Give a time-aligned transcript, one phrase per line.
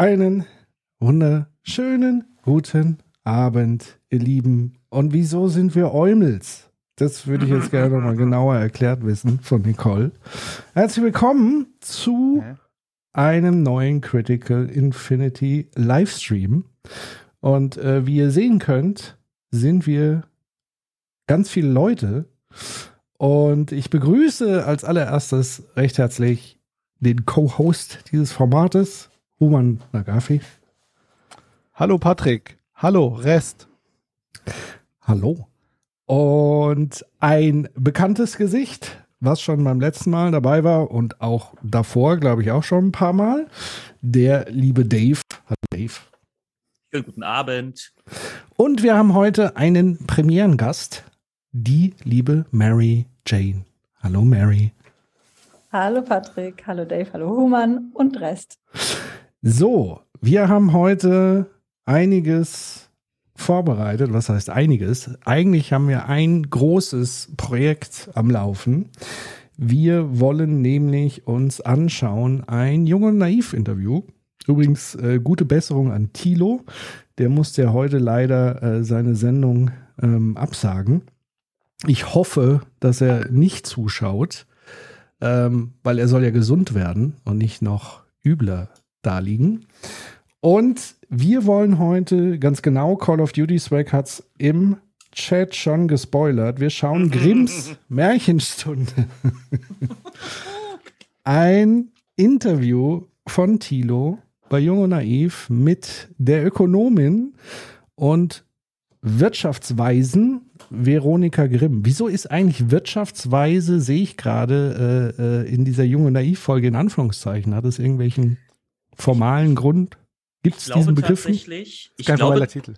[0.00, 0.46] Einen
[0.98, 4.78] wunderschönen guten Abend, ihr Lieben.
[4.88, 6.70] Und wieso sind wir Eumels?
[6.96, 10.12] Das würde ich jetzt gerne nochmal genauer erklärt wissen von Nicole.
[10.72, 12.42] Herzlich willkommen zu
[13.12, 16.64] einem neuen Critical Infinity Livestream.
[17.40, 19.18] Und äh, wie ihr sehen könnt,
[19.50, 20.22] sind wir
[21.26, 22.24] ganz viele Leute.
[23.18, 26.58] Und ich begrüße als allererstes recht herzlich
[27.00, 29.09] den Co-Host dieses Formates,
[29.40, 30.42] Human Nagafi.
[31.72, 32.58] Hallo Patrick.
[32.74, 33.68] Hallo Rest.
[35.00, 35.48] Hallo.
[36.04, 42.42] Und ein bekanntes Gesicht, was schon beim letzten Mal dabei war und auch davor, glaube
[42.42, 43.46] ich, auch schon ein paar Mal.
[44.02, 45.22] Der liebe Dave.
[45.46, 45.94] Hallo Dave.
[46.90, 47.94] Schönen guten Abend.
[48.56, 51.04] Und wir haben heute einen Premierengast,
[51.52, 53.64] die liebe Mary Jane.
[54.02, 54.72] Hallo Mary.
[55.72, 58.58] Hallo Patrick, hallo Dave, hallo Human und Rest.
[59.42, 61.46] So, wir haben heute
[61.86, 62.90] einiges
[63.34, 64.12] vorbereitet.
[64.12, 65.12] Was heißt einiges?
[65.24, 68.90] Eigentlich haben wir ein großes Projekt am Laufen.
[69.56, 74.02] Wir wollen nämlich uns anschauen ein Jung und Naiv-Interview.
[74.46, 76.66] Übrigens, äh, gute Besserung an Thilo.
[77.16, 79.70] Der musste ja heute leider äh, seine Sendung
[80.02, 81.04] ähm, absagen.
[81.86, 84.46] Ich hoffe, dass er nicht zuschaut,
[85.22, 88.68] ähm, weil er soll ja gesund werden und nicht noch übler
[89.02, 89.66] da liegen.
[90.40, 94.76] Und wir wollen heute ganz genau, Call of Duty Swag hat es im
[95.12, 96.60] Chat schon gespoilert.
[96.60, 98.92] Wir schauen Grimms Märchenstunde.
[101.24, 107.34] Ein Interview von Thilo bei Jung und Naiv mit der Ökonomin
[107.94, 108.44] und
[109.02, 111.80] Wirtschaftsweisen Veronika Grimm.
[111.84, 116.76] Wieso ist eigentlich Wirtschaftsweise, sehe ich gerade äh, äh, in dieser Jung und Naiv-Folge in
[116.76, 117.54] Anführungszeichen?
[117.54, 118.36] Hat es irgendwelchen
[119.00, 119.98] formalen Grund?
[120.42, 121.40] Gibt es diesen Begriff nicht?
[121.46, 122.74] tatsächlich, ich Kein glaube, formeller Titel.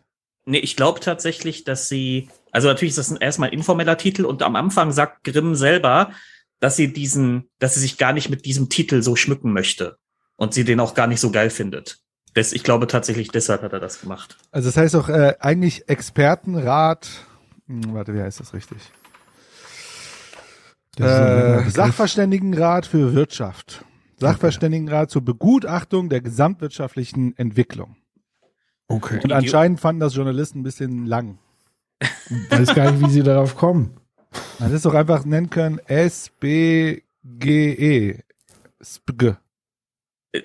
[0.47, 4.25] nee, ich glaube tatsächlich, dass sie, also natürlich ist das ein, erstmal ein informeller Titel
[4.25, 6.11] und am Anfang sagt Grimm selber,
[6.61, 9.97] dass sie diesen, dass sie sich gar nicht mit diesem Titel so schmücken möchte
[10.37, 11.99] und sie den auch gar nicht so geil findet.
[12.35, 14.39] Das, ich glaube tatsächlich, deshalb hat er das gemacht.
[14.51, 17.09] Also das heißt auch äh, eigentlich Expertenrat.
[17.67, 18.79] Hm, warte, wie heißt das richtig?
[20.97, 21.71] Das Äh.
[21.71, 23.85] Sachverständigenrat für Wirtschaft.
[24.23, 27.97] Sachverständigenrat zur Begutachtung der gesamtwirtschaftlichen Entwicklung.
[28.87, 29.21] Okay.
[29.23, 31.39] Und anscheinend fanden das Journalisten ein bisschen lang.
[32.51, 33.97] weiß gar nicht, wie sie darauf kommen.
[34.59, 37.03] Man hätte es doch einfach nennen können SBGE.
[38.79, 39.35] SPG.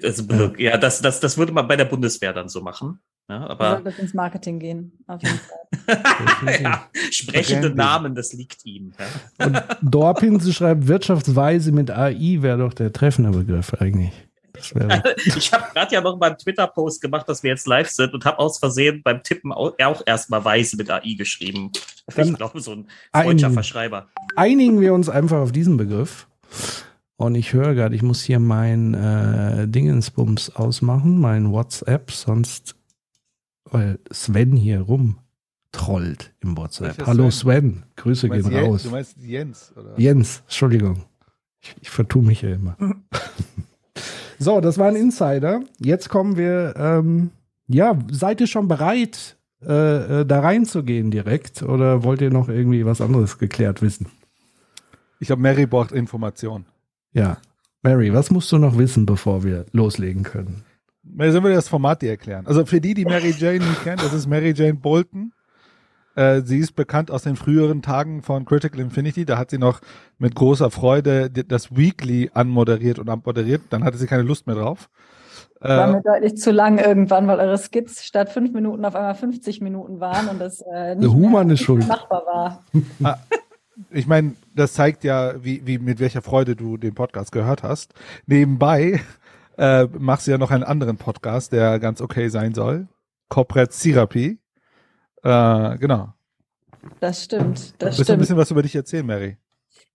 [0.03, 0.23] Also,
[0.57, 2.99] ja, das, das, das würde man bei der Bundeswehr dann so machen.
[3.29, 6.61] Ja, Wir aber sollten das ins Marketing gehen, auf jeden Fall.
[6.63, 7.75] ja, sprechende Branding.
[7.77, 8.93] Namen, das liegt ihm.
[9.39, 9.45] Ja.
[9.47, 14.11] Und Dorpinse schreibt Wirtschaftsweise mit AI wäre doch der treffende Begriff eigentlich.
[15.25, 18.25] Ich habe gerade ja noch mal einen Twitter-Post gemacht, dass wir jetzt live sind und
[18.25, 21.69] habe aus Versehen beim Tippen au- auch erstmal Weise mit AI geschrieben.
[22.15, 24.07] Dann ich glaube, so ein freudscher ein- Verschreiber.
[24.35, 26.27] einigen wir uns einfach auf diesen Begriff.
[27.17, 32.75] Und ich höre gerade, ich muss hier mein äh, Dingensbums ausmachen, mein WhatsApp, sonst,
[33.71, 37.05] weil Sven hier rumtrollt im WhatsApp.
[37.05, 37.71] Hallo Sven?
[37.71, 38.83] Sven, Grüße gehen Jens, raus.
[38.83, 39.99] du meinst Jens, oder?
[39.99, 41.03] Jens, Entschuldigung.
[41.61, 42.77] Ich, ich vertue mich ja immer.
[44.39, 45.61] so, das war ein Insider.
[45.79, 47.31] Jetzt kommen wir, ähm,
[47.67, 51.63] ja, seid ihr schon bereit, äh, äh, da reinzugehen direkt?
[51.63, 54.07] Oder wollt ihr noch irgendwie was anderes geklärt wissen?
[55.19, 56.65] Ich glaube, Mary braucht Information.
[57.11, 57.37] Ja.
[57.81, 60.63] Mary, was musst du noch wissen, bevor wir loslegen können?
[61.17, 62.45] Mary, sollen wir das Format dir erklären?
[62.45, 65.33] Also für die, die Mary Jane nicht kennt, das ist Mary Jane Bolton.
[66.15, 69.25] Äh, sie ist bekannt aus den früheren Tagen von Critical Infinity.
[69.25, 69.81] Da hat sie noch
[70.19, 73.63] mit großer Freude das Weekly anmoderiert und abmoderiert.
[73.71, 74.89] Dann hatte sie keine Lust mehr drauf.
[75.59, 79.15] War Äh, mir deutlich zu lang irgendwann, weil eure Skits statt fünf Minuten auf einmal
[79.15, 81.87] 50 Minuten waren und das äh, nicht Human mehr ist schuld.
[81.87, 82.61] machbar
[83.01, 83.19] war.
[83.89, 87.95] ich meine, das zeigt ja, wie, wie mit welcher Freude du den Podcast gehört hast.
[88.27, 89.01] Nebenbei
[89.57, 92.87] äh, machst du ja noch einen anderen Podcast, der ganz okay sein soll.
[93.29, 94.39] Corporate Therapy.
[95.23, 96.13] Äh, genau.
[96.99, 99.37] Das stimmt, das Willst du ein bisschen was über dich erzählen, Mary?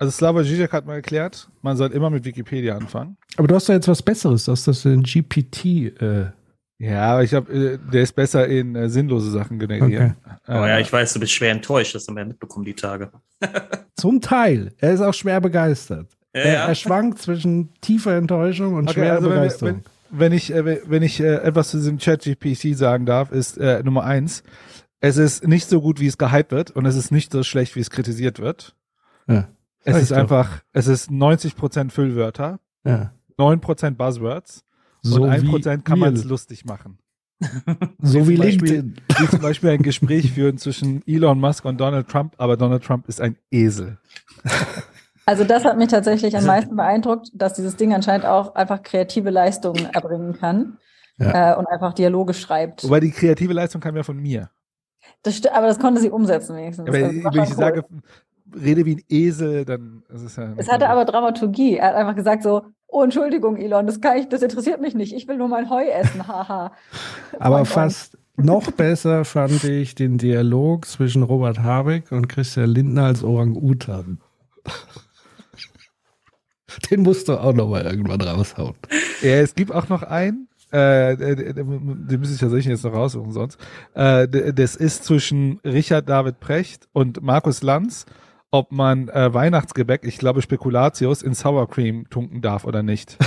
[0.00, 3.18] also Slava Zizek hat mal erklärt, man soll immer mit Wikipedia anfangen.
[3.36, 5.92] Aber du hast doch jetzt was Besseres, du hast das in GPT.
[6.02, 6.32] Äh,
[6.78, 10.16] Ja, aber ich glaube, äh, der ist besser in äh, sinnlose Sachen generieren.
[10.44, 12.74] Aber Äh, ja, ich weiß, du bist schwer enttäuscht, das haben wir ja mitbekommen, die
[12.74, 13.10] Tage.
[13.96, 14.72] zum Teil.
[14.78, 16.08] Er ist auch schwer begeistert.
[16.34, 16.66] Ja, er, ja.
[16.68, 19.82] er schwankt zwischen tiefer Enttäuschung und Okay, schwerer also wenn, Begeisterung.
[20.10, 23.82] wenn, wenn ich, äh, wenn ich äh, etwas zu diesem Chat-GPT sagen darf, ist äh,
[23.82, 24.42] Nummer eins,
[25.00, 27.74] es ist nicht so gut, wie es gehypt wird und es ist nicht so schlecht,
[27.76, 28.74] wie es kritisiert wird.
[29.28, 29.48] ja.
[29.88, 30.16] Es ist doch.
[30.16, 33.12] einfach, es ist 90% Füllwörter, Ja.
[33.38, 34.64] 9% Buzzwords
[35.06, 36.98] So und wie 1% kann man es lustig machen.
[38.00, 39.00] So wie zum Beispiel- LinkedIn.
[39.18, 43.08] Wie zum Beispiel ein Gespräch führen zwischen Elon Musk und Donald Trump, aber Donald Trump
[43.08, 43.98] ist ein Esel.
[45.28, 49.30] Also das hat mich tatsächlich am meisten beeindruckt, dass dieses Ding anscheinend auch einfach kreative
[49.30, 50.78] Leistungen erbringen kann
[51.18, 51.54] Ja.
[51.54, 52.84] äh, und einfach Dialoge schreibt.
[52.84, 54.50] Wobei die kreative Leistung kam ja von mir.
[55.24, 56.86] Das aber das konnte sie umsetzen wenigstens.
[56.88, 58.00] Aber wenn ich schon sage, cool.
[58.62, 60.52] rede wie ein Esel, dann ist es ja.
[60.56, 61.76] Es hatte aber Dramaturgie.
[61.78, 65.14] Er hat einfach gesagt so, oh Entschuldigung, Elon, das kann ich, das interessiert mich nicht.
[65.14, 66.72] Ich will nur mein Heu essen, haha.
[67.38, 73.04] Aber Oink, fast noch besser fand ich den Dialog zwischen Robert Habeck und Christian Lindner
[73.04, 74.18] als Orang-Utan.
[76.90, 78.74] Den musst du auch noch mal irgendwann raushauen.
[79.22, 83.32] Ja, es gibt auch noch einen, äh, den den müsste ich tatsächlich jetzt noch raussuchen
[83.32, 83.58] sonst.
[83.94, 88.04] Äh, das ist zwischen Richard David Precht und Markus Lanz,
[88.58, 93.16] ob man äh, Weihnachtsgebäck, ich glaube Spekulatius, in Sour Cream tunken darf oder nicht.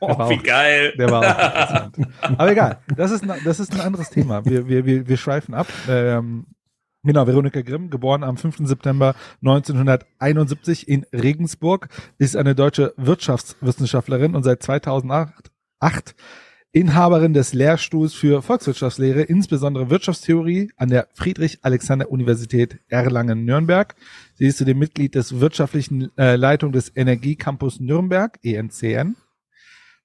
[0.00, 0.92] Oh, wie auch- geil.
[0.96, 1.96] Der war auch interessant.
[2.38, 4.44] Aber egal, das ist, ein- das ist ein anderes Thema.
[4.44, 5.66] Wir, wir, wir, wir schweifen ab.
[5.88, 6.46] Ähm,
[7.02, 8.58] genau, Veronika Grimm, geboren am 5.
[8.68, 16.14] September 1971 in Regensburg, ist eine deutsche Wirtschaftswissenschaftlerin und seit 2008 acht
[16.72, 23.94] Inhaberin des Lehrstuhls für Volkswirtschaftslehre, insbesondere Wirtschaftstheorie an der Friedrich-Alexander-Universität Erlangen-Nürnberg.
[24.34, 29.16] Sie ist zudem Mitglied des wirtschaftlichen äh, Leitung des Energiecampus Nürnberg, ENCN.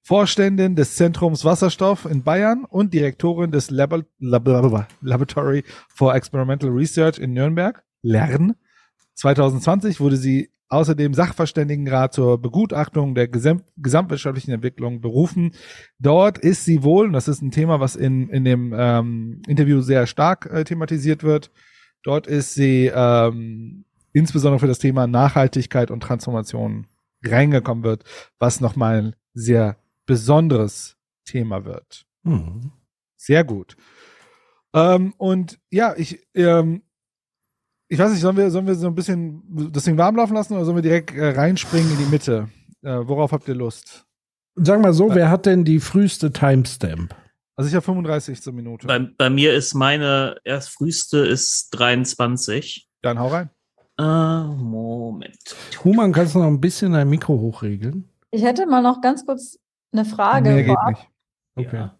[0.00, 4.46] Vorständin des Zentrums Wasserstoff in Bayern und Direktorin des Lab Lab
[5.00, 8.54] Laboratory for Experimental Research in Nürnberg, LERN.
[9.14, 15.52] 2020 wurde sie außerdem Sachverständigenrat zur Begutachtung der gesam gesamtwirtschaftlichen Entwicklung berufen.
[15.98, 19.80] Dort ist sie wohl, und das ist ein Thema, was in, in dem ähm, Interview
[19.80, 21.50] sehr stark äh, thematisiert wird,
[22.02, 26.86] dort ist sie ähm, insbesondere für das Thema Nachhaltigkeit und Transformation
[27.22, 28.04] reingekommen wird,
[28.38, 32.06] was nochmal ein sehr besonderes Thema wird.
[32.24, 32.72] Hm.
[33.16, 33.76] Sehr gut.
[34.74, 36.82] Ähm, und ja, ich, ähm,
[37.94, 40.54] ich weiß nicht, sollen wir, sollen wir so ein bisschen das Ding warm laufen lassen
[40.54, 42.48] oder sollen wir direkt äh, reinspringen in die Mitte?
[42.82, 44.04] Äh, worauf habt ihr Lust?
[44.56, 47.14] Sag mal so, wer hat denn die früheste Timestamp?
[47.56, 48.86] Also ich habe 35 zur Minute.
[48.86, 52.88] Bei, bei mir ist meine erst früheste ist 23.
[53.02, 53.50] Dann hau rein.
[53.98, 55.56] Äh, Moment.
[55.84, 58.08] Human, kannst du noch ein bisschen dein Mikro hochregeln?
[58.32, 59.58] Ich hätte mal noch ganz kurz
[59.92, 60.50] eine Frage.
[60.50, 60.90] Mehr geht vorab.
[60.90, 61.08] nicht.
[61.54, 61.76] Okay.
[61.76, 61.98] Ja.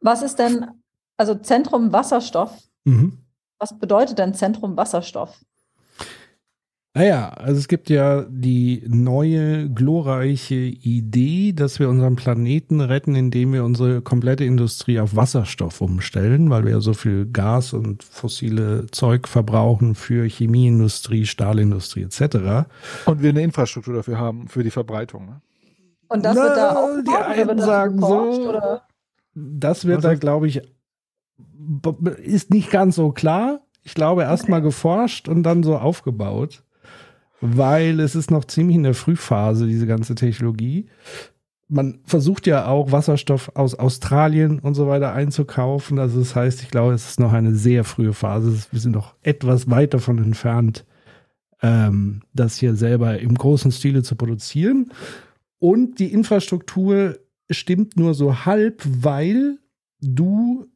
[0.00, 0.66] Was ist denn,
[1.18, 3.18] also Zentrum Wasserstoff, Mhm.
[3.58, 5.40] Was bedeutet denn Zentrum Wasserstoff?
[6.94, 13.52] Naja, also es gibt ja die neue glorreiche Idee, dass wir unseren Planeten retten, indem
[13.52, 18.86] wir unsere komplette Industrie auf Wasserstoff umstellen, weil wir ja so viel Gas und fossile
[18.90, 22.66] Zeug verbrauchen für Chemieindustrie, Stahlindustrie etc.
[23.06, 25.26] Und wir eine Infrastruktur dafür haben, für die Verbreitung.
[25.26, 25.40] Ne?
[26.08, 28.48] Und das Na, wird da auch die einen sagen so.
[28.48, 28.82] Oder?
[29.34, 30.62] Das wird Was da, glaube ich,
[32.22, 33.60] ist nicht ganz so klar.
[33.82, 36.62] Ich glaube, erstmal geforscht und dann so aufgebaut,
[37.40, 40.88] weil es ist noch ziemlich in der Frühphase, diese ganze Technologie.
[41.68, 45.98] Man versucht ja auch Wasserstoff aus Australien und so weiter einzukaufen.
[45.98, 48.58] Also das heißt, ich glaube, es ist noch eine sehr frühe Phase.
[48.70, 50.86] Wir sind noch etwas weit davon entfernt,
[51.62, 54.92] ähm, das hier selber im großen Stile zu produzieren.
[55.58, 57.18] Und die Infrastruktur
[57.50, 59.58] stimmt nur so halb, weil
[60.00, 60.66] du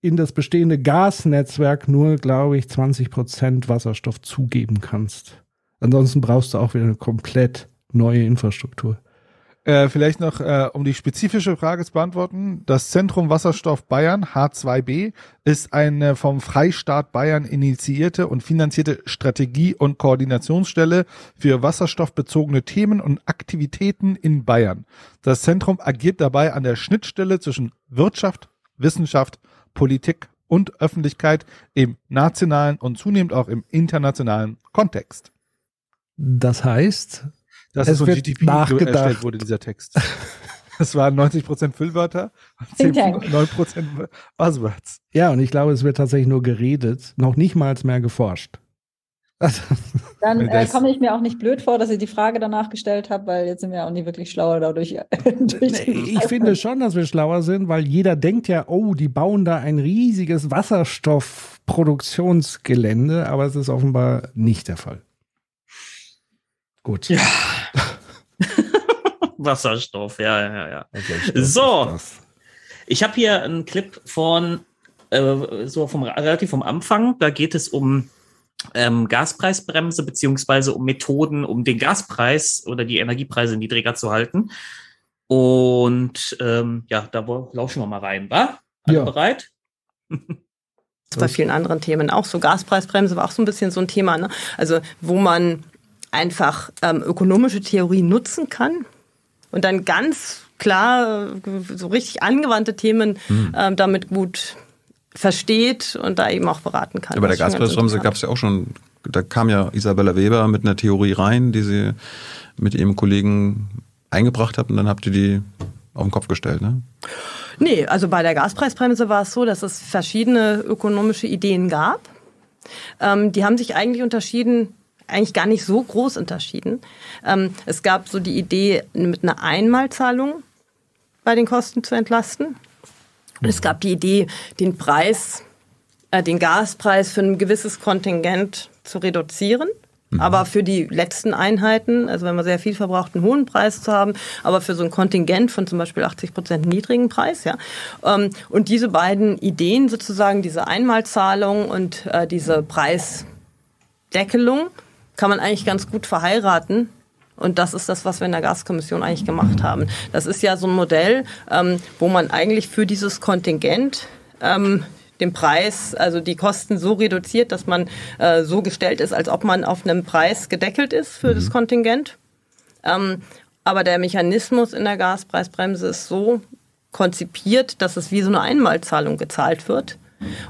[0.00, 5.42] in das bestehende Gasnetzwerk nur, glaube ich, 20 Prozent Wasserstoff zugeben kannst.
[5.80, 8.98] Ansonsten brauchst du auch wieder eine komplett neue Infrastruktur.
[9.66, 12.62] Äh, vielleicht noch, äh, um die spezifische Frage zu beantworten.
[12.66, 15.12] Das Zentrum Wasserstoff Bayern, H2B,
[15.44, 21.04] ist eine vom Freistaat Bayern initiierte und finanzierte Strategie- und Koordinationsstelle
[21.36, 24.86] für wasserstoffbezogene Themen und Aktivitäten in Bayern.
[25.22, 28.48] Das Zentrum agiert dabei an der Schnittstelle zwischen Wirtschaft,
[28.78, 29.40] Wissenschaft,
[29.76, 35.30] Politik und Öffentlichkeit im nationalen und zunehmend auch im internationalen Kontext.
[36.16, 37.26] Das heißt,
[37.74, 38.94] Das Es ist von wird GTP nachgedacht.
[38.94, 39.94] erstellt wurde, dieser Text.
[40.78, 43.24] Das waren 90% Füllwörter und Think 10, Tank.
[43.28, 45.00] 9% Buzzwords.
[45.10, 48.58] ja, und ich glaube, es wird tatsächlich nur geredet, noch nicht mal mehr geforscht.
[50.20, 53.10] Dann äh, komme ich mir auch nicht blöd vor, dass ich die Frage danach gestellt
[53.10, 54.92] habe, weil jetzt sind wir auch nicht wirklich schlauer dadurch.
[55.60, 59.58] ich finde schon, dass wir schlauer sind, weil jeder denkt ja, oh, die bauen da
[59.58, 65.02] ein riesiges Wasserstoffproduktionsgelände, aber es ist offenbar nicht der Fall.
[66.82, 67.10] Gut.
[67.10, 67.20] Ja.
[69.36, 70.86] Wasserstoff, ja, ja, ja.
[71.34, 71.94] So.
[72.86, 74.60] Ich habe hier einen Clip von
[75.10, 77.18] äh, so vom relativ vom Anfang.
[77.18, 78.08] Da geht es um
[78.74, 84.50] ähm, Gaspreisbremse beziehungsweise um Methoden, um den Gaspreis oder die Energiepreise niedriger zu halten.
[85.28, 87.20] Und ähm, ja, da
[87.52, 88.58] lauschen wir mal rein, wa?
[88.84, 89.04] Alle Ja.
[89.04, 89.50] bereit?
[91.18, 92.38] bei vielen anderen Themen auch so.
[92.38, 94.28] Gaspreisbremse war auch so ein bisschen so ein Thema, ne?
[94.56, 95.64] Also wo man
[96.10, 98.84] einfach ähm, ökonomische Theorie nutzen kann
[99.50, 103.18] und dann ganz klar äh, so richtig angewandte Themen
[103.56, 104.56] ähm, damit gut
[105.16, 107.14] versteht und da eben auch beraten kann.
[107.16, 108.68] Ja, bei der Gaspreisbremse gab es ja auch schon,
[109.02, 111.92] da kam ja Isabella Weber mit einer Theorie rein, die sie
[112.58, 113.68] mit ihrem Kollegen
[114.10, 115.42] eingebracht hat und dann habt ihr die
[115.94, 116.82] auf den Kopf gestellt, ne?
[117.58, 122.00] Nee, also bei der Gaspreisbremse war es so, dass es verschiedene ökonomische Ideen gab.
[123.00, 124.74] Ähm, die haben sich eigentlich unterschieden,
[125.06, 126.80] eigentlich gar nicht so groß unterschieden.
[127.24, 130.42] Ähm, es gab so die Idee, mit einer Einmalzahlung
[131.24, 132.56] bei den Kosten zu entlasten.
[133.40, 134.26] Und es gab die Idee,
[134.60, 135.42] den Preis,
[136.10, 139.68] äh, den Gaspreis für ein gewisses Kontingent zu reduzieren.
[140.18, 143.92] Aber für die letzten Einheiten, also wenn man sehr viel verbraucht, einen hohen Preis zu
[143.92, 144.12] haben,
[144.44, 147.56] aber für so ein Kontingent von zum Beispiel 80 Prozent niedrigen Preis, ja.
[148.04, 154.68] Ähm, Und diese beiden Ideen sozusagen, diese Einmalzahlung und äh, diese Preisdeckelung,
[155.16, 156.88] kann man eigentlich ganz gut verheiraten.
[157.36, 159.88] Und das ist das, was wir in der Gaskommission eigentlich gemacht haben.
[160.12, 164.08] Das ist ja so ein Modell, ähm, wo man eigentlich für dieses Kontingent
[164.40, 164.84] ähm,
[165.20, 169.44] den Preis, also die Kosten so reduziert, dass man äh, so gestellt ist, als ob
[169.44, 172.18] man auf einem Preis gedeckelt ist für das Kontingent.
[172.82, 173.22] Ähm,
[173.64, 176.40] aber der Mechanismus in der Gaspreisbremse ist so
[176.92, 179.98] konzipiert, dass es wie so eine Einmalzahlung gezahlt wird.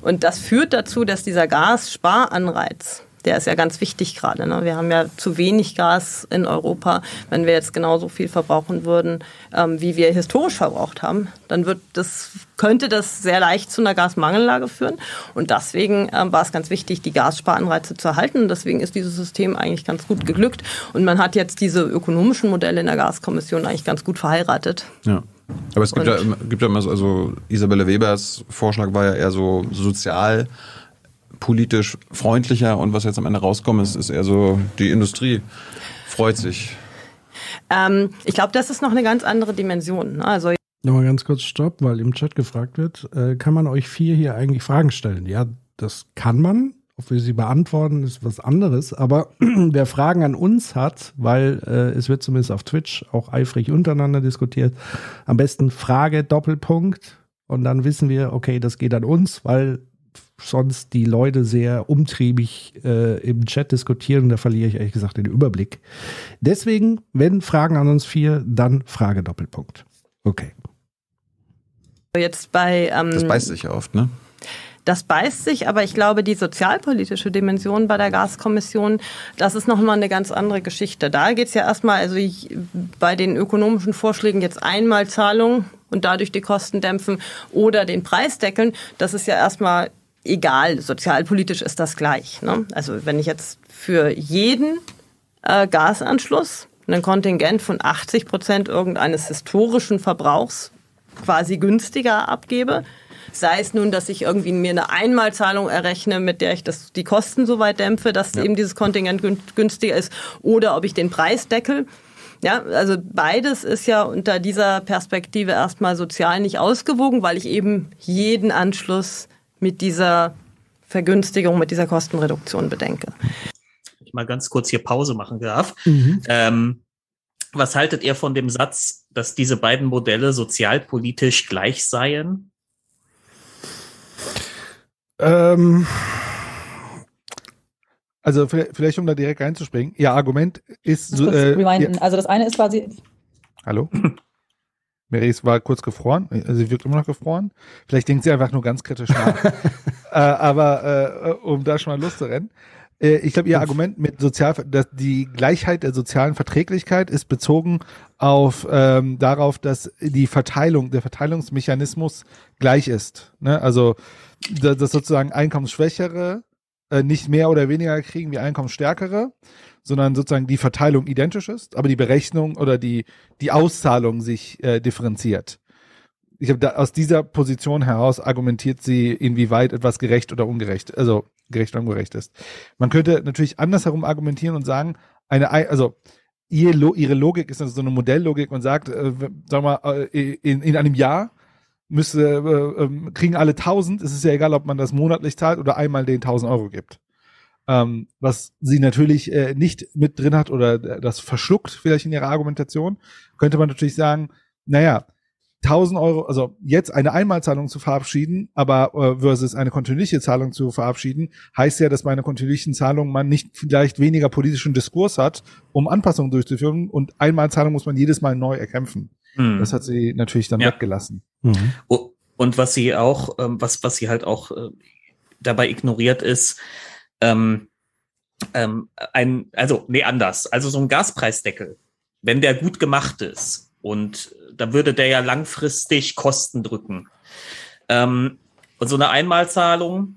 [0.00, 4.46] Und das führt dazu, dass dieser Gassparanreiz, der ist ja ganz wichtig gerade.
[4.48, 4.64] Ne?
[4.64, 7.02] Wir haben ja zu wenig Gas in Europa.
[7.28, 9.22] Wenn wir jetzt genauso viel verbrauchen würden,
[9.54, 13.94] ähm, wie wir historisch verbraucht haben, dann wird das, könnte das sehr leicht zu einer
[13.94, 14.94] Gasmangellage führen.
[15.34, 18.38] Und deswegen ähm, war es ganz wichtig, die Gassparanreize zu erhalten.
[18.42, 20.62] Und deswegen ist dieses System eigentlich ganz gut geglückt.
[20.92, 24.84] Und man hat jetzt diese ökonomischen Modelle in der Gaskommission eigentlich ganz gut verheiratet.
[25.04, 25.22] Ja.
[25.74, 29.04] Aber es gibt Und- ja, immer- gibt ja immer so, also Isabella Webers Vorschlag war
[29.04, 30.48] ja eher so sozial,
[31.46, 35.42] politisch freundlicher und was jetzt am Ende rauskommt, ist, ist eher so, die Industrie
[36.08, 36.76] freut sich.
[37.70, 40.16] Ähm, ich glaube, das ist noch eine ganz andere Dimension.
[40.16, 40.24] ne?
[40.24, 44.16] Also Nochmal ganz kurz Stopp, weil im Chat gefragt wird, äh, kann man euch vier
[44.16, 45.24] hier eigentlich Fragen stellen?
[45.26, 46.74] Ja, das kann man.
[46.96, 48.92] Ob wir sie beantworten, ist was anderes.
[48.92, 53.70] Aber wer Fragen an uns hat, weil äh, es wird zumindest auf Twitch auch eifrig
[53.70, 54.74] untereinander diskutiert,
[55.26, 59.78] am besten Frage Doppelpunkt und dann wissen wir, okay, das geht an uns, weil
[60.40, 65.16] sonst die Leute sehr umtriebig äh, im Chat diskutieren und da verliere ich ehrlich gesagt
[65.16, 65.80] den Überblick.
[66.40, 69.84] Deswegen, wenn Fragen an uns vier, dann Frage Doppelpunkt.
[70.24, 70.52] Okay.
[72.16, 74.08] jetzt bei ähm, Das beißt sich ja oft, ne?
[74.86, 79.00] Das beißt sich, aber ich glaube, die sozialpolitische Dimension bei der Gaskommission,
[79.36, 81.10] das ist nochmal eine ganz andere Geschichte.
[81.10, 82.56] Da geht's ja erstmal, also ich,
[83.00, 87.20] bei den ökonomischen Vorschlägen jetzt einmal Zahlung und dadurch die Kosten dämpfen
[87.50, 89.90] oder den Preis deckeln, das ist ja erstmal
[90.26, 90.80] egal.
[90.80, 92.42] Sozialpolitisch ist das gleich.
[92.42, 92.66] Ne?
[92.72, 94.78] Also wenn ich jetzt für jeden
[95.42, 100.70] äh, Gasanschluss ein Kontingent von 80 Prozent irgendeines historischen Verbrauchs
[101.24, 102.84] quasi günstiger abgebe,
[103.32, 107.04] sei es nun, dass ich irgendwie mir eine Einmalzahlung errechne, mit der ich das, die
[107.04, 110.12] Kosten so weit dämpfe, dass eben dieses Kontingent gün- günstiger ist,
[110.42, 111.86] oder ob ich den Preis deckel.
[112.42, 117.90] Ja, also beides ist ja unter dieser Perspektive erstmal sozial nicht ausgewogen, weil ich eben
[117.98, 119.28] jeden Anschluss
[119.60, 120.34] mit dieser
[120.86, 123.12] Vergünstigung, mit dieser Kostenreduktion bedenke.
[124.04, 125.74] ich mal ganz kurz hier Pause machen darf.
[126.28, 126.82] Ähm,
[127.52, 132.50] was haltet ihr von dem Satz, dass diese beiden Modelle sozialpolitisch gleich seien?
[135.18, 135.86] Ähm,
[138.22, 139.94] Also vielleicht, vielleicht um da direkt reinzuspringen.
[139.96, 141.62] Ihr Argument ist so, äh,
[142.00, 142.88] Also das eine ist quasi,
[143.64, 143.88] Hallo?
[145.08, 147.52] Marys war kurz gefroren, also sie wirkt immer noch gefroren.
[147.88, 149.44] Vielleicht denkt sie einfach nur ganz kritisch nach.
[150.12, 152.50] äh, aber äh, um da schon mal loszurennen.
[153.00, 157.80] Äh, ich glaube, ihr Argument mit sozial, dass die Gleichheit der sozialen Verträglichkeit ist bezogen
[158.18, 162.24] auf ähm, darauf, dass die Verteilung, der Verteilungsmechanismus
[162.58, 163.32] gleich ist.
[163.40, 163.60] Ne?
[163.60, 163.96] Also
[164.60, 166.42] dass, dass sozusagen Einkommensschwächere
[166.90, 169.32] äh, nicht mehr oder weniger kriegen wie Einkommensstärkere,
[169.86, 173.04] sondern sozusagen die Verteilung identisch ist, aber die Berechnung oder die,
[173.40, 175.60] die Auszahlung sich äh, differenziert.
[176.38, 181.74] Ich habe aus dieser Position heraus argumentiert sie, inwieweit etwas gerecht oder ungerecht, also gerecht
[181.74, 182.32] oder ungerecht ist.
[182.78, 184.96] Man könnte natürlich andersherum argumentieren und sagen,
[185.28, 185.94] eine, also
[186.48, 189.12] ihr, ihre Logik ist also so eine Modelllogik und sagt, äh,
[189.48, 191.30] sag mal, äh, in, in einem Jahr
[191.88, 194.02] müsste, äh, äh, kriegen alle 1000.
[194.02, 196.98] Es ist ja egal, ob man das monatlich zahlt oder einmal den 1000 Euro gibt.
[197.68, 202.28] Ähm, was sie natürlich äh, nicht mit drin hat oder das verschluckt vielleicht in ihrer
[202.28, 202.98] Argumentation,
[203.38, 204.30] könnte man natürlich sagen,
[204.66, 205.06] naja,
[205.64, 210.70] 1000 Euro, also jetzt eine Einmalzahlung zu verabschieden, aber äh, versus eine kontinuierliche Zahlung zu
[210.70, 215.42] verabschieden, heißt ja, dass bei einer kontinuierlichen Zahlung man nicht vielleicht weniger politischen Diskurs hat,
[215.72, 219.10] um Anpassungen durchzuführen und Einmalzahlung muss man jedes Mal neu erkämpfen.
[219.36, 219.58] Mhm.
[219.58, 220.68] Das hat sie natürlich dann ja.
[220.68, 221.22] weggelassen.
[221.42, 221.72] Mhm.
[222.36, 224.70] Und was sie auch, ähm, was, was sie halt auch äh,
[225.40, 226.60] dabei ignoriert ist,
[227.20, 227.68] ähm,
[228.54, 230.46] ähm, ein, also, nee, anders.
[230.46, 231.78] Also so ein Gaspreisdeckel,
[232.22, 237.08] wenn der gut gemacht ist und da würde der ja langfristig Kosten drücken.
[237.88, 238.38] Ähm,
[238.78, 240.16] und so eine Einmalzahlung,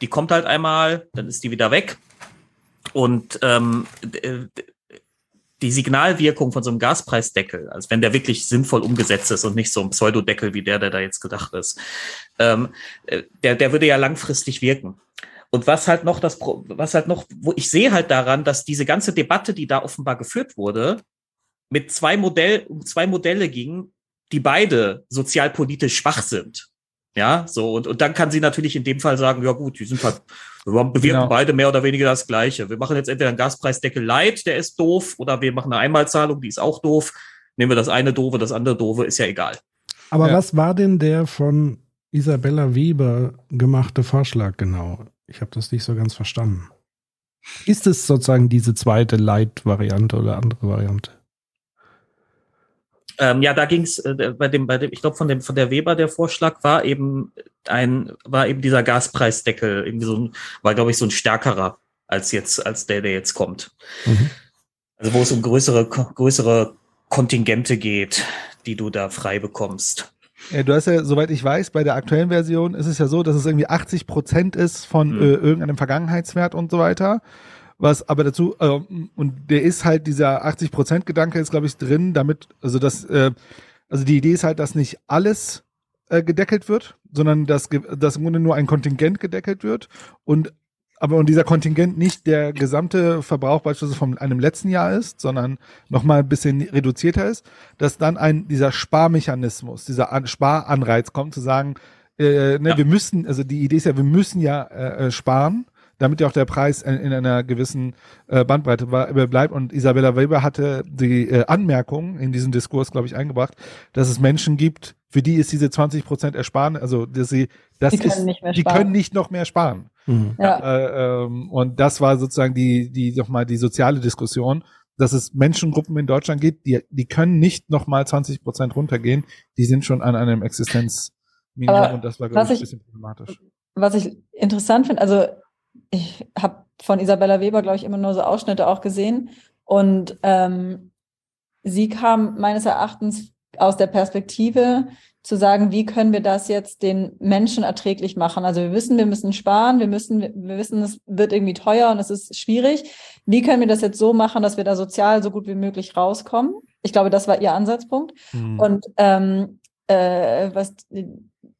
[0.00, 1.98] die kommt halt einmal, dann ist die wieder weg.
[2.92, 3.86] Und ähm,
[5.62, 9.72] die Signalwirkung von so einem Gaspreisdeckel, also wenn der wirklich sinnvoll umgesetzt ist und nicht
[9.72, 11.80] so ein Pseudodeckel wie der, der da jetzt gedacht ist,
[12.38, 12.74] ähm,
[13.06, 15.00] äh, der, der würde ja langfristig wirken.
[15.56, 18.84] Und was halt noch das, was halt noch, wo ich sehe halt daran, dass diese
[18.84, 21.00] ganze Debatte, die da offenbar geführt wurde,
[21.70, 23.90] mit zwei Modell, um zwei Modelle ging,
[24.32, 26.68] die beide sozialpolitisch schwach sind.
[27.16, 29.86] Ja, so, und, und dann kann sie natürlich in dem Fall sagen, ja gut, die
[29.86, 30.20] sind halt,
[30.66, 31.26] wir bewirken genau.
[31.26, 32.68] beide mehr oder weniger das Gleiche.
[32.68, 36.42] Wir machen jetzt entweder einen Gaspreisdeckel light, der ist doof, oder wir machen eine Einmalzahlung,
[36.42, 37.14] die ist auch doof.
[37.56, 39.56] Nehmen wir das eine doofe, das andere doofe, ist ja egal.
[40.10, 40.34] Aber ja.
[40.34, 41.78] was war denn der von
[42.12, 45.06] Isabella Weber gemachte Vorschlag genau?
[45.26, 46.68] Ich habe das nicht so ganz verstanden.
[47.64, 51.10] Ist es sozusagen diese zweite Light-Variante oder andere Variante?
[53.18, 55.54] Ähm, ja, da ging es äh, bei dem, bei dem, ich glaube von dem von
[55.54, 57.32] der Weber der Vorschlag war eben
[57.66, 62.32] ein, war eben dieser Gaspreisdeckel irgendwie so ein, war glaube ich so ein stärkerer als
[62.32, 63.74] jetzt als der, der jetzt kommt.
[64.04, 64.30] Mhm.
[64.96, 66.76] Also wo es um größere größere
[67.08, 68.24] Kontingente geht,
[68.66, 70.12] die du da frei bekommst.
[70.50, 73.22] Ja, du hast ja, soweit ich weiß, bei der aktuellen Version ist es ja so,
[73.22, 75.22] dass es irgendwie 80 Prozent ist von mhm.
[75.22, 77.20] äh, irgendeinem Vergangenheitswert und so weiter
[77.78, 78.80] was aber dazu, äh,
[79.16, 83.32] und der ist halt, dieser 80%-Gedanke ist, glaube ich, drin, damit, also das, äh,
[83.88, 85.64] also die Idee ist halt, dass nicht alles
[86.08, 89.88] äh, gedeckelt wird, sondern dass, dass im Grunde nur ein Kontingent gedeckelt wird
[90.24, 90.52] und
[90.98, 95.58] aber und dieser Kontingent nicht der gesamte Verbrauch beispielsweise von einem letzten Jahr ist, sondern
[95.88, 97.44] nochmal ein bisschen reduzierter ist,
[97.78, 101.74] dass dann ein dieser Sparmechanismus, dieser An Sparanreiz kommt, zu sagen,
[102.18, 102.76] äh, ne, ja.
[102.78, 105.66] wir müssen, also die Idee ist ja, wir müssen ja äh, äh sparen
[105.98, 107.94] damit ja auch der Preis in, in einer gewissen
[108.28, 109.52] äh, Bandbreite war, bleibt.
[109.52, 113.54] Und Isabella Weber hatte die äh, Anmerkung in diesem Diskurs, glaube ich, eingebracht,
[113.92, 117.94] dass es Menschen gibt, für die ist diese 20 Prozent ersparen, also dass sie, das
[117.94, 119.88] die ist, die können nicht noch mehr sparen.
[120.06, 120.36] Mhm.
[120.38, 120.58] Ja.
[120.58, 124.64] Äh, ähm, und das war sozusagen die, die nochmal die soziale Diskussion,
[124.96, 129.24] dass es Menschengruppen in Deutschland gibt, die, die können nicht nochmal 20 Prozent runtergehen,
[129.58, 133.40] die sind schon an einem Existenzminimum und das war, glaube ich, ein bisschen problematisch.
[133.74, 135.26] Was ich interessant finde, also
[135.90, 139.30] ich habe von Isabella Weber, glaube ich, immer nur so Ausschnitte auch gesehen.
[139.64, 140.92] Und ähm,
[141.62, 144.88] sie kam meines Erachtens aus der Perspektive
[145.26, 148.44] zu sagen, wie können wir das jetzt den Menschen erträglich machen?
[148.44, 151.98] Also wir wissen, wir müssen sparen, wir müssen, wir wissen, es wird irgendwie teuer und
[151.98, 152.84] es ist schwierig.
[153.26, 155.96] Wie können wir das jetzt so machen, dass wir da sozial so gut wie möglich
[155.96, 156.54] rauskommen?
[156.82, 158.14] Ich glaube, das war ihr Ansatzpunkt.
[158.32, 158.60] Mhm.
[158.60, 161.06] Und ähm, äh, was die,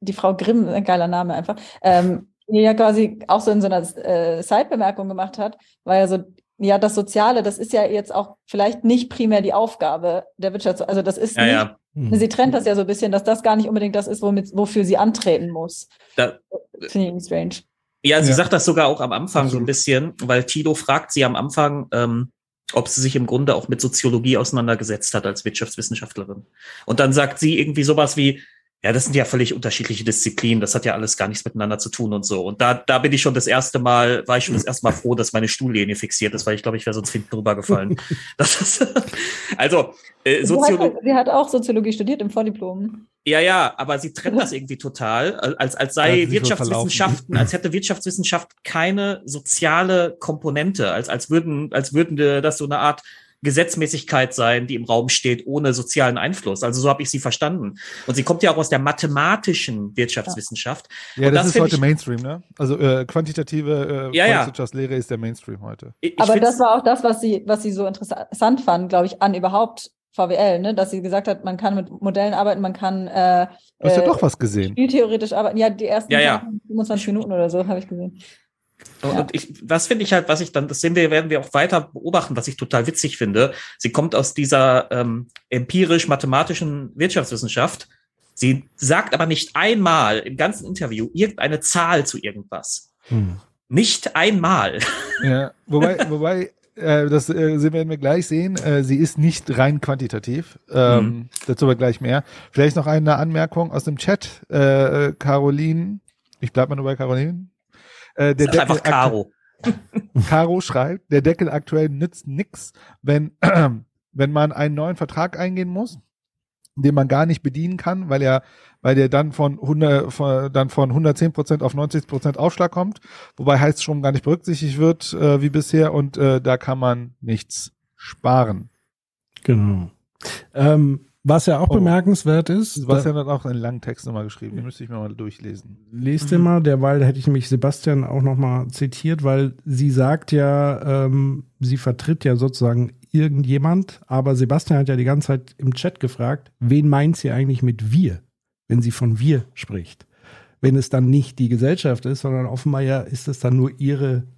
[0.00, 3.82] die Frau Grimm, ein geiler Name einfach, ähm, ja quasi auch so in so einer
[3.82, 6.18] äh, Side-Bemerkung gemacht hat, war ja so,
[6.58, 10.88] ja, das Soziale, das ist ja jetzt auch vielleicht nicht primär die Aufgabe der Wirtschaft.
[10.88, 11.76] Also das ist ja, nicht, ja.
[11.96, 12.14] Mhm.
[12.14, 14.50] sie trennt das ja so ein bisschen, dass das gar nicht unbedingt das ist, womit,
[14.54, 15.88] wofür sie antreten muss.
[16.14, 16.38] Da,
[16.88, 17.56] Finde ich strange.
[18.04, 18.36] Ja, sie ja.
[18.36, 21.88] sagt das sogar auch am Anfang so ein bisschen, weil Tilo fragt sie am Anfang,
[21.92, 22.30] ähm,
[22.74, 26.44] ob sie sich im Grunde auch mit Soziologie auseinandergesetzt hat als Wirtschaftswissenschaftlerin.
[26.84, 28.42] Und dann sagt sie irgendwie sowas wie,
[28.84, 30.60] Ja, das sind ja völlig unterschiedliche Disziplinen.
[30.60, 32.44] Das hat ja alles gar nichts miteinander zu tun und so.
[32.46, 34.92] Und da, da bin ich schon das erste Mal, war ich schon das erste Mal
[34.92, 37.96] froh, dass meine Stuhllinie fixiert ist, weil ich glaube, ich wäre sonst hinten drüber gefallen.
[38.36, 38.86] das ist,
[39.56, 40.98] also, äh, Sie hat, Soziologie.
[41.02, 43.06] sie hat auch Soziologie studiert im Vordiplom.
[43.26, 47.52] Ja, ja, aber sie trennt das irgendwie total, als, als Ja, sei so Wirtschaftswissenschaften, als
[47.52, 53.02] hätte Wirtschaftswissenschaft keine soziale Komponente, als, als würden, als würden das so eine Art
[53.42, 56.62] Gesetzmäßigkeit sein, die im Raum steht, ohne sozialen Einfluss.
[56.62, 57.74] Also so habe ich sie verstanden.
[58.06, 60.86] Und sie kommt ja auch aus der mathematischen Wirtschaftswissenschaft.
[61.16, 62.42] Ja, Und das, ist heute ich- Mainstream, ne?
[62.58, 64.44] Also äh, quantitative äh, Ja, ja.
[64.96, 65.94] Ist der Mainstream heute.
[66.00, 69.06] Ich, ich Aber das war auch das, was sie, was sie so interessant fand, glaube
[69.06, 70.74] ich, an überhaupt VWL, ne?
[70.74, 73.46] dass sie gesagt hat, man kann mit Modellen arbeiten, man kann äh,
[73.78, 74.72] Du hast ja äh, doch was gesehen.
[74.72, 75.58] spieltheoretisch arbeiten.
[75.58, 76.48] Ja, die ersten Ja, ja.
[76.68, 78.18] 25 Minuten oder so habe ich gesehen.
[79.02, 81.40] Und und ich, was finde ich halt, was ich dann, das sehen wir, werden wir
[81.40, 83.52] auch weiter beobachten, was ich total witzig finde.
[83.78, 87.88] Sie kommt aus dieser ähm, empirisch-mathematischen Wirtschaftswissenschaft.
[88.34, 92.92] Sie sagt aber nicht einmal im ganzen Interview irgendeine Zahl zu irgendwas.
[93.08, 93.40] Hm.
[93.68, 94.78] Nicht einmal.
[95.22, 99.80] Ja, wobei, wobei, äh, das äh, werden wir gleich sehen, äh, sie ist nicht rein
[99.80, 100.58] quantitativ.
[100.70, 101.28] Ähm, Mhm.
[101.46, 102.24] Dazu aber gleich mehr.
[102.52, 104.42] Vielleicht noch eine Anmerkung aus dem Chat.
[104.50, 106.00] Äh, äh, Caroline,
[106.40, 107.46] ich bleib mal nur bei Caroline.
[108.16, 109.30] Äh, der Sag einfach Deckel- Caro.
[110.28, 113.32] Caro schreibt, der Deckel aktuell nützt nix, wenn,
[114.12, 115.98] wenn man einen neuen Vertrag eingehen muss,
[116.76, 118.42] den man gar nicht bedienen kann, weil er,
[118.82, 123.00] weil der dann von 100, von, dann von 110 Prozent auf 90 Prozent Aufschlag kommt,
[123.36, 127.72] wobei Heizstrom gar nicht berücksichtigt wird, äh, wie bisher, und äh, da kann man nichts
[127.96, 128.68] sparen.
[129.42, 129.90] Genau.
[130.54, 131.74] Ähm, was ja auch Oh.
[131.74, 135.12] bemerkenswert ist, Sebastian hat auch einen langen Text nochmal geschrieben, den müsste ich mir mal
[135.12, 135.76] durchlesen.
[135.90, 141.04] Lest ihr mal, derweil hätte ich nämlich Sebastian auch nochmal zitiert, weil sie sagt ja,
[141.06, 145.98] ähm, sie vertritt ja sozusagen irgendjemand, aber Sebastian hat ja die ganze Zeit im Chat
[145.98, 148.20] gefragt, wen meint sie eigentlich mit wir,
[148.68, 150.06] wenn sie von wir spricht?
[150.60, 154.28] Wenn es dann nicht die Gesellschaft ist, sondern offenbar ja ist es dann nur ihre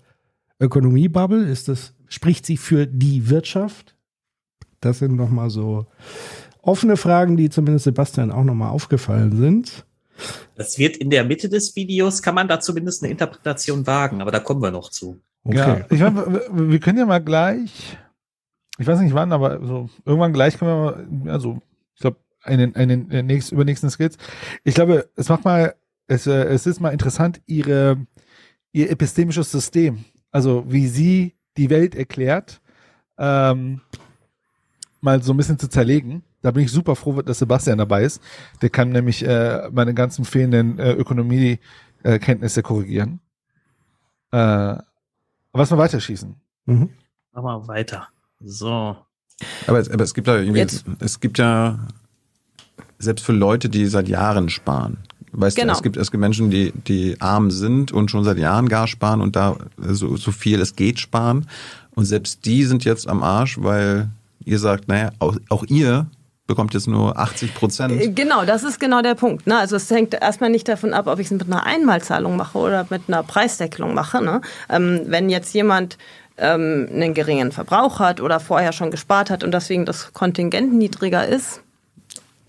[0.59, 3.95] Ökonomiebubble, ist es, spricht sie für die Wirtschaft?
[4.81, 5.87] Das sind nochmal so
[6.69, 9.85] offene Fragen, die zumindest Sebastian auch nochmal aufgefallen sind.
[10.57, 14.31] Das wird in der Mitte des Videos, kann man da zumindest eine Interpretation wagen, aber
[14.31, 15.21] da kommen wir noch zu.
[15.45, 15.57] Okay.
[15.57, 16.17] Ja, ich mein,
[16.71, 17.97] wir- können ja mal gleich,
[18.79, 21.61] ich weiß nicht wann, aber so irgendwann gleich können wir mal, also
[21.95, 24.19] ich glaube, einen, einen äh, nächst, übernächsten Skills.
[24.65, 25.75] Ich glaube, es macht mal,
[26.09, 27.97] es, äh, es ist mal interessant, ihre,
[28.73, 32.61] ihr epistemisches System, also wie sie die Welt erklärt,
[33.19, 33.81] ähm,
[35.01, 36.23] mal so ein bisschen zu zerlegen.
[36.43, 38.23] Da bin ich super froh, dass Sebastian dabei ist.
[38.63, 43.21] Der kann nämlich äh, meine ganzen fehlenden äh, Ökonomie-Kenntnisse korrigieren.
[44.31, 44.83] Äh, aber
[45.55, 46.35] lass mal weiterschießen.
[46.67, 46.91] Mhm.
[47.33, 48.09] Machen wir weiter.
[48.41, 48.97] So.
[49.67, 51.79] Aber es, aber es gibt ja irgendwie, Jetzt- es gibt ja
[52.99, 54.99] selbst für Leute, die seit Jahren sparen.
[55.33, 55.73] Weißt Genau.
[55.73, 58.87] du, es gibt, es gibt Menschen, die, die arm sind und schon seit Jahren gar
[58.89, 61.47] sparen und da so, so viel es geht sparen.
[61.95, 64.09] Und selbst die sind jetzt am Arsch, weil
[64.45, 66.07] ihr sagt, naja, auch, auch ihr
[66.49, 68.17] bekommt jetzt nur 80 Äh, Prozent.
[68.17, 69.47] Genau, das ist genau der Punkt.
[69.47, 69.57] Ne?
[69.57, 72.85] Also es hängt erstmal nicht davon ab, ob ich es mit einer Einmalzahlung mache oder
[72.91, 74.25] mit einer Preisdeckelung mache.
[74.25, 74.41] Ne?
[74.69, 75.97] Ähm, wenn jetzt jemand
[76.39, 81.27] ähm, einen geringen Verbrauch hat oder vorher schon gespart hat und deswegen das Kontingent niedriger
[81.29, 81.61] ist,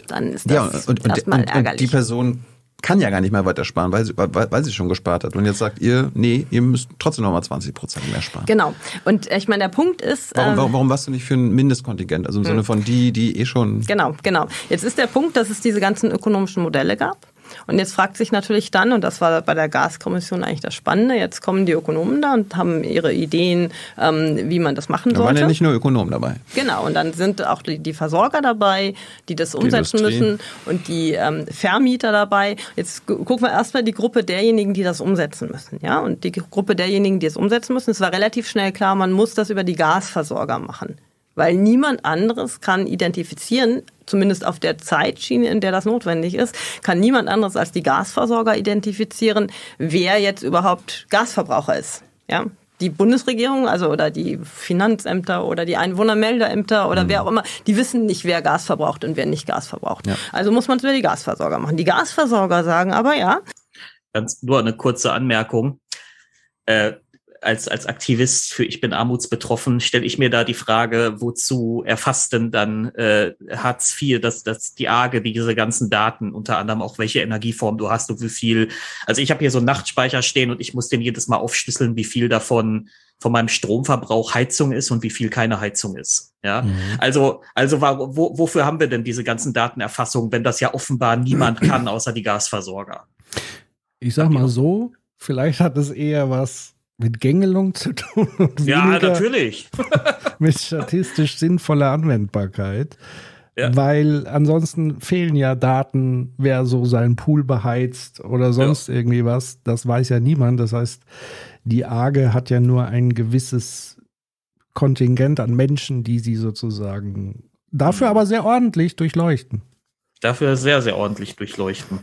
[0.07, 1.77] dann ist das Ja, und, und, erstmal und, und ärgerlich.
[1.81, 2.43] die Person
[2.81, 5.35] kann ja gar nicht mehr weiter sparen, weil sie, weil, weil sie schon gespart hat.
[5.35, 8.45] Und jetzt sagt ihr, nee, ihr müsst trotzdem nochmal 20 Prozent mehr sparen.
[8.45, 8.73] Genau.
[9.05, 10.35] Und ich meine, der Punkt ist.
[10.35, 12.27] Warum, ähm, warum, warum warst du nicht für ein Mindestkontingent?
[12.27, 13.81] Also im Sinne von die, die eh schon.
[13.81, 14.47] Genau, genau.
[14.69, 17.17] Jetzt ist der Punkt, dass es diese ganzen ökonomischen Modelle gab.
[17.67, 21.15] Und jetzt fragt sich natürlich dann, und das war bei der Gaskommission eigentlich das Spannende,
[21.15, 25.19] jetzt kommen die Ökonomen da und haben ihre Ideen, ähm, wie man das machen Da
[25.19, 25.41] waren sollte.
[25.41, 26.35] ja nicht nur Ökonomen dabei.
[26.55, 28.93] Genau, und dann sind auch die, die Versorger dabei,
[29.27, 30.19] die das umsetzen Industrie.
[30.21, 32.55] müssen und die ähm, Vermieter dabei.
[32.75, 35.79] Jetzt gu- gucken wir erstmal die Gruppe derjenigen, die das umsetzen müssen.
[35.81, 39.11] Ja, und die Gruppe derjenigen, die es umsetzen müssen, es war relativ schnell klar, man
[39.11, 40.97] muss das über die Gasversorger machen.
[41.39, 46.99] Weil niemand anderes kann identifizieren, zumindest auf der Zeitschiene, in der das notwendig ist, kann
[46.99, 52.03] niemand anderes als die Gasversorger identifizieren, wer jetzt überhaupt Gasverbraucher ist.
[52.29, 52.45] Ja,
[52.81, 58.05] die Bundesregierung, also oder die Finanzämter oder die Einwohnermeldeämter oder wer auch immer, die wissen
[58.05, 60.07] nicht, wer Gas verbraucht und wer nicht Gas verbraucht.
[60.07, 60.15] Ja.
[60.33, 61.77] Also muss man es über die Gasversorger machen.
[61.77, 63.39] Die Gasversorger sagen aber ja,
[64.13, 65.79] Ganz nur eine kurze Anmerkung.
[66.65, 66.93] Äh,
[67.41, 72.33] als, als Aktivist für Ich bin armutsbetroffen stelle ich mir da die Frage, wozu erfasst
[72.33, 76.97] denn dann äh, Hartz IV, dass dass die AGE diese ganzen Daten, unter anderem auch
[76.97, 78.69] welche Energieform du hast und wie viel.
[79.05, 81.95] Also ich habe hier so einen Nachtspeicher stehen und ich muss den jedes Mal aufschlüsseln,
[81.95, 82.89] wie viel davon
[83.21, 86.33] von meinem Stromverbrauch Heizung ist und wie viel keine Heizung ist.
[86.43, 86.73] Ja, Mhm.
[86.99, 91.59] also, also wo, wofür haben wir denn diese ganzen Datenerfassungen, wenn das ja offenbar niemand
[91.61, 93.07] kann, außer die Gasversorger?
[93.99, 98.99] Ich sag mal so, vielleicht hat es eher was mit Gängelung zu tun und Ja,
[98.99, 99.69] natürlich.
[100.39, 102.97] mit statistisch sinnvoller Anwendbarkeit.
[103.57, 103.75] Ja.
[103.75, 109.61] Weil ansonsten fehlen ja Daten, wer so seinen Pool beheizt oder sonst irgendwie was.
[109.63, 110.59] Das weiß ja niemand.
[110.59, 111.01] Das heißt,
[111.65, 113.97] die AGE hat ja nur ein gewisses
[114.73, 118.11] Kontingent an Menschen, die sie sozusagen dafür Mhm.
[118.11, 119.61] aber sehr ordentlich durchleuchten.
[120.21, 122.01] Dafür sehr, sehr ordentlich durchleuchten.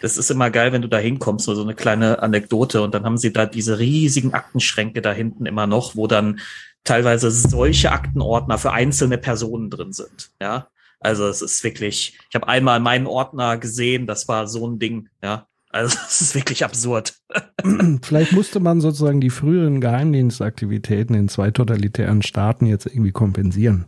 [0.00, 3.18] Das ist immer geil, wenn du da hinkommst, so eine kleine Anekdote und dann haben
[3.18, 6.40] sie da diese riesigen Aktenschränke da hinten immer noch, wo dann
[6.84, 10.30] teilweise solche Aktenordner für einzelne Personen drin sind.
[10.40, 14.78] Ja, also es ist wirklich, ich habe einmal meinen Ordner gesehen, das war so ein
[14.78, 15.46] Ding, ja.
[15.70, 17.14] Also es ist wirklich absurd.
[18.02, 23.86] Vielleicht musste man sozusagen die früheren Geheimdienstaktivitäten in zwei totalitären Staaten jetzt irgendwie kompensieren.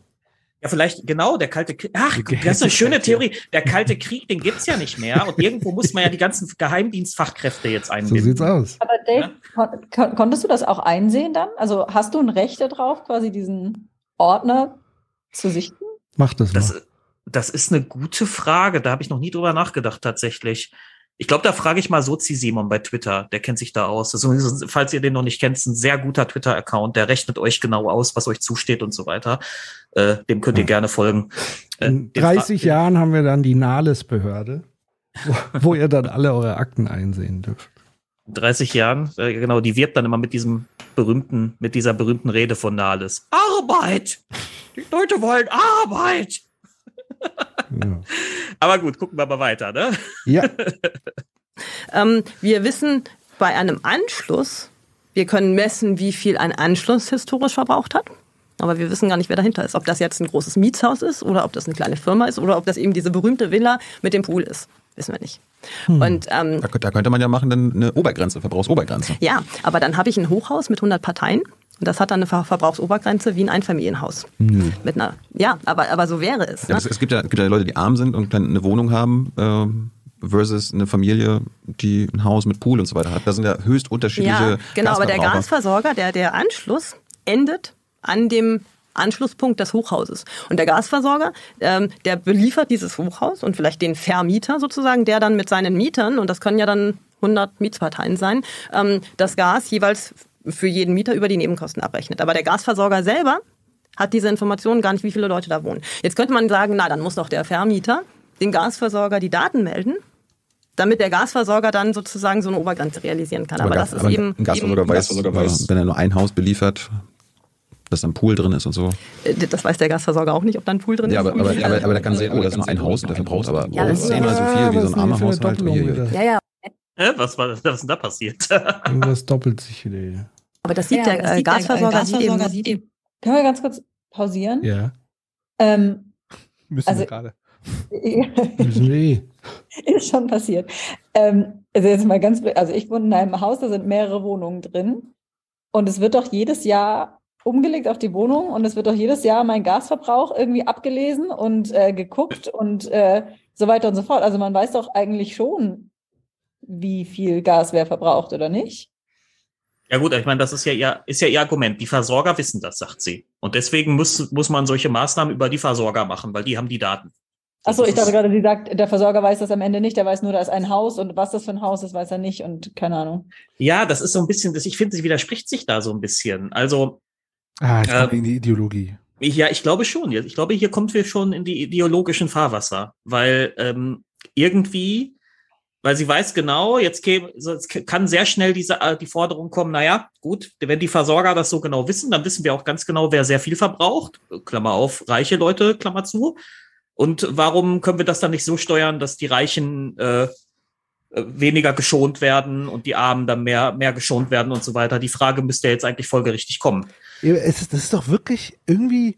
[0.64, 1.90] Ja, vielleicht genau, der kalte Krieg.
[1.92, 3.00] Ach, das ist eine schöne.
[3.02, 3.36] Theorie.
[3.52, 5.28] Der kalte Krieg, den gibt's ja nicht mehr.
[5.28, 8.24] Und irgendwo muss man ja die ganzen Geheimdienstfachkräfte jetzt So einbinden.
[8.24, 8.76] sieht's aus.
[8.80, 11.50] Aber Dave, kon kon konntest du das auch einsehen dann?
[11.58, 14.78] Also hast du ein Recht darauf, quasi diesen Ordner
[15.32, 15.84] zu sichten?
[16.16, 16.60] Mach das mal.
[16.60, 16.82] Das,
[17.26, 18.80] das ist eine gute Frage.
[18.80, 20.72] Da habe ich noch nie drüber nachgedacht, tatsächlich.
[21.16, 23.28] Ich glaube, da frage ich mal Sozi Simon bei Twitter.
[23.30, 24.14] Der kennt sich da aus.
[24.14, 26.96] Ist, falls ihr den noch nicht kennt, ist ein sehr guter Twitter-Account.
[26.96, 29.38] Der rechnet euch genau aus, was euch zusteht und so weiter.
[29.94, 31.30] Äh, dem könnt ihr gerne folgen.
[31.78, 34.64] Äh, In den 30 fra- Jahren haben wir dann die Nahles-Behörde,
[35.24, 37.70] wo, wo ihr dann alle eure Akten einsehen dürft.
[38.26, 40.64] 30 Jahren, äh, genau, die wirbt dann immer mit diesem
[40.96, 43.26] berühmten, mit dieser berühmten Rede von Nahles.
[43.30, 44.18] Arbeit!
[44.76, 46.40] Die Leute wollen Arbeit!
[47.82, 48.00] Ja.
[48.60, 49.92] Aber gut, gucken wir mal weiter, ne?
[50.26, 50.48] ja,
[51.92, 53.04] Ähm, wir wissen
[53.38, 54.70] bei einem Anschluss,
[55.12, 58.06] wir können messen, wie viel ein Anschluss historisch verbraucht hat.
[58.64, 59.74] Aber wir wissen gar nicht, wer dahinter ist.
[59.74, 62.56] Ob das jetzt ein großes Mietshaus ist oder ob das eine kleine Firma ist oder
[62.56, 64.68] ob das eben diese berühmte Villa mit dem Pool ist.
[64.96, 65.40] Wissen wir nicht.
[65.86, 69.16] Und ähm, Da, da könnte man ja machen dann eine Obergrenze, Verbrauchsobergrenze.
[69.20, 71.40] ja, aber dann habe ich ein Hochhaus mit 100 Parteien.
[71.80, 74.26] Und das hat dann eine Ver Verbrauchsobergrenze wie ein Einfamilienhaus.
[74.38, 76.62] Mit einer, ja, aber, aber so wäre es.
[76.68, 76.78] Ja, Ne?
[76.78, 79.32] es, es gibt ja, gibt ja Leute, die arm sind und dann eine Wohnung haben
[79.36, 79.90] ähm,
[80.24, 83.22] versus eine Familie, die ein Haus mit Pool und so weiter hat.
[83.26, 85.18] Da sind ja höchst unterschiedliche Ja, genau, aber der.
[85.18, 87.74] Gasversorger, der, der Anschluss endet
[88.04, 88.60] an dem
[88.94, 90.24] Anschlusspunkt des Hochhauses.
[90.50, 95.34] Und der Gasversorger, ähm, der beliefert dieses Hochhaus und vielleicht den Vermieter sozusagen, der dann
[95.34, 100.14] mit seinen Mietern, und das können ja dann 100 Mietsparteien sein, ähm, das Gas jeweils
[100.46, 102.20] für jeden Mieter über die Nebenkosten abrechnet.
[102.20, 103.38] Aber der Gasversorger selber
[103.96, 105.80] hat diese Informationen gar nicht, wie viele Leute da wohnen.
[106.02, 108.02] Jetzt könnte man sagen, na, dann muss doch der Vermieter
[108.40, 109.94] den Gasversorger die Daten melden,
[110.76, 113.60] damit der Gasversorger dann sozusagen so eine Obergrenze realisieren kann.
[113.60, 116.32] Aber, Gas- das ist eben, ein Gasversorger eben weiß, äh, wenn er nur ein Haus
[116.32, 116.90] beliefert,
[117.90, 118.90] dass da ein Pool drin ist und so.
[119.24, 121.26] Äh, Das weiß der Gasversorger auch nicht, ob da ein Pool drin Ja, ist.
[121.26, 123.16] aber, aber, aber, aber da kann sehen, oh, das ist nur ein Haus und der
[123.16, 125.60] verbraucht aber Ja, das ist- zehnmal so viel wie so ein armer Haushalt.
[126.12, 126.38] Ja, ja.
[126.96, 127.10] Hä?
[127.16, 128.48] Was, war, was ist denn da passiert?
[128.86, 129.98] irgendwas doppelt sich wieder.
[129.98, 130.30] hier.
[130.62, 132.90] Aber das sieht Ja, der, das äh, sieht der, äh, Gasversorger, Gasversorger sieht eben.
[133.20, 134.62] Können wir ganz kurz pausieren?
[134.64, 134.92] Ja,
[135.58, 136.12] Ähm,
[136.68, 137.34] Müssen Also- wir gerade.
[137.90, 139.22] müssen wir eh.
[139.86, 140.70] ist schon passiert.
[141.14, 144.62] Ähm, also jetzt mal ganz, also ich wohne in einem Haus, da sind mehrere Wohnungen
[144.62, 145.14] drin
[145.72, 149.22] und es wird doch jedes Jahr umgelegt auf die Wohnung und es wird doch jedes
[149.22, 153.22] Jahr mein Gasverbrauch irgendwie abgelesen und äh, geguckt und äh,
[153.54, 154.22] so weiter und so fort.
[154.22, 155.90] Also man weiß doch eigentlich schon,
[156.62, 158.90] wie viel Gas wer verbraucht oder nicht.
[159.90, 161.80] Ja gut, ich meine, das ist ja ihr, ist ja ihr Argument.
[161.80, 163.26] Die Versorger wissen das, sagt sie.
[163.40, 166.78] Und deswegen muss, muss man solche Maßnahmen über die Versorger machen, weil die haben die
[166.78, 167.12] Daten.
[167.66, 170.22] Achso, ich dachte gerade, sie sagt, der Versorger weiß das am Ende nicht, der weiß
[170.22, 172.42] nur, da ist ein Haus und was das für ein Haus ist, weiß er nicht
[172.42, 173.30] und keine Ahnung.
[173.56, 176.00] Ja, das ist so ein bisschen, das, ich finde, sie widerspricht sich da so ein
[176.00, 176.52] bisschen.
[176.52, 177.00] Also,
[177.60, 178.96] Ah, jetzt kommen wir Ähm, in die Ideologie.
[179.20, 180.12] ich, ja, ich glaube schon.
[180.12, 185.16] Ich glaube, hier kommt wir schon in die ideologischen Fahrwasser, weil ähm, irgendwie,
[185.82, 187.32] weil sie weiß genau, jetzt, käme,
[187.86, 189.72] kann sehr schnell diese äh, die Forderung kommen.
[189.72, 193.12] Naja, gut, wenn die Versorger das so genau wissen, dann wissen wir auch ganz genau,
[193.12, 194.20] wer sehr viel verbraucht.
[194.44, 196.36] Klammer auf, reiche Leute, Klammer zu.
[196.94, 200.28] Und warum können wir das dann nicht so steuern, dass die Reichen äh, äh,
[201.14, 204.98] weniger geschont werden und die Armen dann mehr, mehr geschont werden und so weiter?
[204.98, 206.86] Die Frage müsste jetzt eigentlich folgerichtig kommen.
[207.22, 209.16] Es ist, das ist doch wirklich irgendwie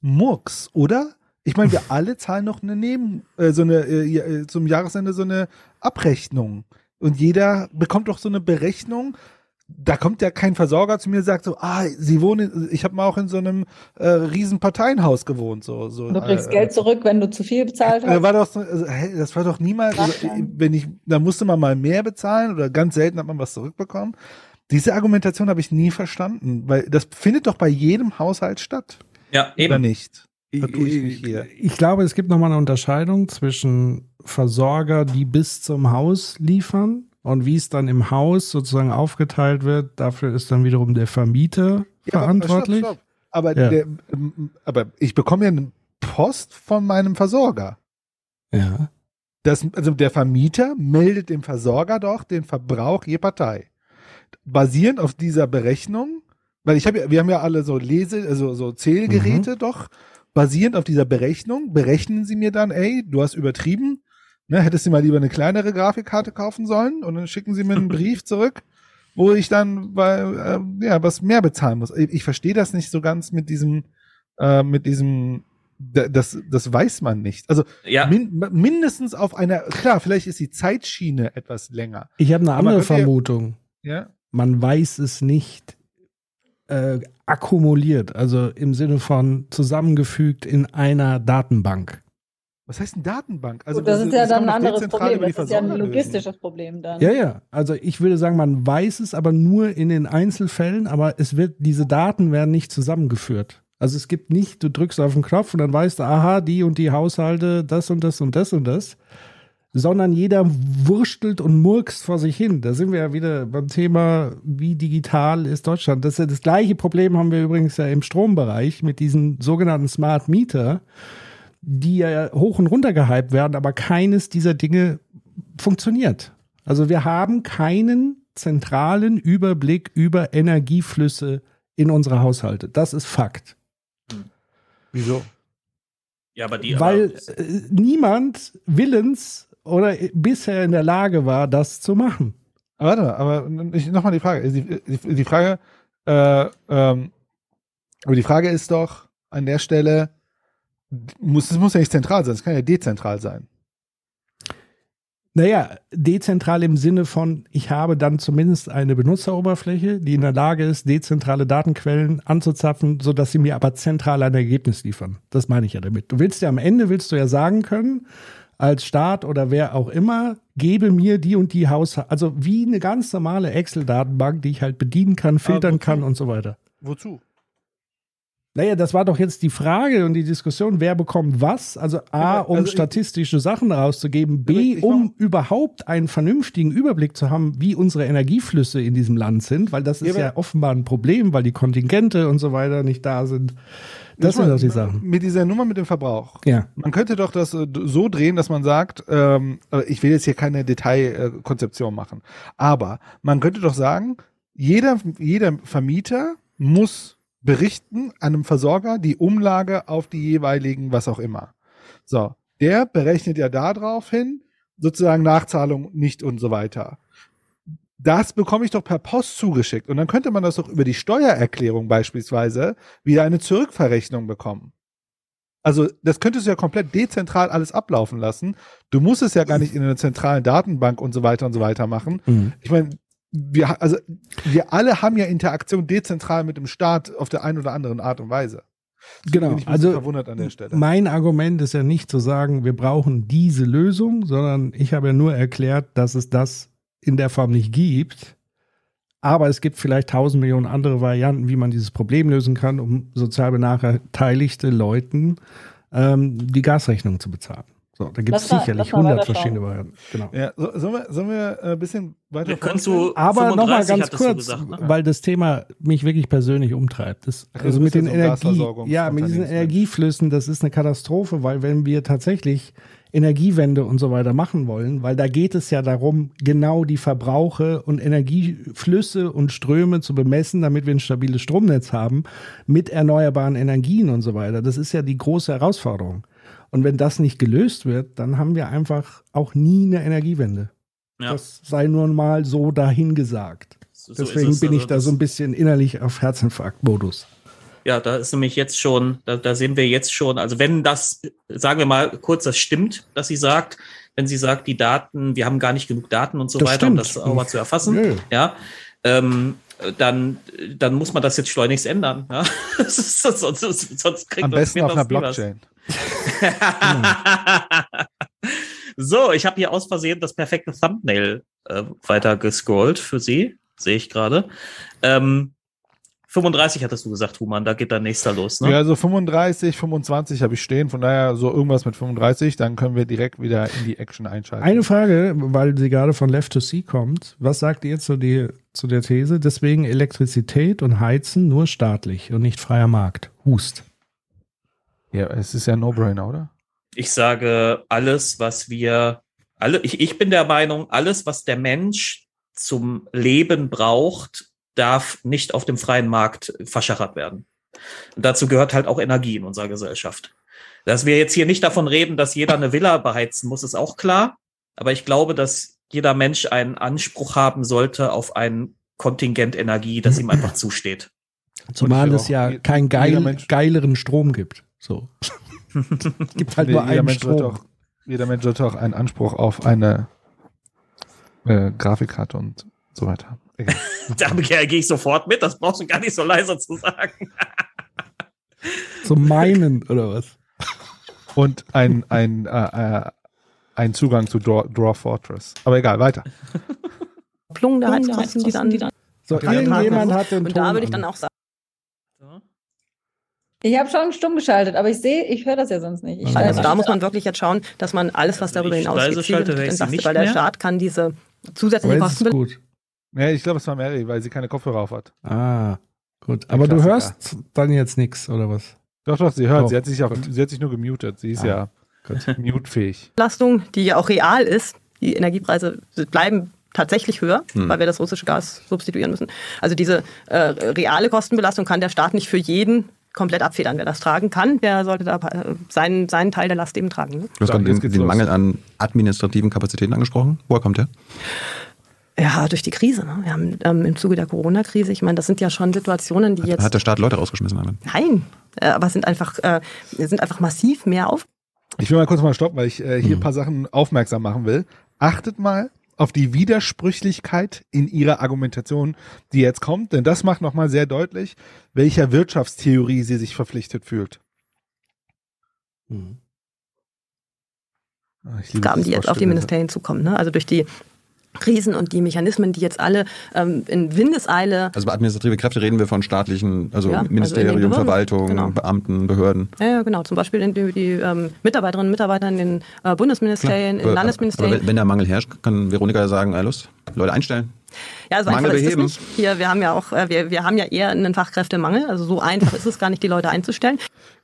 [0.00, 1.14] Murks, oder?
[1.44, 5.12] Ich meine, wir alle zahlen noch eine Neben, äh, so eine, äh, äh, zum Jahresende
[5.12, 5.48] so eine
[5.80, 6.64] Abrechnung.
[6.98, 9.16] Und jeder bekommt doch so eine Berechnung.
[9.68, 12.94] Da kommt ja kein Versorger zu mir und sagt so, ah, sie wohnen, ich habe
[12.94, 13.64] mal auch in so einem
[13.96, 15.64] äh, riesen Parteienhaus gewohnt.
[15.64, 18.22] So, so, du kriegst äh, Geld zurück, wenn du zu viel bezahlt äh, hast.
[18.22, 20.14] war doch also, hä, das war doch niemals, also,
[20.56, 24.16] wenn ich, da musste man mal mehr bezahlen oder ganz selten hat man was zurückbekommen.
[24.70, 28.98] Diese Argumentation habe ich nie verstanden, weil das findet doch bei jedem Haushalt statt.
[29.32, 29.80] Ja, Oder eben.
[29.80, 30.26] nicht?
[30.54, 31.46] Vertue ich mich hier.
[31.58, 37.44] Ich glaube, es gibt nochmal eine Unterscheidung zwischen Versorger, die bis zum Haus liefern und
[37.44, 39.98] wie es dann im Haus sozusagen aufgeteilt wird.
[39.98, 42.78] Dafür ist dann wiederum der Vermieter Ja, aber- verantwortlich.
[42.78, 43.04] stopp, stopp.
[43.32, 43.68] Aber, Ja.
[43.68, 47.78] der, ähm, aber ich bekomme ja eine Post von meinem Versorger.
[48.52, 48.90] Ja.
[49.42, 53.66] Das, also der Vermieter meldet dem Versorger doch den Verbrauch je Partei.
[54.44, 56.22] Basierend auf dieser Berechnung,
[56.64, 59.58] weil ich habe ja, wir haben ja alle so Lese, also so Zählgeräte Mhm.
[59.58, 59.88] doch,
[60.34, 64.02] basierend auf dieser Berechnung, berechnen sie mir dann, ey, du hast übertrieben,
[64.48, 67.76] ne, hättest du mal lieber eine kleinere Grafikkarte kaufen sollen und dann schicken sie mir
[67.76, 68.62] einen Brief zurück,
[69.14, 70.38] wo ich dann weil,
[70.80, 71.96] äh, ja was mehr bezahlen muss.
[71.96, 73.84] Ich, ich verstehe das nicht so ganz mit diesem,
[74.38, 75.44] äh, mit diesem,
[75.78, 77.48] da- das, das weiß man nicht.
[77.50, 78.06] Also Ja.
[78.06, 82.08] min, mindestens auf einer, klar, vielleicht ist die Zeitschiene etwas länger.
[82.18, 83.56] Ich habe eine andere ihr- Vermutung.
[83.82, 84.10] Ja.
[84.32, 85.76] Man weiß es nicht
[86.68, 92.02] äh, akkumuliert, also im Sinne von zusammengefügt in einer Datenbank.
[92.66, 93.62] Was heißt denn Datenbank?
[93.64, 95.20] Also Gut, das ist ja dann ein anderes Problem.
[95.20, 97.00] Das ist ja ein logistisches Problem dann.
[97.00, 97.42] Ja, ja.
[97.52, 101.54] Also ich würde sagen, man weiß es aber nur in den Einzelfällen, aber es wird,
[101.60, 103.62] diese Daten werden nicht zusammengeführt.
[103.78, 106.64] Also es gibt nicht, du drückst auf den Knopf und dann weißt du, aha, die
[106.64, 108.96] und die Haushalte, das und das und das und das,
[109.72, 112.62] sondern jeder wurstelt und murkst vor sich hin.
[112.62, 116.04] Da sind wir ja wieder beim Thema, wie digital ist Deutschland.
[116.04, 120.80] Das, das gleiche Problem haben wir übrigens ja im Strombereich mit diesen sogenannten Smart Meter,
[121.68, 125.00] die ja hoch und runter gehypt werden, aber keines dieser Dinge
[125.60, 126.32] funktioniert.
[126.64, 131.42] Also wir haben keinen zentralen Überblick über Energieflüsse
[131.74, 132.68] in unsere Haushalte.
[132.68, 133.56] Das ist Fakt.
[134.92, 135.22] Wieso?
[136.34, 136.78] Ja, aber die.
[136.78, 142.34] Weil äh, niemand willens oder bisher in der Lage war, das zu machen.
[142.78, 144.50] Aber warte mal, aber ich, noch mal die Frage.
[144.50, 145.58] Die, die, die Frage,
[146.06, 147.10] äh, ähm,
[148.04, 150.10] aber die Frage ist doch an der Stelle,
[151.20, 153.48] muss, es muss ja nicht zentral sein, es kann ja dezentral sein.
[155.34, 160.64] Naja, dezentral im Sinne von, ich habe dann zumindest eine Benutzeroberfläche, die in der Lage
[160.64, 165.18] ist, dezentrale Datenquellen anzuzapfen, sodass sie mir aber zentral ein Ergebnis liefern.
[165.28, 166.10] Das meine ich ja damit.
[166.10, 168.06] Du willst ja am Ende, willst du ja sagen können,
[168.56, 172.78] als Staat oder wer auch immer, gebe mir die und die Haushalte, also wie eine
[172.78, 176.56] ganz normale Excel-Datenbank, die ich halt bedienen kann, filtern kann und so weiter.
[176.80, 177.20] Wozu?
[178.56, 181.76] Naja, das war doch jetzt die Frage und die Diskussion, wer bekommt was.
[181.76, 187.52] Also A, um also statistische Sachen rauszugeben, B, um überhaupt einen vernünftigen Überblick zu haben,
[187.58, 191.34] wie unsere Energieflüsse in diesem Land sind, weil das ist Ja, ja, offenbar ein Problem,
[191.34, 193.54] weil die Kontingente und so weiter nicht da sind.
[194.16, 195.02] Das sind doch die Sachen.
[195.02, 196.40] Mit dieser Nummer mit dem Verbrauch.
[196.46, 196.68] Ja.
[196.76, 200.24] Man könnte doch das äh, so drehen, dass man sagt, ähm, aber ich will jetzt
[200.24, 202.22] hier keine Detailkonzeption machen,
[202.56, 204.16] aber man könnte doch sagen,
[204.54, 211.54] jeder, jeder Vermieter muss berichten einem Versorger die Umlage auf die jeweiligen, was auch immer.
[212.04, 214.42] So, der berechnet ja darauf hin,
[214.78, 216.98] sozusagen Nachzahlung nicht und so weiter.
[217.98, 219.88] Das bekomme ich doch per Post zugeschickt.
[219.88, 224.72] Und dann könnte man das doch über die Steuererklärung beispielsweise wieder eine Zurückverrechnung bekommen.
[225.62, 228.54] Also das könntest du ja komplett dezentral alles ablaufen lassen.
[228.90, 231.58] Du musst es ja gar nicht in einer zentralen Datenbank und so weiter und so
[231.58, 232.22] weiter machen.
[232.26, 232.52] Mhm.
[232.60, 232.90] Ich meine,
[233.32, 233.96] wir, also,
[234.44, 238.20] wir alle haben ja Interaktion dezentral mit dem Staat auf der einen oder anderen Art
[238.20, 238.62] und Weise.
[239.30, 239.56] Genau.
[239.66, 240.76] Also bisschen verwundert an der Stelle.
[240.76, 245.12] mein Argument ist ja nicht zu sagen, wir brauchen diese Lösung, sondern ich habe ja
[245.12, 246.70] nur erklärt, dass es das
[247.00, 248.36] in der Form nicht gibt.
[249.20, 253.10] Aber es gibt vielleicht tausend Millionen andere Varianten, wie man dieses Problem lösen kann, um
[253.14, 255.36] sozial benachteiligte Leuten
[255.92, 257.64] ähm, die Gasrechnung zu bezahlen.
[257.96, 259.34] So, da gibt es sicherlich lass mal hundert weiterschauen.
[259.34, 259.94] verschiedene Varianten.
[260.12, 260.28] Genau.
[260.32, 263.84] Ja, so, sollen wir, sollen wir äh, ein bisschen weiter Wir können zu Aber nochmal
[263.84, 264.78] 35 ganz kurz, gesagt, ne?
[264.82, 267.26] weil das Thema mich wirklich persönlich umtreibt.
[267.26, 269.44] Das, Ach, also mit den Energie, ja, mit diesen.
[269.44, 272.74] Energieflüssen, das ist eine Katastrophe, weil wenn wir tatsächlich
[273.12, 277.80] Energiewende und so weiter machen wollen, weil da geht es ja darum, genau die Verbrauche
[277.80, 282.24] und Energieflüsse und Ströme zu bemessen, damit wir ein stabiles Stromnetz haben
[282.66, 284.60] mit erneuerbaren Energien und so weiter.
[284.60, 286.26] Das ist ja die große Herausforderung.
[286.70, 290.70] Und wenn das nicht gelöst wird, dann haben wir einfach auch nie eine Energiewende.
[291.20, 291.32] Ja.
[291.32, 293.78] Das sei nur mal so dahingesagt.
[293.92, 294.60] So- so Deswegen es.
[294.60, 297.26] bin Also ich da so ein bisschen innerlich auf Herzinfarkt-Modus.
[297.84, 301.22] Ja, da ist nämlich jetzt schon, da, da sehen wir jetzt schon, also wenn das,
[301.48, 303.78] sagen wir mal kurz, das stimmt, dass sie sagt,
[304.16, 306.88] wenn sie sagt, die Daten, wir haben gar nicht genug Daten und so Das weiter,
[306.88, 307.16] um stimmt.
[307.16, 308.16] das auch mal zu erfassen, Nö.
[308.30, 308.56] ja,
[309.04, 309.54] ähm,
[309.98, 310.38] dann,
[310.76, 312.26] dann muss man das jetzt schleunigst ändern.
[312.30, 312.44] Ja?
[312.88, 315.36] Sonst, sonst, sonst kriegt Am das- besten auf einer nie was.
[318.96, 323.56] So, ich habe hier aus Versehen das perfekte Thumbnail äh, weiter gescrollt für Sie.
[323.78, 324.48] sehe ich gerade.
[325.02, 325.52] Ähm,
[326.28, 328.70] 35 hattest du gesagt, Human, da geht dann nächster los, ne?
[328.70, 332.94] Ja, so 35, 25 habe ich stehen, von daher so irgendwas mit 35, dann können
[332.94, 334.64] wir direkt wieder in die Action einschalten.
[334.64, 337.36] Eine Frage, weil sie gerade von Left to Sea kommt.
[337.38, 339.40] Was sagt ihr zu, die, zu der These?
[339.40, 343.30] Deswegen Elektrizität und Heizen nur staatlich und nicht freier Markt.
[343.44, 343.84] Hust.
[345.12, 346.50] Ja, es ist ja ein No-Brainer, oder?
[346.94, 349.22] Ich sage, alles, was wir,
[349.56, 355.54] alle, ich, ich bin der Meinung, alles, was der Mensch zum Leben braucht, darf nicht
[355.54, 357.46] auf dem freien Markt verschachert werden.
[358.14, 360.34] Und dazu gehört halt auch Energie in unserer Gesellschaft.
[360.84, 363.96] Dass wir jetzt hier nicht davon reden, dass jeder eine Villa beheizen muss, ist auch
[363.96, 364.38] klar.
[364.76, 370.18] Aber ich glaube, dass jeder Mensch einen Anspruch haben sollte auf ein Kontingent Energie, das
[370.18, 371.10] ihm einfach zusteht.
[371.74, 374.62] Zumal es ja keinen geil, geileren Strom gibt.
[374.78, 375.08] So.
[375.74, 375.88] es
[376.34, 377.54] gibt halt Nee, nur jeder, einen Mensch sollte Strom.
[377.56, 377.64] auch,
[378.06, 380.08] jeder Mensch sollte auch einen Anspruch auf eine
[381.44, 383.38] äh, Grafikkarte und so weiter.
[383.56, 383.74] Egal.
[384.18, 384.28] Da
[384.64, 387.32] gehe ich sofort mit, das brauchst du gar nicht so leise zu sagen.
[389.04, 390.36] Zum Meinen oder was?
[391.34, 393.10] Und ein, ein, äh, äh,
[393.74, 395.54] ein Zugang zu Draw, Draw Fortress.
[395.64, 396.22] Aber egal, weiter.
[397.52, 398.90] Plung der Heizkosten, die dann, die dann
[399.24, 401.02] So, irgendjemand hat den Und da Ton würde ich an.
[401.02, 401.32] dann auch sagen,
[403.62, 406.20] Ich habe schon stumm geschaltet, aber ich sehe, ich höre das ja sonst nicht.
[406.22, 409.90] Ich also da muss man wirklich jetzt schauen, dass man alles, was darüber hinaus entlastet,
[409.90, 410.30] nicht weil der mehr.
[410.30, 411.14] Staat kann diese
[411.54, 412.60] zusätzlichen Kosten gut.
[413.16, 415.12] Ja, ich glaube, es war Mary, weil sie keine Kopfhörer auf hat.
[415.22, 415.78] Ah,
[416.20, 416.44] gut.
[416.50, 418.76] Aber du hörst dann jetzt nichts, oder was?
[419.04, 419.62] Doch, doch, sie hört.
[419.64, 419.68] Doch.
[419.70, 421.18] Sie, hat sich auch, sie hat sich nur gemutet.
[421.18, 421.68] Sie ist Ah, ja
[422.06, 422.26] Gut.
[422.38, 423.12] mutefähig.
[423.16, 424.76] Belastung, die ja auch real ist.
[425.00, 425.78] Die Energiepreise
[426.10, 427.68] bleiben tatsächlich höher, Hm.
[427.70, 429.28] weil wir das russische Gas substituieren müssen.
[429.62, 433.76] Also diese äh, reale Kostenbelastung kann der Staat nicht für jeden komplett abfedern.
[433.78, 437.18] Wer das tragen kann, der sollte da äh, seinen, seinen Teil der Last eben tragen.
[437.18, 437.28] Ne?
[437.38, 438.06] Du hast gerade den, den.
[438.06, 440.38] Mangel an administrativen Kapazitäten angesprochen.
[440.46, 440.88] Woher kommt der?
[442.18, 443.04] Ja, durch die Krise.
[443.04, 443.18] Ne?
[443.24, 446.44] Wir haben ähm, im Zuge der Corona-Krise, ich meine, das sind ja schon Situationen, die
[446.44, 446.62] jetzt.
[446.62, 447.58] Hat der Staat Leute rausgeschmissen?
[447.58, 447.74] Damit?
[447.92, 448.22] Nein,
[448.60, 449.60] äh, aber es sind einfach, äh,
[449.90, 451.26] sind einfach massiv mehr auf.
[451.78, 453.02] Ich will mal kurz mal stoppen, weil ich äh, Mhm.
[453.02, 454.64] hier ein paar Sachen aufmerksam machen will.
[454.98, 458.96] Achtet mal auf die Widersprüchlichkeit in ihrer Argumentation,
[459.32, 461.36] die jetzt kommt, denn das macht nochmal sehr deutlich,
[461.72, 464.20] welcher Wirtschaftstheorie sie sich verpflichtet fühlt.
[465.88, 466.18] Hm.
[468.24, 469.26] Ah, ich liebe Gaben, das die jetzt auf die.
[469.26, 470.02] Ministerien zukommen.
[470.02, 470.16] Ne?
[470.16, 470.66] Also durch die
[471.38, 475.78] Krisen und die Mechanismen, die jetzt alle ähm, in Windeseile Also bei administrative Kräfte reden
[475.78, 478.48] wir von staatlichen, also Ja, also in Ministerium, Behörden, Verwaltung, genau.
[478.50, 479.48] Beamten, Behörden.
[479.60, 480.02] Ja, ja, genau.
[480.02, 483.86] Zum Beispiel in die, die ähm, Mitarbeiterinnen und Mitarbeiter in den äh, Bundesministerien, in den
[483.86, 484.54] Aber- Landesministerien.
[484.54, 487.52] Aber wenn, der Mangel herrscht, kann Veronika ja sagen, äh, Lust, Leute einstellen.
[488.10, 488.82] ja, so Mangel einfach ist es beheben.
[488.82, 489.00] nicht.
[489.16, 491.86] Hier, wir haben ja auch, äh, wir, wir haben ja eher einen Fachkräftemangel.
[491.88, 493.78] Also so einfach ist es gar nicht, die Leute einzustellen.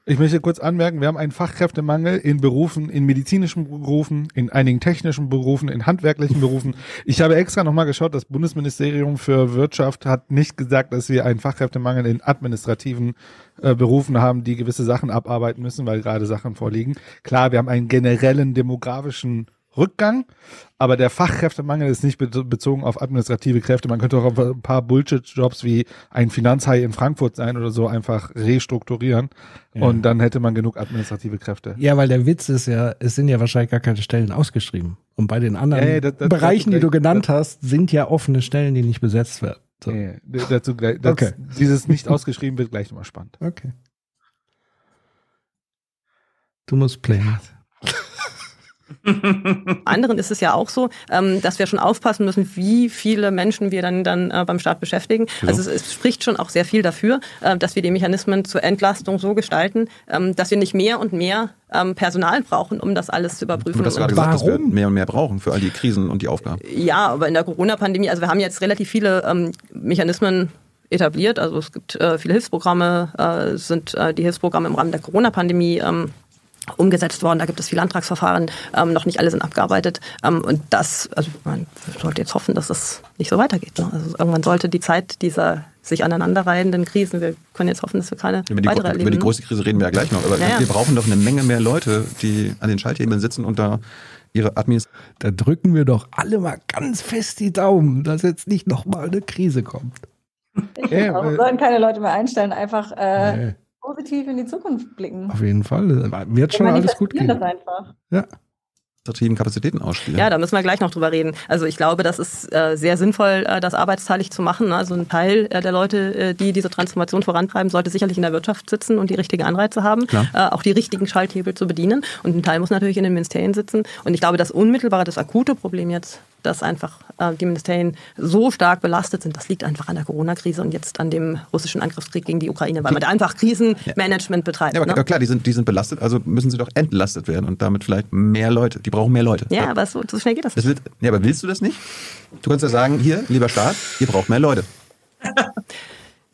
[0.05, 4.81] Ich möchte kurz anmerken, wir haben einen Fachkräftemangel in Berufen, in medizinischen Berufen, in einigen
[4.81, 6.75] technischen Berufen, in handwerklichen Berufen.
[7.05, 11.39] Ich habe extra nochmal geschaut, das Bundesministerium für Wirtschaft hat nicht gesagt, dass wir einen
[11.39, 13.15] Fachkräftemangel in administrativen
[13.63, 16.97] äh, Berufen haben, die gewisse Sachen abarbeiten müssen, weil gerade Sachen vorliegen.
[17.23, 19.47] Klar, wir haben einen generellen demografischen
[19.77, 20.27] Rückgang,
[20.79, 23.89] aber der Fachkräftemangel ist nicht be bezogen auf administrative Kräfte.
[23.89, 27.87] Man könnte auch auf ein paar Bullshit-Jobs wie ein Finanzhai in Frankfurt sein oder so
[27.87, 29.31] einfach restrukturieren
[29.75, 31.75] und dann hätte man genug administrative Kräfte.
[31.79, 34.97] Ja, weil der Witz ist ja, es sind ja wahrscheinlich gar keine Stellen ausgeschrieben.
[35.15, 37.93] Und bei den anderen Ja, ja, das- das- Bereichen, das- die du genannt hast, sind
[37.93, 39.61] ja offene Stellen, die nicht besetzt werden.
[39.83, 39.91] So.
[39.91, 40.19] Nee,
[40.49, 41.33] dazu gleich, Okay.
[41.59, 43.37] Dieses nicht ausgeschrieben wird gleich nochmal spannend.
[43.41, 43.73] Okay.
[46.67, 47.39] Du musst playen.
[49.85, 53.71] Anderen ist es ja auch so, ähm, dass wir schon aufpassen müssen, wie viele Menschen
[53.71, 55.27] wir dann, dann äh, beim Staat beschäftigen.
[55.47, 58.63] Also es, es spricht schon auch sehr viel dafür, äh, dass wir die Mechanismen zur
[58.63, 63.11] Entlastung so gestalten, ähm, dass wir nicht mehr und mehr ähm, Personal brauchen, um das
[63.11, 63.79] alles zu überprüfen.
[63.81, 64.71] Du hast gerade Und- gesagt, dass wir Warum?
[64.71, 66.61] mehr und mehr brauchen für all die Krisen und die Aufgaben.
[66.75, 70.51] Ja, aber in der Corona-Pandemie, also wir haben jetzt relativ viele ähm, Mechanismen
[70.91, 71.39] etabliert.
[71.39, 73.13] Also es gibt äh, viele Hilfsprogramme,
[73.55, 76.11] äh, sind äh, die Hilfsprogramme im Rahmen der Corona-Pandemie ähm,
[76.77, 77.39] umgesetzt worden.
[77.39, 80.01] Da gibt es viele Antragsverfahren, ähm, noch nicht alle sind abgearbeitet.
[80.25, 81.67] Ähm, und das, also man
[82.01, 83.79] sollte jetzt hoffen, dass das nicht so weitergeht.
[83.79, 83.89] Ne?
[83.93, 88.17] Also irgendwann sollte die Zeit dieser sich aneinanderreihenden Krisen, wir können jetzt hoffen, dass wir
[88.19, 89.03] keine Über die, weitere erleben.
[89.03, 90.25] über die große Krise reden wir ja gleich noch.
[90.25, 90.61] Aber Ja, ja.
[90.61, 93.81] wir brauchen doch eine Menge mehr Leute, die an den Schalthebeln sitzen und da
[94.33, 95.03] ihre Administration.
[95.19, 99.21] Da drücken wir doch alle mal ganz fest die Daumen, dass jetzt nicht nochmal eine
[99.23, 99.97] Krise kommt.
[100.89, 102.53] Ja, Warum weil- sollen keine Leute mehr einstellen?
[102.53, 105.31] Einfach äh, Nee, positiv in die Zukunft blicken.
[105.31, 105.89] auf jeden Fall.
[106.29, 107.29] Wird schon Wir alles gut gehen.
[107.29, 107.95] das einfach.
[108.11, 108.25] Ja.
[109.05, 110.19] administrativen Kapazitäten ausspielen.
[110.21, 111.35] Ja, da müssen wir gleich noch drüber reden.
[111.49, 114.69] Also ich glaube, das ist äh, sehr sinnvoll, äh, das arbeitsteilig zu machen.
[114.69, 114.77] ne?
[114.77, 118.33] Also ein Teil äh, der Leute, äh, die diese Transformation vorantreiben, sollte sicherlich in der
[118.33, 122.05] Wirtschaft sitzen und die richtige Anreize haben, äh, auch die richtigen Schalthebel zu bedienen.
[122.23, 123.83] Und ein Teil muss natürlich in den Ministerien sitzen.
[124.05, 128.51] Und ich glaube, das unmittelbare, das akute Problem jetzt dass einfach äh, die Ministerien so
[128.51, 129.37] stark belastet sind.
[129.37, 132.83] Das liegt einfach an der Corona-Krise und jetzt an dem russischen Angriffskrieg gegen die Ukraine,
[132.85, 134.75] weil man da einfach Krisenmanagement betreibt.
[134.75, 135.05] Ja, aber ne?
[135.05, 138.13] klar, die sind, die sind belastet, also müssen sie doch entlastet werden und damit vielleicht
[138.13, 138.81] mehr Leute.
[138.81, 139.47] Die brauchen mehr Leute.
[139.51, 140.85] ja aber so, so schnell geht das Das nicht.
[140.85, 141.77] wird, ja, aber willst du das nicht?
[142.43, 144.65] Du kannst ja sagen, hier, lieber Staat, ihr braucht mehr Leute.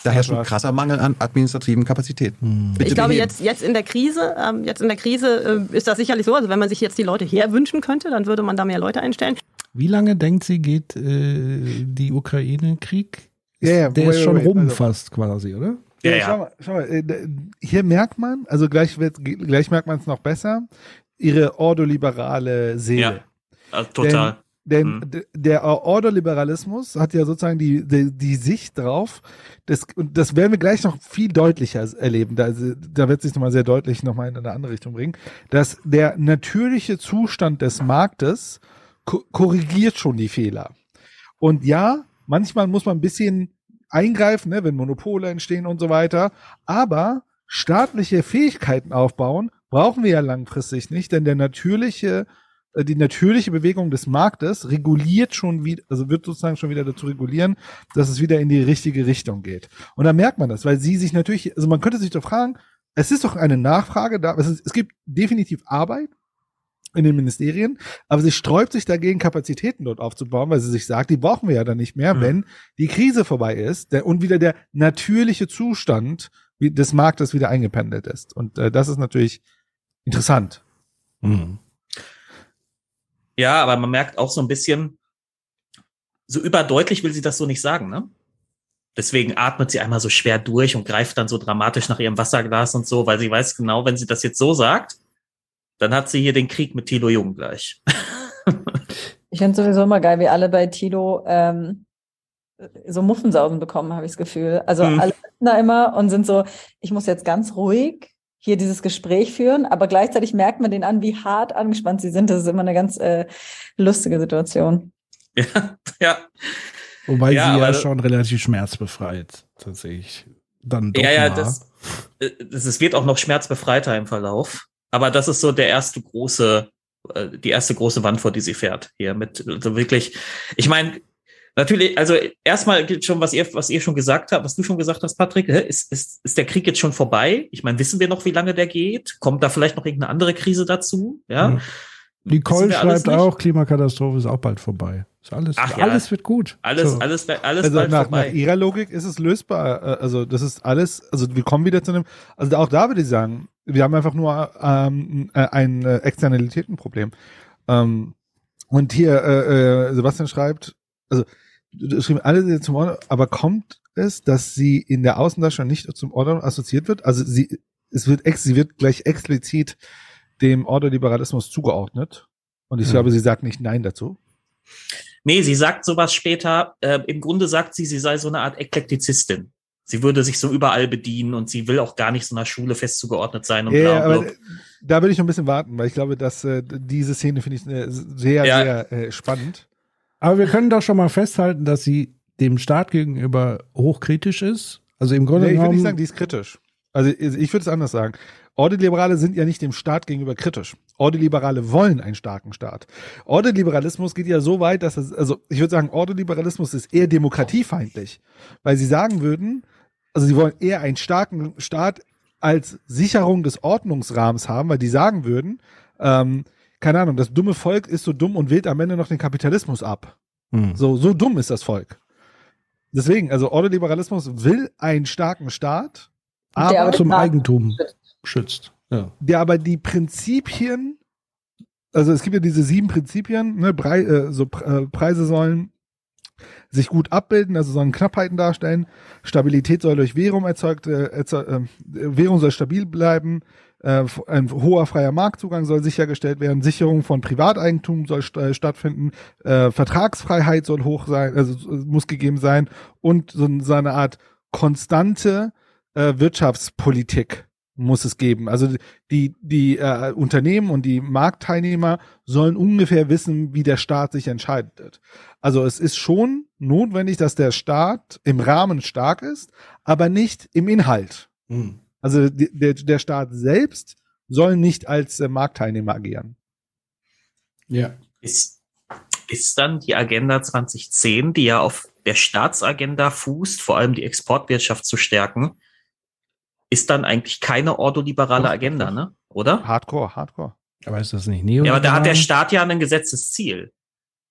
[0.05, 2.75] Da herrscht ein krasser Mangel an administrativen Kapazitäten.
[2.79, 3.25] Bitte Ich glaube, beheben.
[3.29, 6.37] jetzt, jetzt in der Krise, ähm, jetzt in der Krise äh, ist das sicherlich so.
[6.37, 9.01] Also wenn man sich jetzt die Leute herwünschen könnte, dann würde man da mehr Leute
[9.01, 9.37] einstellen.
[9.79, 13.31] Wie lange denkt sie, geht äh, die Ukraine-Krieg?
[13.61, 15.77] Ja, ja, Der wait, ist schon wait, rum also- fast quasi, oder?
[16.03, 16.25] Ja, Ja, ja.
[16.27, 17.29] Schau mal, schau mal äh,
[17.61, 20.63] hier merkt man, also gleich, wird, gleich merkt man es noch besser,
[21.19, 23.01] ihre ordoliberale Seele.
[23.01, 23.21] Ja,
[23.73, 24.37] also total.
[24.65, 25.11] Denn Mhm.
[25.11, 29.23] d- der Ordoliberalismus hat ja sozusagen die, die, die Sicht drauf,
[29.67, 33.51] das, und das werden wir gleich noch viel deutlicher erleben, da, da wird sich nochmal
[33.53, 35.15] sehr deutlich nochmal in eine andere Richtung bringen,
[35.51, 38.61] dass der natürliche Zustand des Marktes
[39.09, 40.75] ko korrigiert schon die Fehler.
[41.39, 43.55] Und ja, manchmal muss man ein bisschen
[43.89, 46.31] eingreifen, ne, wenn Monopole entstehen und so weiter,
[46.67, 52.27] aber staatliche Fähigkeiten aufbauen brauchen wir ja langfristig nicht, denn der natürliche
[52.75, 57.07] äh, die natürliche Bewegung des Marktes reguliert schon wieder, also wird sozusagen schon wieder dazu
[57.07, 57.57] regulieren,
[57.95, 59.71] dass es wieder in die richtige Richtung geht.
[59.97, 62.59] Und da merkt man das, weil sie sich natürlich, also man könnte sich doch fragen,
[62.95, 66.11] es ist doch eine Nachfrage da, es, ist, es gibt definitiv Arbeit
[66.95, 67.79] in den Ministerien,
[68.09, 71.57] aber sie sträubt sich dagegen, Kapazitäten dort aufzubauen, weil sie sich sagt, die brauchen wir
[71.57, 72.21] ja dann nicht mehr, Mhm.
[72.21, 72.45] wenn
[72.79, 76.31] die Krise vorbei ist der, und wieder der natürliche Zustand
[76.61, 78.35] des Marktes wieder eingependelt ist.
[78.35, 79.43] Und äh, das ist natürlich
[80.05, 80.65] interessant.
[81.21, 81.59] Mhm.
[83.37, 84.99] Ja, aber man merkt auch so ein bisschen,
[86.27, 88.09] so überdeutlich will sie das so nicht sagen, ne?
[88.97, 92.75] Deswegen atmet sie einmal so schwer durch und greift dann so dramatisch nach ihrem Wasserglas
[92.75, 94.97] und so, weil sie weiß genau, wenn sie das jetzt so sagt,
[95.79, 97.81] dann hat sie hier den Krieg mit Thilo Jung gleich.
[99.31, 101.85] Ich finde sowieso immer geil, wie alle bei Tilo ähm,
[102.87, 104.63] so Muffensausen bekommen, habe ich das Gefühl.
[104.67, 105.01] Also Mhm.
[105.01, 106.45] alle sitzen da immer und sind so,
[106.81, 111.03] ich muss jetzt ganz ruhig hier dieses Gespräch führen, aber gleichzeitig merkt man denen an,
[111.03, 112.31] wie hart angespannt sie sind.
[112.31, 113.27] Das ist immer eine ganz äh,
[113.77, 114.93] lustige Situation.
[115.37, 115.45] Ja,
[116.01, 116.19] ja.
[117.07, 120.27] Wobei Ja, sie ja schon relativ schmerzbefreit tatsächlich
[120.63, 121.37] dann doch ja, ja, war.
[121.37, 121.69] das,
[122.19, 124.69] äh, das, es wird auch noch schmerzbefreiter im Verlauf.
[124.91, 126.69] Aber das ist so der erste große,
[127.15, 128.91] äh, die erste große Wand, vor die sie fährt.
[128.99, 130.17] Hier mit, also wirklich,
[130.57, 131.01] ich meine,
[131.57, 132.15] natürlich, also
[132.45, 135.17] erstmal gilt schon, was ihr, was ihr schon gesagt habt, was du schon gesagt hast,
[135.17, 137.49] Patrick, hä, ist, ist, ist der Krieg jetzt schon vorbei?
[137.51, 139.19] Ich meine, wissen wir noch, wie lange der geht?
[139.21, 141.21] Kommt da vielleicht noch irgendeine andere Krise dazu?
[141.29, 141.49] Ja.
[141.49, 141.61] Mhm.
[142.25, 143.17] Nicole schreibt nicht?
[143.17, 145.07] auch, Klimakatastrophe ist auch bald vorbei.
[145.23, 145.85] Ist alles, Ach ja.
[145.85, 146.59] alles wird gut.
[146.63, 146.99] Alles, So.
[146.99, 148.29] alles, alles also bald nach, vorbei.
[148.29, 149.83] nach ihrer Logik ist es lösbar.
[149.83, 152.05] Äh, Also das ist alles, also wir kommen wieder zu einem,
[152.37, 157.13] also auch da würde ich sagen, wir haben einfach nur ähm, äh, ein äh, Externalitätenproblem.
[157.69, 158.15] Ähm,
[158.69, 160.75] und hier, äh, äh, Sebastian schreibt,
[161.11, 161.25] also
[162.01, 166.43] schrieben alle zum Order, aber kommt es, dass sie in der Außendarstellung nicht zum Order
[166.45, 167.05] assoziiert wird?
[167.05, 167.61] Also sie,
[167.91, 169.77] es wird ex, sie wird gleich explizit
[170.41, 172.29] dem Ordoliberalismus zugeordnet.
[172.69, 172.93] Und ich Mhm.
[172.93, 174.19] glaube, sie sagt nicht Nein dazu.
[175.25, 176.77] Nee, sie sagt sowas später.
[176.81, 179.53] Äh, Im Grunde sagt sie, sie sei so eine Art Eklektizistin.
[179.91, 182.75] Sie würde sich so überall bedienen und sie will auch gar nicht so einer Schule
[182.75, 184.33] fest zugeordnet sein und Ja, bla ja, und aber blub.
[184.33, 184.37] äh,
[184.83, 187.57] da würde ich noch ein bisschen warten, weil ich glaube, dass äh, diese Szene finde
[187.57, 188.63] ich äh, sehr, Ja.
[188.63, 189.67] sehr äh, spannend.
[190.21, 194.83] Aber wir können doch schon mal festhalten, dass sie dem Staat gegenüber hochkritisch ist.
[194.99, 196.59] Also im Grunde Nee, ich würde nicht genommen, sagen, die ist kritisch.
[196.93, 198.13] Also ich würde es anders sagen.
[198.57, 200.77] Ordoliberale sind ja nicht dem Staat gegenüber kritisch.
[200.99, 202.89] Ordoliberale wollen einen starken Staat.
[203.25, 208.21] Ordoliberalismus geht ja so weit, dass es, also ich würde sagen, Ordoliberalismus ist eher demokratiefeindlich,
[208.65, 209.63] weil sie sagen würden,
[210.15, 212.01] also sie wollen eher einen starken Staat
[212.41, 215.61] als Sicherung des Ordnungsrahmens haben, weil die sagen würden,
[215.99, 216.45] ähm,
[216.81, 219.83] keine Ahnung, das dumme Volk ist so dumm und wählt am Ende noch den Kapitalismus
[219.83, 220.17] ab.
[220.53, 220.77] Hm.
[220.77, 221.99] So, so dumm ist das Volk.
[222.93, 226.11] Deswegen, also Ordoliberalismus will einen starken Staat,
[226.57, 227.77] Der aber, aber- zum Eigentum
[228.25, 228.73] schützt.
[228.91, 229.13] Ja.
[229.21, 230.97] der aber die Prinzipien,
[231.93, 235.71] also es gibt ja diese sieben Prinzipien, ne, Brei, äh, so Pre- äh, Preise sollen
[236.71, 238.87] sich gut abbilden, also sollen Knappheiten darstellen,
[239.23, 243.41] Stabilität soll durch Währung erzeugt, äh, erzeugt äh, Währung soll stabil bleiben,
[243.81, 249.13] äh, ein hoher freier Marktzugang soll sichergestellt werden, Sicherung von Privateigentum soll st äh, stattfinden,
[249.45, 252.69] äh, Vertragsfreiheit soll hoch sein, also äh, muss gegeben sein.
[253.01, 254.19] Und so, so eine Art
[254.51, 255.53] konstante
[255.95, 257.48] äh, Wirtschaftspolitik
[257.79, 258.49] muss es geben.
[258.49, 258.75] Also
[259.11, 265.01] die, die äh, Unternehmen und die Marktteilnehmer sollen ungefähr wissen, wie der Staat sich entscheidet.
[265.41, 269.53] Also es ist schon notwendig, dass der Staat im Rahmen stark ist,
[269.85, 271.31] aber nicht im Inhalt.
[271.49, 271.81] Hm.
[272.01, 273.97] Also die, der, der Staat selbst
[274.29, 276.37] soll nicht als äh, Marktteilnehmer agieren.
[277.69, 277.97] Ja.
[278.21, 278.63] Ist,
[279.29, 284.85] ist dann die Agenda 2010, die ja auf der Staatsagenda fußt, vor allem die Exportwirtschaft
[284.85, 285.59] zu stärken,
[286.71, 289.15] ist dann eigentlich keine ordoliberale Agenda, ne?
[289.29, 289.63] Oder?
[289.65, 290.55] Hardcore, Hardcore.
[290.87, 291.77] Aber ist das nicht Ja, neoliberal?
[291.77, 293.73] aber da hat der Staat ja ein Gesetzesziel.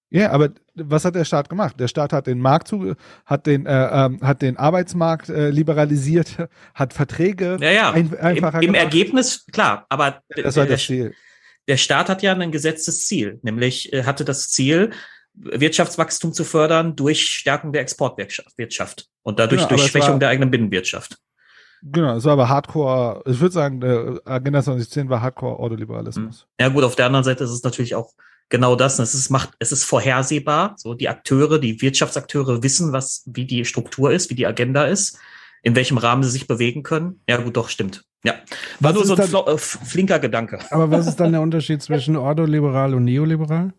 [0.10, 1.78] Ja, aber was hat der Staat gemacht?
[1.80, 6.38] Der Staat hat den Markt zu, hat den, äh, ähm, hat den Arbeitsmarkt äh, liberalisiert,
[6.74, 7.92] hat Verträge Ja, ja.
[7.92, 8.84] ein, Im, einfacher Im gemacht.
[8.84, 11.14] Ergebnis, klar, aber Das war der, das Ziel.
[11.68, 14.92] der Staat hat ja ein Gesetzesziel, nämlich äh, hatte das Ziel,
[15.34, 20.30] Wirtschaftswachstum zu fördern durch Stärkung der Exportwirtschaft Wirtschaft und dadurch aber durch Schwächung war- der
[20.30, 21.18] eigenen Binnenwirtschaft.
[21.84, 26.48] Genau, es war aber Hardcore, ich würde sagen, Agenda 2010 war Hardcore Ordoliberalismus.
[26.60, 28.14] Ja gut, auf der anderen Seite ist es natürlich auch
[28.50, 29.00] genau das.
[29.00, 30.74] Es ist, macht, es ist vorhersehbar.
[30.78, 35.20] So die Akteure, die Wirtschaftsakteure wissen, was, wie die Struktur ist, wie die Agenda ist,
[35.64, 37.22] in welchem Rahmen sie sich bewegen können.
[37.28, 38.04] Ja gut, doch, stimmt.
[38.24, 38.34] Ja.
[38.80, 40.60] War Was nur so ein dann- äh, flinker Gedanke.
[40.72, 43.74] Aber was ist dann der Unterschied zwischen ordoliberal und neoliberal?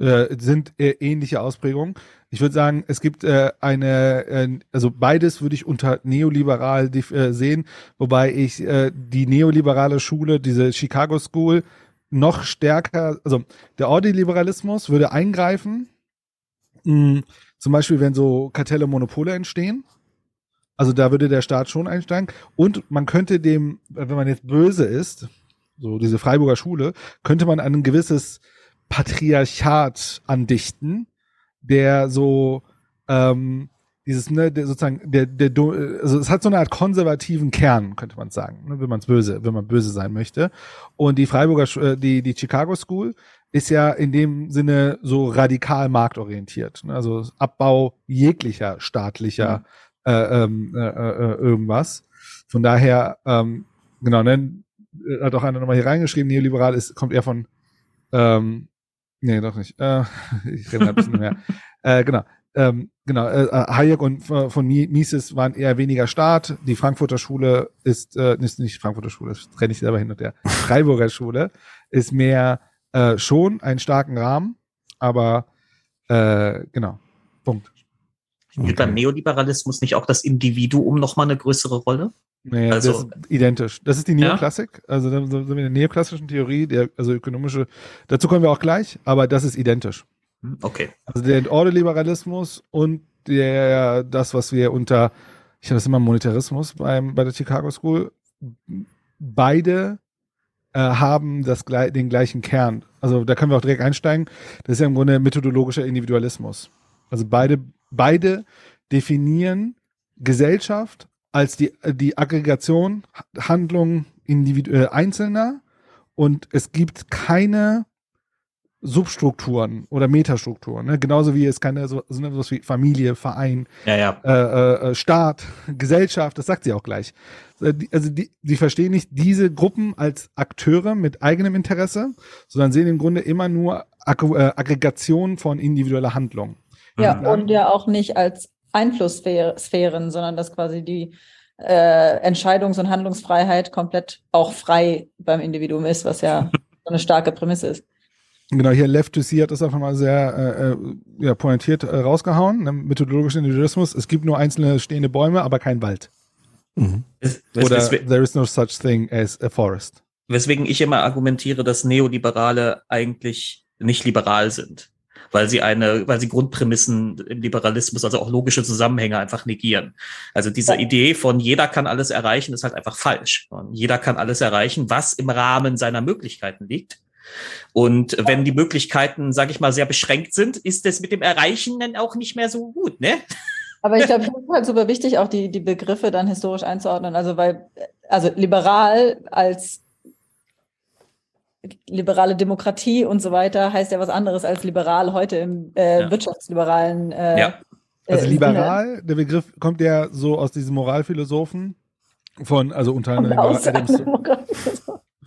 [0.00, 1.92] Äh, sind äh, ähnliche Ausprägungen.
[2.30, 7.32] Ich würde sagen, es gibt äh, eine, äh, also beides würde ich unter neoliberal äh,
[7.32, 7.66] sehen,
[7.98, 11.64] wobei ich äh, die neoliberale Schule, diese Chicago School,
[12.08, 13.44] noch stärker, also
[13.78, 15.90] der Ordoliberalismus würde eingreifen,
[16.84, 17.20] mh,
[17.58, 19.84] zum Beispiel, wenn so Kartelle, Monopole entstehen.
[20.78, 22.28] Also da würde der Staat schon einsteigen.
[22.56, 25.28] Und man könnte dem, wenn man jetzt böse ist,
[25.76, 28.40] so diese Freiburger Schule, könnte man ein gewisses
[28.90, 31.06] Patriarchat andichten,
[31.62, 32.62] der so
[33.08, 33.70] ähm,
[34.06, 35.50] dieses, ne, der sozusagen, der, der,
[36.02, 39.06] also es hat so eine Art konservativen Kern, könnte man sagen, ne, wenn man es
[39.06, 40.50] böse, wenn man böse sein möchte.
[40.96, 43.14] Und die Freiburger, äh, die, die Chicago School
[43.52, 46.82] ist ja in dem Sinne so radikal marktorientiert.
[46.84, 46.94] Ne?
[46.94, 49.64] Also Abbau jeglicher staatlicher
[50.04, 52.04] äh, ähm, äh, äh, irgendwas.
[52.48, 53.66] Von daher, ähm,
[54.02, 54.64] genau, ne,
[55.22, 57.46] hat auch einer nochmal hier reingeschrieben, neoliberal ist, kommt eher von,
[58.12, 58.69] ähm,
[59.20, 59.78] nee, doch nicht.
[59.80, 60.02] Äh,
[60.52, 61.36] ich rede ein bisschen mehr.
[61.82, 62.24] Äh, genau.
[62.52, 66.58] Ähm, genau, äh, äh, Hayek und äh, von Mi- Mises waren eher weniger Staat.
[66.66, 70.20] Die Frankfurter Schule ist, äh, ist nicht Frankfurter Schule, das trenne ich selber hin und
[70.20, 70.34] her.
[70.44, 71.52] Freiburger Schule
[71.90, 72.60] ist mehr
[72.92, 74.56] äh, schon einen starken Rahmen,
[74.98, 75.46] aber
[76.08, 76.98] äh, genau.
[77.44, 77.70] Punkt.
[78.48, 82.12] Spielt beim Neoliberalismus nicht auch das Individuum nochmal eine größere Rolle?
[82.42, 83.80] Nee, Also- das ist identisch.
[83.84, 84.28] Das ist die Ja?
[84.28, 84.82] Neoklassik.
[84.88, 87.66] Also da sind wir in der neoklassischen Theorie, der, also ökonomische,
[88.08, 90.04] dazu kommen wir auch gleich, aber das ist identisch.
[90.42, 90.90] Hm, Okay.
[91.04, 95.12] Also der Ordoliberalismus und der, das, was wir unter,
[95.60, 98.10] ich habe das immer Monetarismus beim, bei der Chicago School,
[99.18, 99.98] beide
[100.72, 102.84] äh, haben das, den gleichen Kern.
[103.00, 104.26] Also da können wir auch direkt einsteigen.
[104.64, 106.70] Das ist ja im Grunde methodologischer Individualismus.
[107.10, 107.58] Also beide,
[107.90, 108.44] beide
[108.92, 109.76] definieren
[110.16, 113.04] Gesellschaft als die, die Aggregation
[113.38, 115.60] Handlungen individu äh, Einzelner
[116.14, 117.86] und es gibt keine
[118.82, 120.86] Substrukturen oder Metastrukturen.
[120.86, 120.98] Ne?
[120.98, 124.20] Genauso wie es keine so, so was wie Familie, Verein, Ja, ja.
[124.24, 124.30] äh,
[124.86, 125.44] äh, äh, Staat,
[125.78, 127.12] Gesellschaft, das sagt sie auch gleich.
[127.60, 132.14] Äh, die- Also die, sie verstehen nicht diese Gruppen als Akteure mit eigenem Interesse,
[132.48, 136.56] sondern sehen im Grunde immer nur Ag äh, Aggregationen von individueller Handlung.
[136.98, 137.26] Ja, Mhm.
[137.26, 141.14] und ja auch nicht als Einflusssphären, sondern dass quasi die
[141.58, 146.50] äh, Entscheidungs- und Handlungsfreiheit komplett auch frei beim Individuum ist, was ja
[146.84, 147.84] so eine starke Prämisse ist.
[148.52, 150.76] Genau, hier Left to See hat das einfach mal sehr äh, äh,
[151.26, 152.64] ja, pointiert äh, rausgehauen.
[152.64, 152.72] Ne?
[152.72, 153.94] Methodologischer Individualismus.
[153.94, 156.10] Es gibt nur einzelne stehende Bäume, aber kein Wald.
[156.74, 160.02] Wes- wes- Oder wes- there is no such thing as a forest.
[160.28, 164.89] weswegen ich immer argumentiere, dass Neoliberale eigentlich nicht liberal sind.
[165.32, 169.94] Weil sie eine, weil sie Grundprämissen im Liberalismus, also auch logische Zusammenhänge einfach negieren.
[170.34, 173.46] Also diese Idee von jeder kann alles erreichen, ist halt einfach falsch.
[173.50, 176.98] Und jeder kann alles erreichen, was im Rahmen seiner Möglichkeiten liegt.
[177.72, 181.78] Und wenn die Möglichkeiten, sage ich mal, sehr beschränkt sind, ist es mit dem Erreichen
[181.78, 183.18] dann auch nicht mehr so gut, ne?
[183.82, 187.16] Aber ich glaube, es ist halt super wichtig, auch die, die Begriffe dann historisch einzuordnen.
[187.16, 187.66] Also, weil,
[188.08, 189.82] also liberal als
[191.88, 196.10] liberale Demokratie und so weiter heißt ja was anderes als liberal heute im äh, Ja.
[196.10, 197.12] wirtschaftsliberalen.
[197.12, 197.48] Äh, Ja.
[198.06, 198.32] äh, Also Sinne.
[198.32, 201.76] liberal, der Begriff kommt ja so aus diesem Moralphilosophen
[202.42, 203.98] von, also unter anderem aus Adam einer Smith.
[203.98, 204.54] Demokratie.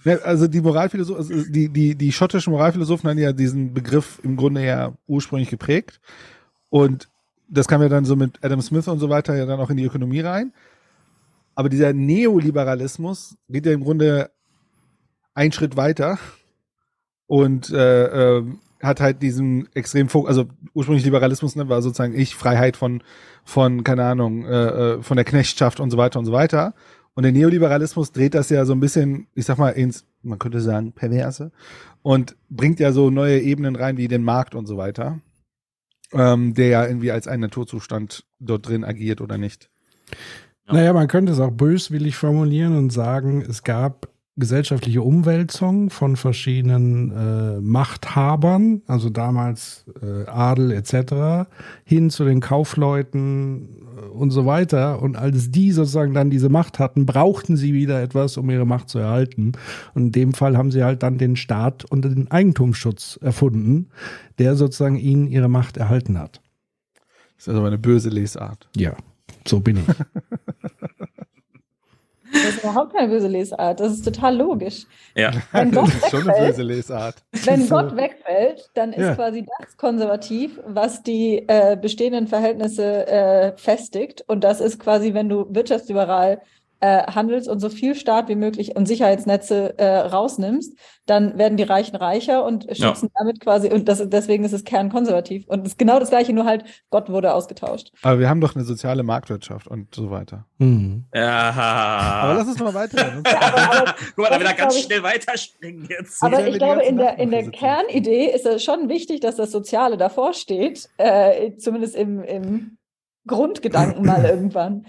[0.06, 4.36] Ja, also die Moralphilosophen, also die, die, die schottischen Moralphilosophen haben ja diesen Begriff im
[4.36, 6.02] Grunde ja ursprünglich geprägt.
[6.70, 7.10] Und
[7.48, 9.78] das kam ja dann so mit Adam Smith und so weiter ja dann auch in
[9.78, 10.52] die Ökonomie rein.
[11.56, 14.32] Aber dieser Neoliberalismus geht ja im Grunde
[15.34, 16.18] einen Schritt weiter
[17.28, 18.46] und äh, äh,
[18.82, 23.02] hat halt diesen extremen Fokus, also ursprünglich Liberalismus ne, war sozusagen ich, Freiheit von,
[23.44, 26.74] von keine Ahnung, äh, äh, von der Knechtschaft und so weiter und so weiter.
[27.16, 30.60] Und der Neoliberalismus dreht das ja so ein bisschen, ich sag mal, ins, man könnte
[30.62, 31.52] sagen, perverse.
[32.02, 35.22] und bringt ja so neue Ebenen rein wie den Markt und so weiter,
[36.12, 39.70] ähm, der ja irgendwie als ein Naturzustand dort drin agiert oder nicht.
[40.66, 47.12] Naja, man könnte es auch böswillig formulieren und sagen, es gab gesellschaftliche Umwälzung von verschiedenen
[47.12, 51.48] äh, Machthabern, also damals äh, Adel etc.,
[51.84, 55.02] hin zu den Kaufleuten äh, und so weiter.
[55.04, 58.90] Und als die sozusagen dann diese Macht hatten, brauchten sie wieder etwas, um ihre Macht
[58.90, 59.52] zu erhalten.
[59.94, 63.90] Und in dem Fall haben sie halt dann den Staat und den Eigentumsschutz erfunden,
[64.40, 66.42] der sozusagen ihnen ihre Macht erhalten hat.
[67.36, 68.68] Das ist also eine böse Lesart.
[68.76, 68.96] Ja,
[69.46, 69.84] so bin ich.
[72.34, 73.80] Das ist überhaupt keine böse Lesart.
[73.80, 74.86] Das ist total logisch.
[75.16, 75.32] Ja.
[75.52, 77.16] Wenn Das Gott ist schon eine wegfällt, böse Lesart.
[77.46, 79.16] wenn Gott wegfällt, dann ist Ja.
[79.16, 84.24] quasi das konservativ, was die äh, bestehenden Verhältnisse äh, festigt.
[84.28, 86.42] Und das ist quasi, wenn du wirtschaftsliberal
[86.84, 91.64] äh, handelst und so viel Staat wie möglich und Sicherheitsnetze äh, rausnimmst, dann werden die
[91.64, 95.48] Reichen reicher und schützen damit quasi, und das, deswegen ist es kernkonservativ.
[95.48, 97.94] Und es ist genau das Gleiche, nur halt Gott wurde ausgetauscht.
[98.02, 100.46] Aber wir haben doch eine soziale Marktwirtschaft und so weiter.
[100.58, 101.06] Mhm.
[101.14, 101.52] Ja.
[101.52, 103.14] Aber lass uns mal weiter.
[104.16, 106.22] Guck mal, da will er ganz ich- schnell weiterspringen jetzt.
[106.22, 107.50] Aber ich glaube, in der, in der.
[107.50, 112.78] Kernidee ist es schon wichtig, dass das Soziale davor steht, äh, zumindest im, im
[113.26, 114.86] Grundgedanken mal irgendwann.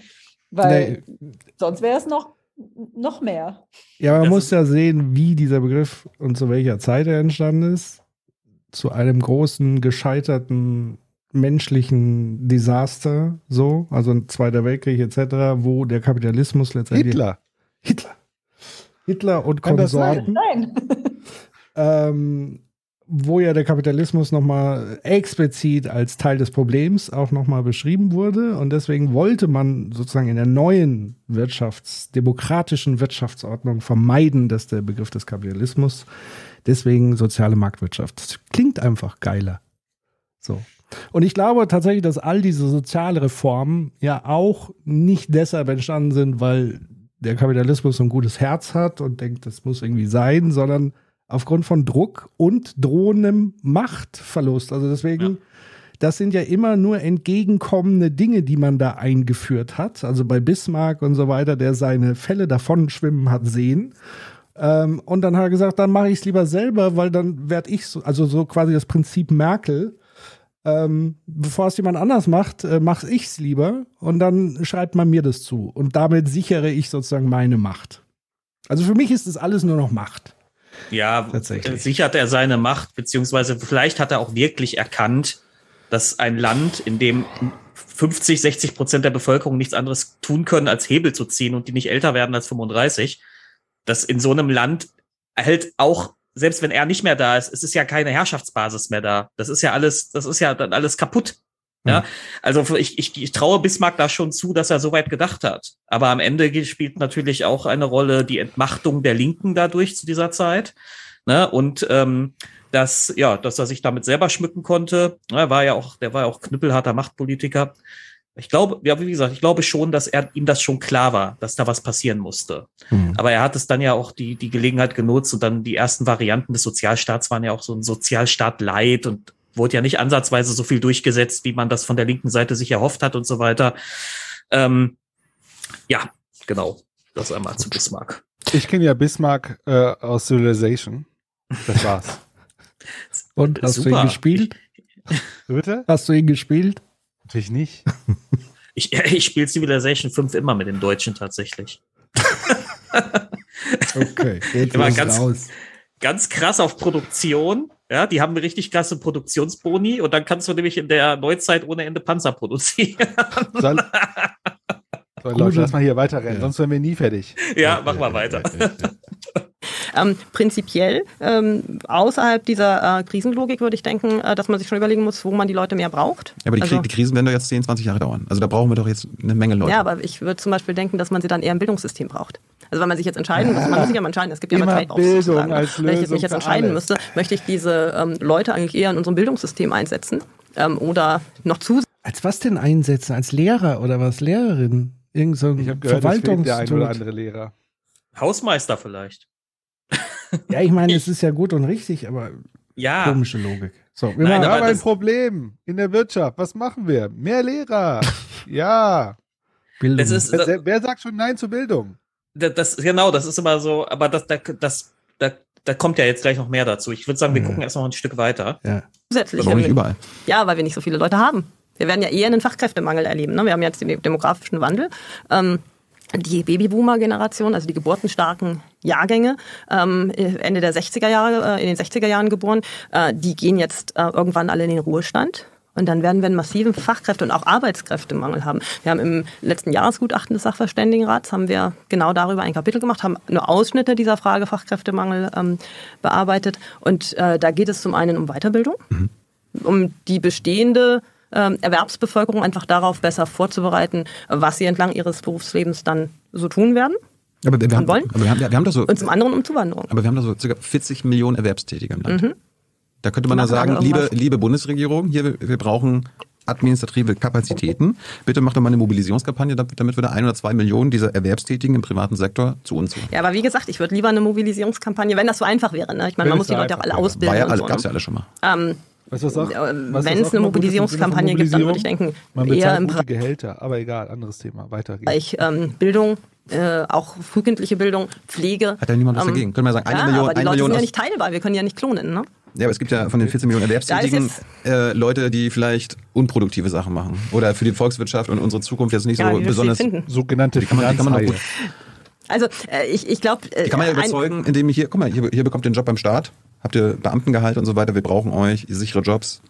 [0.55, 1.03] Weil
[1.57, 2.35] sonst wäre es noch,
[2.95, 3.65] noch mehr.
[3.97, 7.73] Ja, man Das muss ja sehen, wie dieser Begriff und zu welcher Zeit er entstanden
[7.73, 8.03] ist.
[8.71, 10.97] Zu einem großen, gescheiterten
[11.31, 15.17] menschlichen Desaster, so, also ein Zweiter Weltkrieg etc.,
[15.57, 17.13] wo der Kapitalismus letztendlich.
[17.13, 17.39] Hitler.
[17.81, 18.15] Hitler.
[19.05, 20.33] Hitler und Konsorten.
[20.33, 20.75] Nein.
[21.75, 22.64] ähm,
[23.07, 28.57] wo ja der Kapitalismus nochmal explizit als Teil des Problems auch nochmal beschrieben wurde.
[28.57, 35.11] Und deswegen wollte man sozusagen in der neuen Wirtschafts-, demokratischen Wirtschaftsordnung vermeiden, dass der Begriff
[35.11, 36.05] des Kapitalismus,
[36.65, 38.19] deswegen soziale Marktwirtschaft.
[38.19, 39.61] Das klingt einfach geiler.
[40.39, 40.61] So.
[41.11, 46.39] Und ich glaube tatsächlich, dass all diese soziale Reformen ja auch nicht deshalb entstanden sind,
[46.39, 46.81] weil
[47.19, 50.93] der Kapitalismus so ein gutes Herz hat und denkt, das muss irgendwie sein, sondern
[51.27, 54.71] aufgrund von Druck und drohendem Machtverlust.
[54.71, 55.39] Also deswegen,
[55.99, 60.03] das sind ja immer nur entgegenkommende Dinge, die man da eingeführt hat.
[60.03, 63.93] Also bei Bismarck und so weiter, der seine Fälle davon schwimmen hat sehen.
[64.55, 67.69] Ähm, und dann hat er gesagt, dann mache ich es lieber selber, weil dann werde
[67.69, 69.97] ich so, also so quasi das Prinzip Merkel.
[70.63, 75.09] Ähm, bevor es jemand anders macht, äh, mache ich es lieber und dann schreibt man
[75.09, 75.71] mir das zu.
[75.73, 78.03] Und damit sichere ich sozusagen meine Macht.
[78.67, 80.34] Also für mich ist das alles nur noch Macht.
[80.91, 85.41] Ja, sichert er seine Macht, beziehungsweise vielleicht hat er auch wirklich erkannt,
[85.89, 87.25] dass ein Land, in dem
[87.73, 91.71] 50, 60 Prozent der Bevölkerung nichts anderes tun können, als Hebel zu ziehen und die
[91.71, 93.21] nicht älter werden als 35,
[93.85, 94.87] dass in so einem Land
[95.37, 99.01] halt auch, selbst wenn er nicht mehr da ist, es ist ja keine Herrschaftsbasis mehr
[99.01, 99.29] da.
[99.37, 101.35] Das ist ja alles, das ist ja dann alles kaputt.
[101.87, 102.03] Ja,
[102.41, 105.73] also ich, ich, ich traue Bismarck da schon zu, dass er so weit gedacht hat.
[105.85, 110.31] Aber am Ende spielt natürlich auch eine Rolle die Entmachtung der Linken dadurch zu dieser
[110.31, 110.73] Zeit.
[111.27, 111.49] Ne?
[111.49, 112.33] Und ähm,
[112.71, 115.19] dass, ja, dass er sich damit selber schmücken konnte.
[115.31, 117.73] Er war ja auch, der war ja auch knüppelharter Machtpolitiker.
[118.37, 121.37] Ich glaube, ja, wie gesagt, ich glaube schon, dass er ihm das schon klar war,
[121.39, 122.67] dass da was passieren musste.
[122.89, 123.13] Hm.
[123.15, 126.05] Aber er hat es dann ja auch die, die Gelegenheit genutzt und dann die ersten
[126.05, 130.53] Varianten des Sozialstaats waren ja auch so ein Sozialstaat light und wurde ja nicht ansatzweise
[130.53, 133.39] so viel durchgesetzt, wie man das von der linken Seite sich erhofft hat und so
[133.39, 133.75] weiter.
[134.51, 134.97] Ähm,
[135.87, 136.09] ja,
[136.45, 136.79] genau.
[137.13, 138.23] Das einmal zu Bismarck.
[138.51, 141.05] Ich kenne ja Bismarck äh, aus Civilization.
[141.67, 142.05] Das war's.
[143.35, 144.01] Und hast du Super.
[144.01, 144.55] ihn gespielt?
[145.47, 145.83] Bitte?
[145.87, 146.81] Hast du ihn gespielt?
[147.23, 147.83] Natürlich nicht.
[148.75, 151.81] Ich, ich spiele Civilization 5 immer mit den Deutschen tatsächlich.
[153.95, 155.47] Okay, jetzt Immer ganz- raus.
[155.99, 157.71] Ganz krass auf Produktion.
[157.89, 161.85] Ja, die haben richtig krasse Produktionsboni und dann kannst du nämlich in der Neuzeit ohne
[161.85, 163.07] Ende Panzer produzieren.
[163.53, 163.77] Soll,
[165.31, 166.41] so, Leute, lass mal hier weiterrennen, Ja.
[166.41, 167.35] sonst werden wir nie fertig.
[167.55, 168.41] ja, mach mal weiter.
[169.97, 174.77] Ähm, prinzipiell, ähm, außerhalb dieser äh, Krisenlogik würde ich denken, äh, dass man sich schon
[174.77, 176.35] überlegen muss, wo man die Leute mehr braucht.
[176.43, 178.25] Ja, aber die, Also- die Krisen werden doch jetzt 10, 20 Jahre dauern.
[178.29, 179.71] Also da brauchen wir doch jetzt eine Menge Leute.
[179.71, 182.39] Ja, aber ich würde zum Beispiel denken, dass man sie dann eher im Bildungssystem braucht.
[182.69, 184.51] Also wenn man sich jetzt entscheiden muss, man muss sich ja mal entscheiden, es gibt
[184.51, 185.01] ja Immer mal Trade-offs.
[185.01, 185.53] Bildung sozusagen.
[185.53, 186.89] als Wenn ich jetzt Lösung mich jetzt entscheiden alles.
[186.89, 190.19] müsste, möchte ich diese ähm, Leute eigentlich eher in unserem Bildungssystem einsetzen
[190.57, 193.13] ähm, oder noch zusätzlich Als was denn einsetzen?
[193.13, 194.19] Als Lehrer oder was?
[194.19, 194.91] Lehrerin?
[195.15, 197.53] Irgend so ein Ich habe gehört, fehlt der ein oder andere Lehrer.
[198.19, 199.27] Hausmeister vielleicht.
[200.49, 202.31] Ja, ich meine, es ist ja gut und richtig, aber
[202.75, 203.05] Ja.
[203.05, 203.71] komische Logik.
[203.93, 206.37] So, wir Nein, haben ein Problem in der Wirtschaft.
[206.37, 207.07] Was machen wir?
[207.07, 208.01] Mehr Lehrer.
[208.47, 209.15] ja.
[209.79, 210.05] Bildung.
[210.05, 211.95] Ist, Wer, wer sagt schon Nein zur Bildung?
[212.33, 216.21] das, genau, das ist immer so, aber das, das, das, das da kommt ja jetzt
[216.23, 216.91] gleich noch mehr dazu.
[216.91, 217.47] Ich würde sagen, wir Ja.
[217.47, 218.59] gucken erst noch ein Stück weiter.
[218.63, 218.83] Ja.
[219.09, 219.45] Zusätzlich.
[219.45, 219.95] Warum nicht überall?
[220.27, 221.45] Ja, weil wir nicht so viele Leute haben.
[221.77, 223.35] Wir werden ja eher einen Fachkräftemangel erleben.
[223.35, 223.45] Ne?
[223.45, 224.89] Wir haben jetzt den demografischen Wandel.
[225.29, 225.59] Ähm,
[226.15, 229.37] die Babyboomer-Generation, also die geburtenstarken Jahrgänge,
[229.69, 232.61] ähm, Ende der 60er Jahre, äh, in den 60er Jahren geboren,
[232.91, 235.47] äh, die gehen jetzt äh, irgendwann alle in den Ruhestand.
[235.77, 238.61] Und dann werden wir einen massiven Fachkräfte- und auch Arbeitskräftemangel haben.
[238.83, 243.17] Wir haben im letzten Jahresgutachten des Sachverständigenrats haben wir genau darüber ein Kapitel gemacht, haben
[243.27, 245.59] nur Ausschnitte dieser Frage Fachkräftemangel ähm,
[246.01, 246.59] bearbeitet.
[246.79, 248.75] Und äh, da geht es zum einen um Weiterbildung,
[249.63, 251.01] um die bestehende
[251.31, 256.95] Erwerbsbevölkerung einfach darauf besser vorzubereiten, was sie entlang ihres Berufslebens dann so tun werden.
[257.45, 258.03] Aber wir, wir, haben, Und wollen?
[258.09, 259.85] aber wir, haben, wir haben doch so, Und zum anderen um Zuwanderung.
[259.89, 262.21] aber wir haben doch so circa 40 Millionen Erwerbstätige im Land.
[262.21, 262.33] Mhm.
[263.01, 266.09] Da könnte man da machen sagen, alle liebe, liebe Bundesregierung, hier, wir, brauchen
[266.47, 267.97] administrative Kapazitäten.
[268.25, 271.75] Bitte macht doch mal eine Mobilisierungskampagne, damit wir da ein oder zwei Millionen dieser Erwerbstätigen
[271.75, 273.07] im privaten Sektor zu uns holen.
[273.11, 275.95] Ja, aber wie gesagt, ich würde lieber eine Mobilisierungskampagne, wenn das so einfach wäre.
[275.95, 276.09] Ne?
[276.09, 277.29] Ich meine, man muss die Leute auch alle ausbilden.
[277.29, 277.87] War ja, und alles, so, gab's ne?
[277.87, 278.25] ja alles schon mal.
[278.41, 278.75] Ähm,
[279.15, 281.61] Weißt du, was auch, Äh, was wenn das es auch eine gut Mobilisierungskampagne gibt, dann
[281.65, 284.69] würde ich denken, Man eher im gute Gehälter, aber egal, anderes Thema.
[284.69, 285.35] Weiter geht's.
[285.39, 286.17] Ähm, Bildung,
[286.49, 288.77] äh, auch frühkindliche Bildung, Pflege.
[288.79, 289.53] Hat ja niemand was Ähm, dagegen.
[289.53, 291.31] Können wir sagen, eine ja, Million, aber die eine Leute Million sind ja nicht teilbar,
[291.31, 292.13] wir können ja nicht klonen.
[292.13, 292.23] Ne?
[292.57, 294.29] Ja, aber es gibt ja von den 14 Millionen Erwerbstätigen
[294.65, 297.17] äh, Leute, die vielleicht unproduktive Sachen machen.
[297.31, 299.79] Oder für die Volkswirtschaft und unsere Zukunft jetzt nicht Ja, so besonders.
[300.07, 301.39] Sogenannte Die kann man- die kann man doch Finanzhaie.
[302.27, 303.41] Also äh, ich, ich glaube...
[303.51, 305.65] Äh, Die kann man ja ein- überzeugen, indem ich hier, guck mal, hier, hier bekommt
[305.65, 306.31] ihr einen Job beim Staat,
[306.65, 309.41] habt ihr Beamtengehalt und so weiter, wir brauchen euch, sichere Jobs.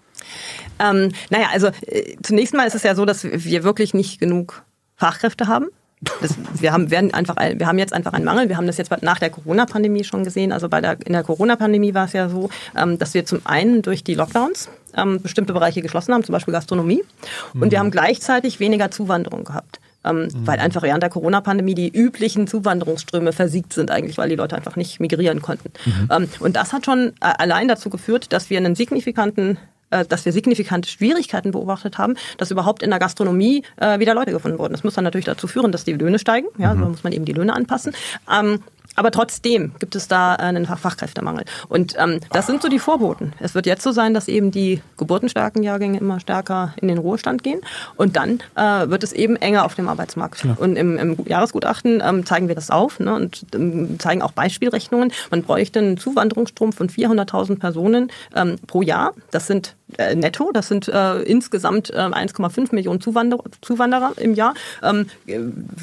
[0.79, 4.63] Ähm, naja, also äh, zunächst mal ist es ja so, dass wir wirklich nicht genug
[4.95, 5.67] Fachkräfte haben.
[6.21, 8.49] Das, wir haben werden einfach ein- wir haben jetzt einfach einen Mangel.
[8.49, 10.51] Wir haben das jetzt nach der Corona-Pandemie schon gesehen.
[10.51, 13.81] Also bei der in der Corona-Pandemie war es ja so, ähm, dass wir zum einen
[13.81, 17.03] durch die Lockdowns ähm, bestimmte Bereiche geschlossen haben, zum Beispiel Gastronomie,
[17.53, 19.79] und wir haben gleichzeitig weniger Zuwanderung gehabt.
[20.05, 24.55] Ähm, Weil einfach während der Corona-Pandemie die üblichen Zuwanderungsströme versiegt sind eigentlich, weil die Leute
[24.55, 25.71] einfach nicht migrieren konnten.
[26.11, 29.57] Ähm, und das hat schon äh, allein dazu geführt, dass wir einen signifikanten
[29.91, 34.31] äh, dass wir signifikante Schwierigkeiten beobachtet haben, dass überhaupt in der Gastronomie äh, wieder Leute
[34.31, 34.73] gefunden wurden.
[34.73, 36.47] Das muss dann natürlich dazu führen, dass die Löhne steigen.
[36.57, 37.93] Ja, da muss man eben die Löhne anpassen.
[38.31, 38.59] Ähm,
[38.95, 41.45] aber trotzdem gibt es da äh, einen Fach Fachkräftemangel.
[41.69, 43.33] Und ähm, das sind so die Vorboten.
[43.39, 47.43] Es wird jetzt so sein, dass eben die geburtenstarken Jahrgänge immer stärker in den Ruhestand
[47.43, 47.61] gehen.
[47.95, 50.45] Und dann äh, wird es eben enger auf dem Arbeitsmarkt.
[50.57, 55.11] Und im, im Jahresgutachten ähm, zeigen wir das auf ne, und ähm, zeigen auch Beispielrechnungen.
[55.31, 59.13] Man bräuchte einen Zuwanderungsstrom von 400.000 Personen ähm, pro Jahr.
[59.31, 64.53] Das sind äh, netto, das sind äh, insgesamt äh, 1,5 Millionen Zuwanderer, Zuwanderer im Jahr.
[64.81, 65.39] Ähm, äh,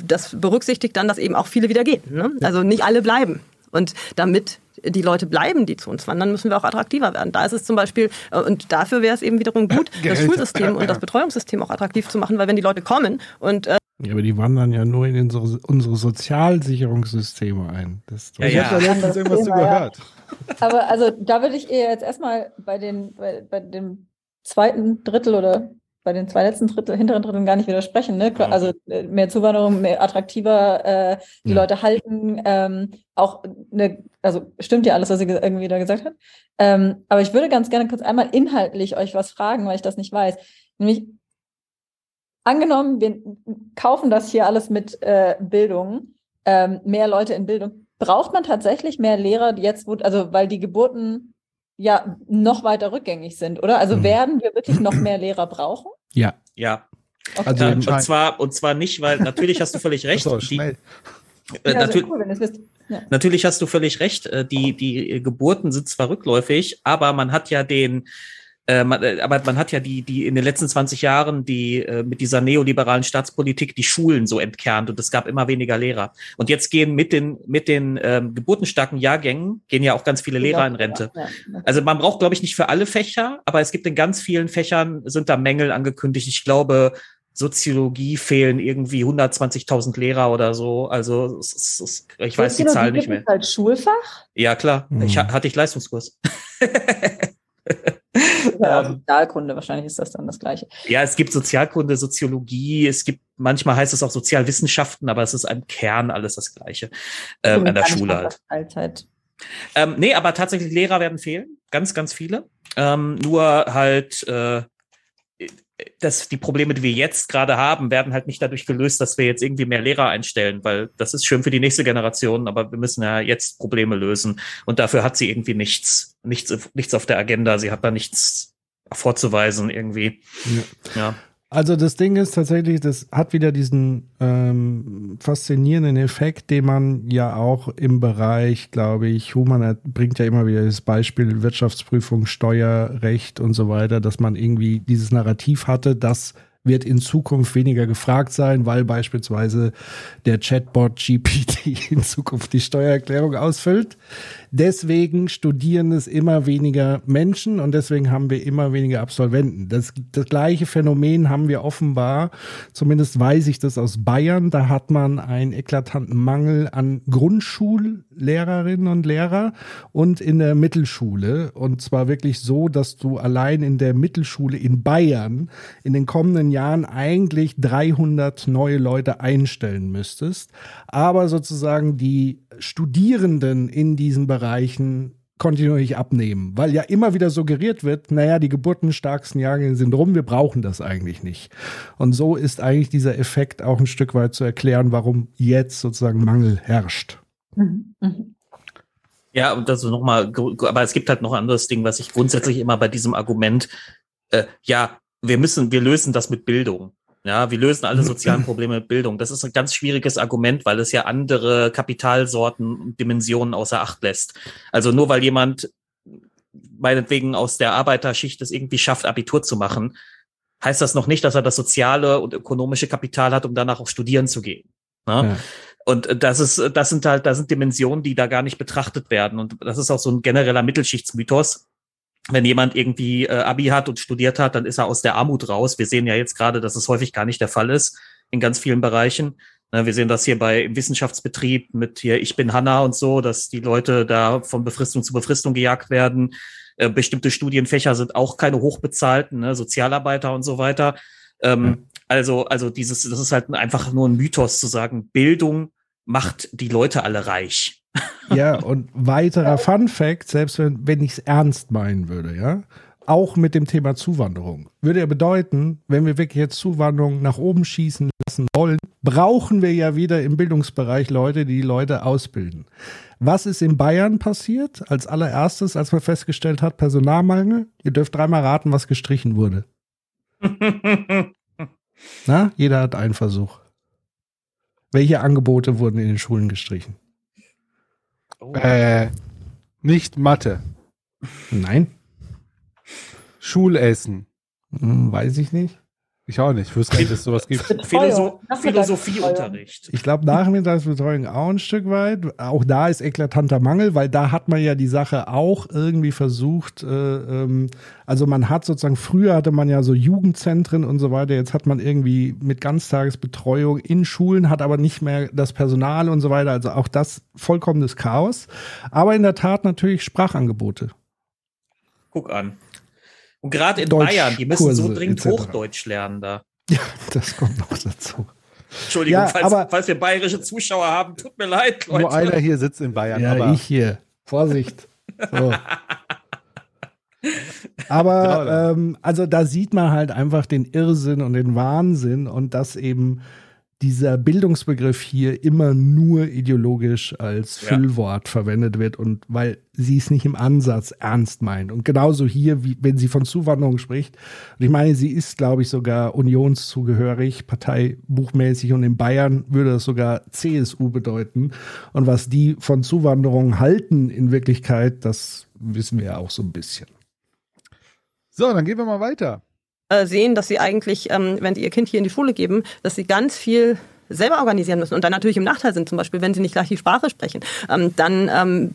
[0.06, 2.02] das berücksichtigt dann, dass eben auch viele wieder gehen.
[2.10, 2.32] Ne?
[2.42, 3.40] Also nicht alle bleiben.
[3.70, 7.32] Und damit die Leute bleiben, die zu uns wandern, müssen wir auch attraktiver werden.
[7.32, 10.24] Da ist es zum Beispiel, äh, und dafür wäre es eben wiederum gut, das Gehälter.
[10.24, 13.78] Schulsystem und das Betreuungssystem auch attraktiv zu machen, weil wenn die Leute kommen und äh,
[14.02, 18.02] Ja, aber die wandern ja nur in unsere, unsere Sozialsicherungssysteme ein.
[18.06, 18.92] Das Ja, Ich habe da ja.
[18.92, 19.74] letztens irgendwas zu Thema, ja.
[19.74, 19.98] gehört.
[20.60, 24.08] Aber also da würde ich eher jetzt erstmal bei den bei, bei dem
[24.42, 25.70] zweiten Drittel oder
[26.04, 28.16] bei den zwei letzten Drittel, hinteren Dritteln gar nicht widersprechen.
[28.18, 28.32] Ne?
[28.38, 31.60] Also äh, mehr Zuwanderung, mehr attraktiver, äh, die Ja.
[31.60, 36.04] Leute halten, ähm, auch eine, also stimmt ja alles, was sie ge- irgendwie da gesagt
[36.04, 36.14] hat.
[36.58, 39.96] Ähm, aber ich würde ganz gerne kurz einmal inhaltlich euch was fragen, weil ich das
[39.96, 40.36] nicht weiß.
[40.78, 41.06] Nämlich,
[42.44, 43.20] angenommen, wir
[43.76, 47.86] kaufen das hier alles mit äh, Bildung, ähm, mehr Leute in Bildung.
[47.98, 51.31] Braucht man tatsächlich mehr Lehrer jetzt, wo, also weil die Geburten
[51.82, 53.78] ja noch weiter rückgängig sind, oder?
[53.78, 54.02] Also Mhm.
[54.04, 55.90] werden wir wirklich noch mehr Lehrer brauchen?
[56.12, 56.86] Ja, Ja.
[57.36, 57.48] Okay.
[57.48, 60.24] Also ja Schein- und zwar und zwar nicht, weil natürlich hast du völlig recht.
[60.24, 60.76] So, die, schnell.
[61.64, 62.52] äh, ja, also natürlich, cool, wenn es.
[62.88, 63.02] Ja.
[63.10, 64.26] Natürlich hast du völlig recht.
[64.26, 68.08] äh, Die, die Geburten sind zwar rückläufig, aber man hat ja den,
[68.66, 71.84] äh, man, äh, aber man hat ja die, die in den letzten 20 Jahren die
[71.84, 76.12] äh, mit dieser neoliberalen Staatspolitik die Schulen so entkernt und es gab immer weniger Lehrer.
[76.36, 80.38] Und jetzt gehen mit den mit den ähm, geburtenstarken Jahrgängen gehen ja auch ganz viele
[80.38, 81.10] Lehrer in Rente.
[81.64, 84.48] Also man braucht, glaube ich, nicht für alle Fächer, aber es gibt in ganz vielen
[84.48, 86.28] Fächern sind da Mängel angekündigt.
[86.28, 86.92] Ich glaube,
[87.34, 90.88] Soziologie fehlen irgendwie 120.000 Lehrer oder so.
[90.88, 93.20] Also es, es, ist- ich weiß die Zahl nicht mehr.
[93.22, 94.26] es Als Schulfach?
[94.34, 94.86] Ja, klar.
[94.90, 95.02] Mhm.
[95.02, 96.18] Ich ha- hatte ich Leistungskurs.
[98.60, 98.86] Ja, Ähm.
[98.98, 100.66] Sozialkunde, wahrscheinlich ist das dann das Gleiche.
[100.86, 105.44] Ja, es gibt Sozialkunde, Soziologie, es gibt, manchmal heißt es auch Sozialwissenschaften, aber es ist
[105.44, 106.90] im Kern alles das Gleiche.
[107.42, 109.06] Ähm, an der Schule halt.
[109.74, 111.58] Ähm, nee, aber tatsächlich Lehrer werden fehlen.
[111.70, 112.48] Ganz, ganz viele.
[112.76, 114.62] Ähm, nur halt, äh,
[116.00, 119.26] dass die Probleme, die wir jetzt gerade haben, werden halt nicht dadurch gelöst, dass wir
[119.26, 122.78] jetzt irgendwie mehr Lehrer einstellen, weil das ist schön für die nächste Generation, aber wir
[122.78, 124.40] müssen ja jetzt Probleme lösen.
[124.66, 127.58] Und dafür hat sie irgendwie nichts, nichts, nichts auf der Agenda.
[127.58, 128.54] Sie hat da nichts
[128.92, 130.22] vorzuweisen irgendwie.
[130.94, 131.14] Ja.
[131.52, 137.36] Also das Ding ist tatsächlich, das hat wieder diesen ähm, faszinierenden Effekt, den man ja
[137.36, 143.52] auch im Bereich, glaube ich, Human bringt ja immer wieder das Beispiel Wirtschaftsprüfung, Steuerrecht und
[143.52, 146.32] so weiter, dass man irgendwie dieses Narrativ hatte, dass
[146.64, 149.72] wird in Zukunft weniger gefragt sein, weil beispielsweise
[150.26, 153.96] der Chatbot GPT in Zukunft die Steuererklärung ausfüllt.
[154.54, 159.70] Deswegen studieren es immer weniger Menschen und deswegen haben wir immer weniger Absolventen.
[159.70, 162.30] Das, das gleiche Phänomen haben wir offenbar,
[162.74, 169.06] zumindest weiß ich das aus Bayern, da hat man einen eklatanten Mangel an Grundschullehrerinnen und
[169.06, 169.54] Lehrer
[169.90, 171.52] und in der Mittelschule.
[171.52, 175.48] Und zwar wirklich so, dass du allein in der Mittelschule in Bayern
[175.82, 180.50] in den kommenden Jahren eigentlich 300 neue Leute einstellen müsstest.
[180.88, 188.12] Aber sozusagen die Studierenden in diesen Bereichen kontinuierlich abnehmen, weil ja immer wieder suggeriert wird,
[188.12, 191.52] naja, die geburtenstarksten Jahrgänge sind rum, wir brauchen das eigentlich nicht.
[191.98, 196.24] Und so ist eigentlich dieser Effekt auch ein Stück weit zu erklären, warum jetzt sozusagen
[196.24, 197.18] Mangel herrscht.
[197.56, 197.96] Mhm.
[198.00, 198.36] Mhm.
[199.32, 202.58] Ja, und das nochmal, aber es gibt halt noch ein anderes Ding, was ich grundsätzlich
[202.58, 203.68] immer bei diesem Argument,
[204.30, 206.92] äh, ja, wir müssen, wir lösen das mit Bildung.
[207.24, 209.16] Ja, wir lösen alle sozialen Probleme mit Bildung.
[209.16, 214.02] Das ist ein ganz schwieriges Argument, weil es ja andere Kapitalsorten und Dimensionen außer Acht
[214.02, 214.34] lässt.
[214.72, 215.70] Also nur weil jemand
[216.78, 219.96] meinetwegen aus der Arbeiterschicht es irgendwie schafft, Abitur zu machen,
[220.64, 223.88] heißt das noch nicht, dass er das soziale und ökonomische Kapital hat, um danach auch
[223.88, 224.68] studieren zu gehen.
[225.06, 225.14] Ne?
[225.14, 225.36] Ja.
[225.84, 229.38] Und das ist, das sind halt, das sind Dimensionen, die da gar nicht betrachtet werden.
[229.38, 231.66] Und das ist auch so ein genereller Mittelschichtsmythos
[232.30, 235.48] wenn jemand irgendwie äh, Abi hat und studiert hat, dann ist er aus der Armut
[235.48, 235.78] raus.
[235.78, 237.98] Wir sehen ja jetzt gerade, dass es häufig gar nicht der Fall ist
[238.30, 239.40] in ganz vielen Bereichen.
[239.72, 243.20] Na, wir sehen das hier bei im Wissenschaftsbetrieb mit hier Ich bin Hanna und so,
[243.20, 246.34] dass die Leute da von Befristung zu Befristung gejagt werden.
[246.76, 249.54] Äh, bestimmte Studienfächer sind auch keine hochbezahlten, ne?
[249.54, 250.96] Sozialarbeiter und so weiter.
[251.42, 251.88] Ähm.
[252.08, 255.72] Also, also dieses, das ist halt einfach nur ein Mythos zu sagen, Bildung
[256.04, 257.81] macht die Leute alle reich.
[258.34, 262.62] Ja, und weiterer Fun Fact, selbst wenn, wenn ich es ernst meinen würde, ja,
[263.06, 267.64] auch mit dem Thema Zuwanderung, würde ja bedeuten, wenn wir wirklich jetzt Zuwanderung nach oben
[267.64, 272.66] schießen lassen wollen, brauchen wir ja wieder im Bildungsbereich Leute, die die Leute ausbilden.
[273.18, 274.90] Was ist in Bayern passiert?
[274.90, 279.64] Als allererstes, als man festgestellt hat, Personalmangel, ihr dürft dreimal raten, was gestrichen wurde.
[282.26, 283.60] Na, jeder hat einen Versuch.
[284.90, 286.96] Welche Angebote wurden in den Schulen gestrichen?
[288.42, 288.54] Oh.
[288.54, 289.10] Äh,
[289.82, 290.62] nicht Mathe.
[291.50, 291.94] Nein.
[293.38, 294.26] Schulessen.
[294.70, 295.81] Hm, weiß ich nicht.
[296.32, 296.70] Ich auch nicht.
[296.70, 297.62] Ich wüsste nicht, dass es sowas gibt.
[297.84, 299.90] Philosoph Philosophieunterricht.
[299.92, 302.40] Ich glaube, Nachmittagsbetreuung auch ein Stück weit.
[302.40, 306.84] Auch da ist eklatanter Mangel, weil da hat man ja die Sache auch irgendwie versucht.
[306.84, 307.68] Äh, ähm,
[308.06, 311.34] also man hat sozusagen, früher hatte man ja so Jugendzentren und so weiter.
[311.34, 316.22] Jetzt hat man irgendwie mit Ganztagesbetreuung in Schulen, hat aber nicht mehr das Personal und
[316.22, 316.52] so weiter.
[316.52, 318.46] Also auch das vollkommenes Chaos.
[318.90, 320.88] Aber in der Tat natürlich Sprachangebote.
[322.10, 322.56] Guck an.
[323.42, 326.42] Und gerade in Deutsch Bayern, die müssen Kurse so dringend Hochdeutsch lernen da.
[326.70, 326.78] Ja,
[327.12, 328.26] das kommt noch dazu.
[328.84, 332.02] Entschuldigung, ja, falls, aber, falls, wir bayerische Zuschauer haben, tut mir leid, Leute.
[332.02, 333.20] Nur einer hier sitzt in Bayern.
[333.20, 333.52] Ja, aber.
[333.52, 333.98] ich hier.
[334.24, 334.88] Vorsicht.
[335.30, 335.52] So.
[337.88, 342.76] aber ähm, also da sieht man halt einfach den Irrsinn und den Wahnsinn und dass
[342.76, 343.20] eben
[343.82, 348.30] dieser Bildungsbegriff hier immer nur ideologisch als Füllwort ja.
[348.30, 351.72] verwendet wird und weil sie es nicht im Ansatz ernst meint.
[351.72, 354.16] Und genauso hier, wie wenn sie von Zuwanderung spricht.
[354.58, 359.84] Und ich meine, sie ist, glaube ich, sogar unionszugehörig, parteibuchmäßig und in Bayern würde das
[359.84, 361.50] sogar CSU bedeuten.
[361.92, 366.52] Und was die von Zuwanderung halten in Wirklichkeit, das wissen wir ja auch so ein
[366.52, 366.86] bisschen.
[368.30, 369.42] So, dann gehen wir mal weiter.
[369.92, 372.62] Äh, sehen, dass sie eigentlich, ähm, wenn sie ihr Kind hier in die Schule geben,
[372.82, 373.76] dass sie ganz viel
[374.08, 376.68] selber organisieren müssen und dann natürlich im Nachteil sind, zum Beispiel, wenn sie nicht gleich
[376.68, 378.70] die Sprache sprechen, ähm, dann ähm,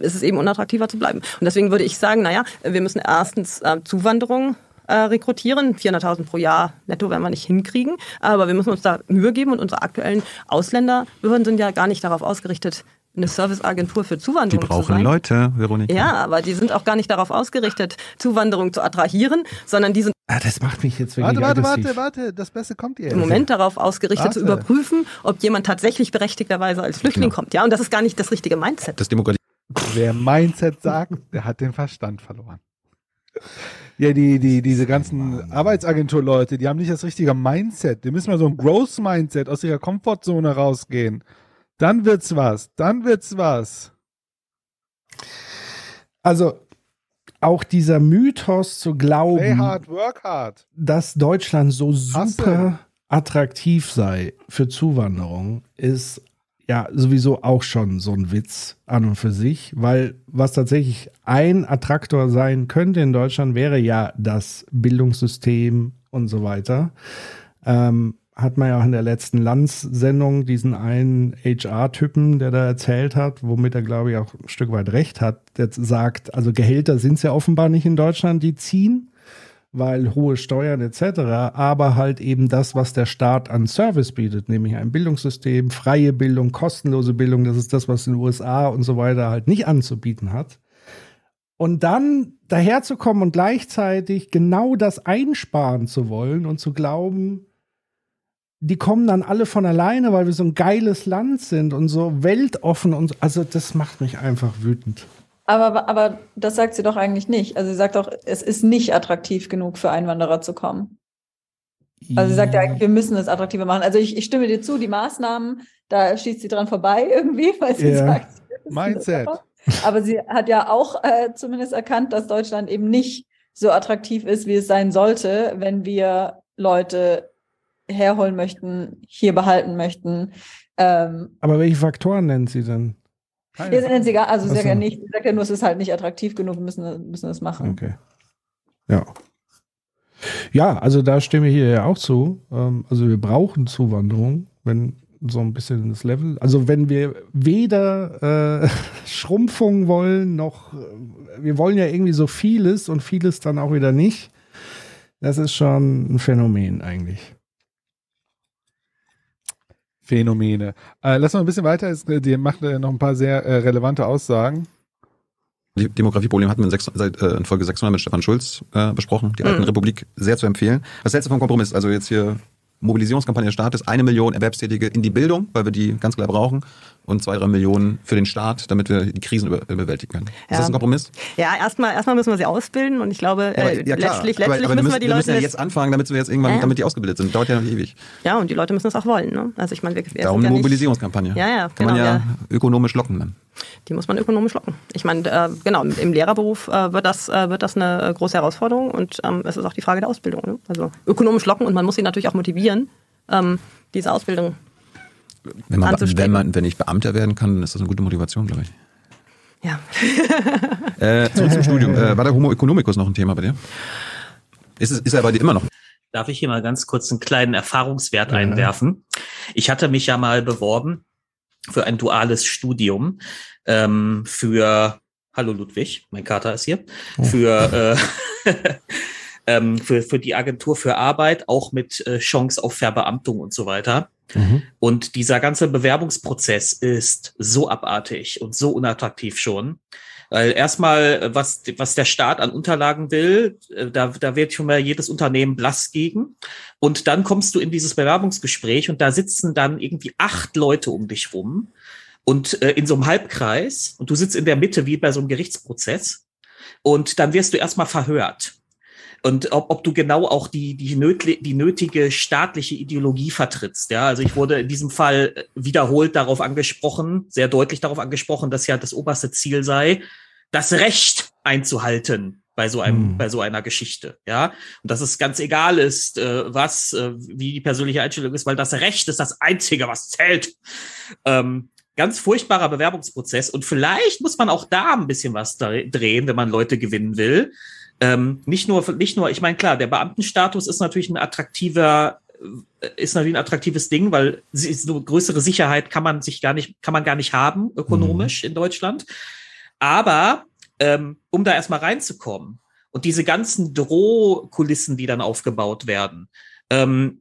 [0.00, 1.18] ist es eben unattraktiver zu bleiben.
[1.18, 4.56] Und deswegen würde ich sagen, naja, wir müssen erstens äh, Zuwanderung
[4.86, 5.76] äh, rekrutieren.
[5.76, 9.52] 400.000 pro Jahr netto werden wir nicht hinkriegen, aber wir müssen uns da Mühe geben
[9.52, 12.84] und unsere aktuellen Ausländerbehörden sind ja gar nicht darauf ausgerichtet,
[13.16, 15.02] eine Serviceagentur für Zuwanderung die brauchen zu sein.
[15.02, 15.94] Leute, Veronika.
[15.94, 20.12] Ja, aber die sind auch gar nicht darauf ausgerichtet, Zuwanderung zu attrahieren, sondern die sind
[20.28, 23.10] Ah, das macht mich jetzt wirklich Warte, warte, warte, warte, das Beste kommt ihr.
[23.10, 24.38] Im Moment darauf ausgerichtet warte.
[24.38, 27.34] zu überprüfen, ob jemand tatsächlich berechtigterweise als Flüchtling genau.
[27.34, 27.52] kommt.
[27.52, 28.98] Ja, und das ist gar nicht das richtige Mindset.
[28.98, 29.38] Das Demokratie.
[29.94, 32.60] Wer Mindset sagt, der hat den Verstand verloren.
[33.98, 38.04] Ja, die, die, diese ganzen Arbeitsagentur-Leute, die haben nicht das richtige Mindset.
[38.04, 41.22] Die müssen mal so ein Growth-Mindset aus ihrer Komfortzone rausgehen.
[41.82, 42.70] Dann wird's was.
[42.76, 43.90] Dann wird's was.
[46.22, 46.60] Also,
[47.40, 50.64] auch dieser Mythos zu glauben, Play hard, work hard.
[50.76, 52.78] dass Deutschland so super
[53.08, 56.22] attraktiv sei für Zuwanderung, ist
[56.68, 61.68] ja sowieso auch schon so ein Witz an und für sich, weil was tatsächlich ein
[61.68, 66.92] Attraktor sein könnte in Deutschland, wäre ja das Bildungssystem und so weiter.
[67.66, 73.14] Ähm, hat man ja auch in der letzten Lanz-Sendung diesen einen HR-Typen, der da erzählt
[73.14, 76.98] hat, womit er, glaube ich, auch ein Stück weit recht hat, der sagt, also Gehälter
[76.98, 79.10] sind es ja offenbar nicht in Deutschland, die ziehen,
[79.72, 81.20] weil hohe Steuern etc.,
[81.54, 86.52] aber halt eben das, was der Staat an Service bietet, nämlich ein Bildungssystem, freie Bildung,
[86.52, 90.32] kostenlose Bildung, das ist das, was in den USA und so weiter halt nicht anzubieten
[90.32, 90.58] hat.
[91.58, 97.46] Und dann daherzukommen und gleichzeitig genau das einsparen zu wollen und zu glauben,
[98.64, 102.22] die kommen dann alle von alleine, weil wir so ein geiles Land sind und so
[102.22, 103.14] weltoffen und so.
[103.18, 105.04] Also das macht mich einfach wütend.
[105.46, 107.56] Aber, aber das sagt sie doch eigentlich nicht.
[107.56, 110.98] Also sie sagt doch, es ist nicht attraktiv genug für Einwanderer zu kommen.
[112.14, 113.82] Also sie sagt ja eigentlich, wir müssen es attraktiver machen.
[113.82, 117.74] Also ich, ich stimme dir zu, die Maßnahmen, da schießt sie dran vorbei irgendwie, weil
[117.74, 118.06] sie Ja.
[118.06, 118.28] sagt,
[118.70, 119.28] Mindset.
[119.84, 124.46] aber sie hat ja auch äh, zumindest erkannt, dass Deutschland eben nicht so attraktiv ist,
[124.46, 127.31] wie es sein sollte, wenn wir Leute
[127.90, 130.32] herholen möchten, hier behalten möchten.
[130.76, 132.96] Ähm, Aber welche Faktoren nennt sie denn?
[133.56, 135.50] hier sind sie egal, also sie Ach sagt ja nicht, sie sagt ja nur, es
[135.50, 137.70] ist halt nicht attraktiv genug, wir müssen, müssen es machen.
[137.70, 137.94] Okay.
[138.88, 139.04] Ja.
[140.52, 142.40] Ja, also da stimme ich ihr ja auch zu.
[142.50, 144.96] Ähm, Also wir brauchen Zuwanderung, wenn
[145.28, 146.38] so ein bisschen das Level.
[146.40, 148.68] Also wenn wir weder äh,
[149.06, 150.76] Schrumpfung wollen, noch äh,
[151.40, 154.30] wir wollen ja irgendwie so vieles und vieles dann auch wieder nicht.
[155.20, 157.34] Das ist schon ein Phänomen eigentlich.
[160.02, 160.74] Phänomene.
[161.02, 161.88] Äh, lass mal ein bisschen weiter.
[161.90, 164.66] Es- Die macht äh, noch ein paar sehr äh, relevante Aussagen.
[165.78, 168.92] Die Demografieproblem hatten wir in, sechs, seit, äh, in Folge 600 mit Stefan Schulz äh,
[168.92, 169.32] besprochen.
[169.38, 170.84] Die Alten Republik sehr zu empfehlen.
[171.02, 171.72] Was hältst du vom Kompromiss?
[171.72, 172.36] Also jetzt hier
[172.80, 176.62] Mobilisierungskampagne des Staates, eine Million Erwerbstätige in die Bildung, weil wir die ganz klar brauchen,
[177.04, 180.26] und zwei, drei Millionen für den Staat, damit wir die Krisen über, äh, bewältigen können.
[180.26, 180.56] Ist Ja.
[180.58, 181.10] das ein Kompromiss?
[181.36, 184.12] Ja, erstmal, erstmal müssen wir sie ausbilden und ich glaube, Ja, aber- äh, ja, klar.
[184.14, 186.08] letztlich, aber, letztlich aber müssen wir wir die wir Leute müssen ja jetzt anfangen, damit
[186.10, 187.34] wir jetzt irgendwann, damit die ausgebildet sind.
[187.34, 187.96] Dauert ja noch ewig.
[188.24, 189.30] ja, und die Leute müssen es auch wollen.
[189.30, 189.52] Ne?
[189.56, 191.32] Also ich meine, wir, wir Darum eine Mobilisierungskampagne.
[191.36, 192.22] Ja, ja, Kann man genau, ja, ja.
[192.50, 193.34] ökonomisch locken dann.
[193.88, 194.74] Die muss man ökonomisch locken.
[194.94, 198.34] Ich meine, äh, genau, im- Lehrerberuf äh, wird, das, äh, wird das eine äh, große
[198.36, 200.42] Herausforderung und ähm, es ist auch die Frage der Ausbildung.
[200.46, 200.58] Ne?
[200.68, 202.88] Also ökonomisch locken und man muss sie natürlich auch motivieren,
[203.30, 203.58] ähm,
[203.94, 204.54] diese Ausbildung.
[205.68, 208.46] Wenn man, wenn man, wenn ich Beamter werden kann, dann ist das eine gute Motivation,
[208.46, 208.72] glaube ich.
[209.62, 209.80] Ja.
[210.98, 211.94] Äh, zurück zum Studium.
[211.94, 213.56] Äh, war der Homo economicus noch ein Thema bei dir?
[214.78, 215.64] Ist, es, ist er bei dir immer noch?
[216.12, 219.04] Darf ich hier mal ganz kurz einen kleinen Erfahrungswert einwerfen?
[219.54, 221.04] Ich hatte mich ja mal beworben
[221.70, 223.18] für ein duales Studium
[223.66, 225.00] ähm, für
[225.34, 226.84] Hallo Ludwig, mein Kater ist hier.
[227.20, 227.96] Für
[228.44, 228.50] äh,
[229.46, 233.66] ähm, für für die Agentur für Arbeit auch mit äh, Chance auf Verbeamtung und so
[233.66, 234.10] weiter.
[234.78, 239.78] Und dieser ganze Bewerbungsprozess ist so abartig und so unattraktiv schon.
[240.30, 244.78] Weil erstmal, was, was der Staat an Unterlagen will, äh, da, da wird schon mal
[244.78, 246.36] jedes Unternehmen blass gegen.
[246.78, 251.06] Und dann kommst du in dieses Bewerbungsgespräch und da sitzen dann irgendwie acht Leute um
[251.06, 251.68] dich rum
[252.24, 255.20] und äh, in so einem Halbkreis und du sitzt in der Mitte wie bei so
[255.20, 256.26] einem Gerichtsprozess
[256.80, 258.54] und dann wirst du erstmal verhört.
[259.24, 263.90] Und ob, ob du genau auch die, die, nötli- die nötige staatliche Ideologie vertrittst.
[263.92, 268.50] Ja, also ich wurde in diesem Fall äh, wiederholt darauf angesprochen, sehr deutlich darauf angesprochen,
[268.50, 270.02] dass ja das oberste Ziel sei,
[270.50, 273.16] das Recht einzuhalten bei so einem, Hm.
[273.18, 274.18] bei so einer Geschichte.
[274.26, 274.46] Ja,
[274.82, 278.56] und dass es ganz egal ist, äh, was, äh, wie die persönliche Einstellung ist, weil
[278.56, 280.52] das Recht ist das Einzige, was zählt.
[281.24, 283.50] Ähm, ganz furchtbarer Bewerbungsprozess.
[283.50, 287.16] Und vielleicht muss man auch da ein bisschen was dre- drehen, wenn man Leute gewinnen
[287.16, 287.52] will.
[288.02, 292.18] Ähm, nicht nur, nicht nur, ich meine, klar, der Beamtenstatus ist natürlich ein attraktiver,
[292.80, 296.74] äh, ist natürlich ein attraktives Ding, weil so größere Sicherheit kann man sich gar nicht,
[296.82, 299.06] kann man gar nicht haben, ökonomisch in Deutschland.
[299.78, 300.46] Aber
[300.80, 302.58] ähm, um da erstmal reinzukommen
[302.90, 306.28] und diese ganzen Drohkulissen, die dann aufgebaut werden,
[306.70, 307.20] ähm,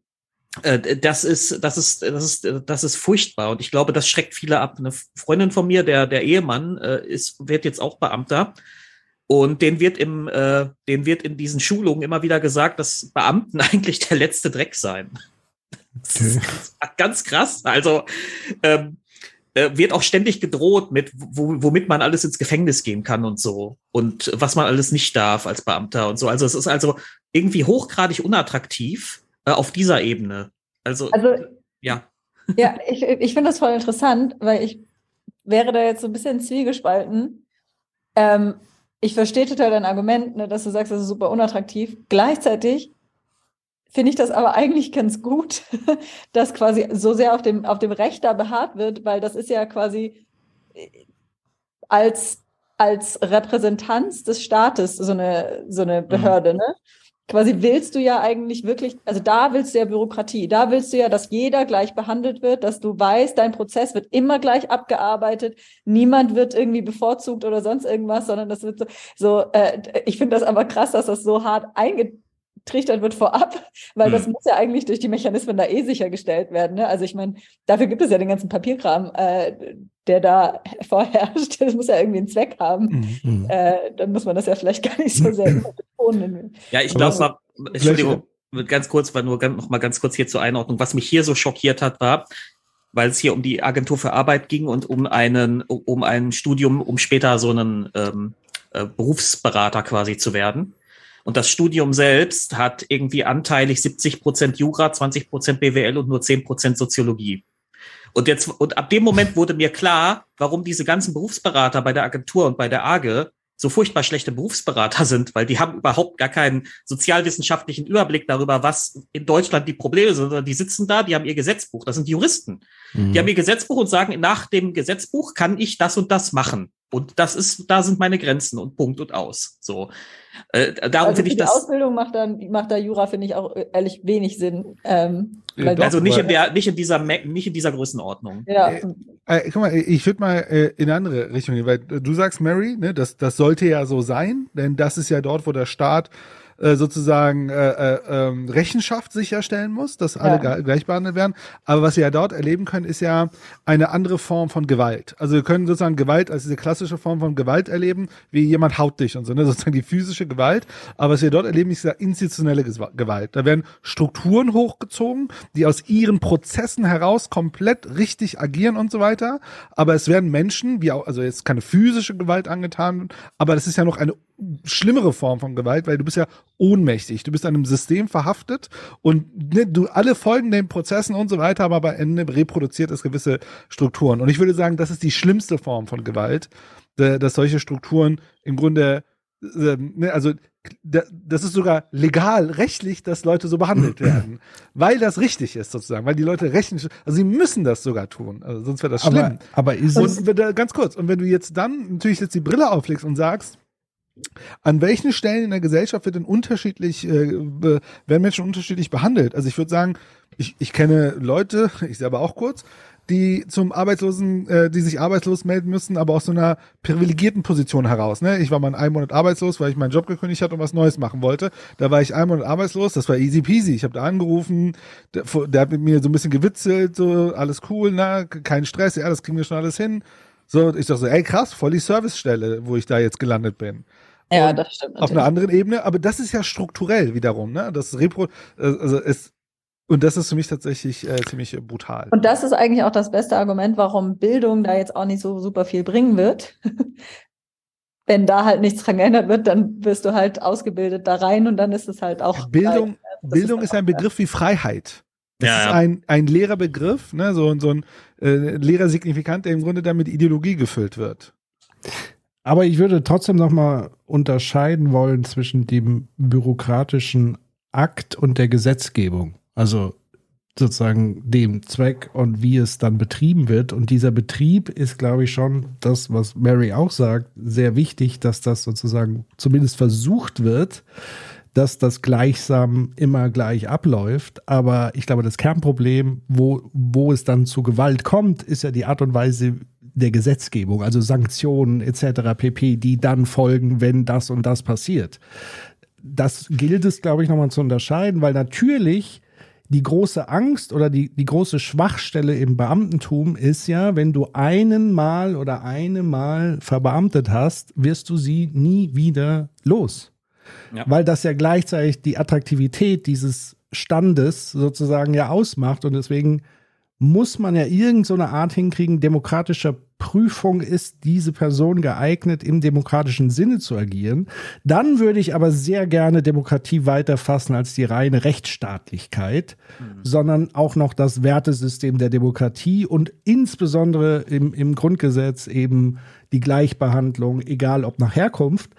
[0.63, 3.51] äh, das ist, das ist, das ist, das ist furchtbar.
[3.51, 4.77] Und ich glaube, das schreckt viele ab.
[4.79, 8.55] Eine Freundin von mir, der, der Ehemann, äh, ist, wird jetzt auch Beamter.
[9.31, 13.61] Und den wird im, äh, den wird in diesen Schulungen immer wieder gesagt, dass Beamten
[13.61, 15.09] eigentlich der letzte Dreck seien.
[16.01, 16.41] Das ist
[16.97, 17.63] ganz krass.
[17.63, 18.03] Also
[18.61, 18.97] ähm,
[19.53, 23.39] äh, wird auch ständig gedroht mit, wo, womit man alles ins Gefängnis gehen kann und
[23.39, 26.27] so und was man alles nicht darf als Beamter und so.
[26.27, 26.99] Also es ist also
[27.31, 30.51] irgendwie hochgradig unattraktiv äh, auf dieser Ebene.
[30.83, 31.35] Also, Also
[31.79, 32.03] ja.
[32.57, 34.81] Ja, ich, ich finde das voll interessant, weil ich
[35.45, 37.45] wäre da jetzt so ein bisschen zwiegespalten.
[38.17, 38.55] Ähm,
[39.01, 41.97] ich verstehe total dein Argument, ne, dass du sagst, das ist super unattraktiv.
[42.07, 42.93] Gleichzeitig
[43.89, 45.63] finde ich das aber eigentlich ganz gut,
[46.33, 49.49] dass quasi so sehr auf dem, auf dem Recht da beharrt wird, weil das ist
[49.49, 50.25] ja quasi
[50.73, 50.87] äh,
[51.89, 52.43] als,
[52.77, 56.59] als Repräsentanz des Staates so eine, so eine Behörde, mhm.
[56.59, 56.75] ne?
[57.31, 60.97] Quasi willst du ja eigentlich wirklich, also da willst du ja Bürokratie, da willst du
[60.97, 65.57] ja, dass jeder gleich behandelt wird, dass du weißt, dein Prozess wird immer gleich abgearbeitet,
[65.85, 68.85] niemand wird irgendwie bevorzugt oder sonst irgendwas, sondern das wird so,
[69.15, 72.21] so äh, ich finde das aber krass, dass das so hart eingetragen
[72.65, 73.55] trichtert wird vorab,
[73.95, 74.13] weil mhm.
[74.13, 76.75] das muss ja eigentlich durch die Mechanismen da eh sichergestellt werden.
[76.75, 76.87] Ne?
[76.87, 77.35] Also ich meine,
[77.65, 79.53] dafür gibt es ja den ganzen Papierkram, äh,
[80.07, 81.59] der da vorherrscht.
[81.59, 83.19] Das muss ja irgendwie einen Zweck haben.
[83.23, 83.45] Mhm.
[83.49, 85.53] Äh, dann muss man das ja vielleicht gar nicht so sehr
[85.97, 86.55] betonen.
[86.71, 87.37] Ja, ich glaube,
[87.73, 88.23] Entschuldigung,
[88.67, 90.79] ganz kurz, war nur ganz, noch mal ganz kurz hier zur Einordnung.
[90.79, 92.27] Was mich hier so schockiert hat, war,
[92.91, 96.81] weil es hier um die Agentur für Arbeit ging und um einen, um ein Studium,
[96.81, 98.33] um später so einen ähm,
[98.71, 100.73] äh, Berufsberater quasi zu werden.
[101.23, 106.21] Und das Studium selbst hat irgendwie anteilig 70 Prozent Jura, 20 Prozent BWL und nur
[106.21, 107.43] 10 Prozent Soziologie.
[108.13, 112.03] Und jetzt, und ab dem Moment wurde mir klar, warum diese ganzen Berufsberater bei der
[112.03, 113.31] Agentur und bei der AGE
[113.61, 119.03] so furchtbar schlechte Berufsberater sind, weil die haben überhaupt gar keinen sozialwissenschaftlichen Überblick darüber, was
[119.13, 122.09] in Deutschland die Probleme sind, sondern die sitzen da, die haben ihr Gesetzbuch, das sind
[122.09, 122.61] Juristen.
[122.93, 123.13] Mhm.
[123.13, 126.71] Die haben ihr Gesetzbuch und sagen, nach dem Gesetzbuch kann ich das und das machen.
[126.91, 129.57] Und das ist, da sind meine Grenzen und Punkt und aus.
[129.61, 129.89] So.
[130.51, 131.49] Äh, darum also finde ich die das.
[131.49, 134.77] Ausbildung macht dann, macht da Jura, finde ich, auch ehrlich wenig Sinn.
[134.83, 138.43] Ähm, ja, also nicht in der, nicht in dieser, nicht in dieser Größenordnung.
[138.47, 138.69] Ja.
[138.69, 138.81] Äh,
[139.25, 142.41] äh, guck mal, ich würde mal äh, in eine andere Richtung gehen, weil du sagst,
[142.41, 145.65] Mary, ne, das, das sollte ja so sein, denn das ist ja dort, wo der
[145.65, 146.09] Staat
[146.61, 150.59] äh, sozusagen äh, äh, ähm, Rechenschaft sicherstellen muss, dass alle ja.
[150.59, 151.33] gleich behandelt werden.
[151.65, 153.29] Aber was wir ja dort erleben können, ist ja
[153.65, 155.15] eine andere Form von Gewalt.
[155.17, 158.99] Also wir können sozusagen Gewalt als diese klassische Form von Gewalt erleben, wie jemand haut
[158.99, 159.45] dich und so, ne?
[159.51, 160.67] sozusagen die physische Gewalt.
[160.97, 163.35] Aber was wir dort erleben, ist ja institutionelle Gewalt.
[163.35, 169.39] Da werden Strukturen hochgezogen, die aus ihren Prozessen heraus komplett richtig agieren und so weiter.
[169.71, 173.77] Aber es werden Menschen, wie auch, also jetzt keine physische Gewalt angetan, aber das ist
[173.77, 174.13] ja noch eine
[174.63, 176.27] schlimmere Form von Gewalt, weil du bist ja
[176.57, 177.23] ohnmächtig.
[177.23, 178.69] Du bist an einem System verhaftet
[179.01, 183.03] und ne, du alle folgen den Prozessen und so weiter, aber am Ende reproduziert es
[183.03, 183.39] gewisse
[183.69, 184.21] Strukturen.
[184.21, 186.49] Und ich würde sagen, das ist die schlimmste Form von Gewalt,
[186.95, 189.03] dass solche Strukturen im Grunde,
[189.41, 190.33] äh, ne, also
[190.83, 194.39] das ist sogar legal, rechtlich, dass Leute so behandelt werden.
[194.73, 196.05] weil das richtig ist, sozusagen.
[196.05, 198.43] Weil die Leute rechtlich, also sie müssen das sogar tun.
[198.43, 199.17] Also sonst wäre das schlimm.
[199.17, 200.55] Aber, aber ist und, es.
[200.55, 200.95] Ganz kurz.
[200.95, 203.57] Und wenn du jetzt dann natürlich jetzt die Brille auflegst und sagst,
[204.61, 209.35] an welchen Stellen in der Gesellschaft wird denn unterschiedlich, äh, werden Menschen unterschiedlich behandelt?
[209.35, 209.97] Also ich würde sagen,
[210.37, 212.63] ich, ich kenne Leute, ich selber auch kurz,
[213.09, 217.87] die zum Arbeitslosen, äh, die sich arbeitslos melden müssen, aber aus so einer privilegierten Position
[217.87, 218.21] heraus.
[218.21, 218.39] Ne?
[218.39, 220.97] Ich war mal einen Monat arbeitslos, weil ich meinen Job gekündigt hatte und was Neues
[220.97, 221.51] machen wollte.
[221.77, 223.75] Da war ich einen Monat arbeitslos, das war easy peasy.
[223.75, 224.73] Ich habe da angerufen,
[225.13, 228.95] der, der, hat mit mir so ein bisschen gewitzelt, so alles cool, na, kein Stress,
[228.95, 230.03] ja, das kriegen wir schon alles hin.
[230.51, 233.85] So, ich dachte so, ey krass, voll die Servicestelle, wo ich da jetzt gelandet bin.
[234.29, 234.95] Ja, das stimmt.
[234.95, 235.11] Natürlich.
[235.11, 237.71] Auf einer anderen Ebene, aber das ist ja strukturell wiederum, ne?
[237.71, 239.31] Das Repro, also es,
[239.87, 242.09] und das ist für mich tatsächlich äh, ziemlich brutal.
[242.11, 245.39] Und das ist eigentlich auch das beste Argument, warum Bildung da jetzt auch nicht so
[245.39, 246.59] super viel bringen wird.
[248.05, 251.55] Wenn da halt nichts dran geändert wird, dann wirst du halt ausgebildet da rein und
[251.55, 252.49] dann ist es halt auch.
[252.49, 255.05] Bildung, Bildung ist, ist ein Begriff wie Freiheit.
[255.41, 257.33] Das ja, ist ein, ein leerer Begriff, ne?
[257.33, 257.85] so, so ein
[258.21, 261.33] äh, leerer Signifikant, der im Grunde damit Ideologie gefüllt wird.
[262.43, 267.37] Aber ich würde trotzdem noch mal unterscheiden wollen zwischen dem bürokratischen
[267.71, 269.35] Akt und der Gesetzgebung.
[269.53, 269.95] Also
[270.57, 273.73] sozusagen dem Zweck und wie es dann betrieben wird.
[273.73, 278.41] Und dieser Betrieb ist, glaube ich, schon das, was Mary auch sagt, sehr wichtig, dass
[278.41, 280.83] das sozusagen zumindest versucht wird,
[281.53, 284.47] dass das gleichsam immer gleich abläuft.
[284.47, 288.85] Aber ich glaube, das Kernproblem, wo, wo es dann zu Gewalt kommt, ist ja die
[288.85, 289.57] Art und Weise,
[289.93, 292.21] der Gesetzgebung, also Sanktionen etc.
[292.37, 295.19] pp, die dann folgen, wenn das und das passiert.
[296.01, 299.21] Das gilt es, glaube ich, nochmal zu unterscheiden, weil natürlich
[299.71, 304.91] die große Angst oder die, die große Schwachstelle im Beamtentum ist ja, wenn du einen
[304.91, 310.10] Mal oder eine Mal verbeamtet hast, wirst du sie nie wieder los.
[310.73, 310.85] Ja.
[310.87, 316.41] Weil das ja gleichzeitig die Attraktivität dieses Standes sozusagen ja ausmacht und deswegen
[317.01, 323.31] muss man ja irgendeine so Art hinkriegen, demokratischer Prüfung ist diese Person geeignet, im demokratischen
[323.31, 324.27] Sinne zu agieren.
[324.63, 329.57] Dann würde ich aber sehr gerne Demokratie weiterfassen als die reine Rechtsstaatlichkeit,
[330.03, 335.97] sondern auch noch das Wertesystem der Demokratie und insbesondere im, im Grundgesetz eben
[336.31, 338.71] die Gleichbehandlung, egal ob nach Herkunft,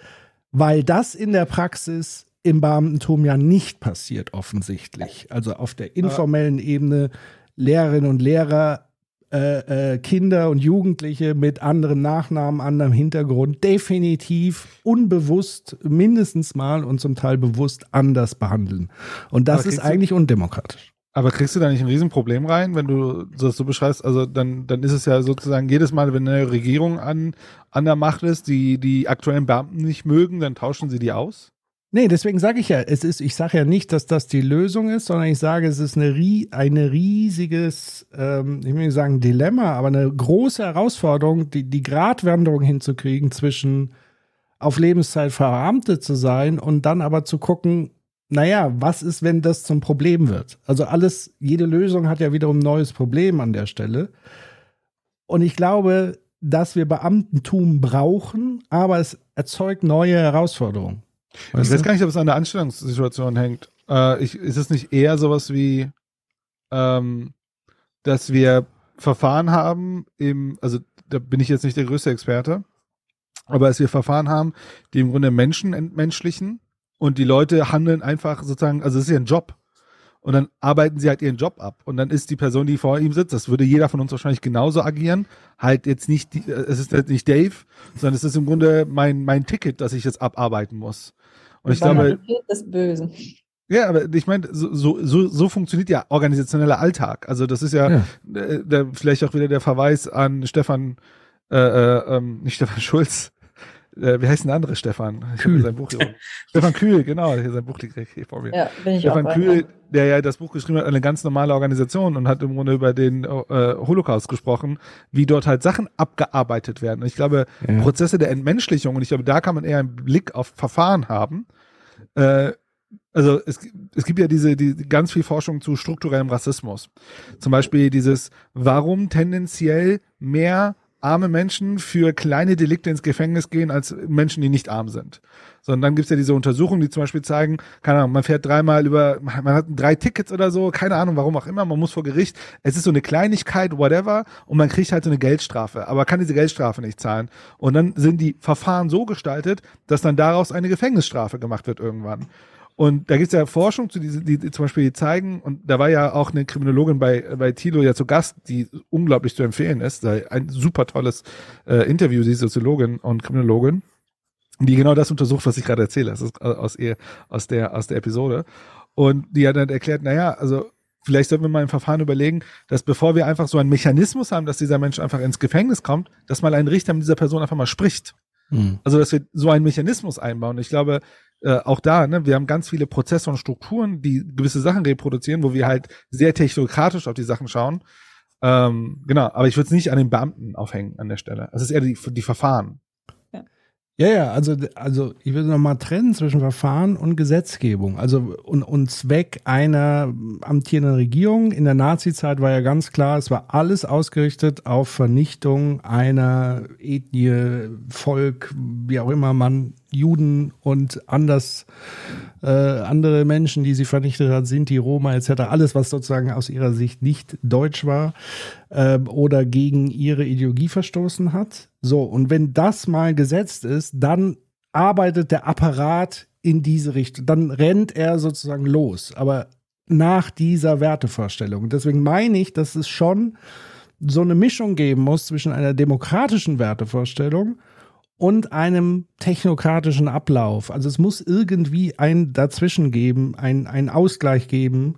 [0.52, 5.26] weil das in der Praxis im Beamtentum ja nicht passiert offensichtlich.
[5.30, 7.10] Also auf der informellen Ebene
[7.56, 8.86] Lehrerinnen und Lehrer
[9.32, 17.00] äh, äh, Kinder und Jugendliche mit anderen Nachnamen, anderem Hintergrund definitiv unbewusst mindestens mal und
[17.00, 18.90] zum Teil bewusst anders behandeln.
[19.30, 20.91] Und das ist eigentlich undemokratisch.
[21.14, 24.02] Aber kriegst du da nicht ein Riesenproblem rein, wenn du das so beschreibst?
[24.04, 27.34] Also dann, dann ist es ja sozusagen jedes Mal, wenn eine Regierung an,
[27.70, 31.52] an der Macht ist, die die aktuellen Beamten nicht mögen, dann tauschen sie die aus?
[31.94, 34.88] Nee, deswegen sage ich ja, es ist, ich sage ja nicht, dass das die Lösung
[34.88, 36.14] ist, sondern ich sage, es ist eine,
[36.50, 42.62] eine riesiges, ähm, ich will nicht sagen Dilemma, aber eine große Herausforderung, die, die Gratwanderung
[42.62, 43.92] hinzukriegen zwischen
[44.58, 47.90] auf Lebenszeit verbeamtet zu sein und dann aber zu gucken,
[48.32, 50.58] naja, was ist, wenn das zum Problem wird?
[50.64, 54.08] Also alles, jede Lösung hat ja wiederum ein neues Problem an der Stelle.
[55.26, 61.02] Und ich glaube, dass wir Beamtentum brauchen, aber es erzeugt neue Herausforderungen.
[61.52, 63.70] ich weiß gar nicht, ob es an der Anstellungssituation hängt.
[63.86, 65.90] Äh, ich, ist es nicht eher sowas wie,
[66.70, 67.34] ähm,
[68.02, 68.64] dass wir
[68.96, 72.64] Verfahren haben, im, also da bin ich jetzt nicht der größte Experte,
[73.44, 74.54] aber dass wir Verfahren haben,
[74.94, 76.60] die im Grunde Menschen entmenschlichen
[77.02, 79.56] und die Leute handeln einfach sozusagen, also es ist ja ein Job.
[80.20, 81.80] Und dann arbeiten sie halt ihren Job ab.
[81.84, 84.40] Und dann ist die Person, die vor ihm sitzt, das würde jeder von uns wahrscheinlich
[84.40, 85.26] genauso agieren.
[85.58, 87.56] Halt jetzt nicht, die, äh, es ist halt nicht Dave,
[87.96, 91.12] sondern es ist im Grunde mein, mein Ticket, das ich jetzt abarbeiten muss.
[91.62, 93.10] Und ich glaube, des Bösen.
[93.66, 97.28] ja, aber ich meine, so, so, so, funktioniert ja organisationeller Alltag.
[97.28, 98.04] Also das ist ja, Ja.
[98.32, 100.98] Äh, der, vielleicht auch wieder der Verweis an Stefan,
[101.50, 103.31] äh, äh, ähm, nicht Stefan Schulz,
[103.96, 105.16] äh, wie heißt denn der andere Stefan?
[105.16, 105.62] Ich habe Kühl.
[105.62, 105.90] sein Buch.
[106.48, 108.54] Stefan Kühl, genau, hier sein Buch liegt hier vor mir.
[108.54, 109.34] Ja, bin ich Stefan auch.
[109.34, 112.72] Kühl, der ja das Buch geschrieben hat, eine ganz normale Organisation und hat im Grunde
[112.72, 114.78] über den äh, Holocaust gesprochen,
[115.10, 117.02] wie dort halt Sachen abgearbeitet werden.
[117.02, 117.80] Und ich glaube, Ja.
[117.82, 121.46] Prozesse der Entmenschlichung, und ich glaube, da kann man eher einen Blick auf Verfahren haben.
[122.14, 122.52] Äh,
[123.12, 123.60] also es,
[123.94, 126.88] es gibt ja diese die, ganz viel Forschung zu strukturellem Rassismus.
[127.38, 133.94] Zum Beispiel dieses, warum tendenziell mehr arme Menschen für kleine Delikte ins Gefängnis gehen als
[134.08, 135.20] Menschen, die nicht arm sind.
[135.60, 138.86] Sondern dann gibt's ja diese Untersuchungen, die zum Beispiel zeigen, keine Ahnung, man fährt dreimal
[138.86, 142.02] über, man hat drei Tickets oder so, keine Ahnung, warum auch immer, man muss vor
[142.02, 146.04] Gericht, es ist so eine Kleinigkeit, whatever, und man kriegt halt so eine Geldstrafe, aber
[146.04, 147.28] kann diese Geldstrafe nicht zahlen.
[147.58, 152.26] Und dann sind die Verfahren so gestaltet, dass dann daraus eine Gefängnisstrafe gemacht wird irgendwann.
[152.74, 155.78] Und da gibt's ja Forschung zu diese, die, die zum Beispiel die zeigen, und da
[155.78, 159.80] war ja auch eine Kriminologin bei, bei Thilo ja zu Gast, die unglaublich zu empfehlen
[159.80, 160.04] ist.
[160.06, 161.22] Ein super tolles
[161.66, 163.82] äh, Interview, sie ist Soziologin und Kriminologin,
[164.58, 166.10] die genau das untersucht, was ich gerade erzähle.
[166.10, 166.96] Das ist aus ihr,
[167.28, 168.44] aus der, aus der Episode.
[168.94, 170.70] Und die hat dann erklärt, naja, also
[171.04, 174.46] vielleicht sollten wir mal im Verfahren überlegen, dass bevor wir einfach so einen Mechanismus haben,
[174.46, 177.56] dass dieser Mensch einfach ins Gefängnis kommt, dass mal ein Richter mit dieser Person einfach
[177.56, 178.14] mal spricht.
[178.48, 178.78] Hm.
[178.84, 180.58] Also, dass wir so einen Mechanismus einbauen.
[180.58, 181.00] Ich glaube,
[181.42, 185.42] äh, auch da, ne, wir haben ganz viele Prozesse und Strukturen, die gewisse Sachen reproduzieren,
[185.42, 187.82] wo wir halt sehr technokratisch auf die Sachen schauen.
[188.42, 191.48] Ähm, genau, aber ich würde es nicht an den Beamten aufhängen an der Stelle.
[191.52, 192.80] Es ist eher die, die Verfahren.
[193.98, 197.98] Ja, ja, also, also ich will nochmal trennen zwischen Verfahren und Gesetzgebung.
[197.98, 201.52] Also und, und Zweck einer amtierenden Regierung.
[201.52, 207.68] In der Nazi-Zeit war ja ganz klar, es war alles ausgerichtet auf Vernichtung einer Ethnie,
[207.90, 211.66] Volk, wie auch immer man, Juden und anders
[212.42, 215.42] äh, andere Menschen, die sie vernichtet hat, Sinti, Roma etc.
[215.42, 218.14] Alles, was sozusagen aus ihrer Sicht nicht deutsch war
[218.70, 221.68] ähm, oder gegen ihre Ideologie verstoßen hat.
[221.80, 224.36] So, und wenn das mal gesetzt ist, dann
[224.72, 227.26] arbeitet der Apparat in diese Richtung.
[227.26, 229.48] Dann rennt er sozusagen los, aber
[229.86, 231.68] nach dieser Wertevorstellung.
[231.68, 233.36] Deswegen meine ich, dass es schon
[234.00, 237.58] so eine Mischung geben muss zwischen einer demokratischen Wertevorstellung
[238.22, 240.70] und einem technokratischen Ablauf.
[240.70, 244.94] Also es muss irgendwie ein Dazwischen geben, ein, ein Ausgleich geben,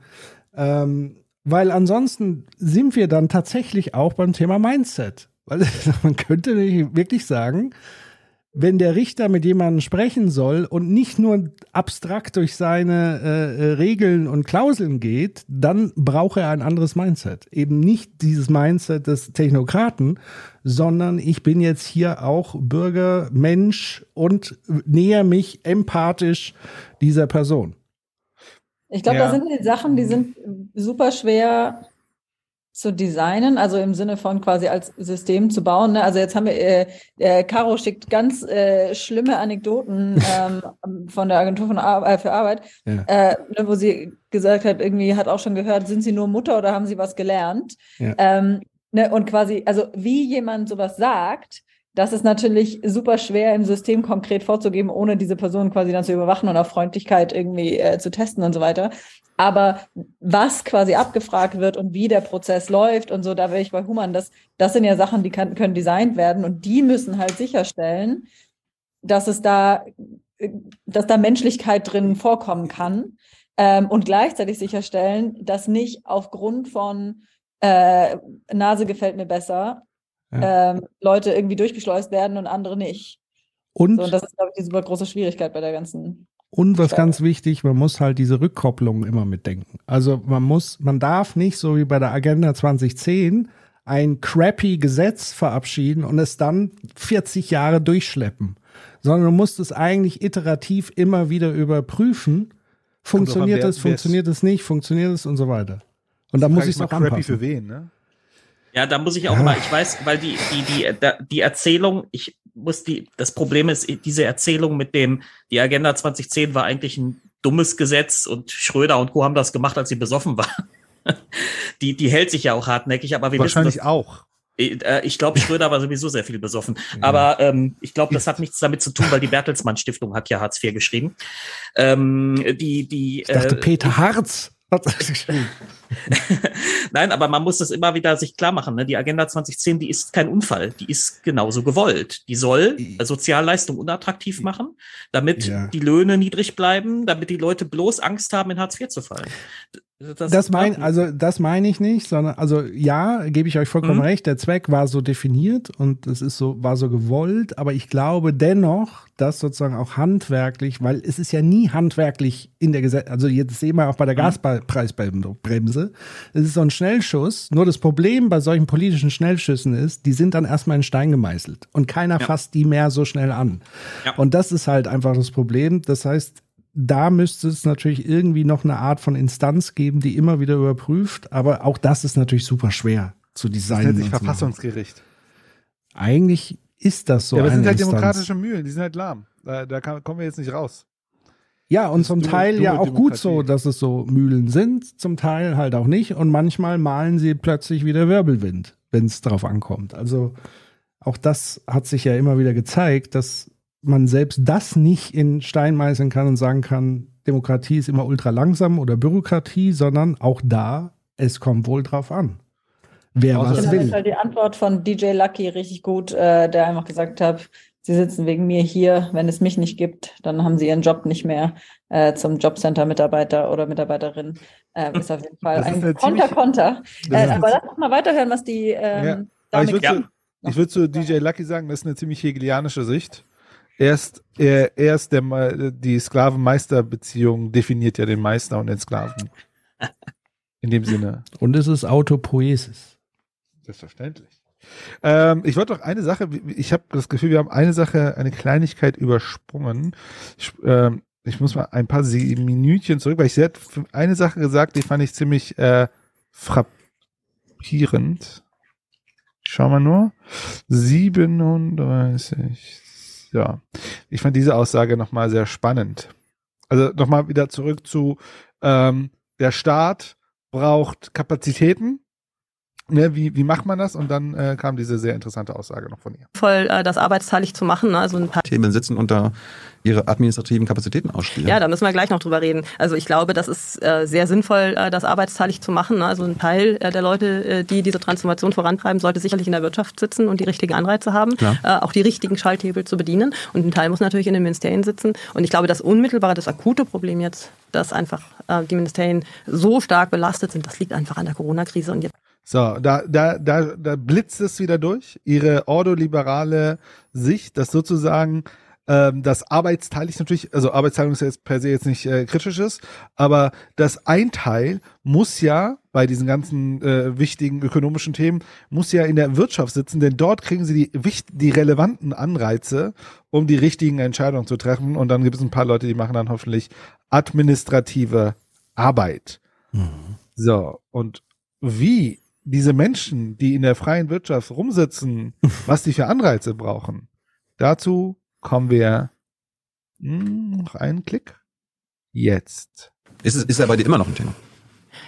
[0.54, 5.30] ähm, weil ansonsten sind wir dann tatsächlich auch beim Thema Mindset.
[5.46, 5.66] Weil
[6.02, 6.54] man könnte
[6.94, 7.70] wirklich sagen,
[8.54, 13.72] wenn der Richter mit jemandem sprechen soll und nicht nur abstrakt durch seine äh, äh,
[13.72, 17.46] Regeln und Klauseln geht, dann braucht er ein anderes Mindset.
[17.50, 20.20] Eben nicht dieses Mindset des Technokraten,
[20.62, 24.56] sondern ich bin jetzt hier auch Bürger, Mensch und
[24.86, 26.54] näher mich empathisch
[27.00, 27.74] dieser Person.
[28.88, 29.24] Ich glaube, Ja.
[29.24, 30.36] das sind die Sachen, die sind
[30.74, 31.86] super schwer
[32.74, 35.92] zu designen, also im Sinne von quasi als System zu bauen.
[35.92, 36.02] Ne?
[36.02, 36.86] Also jetzt haben wir, äh,
[37.18, 40.20] äh, Caro schickt ganz äh, schlimme Anekdoten
[40.84, 43.04] ähm, von der Agentur von Ar äh, für Arbeit, Ja.
[43.06, 46.58] äh, ne, wo sie gesagt hat, irgendwie hat auch schon gehört, sind sie nur Mutter
[46.58, 47.76] oder haben sie was gelernt?
[47.98, 48.12] Ja.
[48.18, 51.62] Ähm, ne, und quasi, also wie jemand sowas sagt,
[51.94, 56.12] das ist natürlich super schwer im System konkret vorzugeben, ohne diese Person quasi dann zu
[56.12, 58.90] überwachen und auf Freundlichkeit irgendwie äh, zu testen und so weiter.
[59.36, 59.80] Aber
[60.20, 63.84] was quasi abgefragt wird und wie der Prozess läuft und so, da wäre ich bei
[63.84, 67.36] Human, das, das sind ja Sachen, die kann, können designt werden und die müssen halt
[67.36, 68.26] sicherstellen,
[69.02, 69.84] dass es da,
[70.38, 70.50] äh,
[70.86, 73.18] dass da Menschlichkeit drin vorkommen kann
[73.56, 77.22] ähm, und gleichzeitig sicherstellen, dass nicht aufgrund von
[77.60, 78.16] äh,
[78.52, 79.82] Nase gefällt mir besser
[80.42, 83.20] ähm, Leute irgendwie durchgeschleust werden und andere nicht.
[83.72, 86.26] Und, So, und das ist, glaube ich, die super große Schwierigkeit bei der ganzen.
[86.50, 87.02] und was Schade.
[87.02, 89.78] ganz wichtig, man muss halt diese Rückkopplung immer mitdenken.
[89.86, 93.48] Also man muss, man darf nicht so wie bei der Agenda 2010
[93.84, 98.56] ein crappy Gesetz verabschieden und es dann 40 Jahre durchschleppen,
[99.02, 102.54] sondern du musst es eigentlich iterativ immer wieder überprüfen.
[103.02, 105.82] Funktioniert es, funktioniert es nicht, funktioniert es und so weiter.
[106.32, 107.24] Und da Frag muss ich ich es auch crappy anpassen.
[107.24, 107.90] für wen, ne?
[108.74, 109.42] Ja, da muss ich auch Ja.
[109.42, 110.92] mal, ich weiß, weil die, die, die,
[111.30, 116.54] die Erzählung, ich muss die, das Problem ist, diese Erzählung mit dem, die Agenda 2010
[116.54, 119.22] war eigentlich ein dummes Gesetz und Schröder und Co.
[119.24, 120.68] haben das gemacht, als sie besoffen waren.
[121.82, 124.24] Die, die hält sich ja auch hartnäckig, aber wir Wahrscheinlich wissen, dass, auch.
[124.56, 126.78] äh, ich glaube, Schröder war sowieso sehr viel besoffen.
[127.00, 130.30] Aber ähm, ich glaube, das hat nichts damit zu tun, weil die Bertelsmann Stiftung hat
[130.30, 131.14] ja Hartz IV geschrieben.
[131.76, 135.46] Ähm, die, die, Ich dachte, äh, Peter Harz hat das geschrieben.
[136.92, 138.74] Nein, aber man muss das immer wieder sich klar machen.
[138.74, 138.84] Ne?
[138.86, 142.22] Die Agenda 2010, die ist kein Unfall, die ist genauso gewollt.
[142.28, 144.76] Die soll Sozialleistung unattraktiv machen,
[145.12, 145.66] damit Ja.
[145.68, 149.26] die Löhne niedrig bleiben, damit die Leute bloß Angst haben, in Hartz IV zu fallen.
[150.18, 154.04] Das mein, also das meine ich nicht, sondern also ja, gebe ich euch vollkommen Mhm.
[154.04, 154.26] recht.
[154.26, 158.34] Der Zweck war so definiert und es ist so war so gewollt, aber ich glaube
[158.34, 163.28] dennoch, dass sozusagen auch handwerklich, weil es ist ja nie handwerklich in der Gesetz, also
[163.28, 165.83] jetzt sehen wir auch bei der Gaspreisbremse,
[166.32, 167.50] es ist so ein Schnellschuss.
[167.50, 171.68] Nur das Problem bei solchen politischen Schnellschüssen ist, die sind dann erstmal in Stein gemeißelt
[171.72, 172.26] und keiner Ja.
[172.26, 173.60] fasst die mehr so schnell an.
[174.04, 174.14] Ja.
[174.16, 175.82] Und das ist halt einfach das Problem.
[175.82, 176.42] Das heißt,
[176.76, 181.32] da müsste es natürlich irgendwie noch eine Art von Instanz geben, die immer wieder überprüft.
[181.32, 183.86] Aber auch das ist natürlich super schwer zu Das designen.
[183.92, 184.08] nennt sich.
[184.10, 185.02] Verfassungsgericht.
[185.94, 187.90] Eigentlich ist das so ja, aber es sind halt Instanz.
[188.00, 189.26] demokratische Mühlen, die sind halt lahm.
[189.44, 190.86] Da, da kann, kommen wir jetzt nicht raus.
[191.74, 193.20] Ja, und zum dumme- Teil ja dumme auch gut Demokratie.
[193.20, 196.14] so, dass es so Mühlen sind, zum Teil halt auch nicht.
[196.14, 199.94] Und manchmal malen sie plötzlich wieder Wirbelwind, wenn es drauf ankommt.
[199.94, 200.34] Also
[201.00, 203.50] auch das hat sich ja immer wieder gezeigt, dass
[203.82, 208.30] man selbst das nicht in Stein meißeln kann und sagen kann, Demokratie ist immer ultra
[208.30, 212.36] langsam oder Bürokratie, sondern auch da, es kommt wohl drauf an.
[213.14, 213.92] Wer was Ich finde will.
[213.92, 217.48] halt die Antwort von DJ Lucky richtig gut, äh, der einfach gesagt hat,
[217.84, 221.04] sie sitzen wegen mir hier, wenn es mich nicht gibt, dann haben sie ihren Job
[221.04, 221.54] nicht mehr
[221.90, 224.38] äh, zum Jobcenter-Mitarbeiter oder Mitarbeiterin.
[224.72, 226.82] Äh, ist auf jeden Fall ein Konter-Konter.
[227.10, 229.62] Das Äh, aber lass uns mal weiterhören, was die ähm, Ja.
[229.62, 229.92] Ich würde Ja.
[229.92, 230.04] zu,
[230.48, 233.24] ich würd zu DJ Lucky sagen, das ist eine ziemlich hegelianische Sicht.
[233.76, 239.30] Erst, er, erst der, die Sklaven-Meister-Beziehung definiert ja den Meister und den Sklaven.
[240.62, 241.22] In dem Sinne.
[241.40, 242.96] Und es ist Autopoiesis.
[243.62, 244.33] Selbstverständlich.
[245.02, 248.30] Ähm, ich wollte noch eine Sache, ich habe das Gefühl, wir haben eine Sache, eine
[248.30, 249.96] Kleinigkeit übersprungen.
[250.38, 253.48] Ich, ähm, ich muss mal ein paar Minütchen zurück, weil ich sie
[253.92, 255.88] eine Sache gesagt, die fand ich ziemlich äh,
[256.30, 258.42] frappierend.
[259.42, 260.12] Schau mal nur.
[260.68, 263.30] 37.
[263.32, 263.60] Ja.
[264.08, 266.08] Ich fand diese Aussage nochmal sehr spannend.
[266.68, 268.18] Also nochmal wieder zurück zu
[268.62, 270.16] ähm, der Staat
[270.50, 272.00] braucht Kapazitäten.
[272.90, 273.96] Ne, wie, wie macht man das?
[273.96, 276.26] Und dann äh, kam diese sehr interessante Aussage noch von ihr.
[276.36, 277.92] Voll äh, das arbeitsteilig zu machen.
[277.92, 277.98] Ne?
[277.98, 279.32] Also ein paar Themen sitzen unter
[279.84, 281.48] ihre administrativen Kapazitäten ausspielen.
[281.48, 282.64] Ja, da müssen wir gleich noch drüber reden.
[282.78, 285.98] Also ich glaube, das ist äh, sehr sinnvoll, äh, das arbeitsteilig zu machen.
[285.98, 286.06] Ne?
[286.06, 289.62] Also ein Teil äh, der Leute, äh, die diese Transformation vorantreiben, sollte sicherlich in der
[289.62, 293.34] Wirtschaft sitzen und die richtigen Anreize haben, äh, auch die richtigen Schalthebel zu bedienen.
[293.54, 295.14] Und ein Teil muss natürlich in den Ministerien sitzen.
[295.32, 299.80] Und ich glaube, das unmittelbare, das akute Problem jetzt, dass einfach äh, die Ministerien so
[299.80, 301.92] stark belastet sind, das liegt einfach an der Corona-Krise.
[301.92, 302.14] Und jetzt
[302.44, 305.18] So, da, da, da, da blitzt es wieder durch.
[305.24, 306.78] Ihre ordoliberale
[307.12, 308.44] Sicht, dass sozusagen
[308.86, 312.82] ähm, das arbeitsteilig natürlich, also Arbeitsteilung ist jetzt per se jetzt nicht äh, kritisch ist,
[313.16, 319.04] aber das ein Teil muss ja bei diesen ganzen äh, wichtigen ökonomischen Themen, muss ja
[319.04, 321.00] in der Wirtschaft sitzen, denn dort kriegen sie die,
[321.32, 322.92] die relevanten Anreize,
[323.30, 324.96] um die richtigen Entscheidungen zu treffen.
[324.96, 326.68] Und dann gibt es ein paar Leute, die machen dann hoffentlich
[327.08, 328.34] administrative
[328.74, 329.40] Arbeit.
[330.34, 331.22] So, und
[331.60, 335.34] wie diese Menschen, die in der freien Wirtschaft rumsitzen,
[335.66, 337.08] was die für Anreize brauchen.
[337.56, 339.10] Dazu kommen wir
[339.98, 341.40] hm, noch einen Klick.
[342.12, 342.92] Jetzt.
[343.22, 344.34] Ist, es, ist bei dir immer noch ein Thema?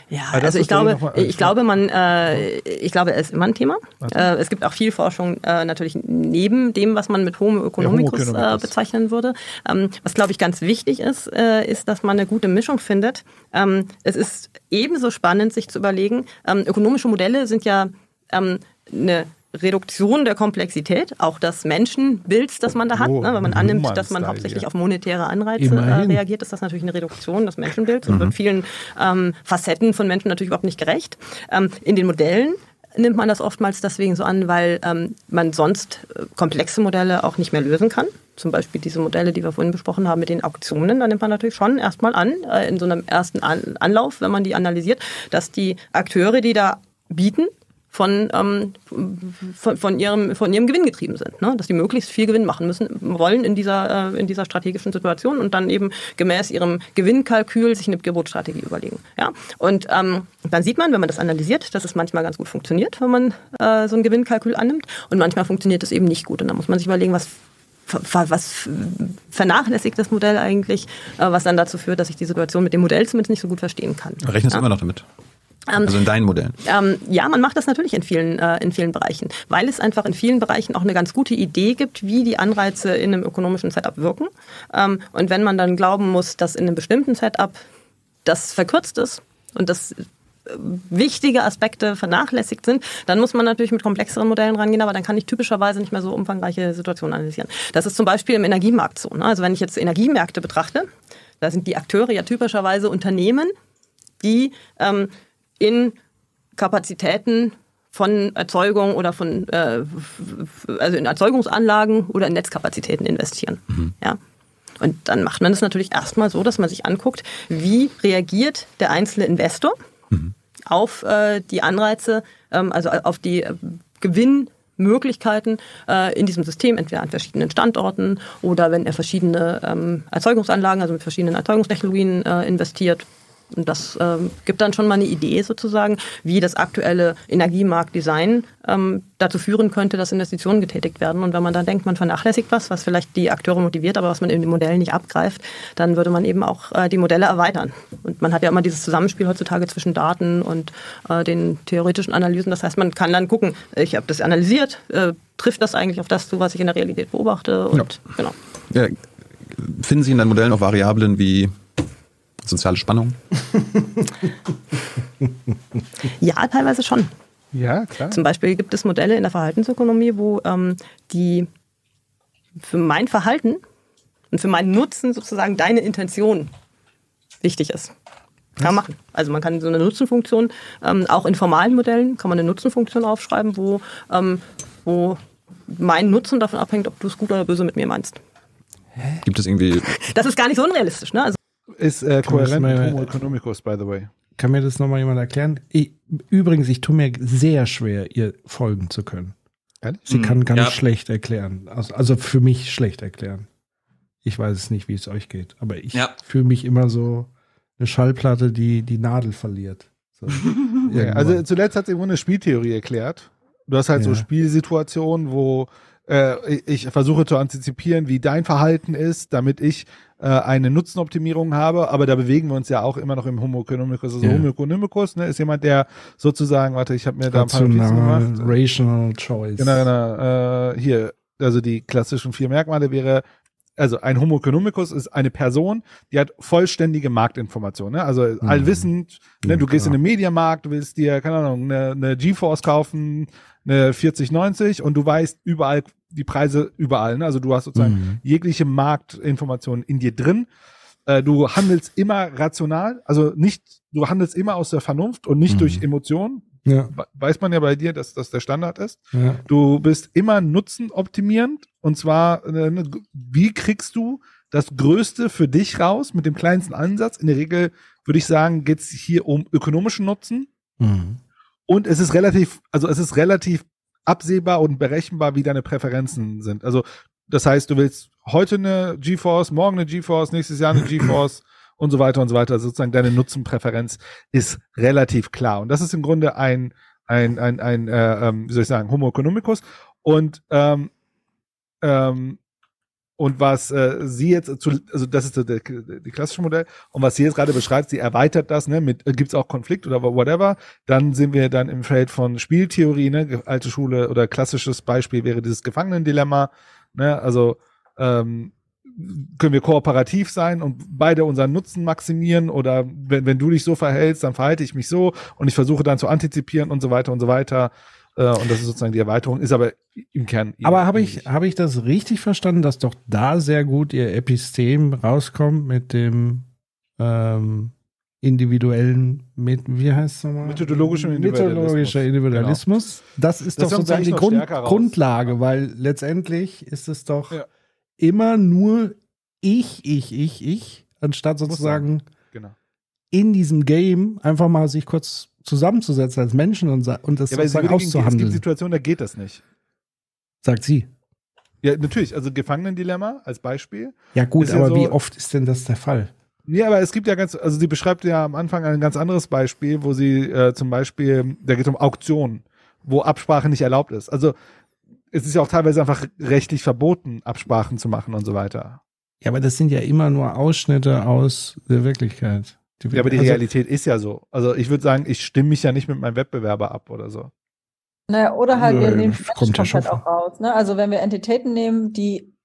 [0.09, 3.77] Ja, also ich glaube, ich glaube, man, äh, ich glaube, es ist immer ein Thema.
[4.15, 8.21] Äh, es gibt auch viel Forschung äh, natürlich neben dem, was man mit Homo economicus,
[8.21, 8.63] Ja, Homo economicus.
[8.63, 9.35] Äh, bezeichnen würde.
[9.69, 13.25] Ähm, was glaube ich ganz wichtig ist, äh, ist, dass man eine gute Mischung findet.
[13.53, 16.27] Ähm, es ist ebenso spannend, sich zu überlegen.
[16.47, 17.89] Ähm, ökonomische Modelle sind ja
[18.33, 18.61] ähm,
[18.93, 19.27] eine
[19.63, 23.09] Reduktion der Komplexität, auch des Menschenbilds, das man da hat.
[23.09, 23.35] Oh, ne?
[23.35, 24.69] Wenn man annimmt, dass man hauptsächlich ja.
[24.69, 28.65] auf monetäre Anreize äh, reagiert, ist das natürlich eine Reduktion des Menschenbilds und wird vielen
[29.01, 31.19] ähm, Facetten von Menschen natürlich überhaupt nicht gerecht.
[31.51, 32.55] Ähm, in den Modellen
[32.97, 37.39] nimmt man das oftmals deswegen so an, weil ähm, man sonst äh, komplexe Modelle auch
[37.39, 38.07] nicht mehr lösen kann.
[38.37, 41.31] Zum Beispiel diese Modelle, die wir vorhin besprochen haben mit den Auktionen, da nimmt man
[41.31, 45.01] natürlich schon erstmal an, äh, in so einem ersten an Anlauf, wenn man die analysiert,
[45.31, 47.47] dass die Akteure, die da bieten,
[47.97, 48.75] von, ähm,
[49.57, 51.41] von, von, ihrem, von ihrem Gewinn getrieben sind.
[51.41, 51.55] Ne?
[51.57, 55.39] Dass die möglichst viel Gewinn machen müssen, wollen in dieser, äh, in dieser strategischen Situation
[55.39, 58.99] und dann eben gemäß ihrem Gewinnkalkül sich eine Gebotsstrategie überlegen.
[59.17, 59.31] Ja?
[59.57, 63.01] Und ähm, dann sieht man, wenn man das analysiert, dass es manchmal ganz gut funktioniert,
[63.01, 66.43] wenn man äh, so ein Gewinnkalkül annimmt und manchmal funktioniert es eben nicht gut.
[66.43, 67.29] Und dann muss man sich überlegen, was
[68.03, 68.69] was
[69.31, 70.87] vernachlässigt das Modell eigentlich,
[71.19, 73.49] äh, was dann dazu führt, dass ich die Situation mit dem Modell zumindest nicht so
[73.49, 74.13] gut verstehen kann.
[74.27, 74.59] Rechnest du Ja.
[74.59, 75.05] immer noch damit?
[75.69, 76.53] Ähm, Also in deinen Modellen.
[76.67, 80.05] Ähm, ja, man macht das natürlich in vielen, äh, in vielen Bereichen, weil es einfach
[80.05, 83.71] in vielen Bereichen auch eine ganz gute Idee gibt, wie die Anreize in einem ökonomischen
[83.71, 84.27] Setup wirken.
[84.73, 87.53] Ähm, und wenn man dann glauben muss, dass in einem bestimmten Setup
[88.25, 89.23] das verkürzt ist
[89.55, 89.97] und das äh,
[90.91, 95.17] wichtige Aspekte vernachlässigt sind, dann muss man natürlich mit komplexeren Modellen rangehen, aber dann kann
[95.17, 97.49] ich typischerweise nicht mehr so umfangreiche Situationen analysieren.
[97.73, 99.09] Das ist zum Beispiel im Energiemarkt so.
[99.09, 99.25] Ne?
[99.25, 100.85] Also wenn ich jetzt Energiemärkte betrachte,
[101.41, 103.49] da sind die Akteure ja typischerweise Unternehmen,
[104.23, 105.09] die ähm,
[105.59, 105.93] in
[106.57, 107.53] Kapazitäten
[107.91, 109.85] von Erzeugung oder von äh,
[110.79, 113.61] also in Erzeugungsanlagen oder in Netzkapazitäten investieren.
[114.05, 114.19] Ja.
[114.81, 118.91] Und dann macht man das natürlich erstmal so, dass man sich anguckt, wie reagiert der
[118.91, 119.73] einzelne Investor
[120.67, 123.55] auf äh, die Anreize, ähm, also auf die äh,
[124.01, 125.59] Gewinnmöglichkeiten
[125.89, 130.93] äh, in diesem System, entweder an verschiedenen Standorten oder wenn er verschiedene ähm, Erzeugungsanlagen, also
[130.93, 133.07] mit verschiedenen Erzeugungstechnologien äh, investiert.
[133.55, 139.03] Und das ähm, gibt dann schon mal eine Idee sozusagen, wie das aktuelle Energiemarktdesign ähm,
[139.19, 141.23] dazu führen könnte, dass Investitionen getätigt werden.
[141.23, 144.21] Und wenn man dann denkt, man vernachlässigt was, was vielleicht die Akteure motiviert, aber was
[144.21, 145.43] man in den Modellen nicht abgreift,
[145.77, 147.73] dann würde man eben auch äh, die Modelle erweitern.
[148.03, 150.73] Und man hat ja immer dieses Zusammenspiel heutzutage zwischen Daten und
[151.09, 152.51] äh, den theoretischen Analysen.
[152.51, 156.09] Das heißt, man kann dann gucken, ich habe das analysiert, äh, trifft das eigentlich auf
[156.09, 157.69] das zu, was ich in der Realität beobachte?
[157.69, 158.33] Und genau.
[158.73, 158.87] Ja,
[159.83, 161.49] finden Sie in deinen Modellen auch Variablen wie
[162.47, 163.13] soziale Spannung?
[166.21, 167.09] Ja, teilweise schon.
[167.53, 168.11] Ja, klar.
[168.11, 170.77] Zum Beispiel gibt es Modelle in der Verhaltensökonomie, wo ähm,
[171.13, 171.47] die
[172.61, 173.57] für mein Verhalten
[174.31, 176.49] und für meinen Nutzen sozusagen deine Intention
[177.43, 177.93] wichtig ist.
[178.57, 178.97] Kann man machen.
[179.13, 180.51] Also man kann so eine Nutzenfunktion,
[180.83, 184.41] ähm, auch in formalen Modellen kann man eine Nutzenfunktion aufschreiben, wo, ähm,
[184.85, 185.19] wo
[185.67, 188.21] mein Nutzen davon abhängt, ob du es gut oder böse mit mir meinst.
[189.25, 189.83] Gibt es irgendwie
[190.15, 191.13] Das ist gar nicht so unrealistisch.
[191.13, 191.23] Ne?
[191.23, 191.37] Also
[191.79, 194.09] Ist äh, Kann man das kohärent mit mal- Homo economicus, by the way.
[194.37, 195.61] Kann mir das nochmal jemand erklären?
[195.71, 195.93] Ich,
[196.31, 199.35] übrigens, ich tue mir sehr schwer, ihr folgen zu können.
[199.81, 200.01] Ehrlich?
[200.05, 200.71] Sie Hm, kann ganz ja.
[200.71, 201.69] schlecht erklären.
[201.69, 203.47] Also, also für mich schlecht erklären.
[204.23, 206.11] Ich weiß es nicht, wie es euch geht, aber ich Ja.
[206.25, 207.27] fühle mich immer so
[207.79, 209.91] eine Schallplatte, die die Nadel verliert.
[210.13, 210.27] So,
[210.93, 213.31] Ja, also zuletzt hat sie irgendwo eine Spieltheorie erklärt.
[213.67, 214.15] Du hast halt so.
[214.15, 215.67] Spielsituationen, wo
[216.09, 219.87] äh, ich versuche zu antizipieren, wie dein Verhalten ist, damit ich
[220.19, 221.91] äh, eine Nutzenoptimierung habe.
[221.91, 224.15] Aber da bewegen wir uns ja auch immer noch im Homo economicus.
[224.15, 224.33] Also Ja.
[224.33, 225.87] Homo economicus ne, ist jemand, der
[226.17, 228.33] sozusagen, warte, ich habe mir da ein paar Notizen gemacht.
[228.41, 229.57] rational choice.
[229.57, 230.71] Genau, genau.
[230.73, 233.23] Äh, hier, also die klassischen vier Merkmale wäre,
[233.77, 237.93] also ein Homo economicus ist eine Person, die hat vollständige Marktinformation.
[237.93, 238.03] Ne?
[238.03, 239.51] Also allwissend, ne?
[239.53, 239.99] Ja, du gehst in klar.
[239.99, 243.27] den Mediamarkt, willst dir, keine Ahnung, eine, eine GeForce kaufen,
[243.69, 247.19] eine 4090 und du weißt überall die Preise überall.
[247.19, 247.25] Ne?
[247.25, 248.19] Also du hast sozusagen Mhm.
[248.23, 250.47] jegliche Marktinformation in dir drin.
[251.05, 253.63] Äh, du handelst immer rational, also nicht,
[253.93, 255.59] du handelst immer aus der Vernunft und nicht Mhm.
[255.59, 256.43] durch Emotionen.
[256.65, 258.99] Ja, We- Weiß man ja bei dir, dass das der Standard ist.
[259.13, 259.37] ja.
[259.47, 264.21] Du bist immer nutzenoptimierend und zwar, äh, ne, wie kriegst du
[264.51, 267.17] das Größte für dich raus mit dem kleinsten Ansatz?
[267.19, 267.73] In der Regel
[268.05, 271.19] würde ich sagen, geht es hier um ökonomischen Nutzen Mhm.
[271.67, 273.65] und es ist relativ, also es ist relativ
[274.07, 276.65] absehbar und berechenbar, wie deine Präferenzen sind.
[276.65, 276.85] Also
[277.29, 281.43] das heißt, du willst heute eine GeForce, morgen eine GeForce, nächstes Jahr eine GeForce
[281.77, 282.55] und so weiter und so weiter.
[282.55, 283.99] Also sozusagen deine Nutzenpräferenz
[284.33, 285.61] ist relativ klar.
[285.61, 286.73] Und das ist im Grunde ein,
[287.07, 289.61] ein, ein, ein äh, ähm, wie soll ich sagen, Homo economicus.
[290.03, 290.91] Und ähm,
[291.83, 292.39] ähm,
[293.17, 296.67] und was äh, sie jetzt zu, also das ist so der, die klassische Modell.
[296.91, 299.87] Und was sie jetzt gerade beschreibt, sie erweitert das, ne, mit äh, gibt's auch Konflikt
[299.87, 300.57] oder whatever.
[300.85, 305.41] Dann sind wir dann im Feld von Spieltheorie, ne, alte Schule oder klassisches Beispiel wäre
[305.41, 306.51] dieses Gefangenendilemma,
[306.93, 307.57] ne, also
[307.99, 308.53] ähm,
[309.39, 313.75] können wir kooperativ sein und beide unseren Nutzen maximieren oder wenn, wenn du dich so
[313.75, 317.13] verhältst, dann verhalte ich mich so und ich versuche dann zu antizipieren und so weiter
[317.13, 317.73] und so weiter.
[318.17, 319.73] Äh, und das ist sozusagen die Erweiterung, ist aber
[320.13, 320.55] im Kern.
[320.63, 324.93] Aber habe ich, habe ich das richtig verstanden, dass doch da sehr gut ihr Epistem
[324.95, 326.45] rauskommt mit dem
[326.99, 327.73] ähm,
[328.23, 330.47] individuellen, mit, wie heißt es nochmal?
[330.47, 331.55] Methodologischem Individualismus.
[331.63, 333.03] Methodologischer Individualismus.
[333.17, 334.69] Das ist Das doch sozusagen die Grund, stärker raus.
[334.69, 337.45] Grundlage, weil letztendlich ist es doch Ja.
[337.97, 338.95] immer nur
[339.43, 342.03] ich, ich, ich, ich, anstatt sozusagen
[342.33, 342.51] Genau.
[343.11, 347.69] in diesem Game einfach mal sich kurz zusammenzusetzen als Menschen und, und das Ja, sozusagen
[347.69, 349.43] gegen- es gibt auszuhandeln, Situationen, da geht das nicht.
[350.45, 350.87] sagt sie.
[351.63, 352.15] Ja, natürlich.
[352.15, 353.93] Also Gefangenendilemma als Beispiel.
[354.15, 356.11] Ja gut, Ist ja aber so- wie oft ist denn das der Fall?
[356.47, 359.27] Ja, aber es gibt ja ganz, also sie beschreibt ja am Anfang ein ganz anderes
[359.27, 362.45] Beispiel, wo sie äh, zum Beispiel, da geht es um Auktionen,
[362.85, 364.09] wo Absprache nicht erlaubt ist.
[364.11, 364.35] Also
[365.11, 368.83] es ist ja auch teilweise einfach rechtlich verboten, Absprachen zu machen und so weiter.
[369.25, 372.61] Ja, aber das sind ja immer nur Ausschnitte aus der Wirklichkeit.
[372.85, 374.27] Ja, aber die also, Realität ist ja so.
[374.31, 377.31] Also ich würde sagen, ich stimme mich ja nicht mit meinem Wettbewerber ab oder so.
[378.09, 380.41] Naja, oder halt, wir nehmen die kommt schon komplett auch raus.
[380.41, 380.55] Ne?
[380.55, 382.37] Also wenn wir Entitäten nehmen, die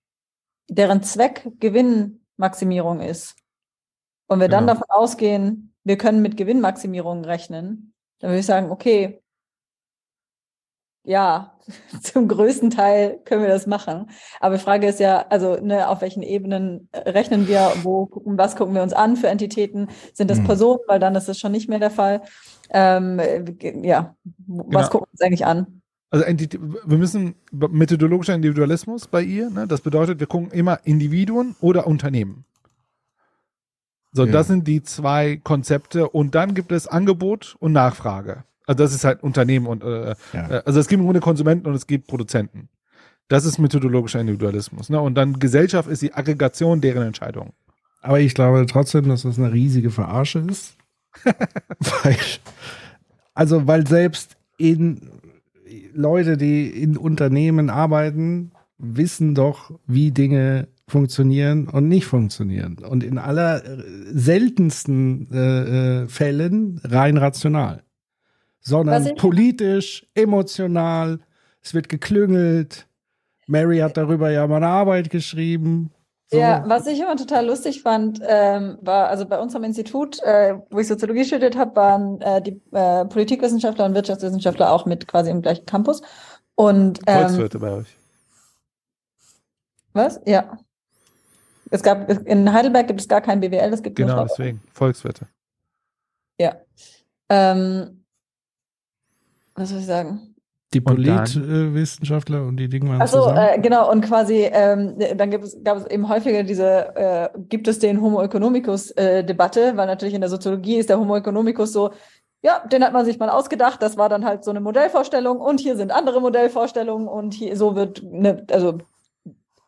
[0.69, 3.35] deren Zweck Gewinnmaximierung ist
[4.27, 4.73] und wir dann Genau.
[4.73, 9.20] davon ausgehen, wir können mit Gewinnmaximierung rechnen, dann würde ich sagen, okay,
[11.03, 11.53] ja,
[12.01, 14.09] zum größten Teil können wir das machen.
[14.39, 18.37] Aber die Frage ist ja, also ne, auf welchen Ebenen äh, rechnen wir, wo gucken,
[18.37, 19.87] was gucken wir uns an für Entitäten?
[20.13, 20.45] Sind das Hm.
[20.45, 20.79] Personen?
[20.87, 22.21] Weil dann ist es schon nicht mehr der Fall.
[22.69, 23.43] Ähm, äh,
[23.85, 24.15] ja,
[24.47, 24.89] was Genau.
[24.89, 25.81] gucken wir uns eigentlich an?
[26.09, 29.65] Also wir müssen methodologischer Individualismus bei ihr, ne?
[29.65, 32.43] das bedeutet, wir gucken immer Individuen oder Unternehmen.
[34.11, 34.31] So, Ja.
[34.33, 38.43] das sind die zwei Konzepte und dann gibt es Angebot und Nachfrage.
[38.71, 40.49] Also das ist halt Unternehmen und äh, Ja.
[40.49, 42.69] äh, also es gibt im Grunde Konsumenten und es gibt Produzenten.
[43.27, 44.89] Das ist methodologischer Individualismus.
[44.89, 44.99] Ne?
[44.99, 47.51] Und dann Gesellschaft ist die Aggregation deren Entscheidungen.
[48.01, 50.75] aber ich glaube trotzdem, dass das eine riesige Verarsche ist.
[52.03, 52.15] weil,
[53.33, 55.09] also, weil selbst in
[55.93, 62.77] Leute, die in Unternehmen arbeiten, wissen doch, wie Dinge funktionieren und nicht funktionieren.
[62.77, 63.61] Und in aller
[64.13, 67.83] seltensten äh, äh, Fällen rein rational.
[68.61, 71.19] Sondern politisch, emotional,
[71.63, 72.87] es wird geklüngelt.
[73.47, 75.91] Mary hat darüber ja mal eine Arbeit geschrieben.
[76.27, 76.37] So.
[76.39, 80.57] Ja, was ich immer total lustig fand, ähm, war, also bei uns am Institut, äh,
[80.69, 85.29] wo ich Soziologie studiert habe, waren äh, die äh, Politikwissenschaftler und Wirtschaftswissenschaftler auch mit quasi
[85.29, 86.01] im gleichen Campus.
[86.55, 87.97] Und ähm, Volkswirte bei euch.
[89.91, 90.21] was?
[90.25, 90.57] Ja.
[91.69, 94.61] Es gab in Heidelberg gibt es gar kein BWL, es gibt Genau, nur deswegen.
[94.71, 95.27] Volkswirte.
[96.39, 96.55] Ja.
[97.27, 98.00] Ähm,
[99.61, 100.31] was soll ich sagen?
[100.73, 100.85] Die Und?
[100.85, 103.37] Politwissenschaftler und die Dinge waren Achso, zusammen.
[103.37, 107.67] äh, genau, und quasi, ähm, dann gibt es, gab es eben häufiger diese, äh, gibt
[107.67, 111.91] es den Homo economicus-Debatte, weil natürlich in der Soziologie ist der Homo economicus so,
[112.41, 115.59] ja, den hat man sich mal ausgedacht, das war dann halt so eine Modellvorstellung und
[115.59, 118.77] hier sind andere Modellvorstellungen und hier so wird, ne, also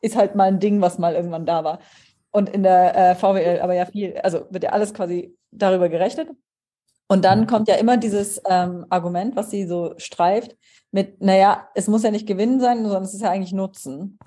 [0.02, 1.80] ist halt mal ein Ding, was mal irgendwann da war.
[2.32, 6.30] Und in der äh, VWL aber ja viel, also wird ja alles quasi darüber gerechnet.
[7.14, 10.57] Und dann kommt ja immer dieses ähm, Argument, was sie so streift,
[10.90, 14.18] mit, naja, es muss ja nicht Gewinn sein, sondern es ist ja eigentlich Nutzen.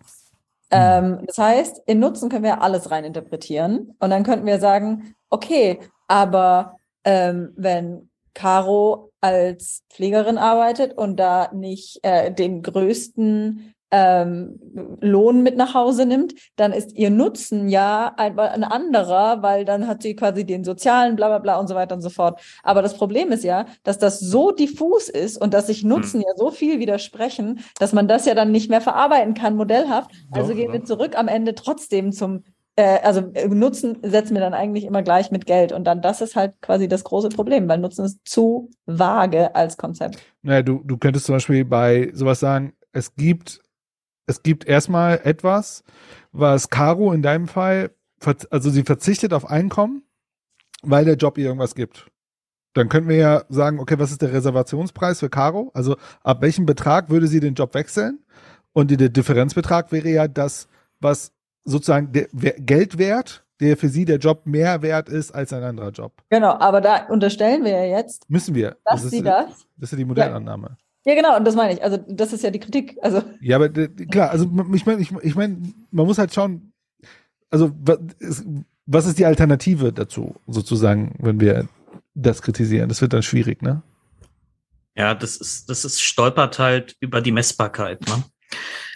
[0.71, 3.97] Ähm, das heißt, in Nutzen können wir ja alles rein interpretieren.
[3.99, 11.51] Und dann könnten wir sagen, okay, aber ähm, wenn Caro als Pflegerin arbeitet und da
[11.53, 14.59] nicht äh, den größten ähm,
[15.01, 19.87] Lohn mit nach Hause nimmt, dann ist ihr Nutzen ja ein, ein anderer, weil dann
[19.87, 22.41] hat sie quasi den sozialen, bla bla bla und so weiter und so fort.
[22.63, 26.35] Aber das Problem ist ja, dass das so diffus ist und dass sich Nutzen ja
[26.37, 30.11] so viel widersprechen, dass man das ja dann nicht mehr verarbeiten kann, modellhaft.
[30.33, 30.87] Also Doch, gehen wir doch.
[30.87, 32.43] zurück am Ende trotzdem zum
[32.77, 35.73] äh, also äh, Nutzen setzen wir dann eigentlich immer gleich mit Geld.
[35.73, 39.77] Und dann das ist halt quasi das große Problem, weil Nutzen ist zu vage als
[39.77, 40.19] Konzept.
[40.43, 43.61] Naja, du, du könntest zum Beispiel bei sowas sagen, es gibt,
[44.27, 45.85] es gibt erstmal etwas,
[46.33, 47.91] was Caro in deinem Fall,
[48.51, 50.03] also sie verzichtet auf Einkommen,
[50.83, 52.11] weil der Job ihr irgendwas gibt.
[52.75, 55.71] Dann könnten wir ja sagen, okay, was ist der Reservationspreis für Caro?
[55.75, 58.19] Also ab welchem Betrag würde sie den Job wechseln?
[58.73, 60.69] Und der Differenzbetrag wäre ja das,
[61.01, 61.33] was
[61.65, 65.89] sozusagen der Wer- Geldwert der für sie der Job mehr wert ist als ein anderer
[65.89, 66.13] Job.
[66.29, 68.77] Genau, aber da unterstellen wir ja jetzt, Müssen wir.
[68.85, 69.47] dass ist, sie das.
[69.77, 70.77] Das ist ja die Modellannahme.
[71.07, 71.83] Ja, genau, und das meine ich.
[71.83, 72.99] Also, das ist ja die Kritik.
[73.01, 76.73] Also, Ja, aber klar, also ich meine, ich, ich mein, man muss halt schauen,
[77.49, 77.71] also
[78.87, 81.69] was ist die Alternative dazu, sozusagen, wenn wir
[82.15, 82.89] das kritisieren?
[82.89, 83.83] Das wird dann schwierig, ne?
[84.97, 88.01] Ja, das ist, das ist stolpert halt über die Messbarkeit.
[88.09, 88.25] Ne?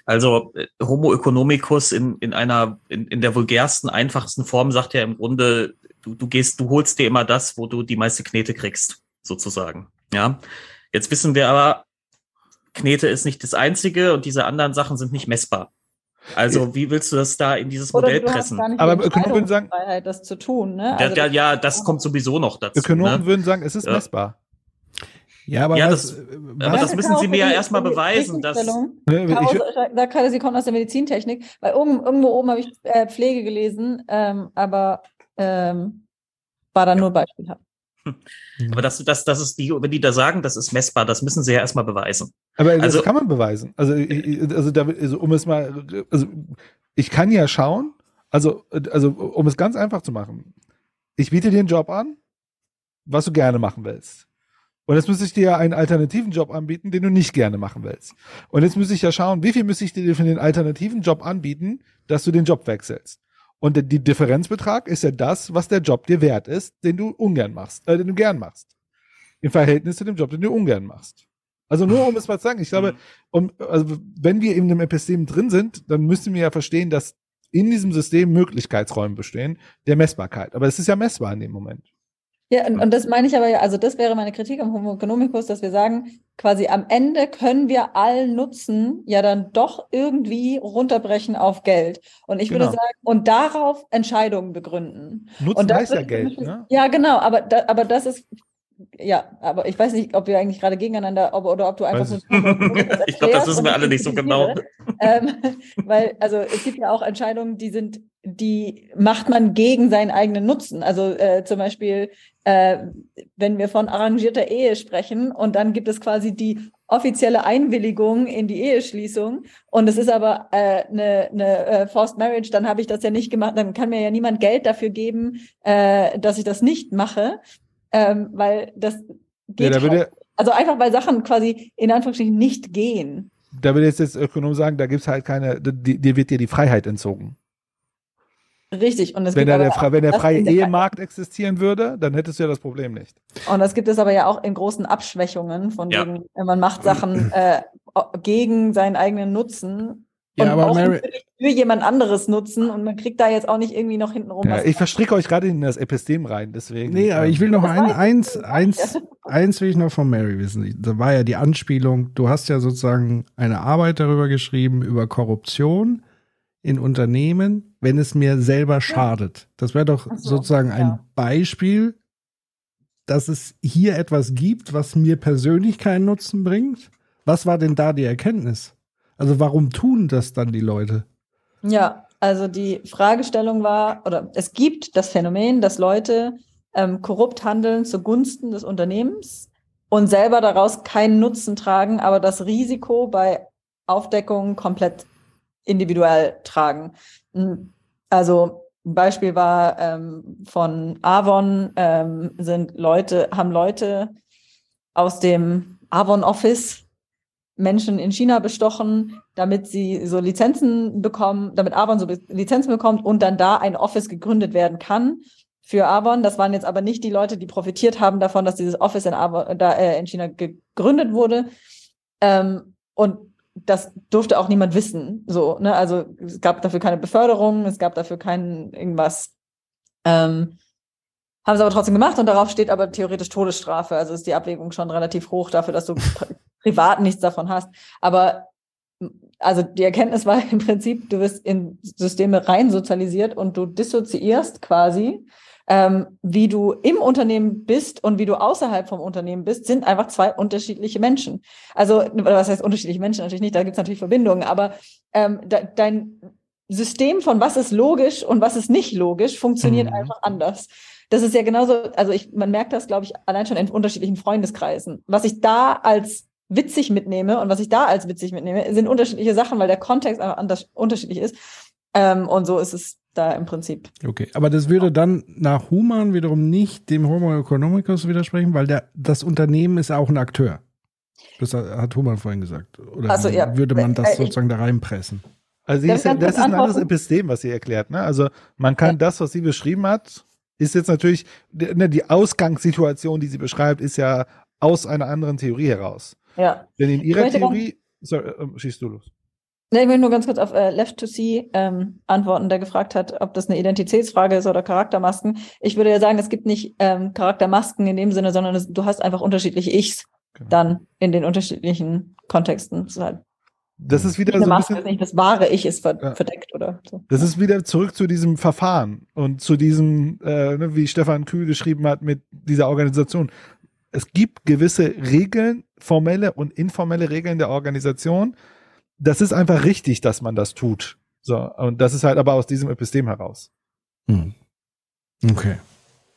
[0.05, 5.17] Also Homo economicus in, in einer, in, in der vulgärsten, einfachsten Form sagt ja im
[5.17, 9.03] Grunde, du, du gehst, du holst dir immer das, wo du die meiste Knete kriegst,
[9.23, 9.89] sozusagen.
[10.13, 10.41] Ja.
[10.93, 11.85] Jetzt wissen wir aber,
[12.75, 15.73] Knete ist nicht das einzige und diese anderen Sachen sind nicht messbar.
[16.37, 18.59] Also, wie willst du das da in dieses oder Modell pressen?
[18.59, 20.77] gar nicht Aber Ökonomen würden sagen- Entscheidungsfreiheit, das zu tun.
[20.77, 20.85] Ne?
[20.85, 22.79] Ja, Also, ja, ja, das kommt sowieso noch dazu.
[22.79, 23.27] Ökonomen ne?
[23.27, 23.93] würden sagen, es ist Ja.
[23.93, 24.37] messbar.
[25.47, 28.41] Ja, aber Ja, was, das- äh, aber was das müssen Sie mir ja erstmal beweisen,
[28.43, 28.65] dass-
[29.07, 29.29] Ne,
[29.97, 33.43] sagt gerade, sie kommt aus der Medizintechnik, weil irgendwo, irgendwo oben habe ich äh, Pflege
[33.43, 35.03] gelesen, ähm, aber
[35.39, 36.07] ähm,
[36.75, 37.63] war dann nur beispielhaft.
[38.71, 41.43] Aber das, das, das ist die, wenn die da sagen, das ist messbar, das müssen
[41.43, 42.33] sie ja erstmal beweisen.
[42.57, 43.73] aber das Also- kann man beweisen.
[43.77, 46.27] Also, also, da, also um es mal, also
[46.95, 47.93] ich kann ja schauen,
[48.31, 50.55] also, also um es ganz einfach zu machen,
[51.17, 52.17] ich biete dir einen Job an,
[53.05, 54.27] was du gerne machen willst.
[54.87, 57.85] Und jetzt müsste ich dir ja einen alternativen Job anbieten, den du nicht gerne machen
[57.85, 58.15] willst.
[58.49, 61.25] Und jetzt müsste ich ja schauen, wie viel müsste ich dir für den alternativen Job
[61.25, 63.21] anbieten, dass du den Job wechselst.
[63.61, 67.11] Und der die Differenzbetrag ist ja das, was der Job dir wert ist, den du
[67.11, 68.77] ungern machst, äh, den du gern machst.
[69.43, 71.27] Im Verhältnis zu dem Job, den du ungern machst.
[71.69, 72.97] Also nur um es mal zu sagen, ich glaube,
[73.31, 77.17] um, also wenn wir in dem System drin sind, dann müssen wir ja verstehen, dass
[77.53, 80.55] in diesem System Möglichkeitsräume bestehen der Messbarkeit.
[80.55, 81.93] Aber es ist ja messbar in dem Moment.
[82.53, 84.95] Ja, und, und das meine ich aber ja, also das wäre meine Kritik am Homo
[84.95, 90.57] economicus, dass wir sagen, quasi am Ende können wir allen Nutzen ja dann doch irgendwie
[90.59, 92.01] runterbrechen auf Geld.
[92.27, 92.65] Und ich Genau.
[92.65, 95.29] würde sagen, und darauf Entscheidungen begründen.
[95.39, 96.67] Nutzen heißt ja Geld, ne?
[96.71, 98.27] Ja, genau, aber, da, aber das ist,
[98.99, 102.09] ja, aber ich weiß nicht, ob wir eigentlich gerade gegeneinander, ob, oder ob du einfach
[102.09, 102.19] nur.
[103.07, 104.55] Ich glaube, das wissen wir alle nicht so genau.
[105.01, 105.37] ähm,
[105.85, 110.45] weil, also es gibt ja auch Entscheidungen, die sind, die macht man gegen seinen eigenen
[110.45, 110.83] Nutzen.
[110.83, 112.11] Also äh, zum Beispiel,
[112.45, 112.79] äh,
[113.37, 118.47] wenn wir von arrangierter Ehe sprechen und dann gibt es quasi die offizielle Einwilligung in
[118.49, 122.81] die Eheschließung und es ist aber eine äh, ne, ne, äh, Forced Marriage, dann habe
[122.81, 126.37] ich das ja nicht gemacht, dann kann mir ja niemand Geld dafür geben, äh, dass
[126.37, 127.41] ich das nicht mache,
[127.93, 128.99] ähm, weil das
[129.49, 130.11] geht da würde- halt.
[130.37, 133.31] Also einfach, weil Sachen quasi in Anführungsstrichen nicht gehen.
[133.61, 136.87] Da würde jetzt jetzt Ökonom sagen, da gibt's halt keine, dir wird dir die Freiheit
[136.87, 137.37] entzogen.
[138.73, 139.17] Richtig.
[139.17, 142.39] Und es Wenn gibt da der, auch wenn der freie Ehemarkt existieren würde, dann hättest
[142.39, 143.17] du ja das Problem nicht.
[143.51, 146.07] Und das gibt es aber ja auch in großen Abschwächungen, von Ja.
[146.07, 147.63] wegen, man macht Sachen äh,
[148.23, 150.07] gegen seinen eigenen Nutzen
[150.37, 151.01] Ja, und aber auch Mary-
[151.39, 154.59] für, jemand anderes Nutzen und man kriegt da jetzt auch nicht irgendwie noch hintenrum Ja,
[154.59, 154.65] was.
[154.65, 156.93] ich verstricke euch gerade in das Epistem rein, deswegen.
[156.93, 160.09] Nee, aber ähm, ich will noch Das ein, eins, eins, eins will ich noch von
[160.09, 160.77] Mary wissen.
[160.81, 166.03] Da war ja die Anspielung, du hast ja sozusagen eine Arbeit darüber geschrieben, über Korruption
[166.63, 169.49] in Unternehmen, wenn es mir selber schadet.
[169.57, 171.07] Das wäre doch so, sozusagen ein ja.
[171.15, 171.99] Beispiel,
[173.07, 176.91] dass es hier etwas gibt, was mir persönlich keinen Nutzen bringt.
[177.25, 178.75] Was war denn da die Erkenntnis?
[179.17, 181.07] Also warum tun das dann die Leute?
[181.63, 186.35] Ja, also die Fragestellung war, oder es gibt das Phänomen, dass Leute
[186.75, 189.49] ähm, korrupt handeln zugunsten des Unternehmens
[189.89, 193.47] und selber daraus keinen Nutzen tragen, aber das Risiko bei
[193.87, 195.05] Aufdeckung komplett
[195.71, 196.93] individuell tragen.
[197.33, 197.73] Mm,
[198.11, 204.09] Also ein Beispiel war ähm, von Avon ähm, sind Leute, haben Leute
[204.95, 206.85] aus dem Avon Office
[207.57, 213.23] Menschen in China bestochen, damit sie so Lizenzen bekommen, damit Avon so Lizenzen bekommt und
[213.23, 215.21] dann da ein Office gegründet werden kann
[215.61, 216.23] für Avon.
[216.23, 219.15] Das waren jetzt aber nicht die Leute, die profitiert haben davon, dass dieses Office in,
[219.15, 221.51] Avon, da, äh, in China gegründet wurde.
[222.23, 223.30] Ähm, und
[223.67, 225.25] das durfte auch niemand wissen.
[225.27, 225.75] So, ne?
[225.75, 229.33] Also es gab dafür keine Beförderung, es gab dafür kein irgendwas.
[230.05, 230.59] Ähm,
[231.47, 233.97] haben sie aber trotzdem gemacht und darauf steht aber theoretisch Todesstrafe.
[233.97, 236.27] Also ist die Abwägung schon relativ hoch dafür, dass du pri
[236.63, 237.69] privat nichts davon hast.
[238.03, 238.49] Aber
[239.39, 244.61] also die Erkenntnis war im Prinzip, du wirst in Systeme rein sozialisiert und du dissoziierst
[244.63, 245.27] quasi,
[245.71, 250.09] ähm, wie du im Unternehmen bist und wie du außerhalb vom Unternehmen bist, sind einfach
[250.09, 251.43] zwei unterschiedliche Menschen.
[251.77, 253.23] Also, was heißt unterschiedliche Menschen?
[253.23, 254.75] Natürlich nicht, da gibt es natürlich Verbindungen, aber
[255.15, 256.21] ähm, de dein
[256.69, 259.95] System von was ist logisch und was ist nicht logisch funktioniert Mhm.
[259.95, 260.67] einfach anders.
[261.09, 264.17] Das ist ja genauso, also ich, man merkt das, glaube ich, allein schon in unterschiedlichen
[264.17, 265.05] Freundeskreisen.
[265.07, 269.35] Was ich da als witzig mitnehme und was ich da als witzig mitnehme, sind unterschiedliche
[269.35, 271.37] Sachen, weil der Kontext einfach anders unterschiedlich ist.
[271.95, 273.89] Ähm, und so ist es da im Prinzip.
[274.07, 278.89] Okay, aber das würde dann nach Human wiederum nicht dem Homo economicus widersprechen, weil der,
[278.95, 280.61] das Unternehmen ist auch ein Akteur.
[281.41, 282.79] Das hat Human vorhin gesagt.
[282.79, 285.23] Oder Also, ja, würde man das äh, ich- sozusagen da reinpressen?
[285.65, 286.77] Also Darf ist, ja- das ist ein anderes?
[286.77, 287.91] Epistem, was sie erklärt.
[287.91, 288.01] Ne?
[288.01, 290.25] Also man kann das, was sie beschrieben hat,
[290.59, 294.27] ist jetzt natürlich, die- ne, die Ausgangssituation, die sie beschreibt, ist ja
[294.61, 296.17] aus einer anderen Theorie heraus.
[296.37, 296.67] Ja.
[296.79, 299.11] Denn in ihrer Theorie, sorry, ähm, schießt du los.
[299.73, 302.97] Ne, ich will nur ganz kurz auf äh, Left to See ähm, antworten, der gefragt
[302.97, 305.39] hat, ob das eine Identitätsfrage ist oder Charaktermasken.
[305.61, 308.85] Ich würde ja sagen, es gibt nicht ähm, Charaktermasken in dem Sinne, sondern es, du
[308.85, 310.49] hast einfach unterschiedliche Ichs Genau.
[310.51, 312.85] dann in den unterschiedlichen Kontexten.
[312.85, 313.19] Das ist halt
[313.79, 316.15] Das ist wieder so Maske, bisschen, ist nicht das wahre Ich ist ver Ja.
[316.15, 317.03] verdeckt oder so.
[317.09, 321.47] das ist wieder zurück zu diesem Verfahren und zu diesem, äh, ne, wie Stefan Kühl
[321.47, 323.31] geschrieben hat, mit dieser Organisation.
[323.91, 328.37] Es gibt gewisse Regeln, formelle und informelle Regeln der Organisation.
[329.01, 330.99] Das ist einfach richtig, dass man das tut.
[331.23, 333.51] So, und das ist halt aber aus diesem Epistem heraus.
[334.09, 334.35] Hm.
[335.31, 335.57] Okay.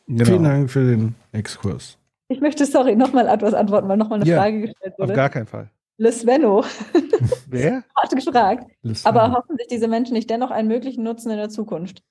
[0.07, 0.25] Genau.
[0.25, 1.97] Vielen Dank für den Exkurs.
[2.27, 4.37] Ich möchte, sorry, nochmal etwas antworten, weil nochmal eine Ja.
[4.41, 5.13] Frage gestellt Auf wurde.
[5.13, 5.69] gar keinen Fall.
[5.97, 6.63] Le Svenno
[7.47, 7.83] Wer?
[7.95, 8.65] hat gefragt,
[9.03, 12.03] aber hoffen sich diese Menschen nicht dennoch einen möglichen Nutzen in der Zukunft?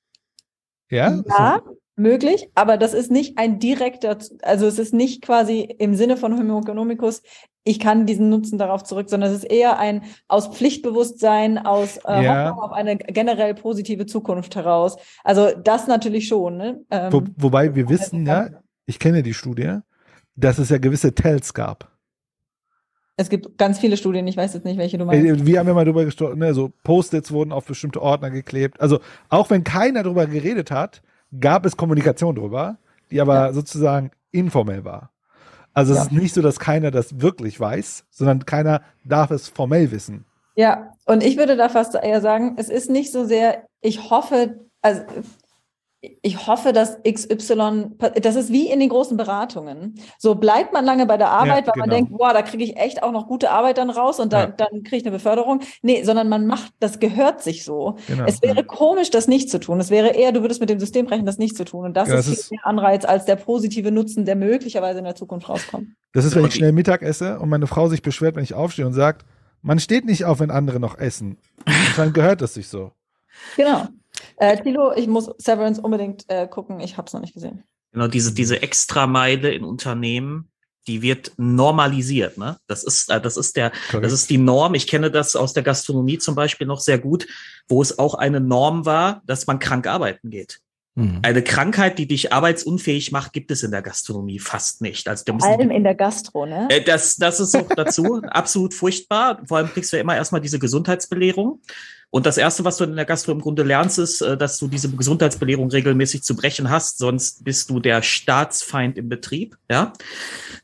[0.91, 1.23] Ja?
[1.27, 1.61] Ja,
[2.03, 6.37] möglich, aber das ist nicht ein direkter, also es ist nicht quasi im Sinne von
[6.39, 7.23] Homo economicus,
[7.65, 12.25] ich kann diesen Nutzen darauf zurück, sondern es ist eher ein aus Pflichtbewusstsein, aus äh,
[12.25, 12.49] Ja.
[12.49, 14.97] Hoffnung auf eine generell positive Zukunft heraus.
[15.23, 16.57] Also das natürlich schon.
[16.57, 16.81] Ne?
[16.91, 18.49] Ähm, Wo, wobei wir wissen ja,
[18.87, 19.79] ich kenne die Studie,
[20.35, 21.93] dass es ja gewisse Tells gab.
[23.17, 25.25] Es gibt ganz viele Studien, ich weiß jetzt nicht, welche du meinst.
[25.25, 28.81] Äh, Wir haben ja mal drüber gesprochen, ne, so Post-its wurden auf bestimmte Ordner geklebt.
[28.81, 31.03] Also auch wenn keiner drüber geredet hat,
[31.41, 32.79] gab es Kommunikation drüber,
[33.11, 35.11] die aber sozusagen informell war.
[35.75, 36.05] Also es Ja.
[36.05, 40.25] ist nicht so, dass keiner das wirklich weiß, sondern keiner darf es formell wissen.
[40.55, 44.61] Ja, und ich würde da fast eher sagen, es ist nicht so sehr, ich hoffe,
[44.83, 45.03] also
[46.21, 49.95] ich hoffe, dass XY, das ist wie in den großen Beratungen.
[50.19, 51.95] So bleibt man lange bei der Arbeit, weil man genau.
[51.95, 54.47] denkt, boah, da kriege ich echt auch noch gute Arbeit dann raus und da, Ja.
[54.49, 55.61] dann kriege ich eine Beförderung.
[55.81, 57.97] Nee, sondern man macht, das gehört sich so.
[58.09, 58.25] Genau.
[58.27, 59.79] Es wäre komisch, das nicht zu tun.
[59.79, 61.85] Es wäre eher, du würdest mit dem System brechen, das nicht zu tun.
[61.85, 64.99] Und das Ja, ist das viel ist- mehr Anreiz als der positive Nutzen, der möglicherweise
[64.99, 65.87] in der Zukunft rauskommt.
[66.15, 68.87] Das ist, wenn ich schnell Mittag esse und meine Frau sich beschwert, wenn ich aufstehe
[68.87, 69.25] und sagt,
[69.63, 71.39] man steht nicht auf, wenn andere noch essen.
[71.97, 72.91] Dann gehört das sich so.
[73.57, 73.87] Genau.
[74.43, 76.81] Äh, Thilo, ich muss Severance unbedingt äh, gucken.
[76.81, 77.63] Ich habe es noch nicht gesehen.
[77.93, 80.51] Genau, diese, diese Extrameile in Unternehmen,
[80.89, 82.59] die wird normalisiert, ne?
[82.67, 84.75] Das ist, äh, das ist der, das ist die Norm.
[84.75, 87.29] Ich kenne das aus der Gastronomie zum Beispiel noch sehr gut,
[87.69, 90.59] wo es auch eine Norm war, dass man krank arbeiten geht.
[90.97, 91.21] Hm.
[91.23, 95.07] Eine Krankheit, die dich arbeitsunfähig macht, gibt es in der Gastronomie fast nicht.
[95.07, 96.67] Also da Vor allem in der Gastro, ne?
[96.69, 99.41] äh, das, das ist auch dazu absolut furchtbar.
[99.47, 101.61] Vor allem kriegst du ja immer erstmal diese Gesundheitsbelehrung.
[102.13, 104.69] Und das erste, was du in der Gastro im Grunde lernst, ist, äh, dass du
[104.69, 109.95] diese Gesundheitsbelehrung regelmäßig zu brechen hast, sonst bist du der Staatsfeind im Betrieb, ja.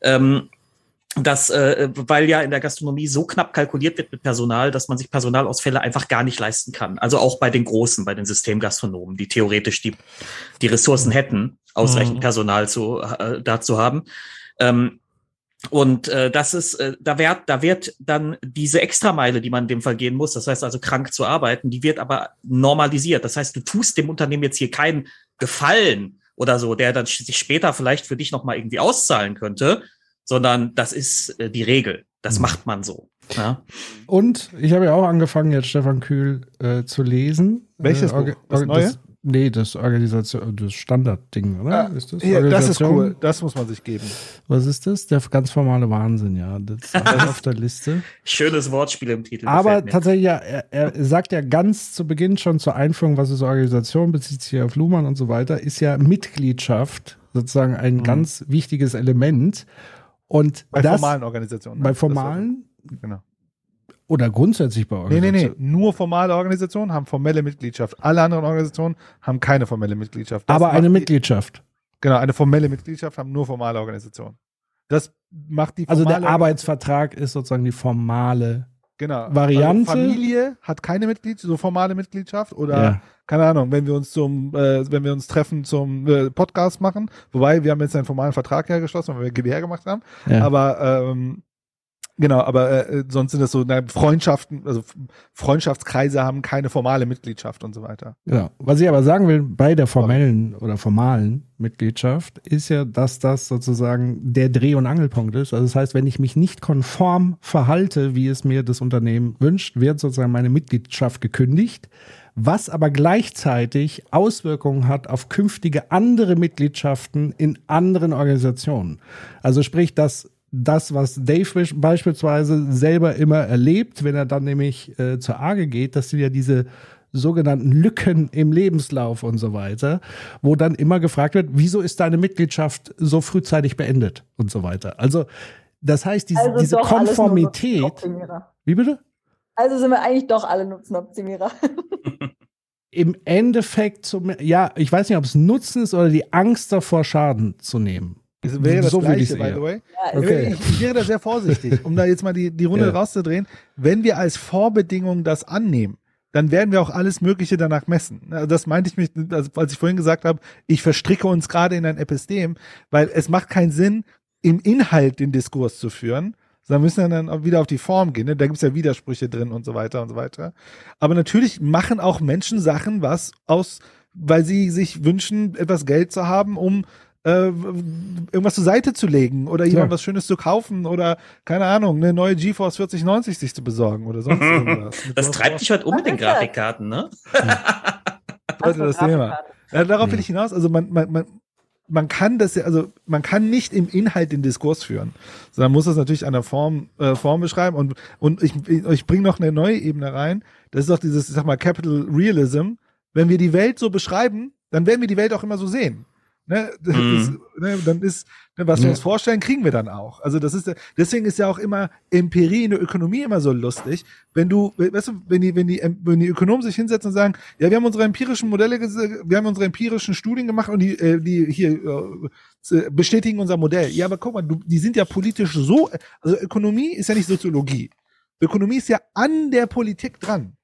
[0.03, 0.51] Ähm,
[1.17, 4.99] das, äh, weil ja in der Gastronomie so knapp kalkuliert wird mit Personal, dass man
[4.99, 6.99] sich Personalausfälle einfach gar nicht leisten kann.
[6.99, 9.97] Also auch bei den Großen, bei den Systemgastronomen, die theoretisch die,
[10.61, 12.21] die Ressourcen hätten, ausreichend Mhm.
[12.21, 14.05] Personal zu, äh, dazu haben.
[14.61, 15.01] Ähm,
[15.71, 19.69] und äh, das ist, äh, da wird, da wird dann diese Extrameile, die man in
[19.69, 23.25] dem Fall gehen muss, das heißt also krank zu arbeiten, die wird aber normalisiert.
[23.25, 25.09] Das heißt, du tust dem Unternehmen jetzt hier keinen
[25.39, 29.83] Gefallen oder so, der dann sich später vielleicht für dich nochmal irgendwie auszahlen könnte,
[30.25, 32.05] sondern das ist äh, die Regel.
[32.23, 33.11] Das macht man so.
[33.37, 33.63] Ja?
[34.07, 37.69] Und ich habe ja auch angefangen, jetzt Stefan Kühl äh, zu lesen.
[37.79, 38.37] Welches äh, Buch?
[38.49, 38.95] Das Neue?
[39.29, 41.91] Nee, das Organisation, das Standardding, oder?
[41.91, 42.23] ist das?
[42.23, 43.17] Ja, das ist cool.
[43.21, 44.05] Das muss man sich geben.
[44.49, 45.07] Was ist das?
[45.07, 46.59] Der ganz formale Wahnsinn, ja.
[46.59, 48.03] Das ist auf der Liste.
[48.25, 49.47] Schönes Wortspiel im Titel.
[49.49, 53.43] Aber tatsächlich, ja, er, er sagt ja ganz zu Beginn schon zur Einführung, was ist
[53.43, 58.95] Organisation, bezieht sich auf Luhmann und so weiter, ist ja Mitgliedschaft sozusagen ein ganz wichtiges
[58.95, 59.67] Element.
[60.27, 61.79] Und Bei das formalen Organisationen.
[61.79, 61.85] ne?
[61.85, 62.65] bei Das- formalen
[63.03, 63.23] Genau.
[64.09, 65.55] Oder grundsätzlich bei Nee, nee, Organisationen.
[65.59, 65.71] nee.
[65.71, 67.95] Nur formale Organisationen haben formelle Mitgliedschaft.
[68.03, 70.49] Alle anderen Organisationen haben keine formelle Mitgliedschaft.
[70.49, 71.63] Das Aber eine die- Mitgliedschaft.
[72.01, 74.37] Genau, eine formelle Mitgliedschaft haben nur formale Organisationen.
[74.89, 78.67] Das macht die Also der Arbeitsvertrag ist sozusagen die formale.
[78.97, 79.29] genau.
[79.31, 83.01] Variante- Also Familie hat keine Mitgliedschaft, so formale Mitgliedschaft oder Ja.
[83.27, 87.11] keine Ahnung, wenn wir uns zum, äh, wenn wir uns treffen zum äh, Podcast machen,
[87.31, 90.45] wobei wir haben jetzt einen formalen Vertrag hergeschlossen, weil wir GBR gemacht haben, Ja.
[90.47, 90.81] aber
[91.11, 91.43] ähm,
[92.19, 94.83] Genau, aber äh, sonst sind das so na, Freundschaften, also
[95.33, 98.17] Freundschaftskreise haben keine formale Mitgliedschaft und so weiter.
[98.27, 103.21] Ja, was ich aber sagen will bei der formellen oder formalen Mitgliedschaft ist ja, dass
[103.21, 105.55] das sozusagen der Dreh- und Angelpunkt ist.
[105.55, 109.79] Also das heißt, wenn ich mich nicht konform verhalte, wie es mir das Unternehmen wünscht,
[109.79, 111.89] wird sozusagen meine Mitgliedschaft gekündigt,
[112.35, 119.01] was aber gleichzeitig Auswirkungen hat auf künftige andere Mitgliedschaften in anderen Organisationen.
[119.43, 125.19] Also sprich, dass das, was Dave beispielsweise selber immer erlebt, wenn er dann nämlich äh,
[125.19, 126.67] zur AGE geht, das sind ja diese
[127.13, 130.01] sogenannten Lücken im Lebenslauf und so weiter,
[130.43, 135.01] wo dann immer gefragt wird, wieso ist deine Mitgliedschaft so frühzeitig beendet und so weiter.
[135.01, 135.25] Also
[135.81, 137.93] das heißt, diese, Also diese Konformität.
[138.65, 138.99] Wie bitte?
[139.55, 141.51] Also sind wir eigentlich doch alle Nutzenoptimierer.
[142.91, 147.05] Im Endeffekt, zum, ja, ich weiß nicht, ob es Nutzen ist oder die Angst davor,
[147.05, 148.18] Schaden zu nehmen.
[148.41, 149.83] Es wäre das So Gleiche, by the way.
[150.13, 150.53] Ja, Okay.
[150.55, 152.93] Ich, ich wäre da sehr vorsichtig, um da jetzt mal die, die Runde Ja.
[152.93, 153.47] rauszudrehen.
[153.77, 155.99] Wenn wir als Vorbedingung das annehmen,
[156.33, 158.29] dann werden wir auch alles Mögliche danach messen.
[158.31, 161.75] Also Das meinte ich mich, also als ich vorhin gesagt habe, ich verstricke uns gerade
[161.77, 162.57] in ein Epistem,
[162.91, 164.05] weil es macht keinen Sinn,
[164.43, 168.13] im Inhalt den Diskurs zu führen, sondern müssen wir dann auch wieder auf die Form
[168.13, 168.27] gehen.
[168.27, 168.37] Ne?
[168.37, 170.53] Da gibt's ja Widersprüche drin und so weiter und so weiter.
[171.01, 173.81] Aber natürlich machen auch Menschen Sachen, was aus,
[174.15, 176.85] weil sie sich wünschen, etwas Geld zu haben, um
[177.25, 177.47] äh,
[178.33, 179.91] irgendwas zur Seite zu legen oder jemand Ja.
[179.95, 184.23] was Schönes zu kaufen oder, keine Ahnung, eine neue GeForce 4090 sich zu besorgen oder
[184.23, 184.97] sonst irgendwas.
[185.15, 186.17] Das treibt dich heute um mit den?
[186.17, 187.11] Grafikkarten, ne?
[188.65, 189.41] heute das Thema.
[189.73, 190.53] Ja, darauf will ich hinaus.
[190.53, 191.25] Also man, man, man,
[191.89, 195.13] man kann das ja, also man kann nicht im Inhalt den Diskurs führen,
[195.51, 197.77] sondern muss das natürlich an der Form, äh, Form beschreiben.
[197.77, 200.45] Und, und ich, ich, ich bringe noch eine neue Ebene rein.
[200.71, 202.73] Das ist doch dieses, ich sag mal, Capital Realism.
[203.15, 206.05] Wenn wir die Welt so beschreiben, dann werden wir die Welt auch immer so sehen.
[206.49, 206.71] Ne?
[206.83, 207.41] Das, Mhm.
[207.59, 208.27] ne, dann ist,
[208.57, 210.21] ne, was wir uns vorstellen, kriegen wir dann auch.
[210.21, 214.05] Also das ist, deswegen ist ja auch immer Empirie in der Ökonomie immer so lustig.
[214.33, 217.35] Wenn du, weißt du, wenn die, wenn die, wenn die Ökonomen sich hinsetzen und sagen,
[217.59, 221.21] ja, wir haben unsere empirischen Modelle, wir haben unsere empirischen Studien gemacht und die, äh,
[221.21, 221.73] die hier
[222.71, 223.91] äh, bestätigen unser Modell.
[223.91, 225.91] Ja, aber guck mal, du, die sind ja politisch so,
[226.23, 227.91] also Ökonomie ist ja nicht Soziologie.
[228.41, 230.55] Ökonomie ist ja an der Politik dran.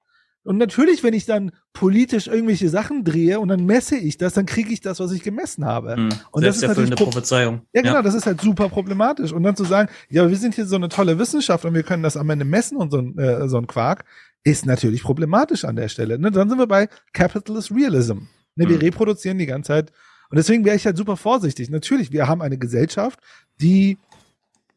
[0.45, 4.45] Und natürlich, wenn ich dann politisch irgendwelche Sachen drehe und dann messe ich das, dann
[4.47, 5.97] kriege ich das, was ich gemessen habe.
[5.97, 6.09] Hm.
[6.33, 7.63] Und das ist natürlich pro- Prophezeiung.
[7.73, 9.33] ja, genau, das ist halt super problematisch.
[9.33, 12.03] Und dann zu sagen, ja, wir sind hier so eine tolle Wissenschaft und wir können
[12.03, 14.05] das am Ende messen und so ein, äh, so ein Quark,
[14.45, 16.19] ist natürlich problematisch an der Stelle.
[16.19, 16.31] Ne?
[16.31, 18.19] Dann sind wir bei Capitalist Realism.
[18.57, 18.69] Ne?
[18.69, 18.83] Wir Mhm.
[18.83, 19.93] reproduzieren die ganze Zeit.
[20.29, 21.71] Und deswegen wäre ich halt super vorsichtig.
[21.71, 23.19] Natürlich, wir haben eine Gesellschaft,
[23.61, 23.97] die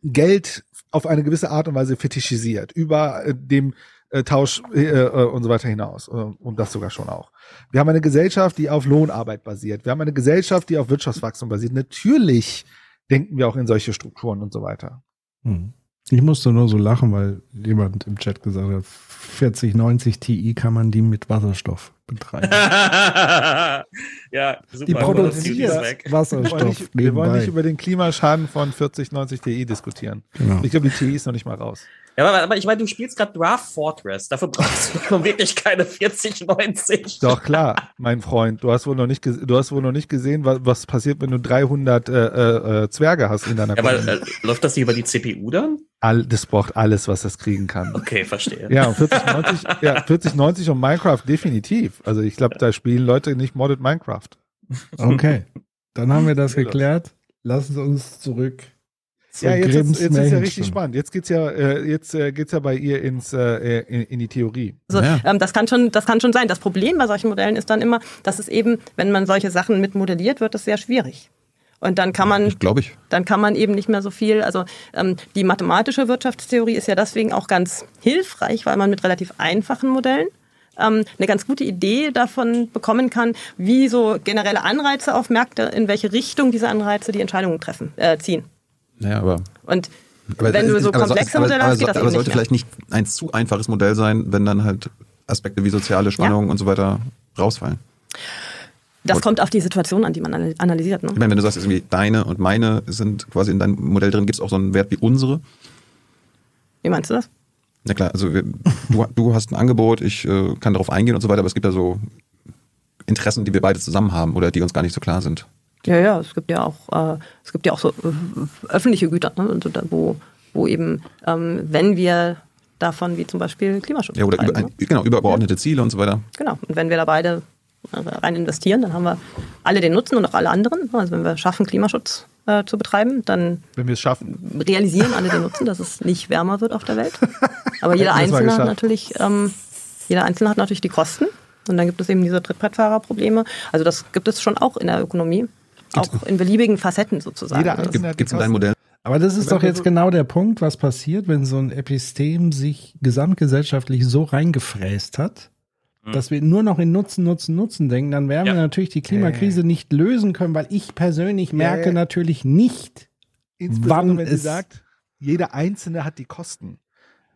[0.04, 3.74] Geld auf eine gewisse Art und Weise fetischisiert, über äh, dem
[4.10, 6.08] äh, Tausch äh, äh, und so weiter hinaus.
[6.08, 7.32] Äh, und das sogar schon auch.
[7.72, 9.86] Wir haben eine Gesellschaft, die auf Lohnarbeit basiert.
[9.86, 11.74] Wir haben eine Gesellschaft, die auf Wirtschaftswachstum basiert.
[11.74, 12.66] Natürlich
[13.10, 15.04] denken wir auch in solche Strukturen und so weiter.
[15.44, 15.74] Hm.
[16.10, 20.90] Ich musste nur so lachen, weil jemand im Chat gesagt hat, 4090 Ti kann man
[20.90, 22.50] die mit Wasserstoff betreiben.
[24.32, 24.86] ja, super.
[24.86, 26.04] Die produzieren Ist weg.
[26.06, 30.24] Wir wollen, Wasserstoff nicht, wir wollen nicht über den Klimaschaden von 4090 Ti diskutieren.
[30.34, 30.62] Genau.
[30.64, 31.86] Ich glaube, die Ti ist noch nicht mal raus.
[32.20, 34.28] Ja, aber, aber ich meine, du spielst gerade Draft Fortress.
[34.28, 37.20] Dafür brauchst du wirklich keine 4090.
[37.20, 40.44] Doch klar, mein Freund, du hast wohl noch nicht, du hast wohl noch nicht gesehen,
[40.44, 44.00] was, was passiert, wenn du 300 äh, äh, äh, Zwerge hast in deiner Ja, aber
[44.00, 44.22] Kolonie.
[44.22, 45.78] äh, läuft das nicht über die CPU dann?
[46.00, 47.96] All, das braucht alles, was das kriegen kann.
[47.96, 48.68] Okay, verstehe.
[48.72, 52.02] Ja, und 4090, ja, 4090 und Minecraft definitiv.
[52.04, 54.30] Also ich glaube, da spielen Leute nicht modded Minecraft.
[54.98, 55.46] Okay,
[55.94, 57.14] dann haben wir das geklärt.
[57.44, 58.64] Lassen Sie uns zurück
[59.40, 60.96] zur Ja, jetzt, ist, Grimms jetzt ist ja richtig spannend.
[60.96, 64.28] Jetzt geht's ja, äh, jetzt äh, geht's ja bei ihr ins äh, in, in die
[64.28, 64.76] Theorie.
[64.90, 65.20] Also, Ja.
[65.26, 66.48] ähm, das kann schon, das kann schon sein.
[66.48, 69.82] Das Problem bei solchen Modellen ist dann immer, dass es eben, wenn man solche Sachen
[69.82, 71.30] mit modelliert, wird es sehr schwierig.
[71.80, 72.98] Und dann kann man, Glaube ich.
[73.10, 74.42] dann kann man eben nicht mehr so viel.
[74.42, 74.66] Also
[74.96, 79.90] ähm, die mathematische Wirtschaftstheorie ist ja deswegen auch ganz hilfreich, weil man mit relativ einfachen
[79.90, 80.28] Modellen
[80.80, 85.88] ähm, eine ganz gute Idee davon bekommen kann, wie so generelle Anreize auf Märkte, in
[85.88, 88.44] welche Richtung diese Anreize die Entscheidungen treffen, äh, ziehen.
[89.00, 89.42] Naja, aber.
[89.64, 89.90] Und
[90.38, 93.32] aber wenn du so komplexe Modelle hast, geht das aber sollte vielleicht nicht ein zu
[93.32, 94.90] einfaches Modell sein, wenn dann halt
[95.26, 97.00] Aspekte wie soziale Spannungen und so weiter
[97.38, 97.80] rausfallen.
[99.04, 101.02] Das kommt auf die Situation an, die man anal- analysiert.
[101.02, 101.10] Ne?
[101.14, 104.26] Ich meine, wenn du sagst, irgendwie deine und meine sind quasi in deinem Modell drin,
[104.26, 105.40] gibt es auch so einen Wert wie unsere.
[106.84, 107.30] Wie meinst du das?
[107.86, 108.44] Na klar, also wir,
[108.90, 111.54] du, du hast ein Angebot, ich äh, kann darauf eingehen und so weiter, aber es
[111.54, 112.00] gibt ja so
[113.06, 115.46] Interessen, die wir beide zusammen haben oder die uns gar nicht so klar sind.
[115.88, 117.94] Ja, ja, es gibt ja auch, äh, es gibt ja auch so äh,
[118.70, 119.50] öffentliche Güter, ne?
[119.50, 120.16] also da, wo,
[120.54, 122.38] wo eben, ähm, wenn wir
[122.80, 126.18] davon wie zum Beispiel Klimaschutz Ja, oder über, ein, genau, übergeordnete Ziele und so weiter.
[126.18, 126.22] ne?
[126.38, 126.60] genau.
[126.68, 127.42] Und wenn wir da beide
[127.92, 129.18] äh, rein investieren, dann haben wir
[129.64, 130.90] alle den Nutzen und auch alle anderen.
[130.94, 133.24] Also wenn wir schaffen, Klimaschutz äh, zu betreiben.
[133.26, 134.62] Dann Wenn wir es schaffen.
[134.68, 137.14] realisieren alle den Nutzen, dass es nicht wärmer wird auf der Welt.
[137.82, 139.54] Aber jeder Einzelne hat natürlich, ähm,
[140.08, 141.26] jeder Einzelne hat natürlich die Kosten.
[141.68, 143.44] Und dann gibt es eben diese Trittbrettfahrerprobleme.
[143.72, 145.48] Also das gibt es schon auch in der Ökonomie.
[145.96, 147.62] Auch in beliebigen Facetten sozusagen.
[147.62, 148.52] Jeder Also Einzelne Gibt es in deinem.
[148.52, 148.74] Modell?
[149.04, 152.96] Aber das ist doch jetzt genau der Punkt, was passiert, wenn so ein Epistem sich
[153.02, 155.50] gesamtgesellschaftlich so reingefräst hat,
[156.12, 158.54] dass wir nur noch in Nutzen, Nutzen, Nutzen denken, dann werden Ja.
[158.56, 163.10] wir natürlich die Klimakrise nicht lösen können, weil ich persönlich merke natürlich nicht,
[163.58, 164.84] Insbesondere wann wenn sie es- sagt,
[165.20, 166.80] jeder Einzelne hat die Kosten.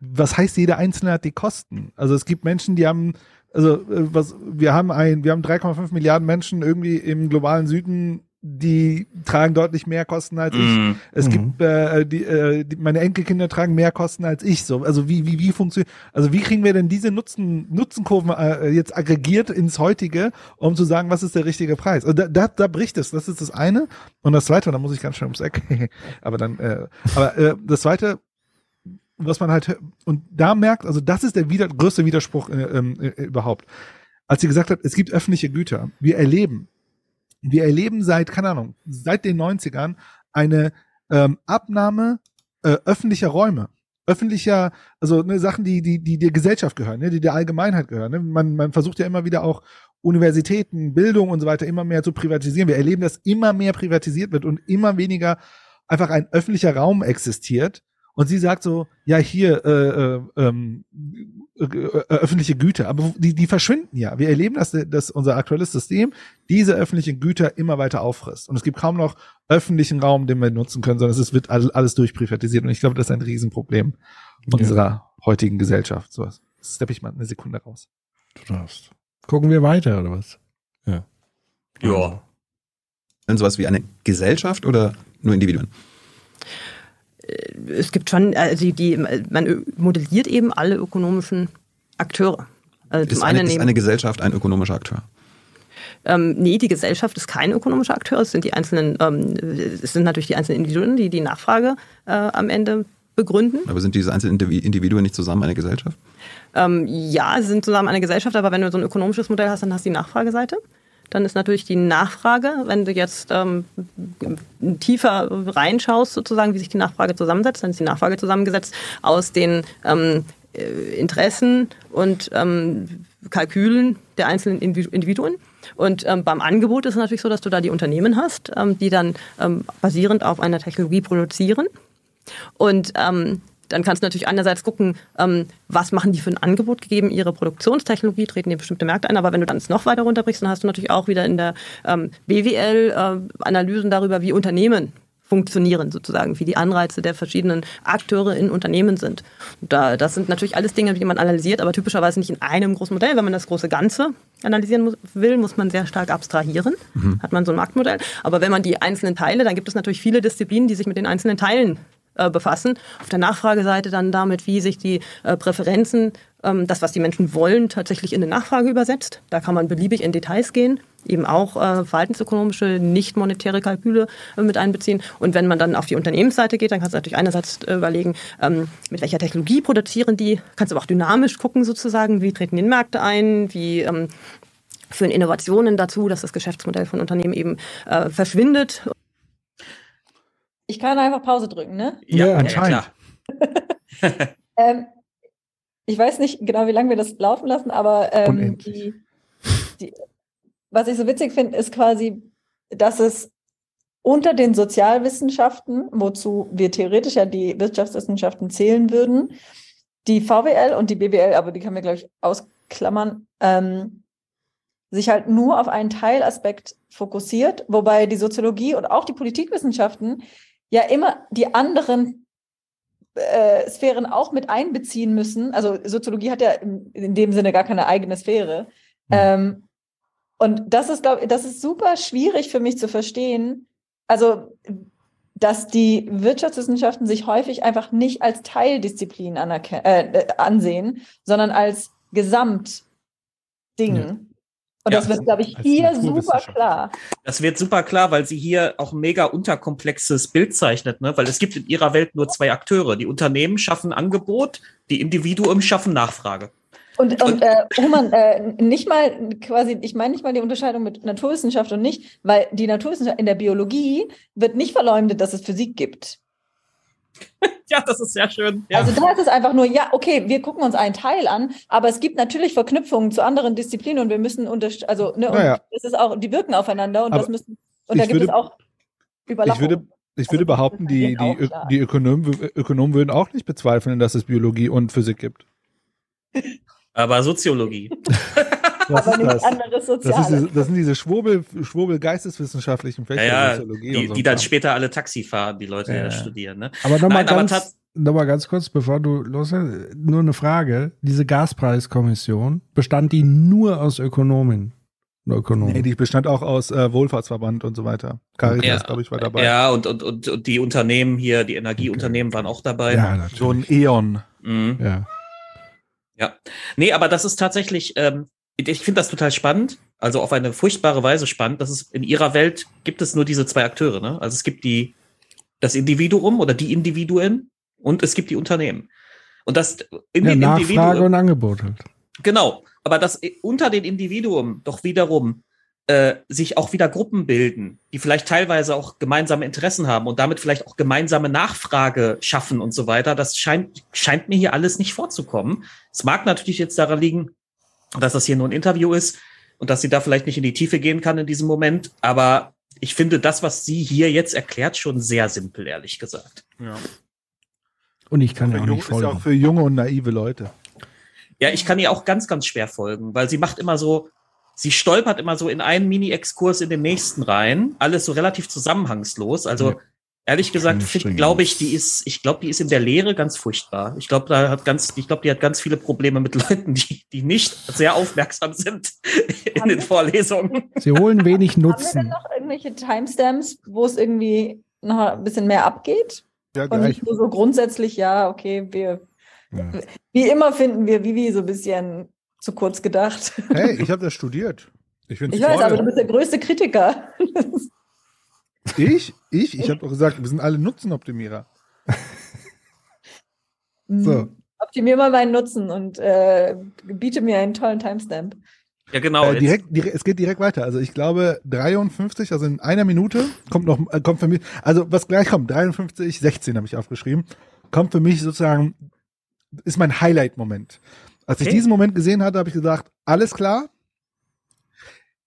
[0.00, 1.92] Was heißt, jeder Einzelne hat die Kosten?
[1.96, 3.14] Also es gibt Menschen, die haben,
[3.52, 8.20] also äh, was, wir haben ein, wir haben 3,5 Milliarden Menschen irgendwie im globalen Süden,
[8.44, 10.60] die tragen deutlich mehr Kosten als ich.
[10.60, 10.96] Mhm.
[11.12, 11.30] Es Mhm.
[11.30, 14.64] gibt äh, die, äh, die, meine Enkelkinder tragen mehr Kosten als ich.
[14.64, 15.88] So, also wie wie wie funktioniert?
[16.12, 20.82] Also wie kriegen wir denn diese Nutzen Nutzenkurven äh, jetzt aggregiert ins heutige, um zu
[20.82, 22.04] sagen, was ist der richtige Preis?
[22.04, 23.12] Und da, da, da bricht es.
[23.12, 23.86] Das ist das eine.
[24.22, 25.62] Und das zweite, da muss ich ganz schön ums Eck.
[26.20, 28.18] aber dann, äh, aber äh, das zweite,
[29.18, 32.96] was man halt und da merkt, also das ist der wieder, größte Widerspruch äh, ähm,
[33.00, 33.66] äh, überhaupt.
[34.26, 36.66] Als sie gesagt hat, es gibt öffentliche Güter, wir erleben,
[37.42, 39.96] wir erleben seit, keine Ahnung, seit den 90ern
[40.32, 40.72] eine
[41.10, 42.20] ähm, Abnahme
[42.62, 43.68] äh, öffentlicher Räume.
[44.06, 48.10] Öffentlicher, also ne, Sachen, die, die, die der Gesellschaft gehören, ne, die der Allgemeinheit gehören.
[48.10, 48.20] Ne?
[48.20, 49.62] Man, man versucht ja immer wieder auch
[50.00, 52.68] Universitäten, Bildung und so weiter immer mehr zu privatisieren.
[52.68, 55.38] Wir erleben, dass immer mehr privatisiert wird und immer weniger
[55.86, 57.82] einfach ein öffentlicher Raum existiert.
[58.14, 61.26] Und sie sagt so, ja, hier, äh, äh, ähm, äh, äh,
[61.58, 64.18] öffentliche Güter, aber die, die verschwinden ja.
[64.18, 66.12] Wir erleben, dass, dass unser aktuelles System
[66.48, 68.48] diese öffentlichen Güter immer weiter auffrisst.
[68.48, 69.16] Und es gibt kaum noch
[69.48, 72.64] öffentlichen Raum, den wir nutzen können, sondern es wird all- alles durchprivatisiert.
[72.64, 73.94] Und ich glaube, das ist ein Riesenproblem
[74.50, 76.12] unserer heutigen Gesellschaft.
[76.12, 76.28] So,
[76.62, 77.88] steppe ich mal eine Sekunde raus.
[78.34, 78.90] Du darfst.
[79.26, 80.38] Gucken wir weiter, oder was?
[80.86, 81.04] Ja.
[81.82, 82.22] Ja.
[83.28, 85.68] Denn sowas wie eine Gesellschaft oder nur Individuen?
[87.68, 91.48] Es gibt schon, also die, man modelliert eben alle ökonomischen
[91.98, 92.46] Akteure.
[92.90, 95.02] Also Ist eine, ist eine Gesellschaft ein ökonomischer Akteur?
[96.04, 98.20] ähm, nee, die Gesellschaft ist kein ökonomischer Akteur.
[98.20, 99.34] Es sind die einzelnen, ähm,
[99.82, 101.76] es sind natürlich die einzelnen Individuen, die die Nachfrage
[102.06, 102.84] äh, am Ende
[103.14, 103.60] begründen.
[103.68, 105.96] Aber sind diese einzelnen Indivi- Individuen nicht zusammen eine Gesellschaft?
[106.54, 109.62] Ähm, ja, sie sind zusammen eine Gesellschaft, aber wenn du so ein ökonomisches Modell hast,
[109.62, 110.56] dann hast du die Nachfrageseite.
[111.10, 113.64] Dann ist natürlich die Nachfrage, wenn du jetzt ähm,
[114.80, 119.62] tiefer reinschaust, sozusagen, wie sich die Nachfrage zusammensetzt, dann ist die Nachfrage zusammengesetzt aus den
[119.84, 120.24] ähm,
[120.54, 120.62] äh,
[120.98, 125.34] Interessen und ähm, Kalkülen der einzelnen Individu- Individuen.
[125.76, 128.78] Und ähm, beim Angebot ist es natürlich so, dass du da die Unternehmen hast, ähm,
[128.78, 131.66] die dann ähm, basierend auf einer Technologie produzieren.
[132.56, 133.42] Und ähm,
[133.72, 137.32] dann kannst du natürlich einerseits gucken, ähm, was machen die für ein Angebot gegeben, ihre
[137.32, 139.16] Produktionstechnologie, treten die bestimmte Märkte ein.
[139.16, 141.36] Aber wenn du dann es noch weiter runterbrichst, dann hast du natürlich auch wieder in
[141.36, 141.54] der
[141.84, 144.92] ähm, BWL äh, Analysen darüber, wie Unternehmen
[145.32, 149.22] funktionieren sozusagen, wie die Anreize der verschiedenen Akteure in Unternehmen sind.
[149.62, 152.94] Da, das sind natürlich alles Dinge, die man analysiert, aber typischerweise nicht in einem großen
[152.94, 153.16] Modell.
[153.16, 154.10] Wenn man das große Ganze
[154.42, 156.74] analysieren muss, will, muss man sehr stark abstrahieren.
[157.22, 157.96] Hat man so ein Marktmodell.
[158.22, 160.98] Aber wenn man die einzelnen Teile, dann gibt es natürlich viele Disziplinen, die sich mit
[160.98, 161.78] den einzelnen Teilen
[162.14, 162.78] äh, befassen.
[163.00, 166.12] Auf der Nachfrageseite dann damit, wie sich die äh, Präferenzen,
[166.42, 169.22] ähm, das, was die Menschen wollen, tatsächlich in eine Nachfrage übersetzt.
[169.30, 174.58] Da kann man beliebig in Details gehen, eben auch äh, verhaltensökonomische, nicht monetäre Kalküle mit
[174.58, 175.02] einbeziehen.
[175.20, 178.68] Und wenn man dann auf die Unternehmensseite geht, dann kannst du natürlich einerseits überlegen, ähm,
[178.90, 183.00] mit welcher Technologie produzieren die, kannst aber auch dynamisch gucken sozusagen, wie treten die Märkte
[183.00, 184.08] ein, wie ähm,
[184.90, 187.56] führen Innovationen dazu, dass das Geschäftsmodell von Unternehmen eben
[188.10, 188.82] verschwindet
[190.72, 192.00] Ich kann einfach Pause drücken, ne?
[192.06, 192.90] Ja, anscheinend.
[194.00, 194.32] klar.
[194.54, 194.84] Ähm,
[195.86, 198.92] ich weiß nicht genau, wie lange wir das laufen lassen, aber ähm, die,
[199.80, 199.94] die,
[200.70, 202.22] was ich so witzig finde, ist quasi,
[202.68, 203.32] dass es
[204.02, 209.38] unter den Sozialwissenschaften, wozu wir theoretisch ja die Wirtschaftswissenschaften zählen würden,
[210.06, 214.02] die VWL und die BWL, aber die kann man, glaube ich, ausklammern, ähm,
[214.90, 220.22] sich halt nur auf einen Teilaspekt fokussiert, wobei die Soziologie und auch die Politikwissenschaften
[220.72, 222.26] ja immer die anderen
[223.14, 225.54] äh, Sphären auch mit einbeziehen müssen.
[225.54, 228.68] Also Soziologie hat ja in, in dem Sinne gar keine eigene Sphäre.
[229.10, 229.68] Ähm,
[230.38, 233.68] und das ist, glaube ich, das ist super schwierig für mich zu verstehen.
[234.08, 234.58] Also,
[235.34, 242.86] dass die Wirtschaftswissenschaften sich häufig einfach nicht als Teildisziplin äh, ansehen, sondern als Gesamtding.
[243.78, 244.16] Ja.
[244.84, 244.98] Und Ja.
[244.98, 246.90] das wird, glaube ich, hier super klar.
[247.24, 251.16] Das wird super klar, weil sie hier auch ein mega unterkomplexes Bild zeichnet, ne?
[251.16, 252.96] weil es gibt in ihrer Welt nur zwei Akteure.
[252.96, 254.60] Die Unternehmen schaffen Angebot,
[254.90, 256.50] die Individuen schaffen Nachfrage.
[256.98, 261.04] Und, und äh, Roman, äh, nicht mal quasi, ich meine nicht mal die Unterscheidung mit
[261.04, 265.76] Naturwissenschaft und nicht, weil die Naturwissenschaft in der Biologie wird nicht verleumdet, dass es Physik
[265.76, 266.18] gibt.
[267.70, 268.64] ja, das ist sehr schön.
[268.68, 268.78] Ja.
[268.78, 271.88] Also da ist es einfach nur, ja, okay, wir gucken uns einen Teil an, aber
[271.88, 275.60] es gibt natürlich Verknüpfungen zu anderen Disziplinen und wir müssen unter, also ne, und Naja.
[275.70, 278.24] es ist auch, die wirken aufeinander und Aber das müssen, und da ich gibt würde-
[278.24, 278.52] es auch
[279.26, 279.70] Ich Überlappungen.
[279.70, 279.86] würde,
[280.16, 281.68] ich würde behaupten, die, die, auch Ö- klar.
[281.70, 285.46] die Ökonomen, Ökonomen würden auch nicht bezweifeln, dass es Biologie und Physik gibt.
[286.94, 287.90] Aber Soziologie.
[288.88, 289.44] Was aber ist nichts das?
[289.44, 294.14] anderes Das, ist das sind diese Schwurbel, Schwurbel geisteswissenschaftlichen Fächer, Ja, ja, Soziologie die, so.
[294.14, 296.58] die dann später alle Taxi fahren, die Leute, die Ja, das studieren.
[296.58, 296.70] Ne?
[296.82, 300.92] Aber nochmal ganz, noch mal ganz kurz, bevor du losgehst, nur eine Frage.
[301.02, 304.72] Diese Gaspreiskommission, bestand die nur aus Ökonomen?
[305.28, 305.74] Ökonomen?
[305.74, 308.18] Nee, die bestand auch aus äh, Wohlfahrtsverband und so weiter.
[308.38, 308.76] Caritas, Ja.
[308.78, 309.44] glaube ich, war dabei.
[309.44, 312.94] Ja, und, und, und, und die Unternehmen hier, die Energieunternehmen waren auch dabei.
[312.94, 313.38] ja, natürlich.
[313.38, 314.22] So ein E.ON.
[314.42, 314.78] Mhm.
[314.80, 315.06] ja.
[316.18, 316.34] Ja.
[316.76, 318.26] Nee, aber das ist tatsächlich, ähm,
[318.56, 322.34] ich finde das total spannend, also auf eine furchtbare Weise spannend, dass es in ihrer
[322.34, 324.20] Welt gibt es nur diese zwei Akteure, ne?
[324.20, 324.94] Also es gibt die,
[325.60, 328.90] das Individuum oder die Individuen und es gibt die Unternehmen.
[329.44, 329.78] Und das
[330.12, 331.76] in ja den Nachfrage Individuen, und Angebot halt.
[332.22, 335.42] genau, aber dass unter den Individuum doch wiederum
[335.88, 340.38] äh, sich auch wieder Gruppen bilden, die vielleicht teilweise auch gemeinsame Interessen haben und damit
[340.38, 343.14] vielleicht auch gemeinsame Nachfrage schaffen und so weiter.
[343.16, 345.64] Das scheint, scheint mir hier alles nicht vorzukommen.
[345.92, 347.30] Es mag natürlich jetzt daran liegen,
[347.98, 349.18] dass das hier nur ein Interview ist
[349.58, 352.54] und dass sie da vielleicht nicht in die Tiefe gehen kann in diesem Moment, aber
[352.80, 356.44] ich finde das, was sie hier jetzt erklärt, schon sehr simpel, ehrlich gesagt.
[356.58, 356.76] Ja.
[358.10, 359.20] Und ich kann ja auch nicht ist ja auch folgen.
[359.20, 360.50] für junge und naive Leute.
[361.38, 364.08] Ja, ich kann ihr auch ganz, ganz schwer folgen, weil sie macht immer so,
[364.54, 369.46] sie stolpert immer so in einen Mini-Exkurs in den nächsten rein, alles so relativ zusammenhangslos.
[369.46, 369.76] Also Ja.
[370.26, 370.82] Ehrlich gesagt,
[371.16, 373.94] glaube ich, die ist, ich glaube, die ist in der Lehre ganz furchtbar.
[373.98, 377.02] Ich glaube, da hat ganz, ich glaube, die hat ganz viele Probleme mit Leuten, die,
[377.12, 378.90] die nicht sehr aufmerksam sind
[379.54, 380.70] in Haben den Vorlesungen.
[380.78, 382.08] Sie holen wenig Haben wir denn Nutzen.
[382.08, 386.24] noch irgendwelche Timestamps, wo es irgendwie noch ein bisschen mehr abgeht?
[386.56, 389.00] Ja, Und nicht nur so grundsätzlich, ja, okay, wir,
[389.50, 389.70] Ja.
[390.12, 392.08] wie immer finden wir Vivi so ein bisschen
[392.40, 393.32] zu kurz gedacht.
[393.52, 394.70] Hey, ich habe das studiert.
[395.08, 397.08] Ich Ich weiß, aber du bist der größte Kritiker.
[398.76, 399.14] Ich?
[399.30, 399.58] Ich?
[399.58, 401.46] Ich habe doch gesagt, wir sind alle Nutzenoptimierer.
[403.88, 404.28] So.
[404.58, 408.36] Optimier mal meinen Nutzen und äh, biete mir einen tollen Timestamp.
[408.92, 409.32] Ja, genau.
[409.32, 410.64] äh, direkt, direkt, es geht direkt weiter.
[410.64, 414.90] Also ich glaube 53, also in einer Minute kommt noch, äh, kommt für mich, also
[414.90, 417.24] was gleich kommt, 53, 16 habe ich aufgeschrieben,
[417.70, 418.74] kommt für mich sozusagen,
[419.64, 420.80] ist mein Highlight-Moment.
[421.26, 421.56] Als ich Okay.
[421.56, 423.68] diesen Moment gesehen hatte, habe ich gesagt, alles klar.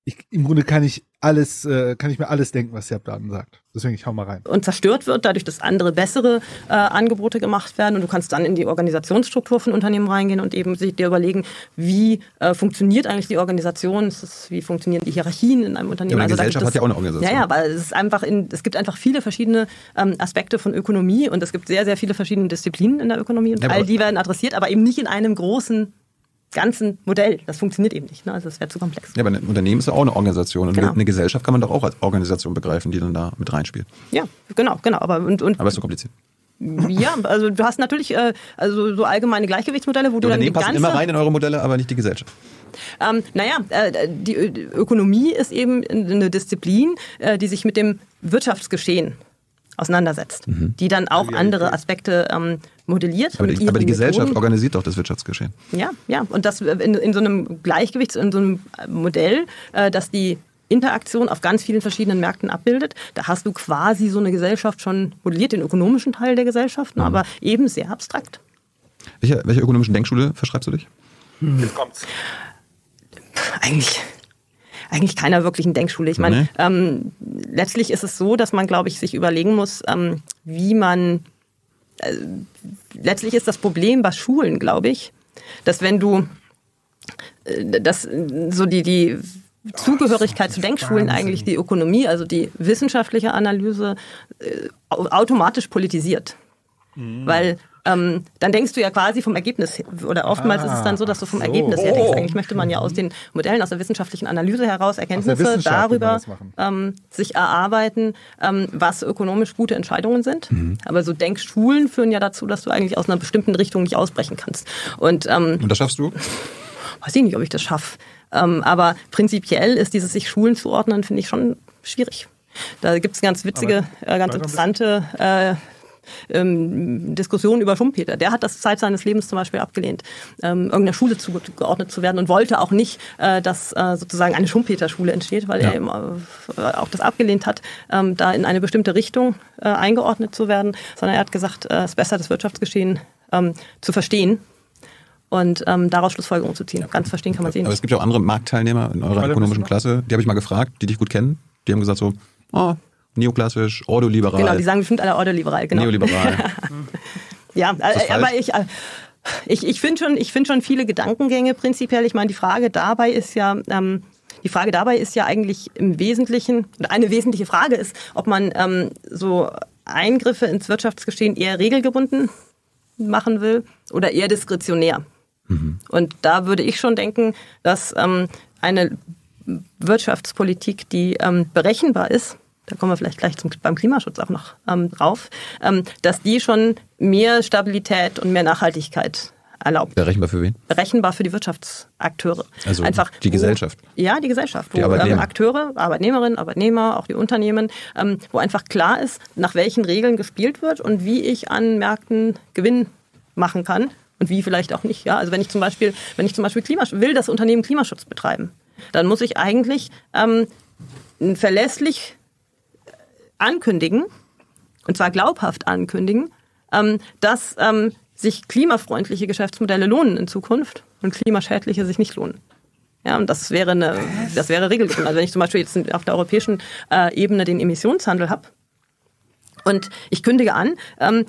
[0.07, 3.31] Ich, Im Grunde kann ich alles, äh, kann ich mir alles denken, was der Abdaten
[3.31, 3.63] sagt.
[3.73, 4.41] Deswegen, ich hau mal rein.
[4.47, 7.95] und zerstört wird, dadurch, dass andere bessere äh, Angebote gemacht werden.
[7.95, 11.43] Und du kannst dann in die Organisationsstruktur von Unternehmen reingehen und eben sich dir überlegen,
[11.75, 16.19] wie äh, funktioniert eigentlich die Organisation, ist, wie funktionieren die Hierarchien in einem Unternehmen.
[16.19, 17.33] Ja, da gibt Gesellschaft es- hat ja auch eine Organisation.
[17.33, 19.65] Ja, ja, weil es ist einfach in, es gibt einfach viele verschiedene
[19.97, 23.53] ähm, Aspekte von Ökonomie und es gibt sehr, sehr viele verschiedene Disziplinen in der Ökonomie
[23.55, 25.91] und Ja, all die werden adressiert, aber eben nicht in einem großen
[26.55, 27.39] ganzen Modell.
[27.45, 28.25] Das funktioniert eben nicht.
[28.25, 28.33] Ne?
[28.33, 29.13] Also es wäre zu komplex.
[29.15, 30.67] Ja, aber ein Unternehmen ist ja auch eine Organisation.
[30.69, 30.91] Und Genau.
[30.91, 33.85] eine Gesellschaft kann man doch auch als Organisation begreifen, die dann da mit reinspielt.
[34.11, 34.23] Ja,
[34.55, 34.97] genau, genau.
[34.99, 36.11] Aber und, und Aber ist so kompliziert.
[36.59, 40.47] ja, also du hast natürlich äh, also so allgemeine Gleichgewichtsmodelle, wo Die du dann die
[40.47, 42.31] Unternehmen passen ganze immer rein in eure Modelle, aber nicht die Gesellschaft.
[42.99, 49.13] Ähm, naja, äh, die Ökonomie ist eben eine Disziplin, äh, die sich mit dem Wirtschaftsgeschehen
[49.77, 53.39] auseinandersetzt, die dann auch andere Aspekte ähm, modelliert.
[53.39, 54.37] Aber die, aber die Gesellschaft Methoden.
[54.37, 55.53] organisiert doch das Wirtschaftsgeschehen.
[55.71, 56.25] Ja, ja.
[56.29, 60.37] Und das in, in so einem Gleichgewichts-, in so einem Modell, äh, das die
[60.67, 62.95] Interaktion auf ganz vielen verschiedenen Märkten abbildet.
[63.13, 67.03] Da hast du quasi so eine Gesellschaft schon modelliert, den ökonomischen Teil der Gesellschaft, Mhm.
[67.03, 68.39] aber eben sehr abstrakt.
[69.21, 70.87] Welche, welche ökonomischen Denkschule verschreibst du dich?
[71.41, 72.07] Jetzt kommt's.
[73.61, 73.99] Eigentlich,
[74.89, 76.09] eigentlich keiner wirklichen Denkschule.
[76.09, 76.47] Ich meine, Nee.
[76.57, 81.21] ähm, letztlich ist es so, dass man, glaube ich, sich überlegen muss, ähm, wie man.
[81.99, 82.13] Äh,
[82.93, 85.11] letztlich ist das Problem bei Schulen, glaube ich,
[85.63, 86.27] dass wenn du
[87.45, 88.07] äh, dass
[88.49, 89.17] so die, die
[89.73, 93.95] Zugehörigkeit zu Denkschulen eigentlich die Ökonomie, also die wissenschaftliche Analyse,
[94.39, 96.35] äh, au- automatisch politisiert.
[96.97, 101.05] Weil ähm, dann denkst du ja quasi vom Ergebnis, oder oftmals ist es dann so,
[101.05, 101.45] dass du vom so.
[101.45, 102.11] Ergebnis her denkst.
[102.17, 106.19] Eigentlich möchte man ja aus den Modellen, aus der wissenschaftlichen Analyse heraus Erkenntnisse darüber
[106.57, 110.49] ähm, sich erarbeiten, ähm, was ökonomisch gute Entscheidungen sind.
[110.85, 114.37] Aber so Denkschulen führen ja dazu, dass du eigentlich aus einer bestimmten Richtung nicht ausbrechen
[114.37, 114.67] kannst.
[114.97, 116.11] Und ähm, Und das schaffst du?
[117.01, 117.97] weiß ich nicht, ob ich das schaffe.
[118.31, 122.27] Ähm, aber prinzipiell ist dieses sich Schulen zuordnen, finde ich schon schwierig.
[122.81, 125.55] Da gibt es ganz witzige, äh, ganz interessante äh,
[126.29, 128.17] ähm, Diskussionen über Schumpeter.
[128.17, 130.03] Der hat das Zeit seines Lebens zum Beispiel abgelehnt,
[130.41, 134.47] ähm, irgendeiner Schule zugeordnet zu werden und wollte auch nicht, äh, dass äh, sozusagen eine
[134.47, 135.69] Schumpeter-Schule entsteht, weil ja.
[135.69, 137.61] er eben äh, auch das abgelehnt hat,
[137.91, 141.83] ähm, da in eine bestimmte Richtung äh, eingeordnet zu werden, sondern er hat gesagt, äh,
[141.83, 142.99] es ist besser, das Wirtschaftsgeschehen
[143.31, 144.39] ähm, zu verstehen
[145.29, 146.85] und ähm, daraus Schlussfolgerungen zu ziehen.
[146.91, 147.65] Ganz verstehen kann man sehen.
[147.65, 150.33] Aber es gibt ja auch andere Marktteilnehmer in eurer ökonomischen Klasse, die habe ich mal
[150.33, 151.39] gefragt, die dich gut kennen.
[151.67, 152.13] Die haben gesagt so,
[152.51, 152.75] oh,
[153.15, 154.39] neoklassisch, ordoliberal.
[154.39, 155.83] Genau, die sagen bestimmt alle ordoliberal, genau.
[155.83, 156.37] Neoliberal.
[157.53, 158.65] ja, äh, aber ich, äh,
[159.45, 162.05] ich, ich finde schon, ich finde schon viele Gedankengänge prinzipiell.
[162.05, 164.03] Ich meine, die Frage dabei ist ja, ähm,
[164.43, 168.51] die Frage dabei ist ja eigentlich im Wesentlichen, oder eine wesentliche Frage ist, ob man
[168.55, 169.49] ähm, so
[169.85, 172.29] Eingriffe ins Wirtschaftsgeschehen eher regelgebunden
[172.97, 175.03] machen will oder eher diskretionär.
[175.47, 175.79] Mhm.
[175.89, 177.33] Und da würde ich schon denken,
[177.63, 178.27] dass ähm,
[178.61, 178.97] eine
[179.79, 182.37] Wirtschaftspolitik, die ähm, berechenbar ist,
[182.67, 185.29] da kommen wir vielleicht gleich zum, beim Klimaschutz auch noch ähm, drauf,
[185.61, 189.31] ähm, dass die schon mehr Stabilität und mehr Nachhaltigkeit
[189.63, 189.95] erlaubt.
[189.95, 190.55] Berechenbar für wen?
[190.67, 192.45] Berechenbar für die Wirtschaftsakteure.
[192.65, 193.79] Also Einfach, die Gesellschaft.
[193.81, 194.71] Wo, ja, die Gesellschaft.
[194.73, 195.15] Die wo Arbeitnehmer.
[195.15, 200.17] Ähm, Akteure, Arbeitnehmerinnen, Arbeitnehmer, auch die Unternehmen, ähm, wo einfach klar ist, nach welchen Regeln
[200.17, 202.87] gespielt wird und wie ich an Märkten Gewinn
[203.33, 205.05] machen kann und wie vielleicht auch nicht.
[205.05, 208.05] Ja, also wenn ich zum Beispiel, wenn ich zum Beispiel Klimaschutz, will das Unternehmen Klimaschutz
[208.05, 208.51] betreiben,
[208.91, 210.47] dann muss ich eigentlich ähm,
[211.35, 212.14] verlässlich
[213.37, 214.05] ankündigen,
[214.87, 216.31] und zwar glaubhaft ankündigen,
[216.71, 222.39] ähm, dass ähm, sich klimafreundliche Geschäftsmodelle lohnen in Zukunft und klimaschädliche sich nicht lohnen.
[223.05, 223.99] Ja, und das wäre eine,
[224.33, 225.05] das wäre regelgebunden.
[225.05, 228.47] Also wenn ich zum Beispiel jetzt auf der europäischen äh, Ebene den Emissionshandel habe
[229.63, 231.25] und ich kündige an, ähm,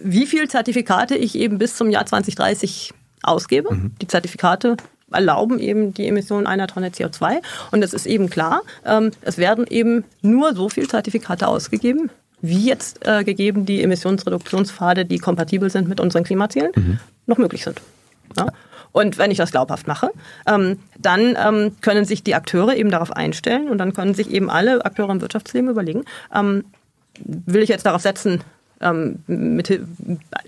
[0.00, 3.74] wie viel Zertifikate ich eben bis zum Jahr 2030 ausgebe.
[3.74, 3.94] Mhm.
[4.00, 4.76] Die Zertifikate
[5.12, 7.38] erlauben eben die Emission einer Tonne CO2.
[7.70, 12.10] Und es ist eben klar, ähm, es werden eben nur so viel Zertifikate ausgegeben,
[12.42, 16.98] wie jetzt äh, gegeben die Emissionsreduktionspfade, die kompatibel sind mit unseren Klimazielen, mhm.
[17.26, 17.80] noch möglich sind.
[18.36, 18.46] Ja?
[18.92, 20.10] Und wenn ich das glaubhaft mache,
[20.46, 24.50] ähm, dann ähm, können sich die Akteure eben darauf einstellen und dann können sich eben
[24.50, 26.04] alle Akteure im Wirtschaftsleben überlegen,
[26.34, 26.64] ähm,
[27.24, 28.40] will ich jetzt darauf setzen,
[28.80, 29.68] ähm, mit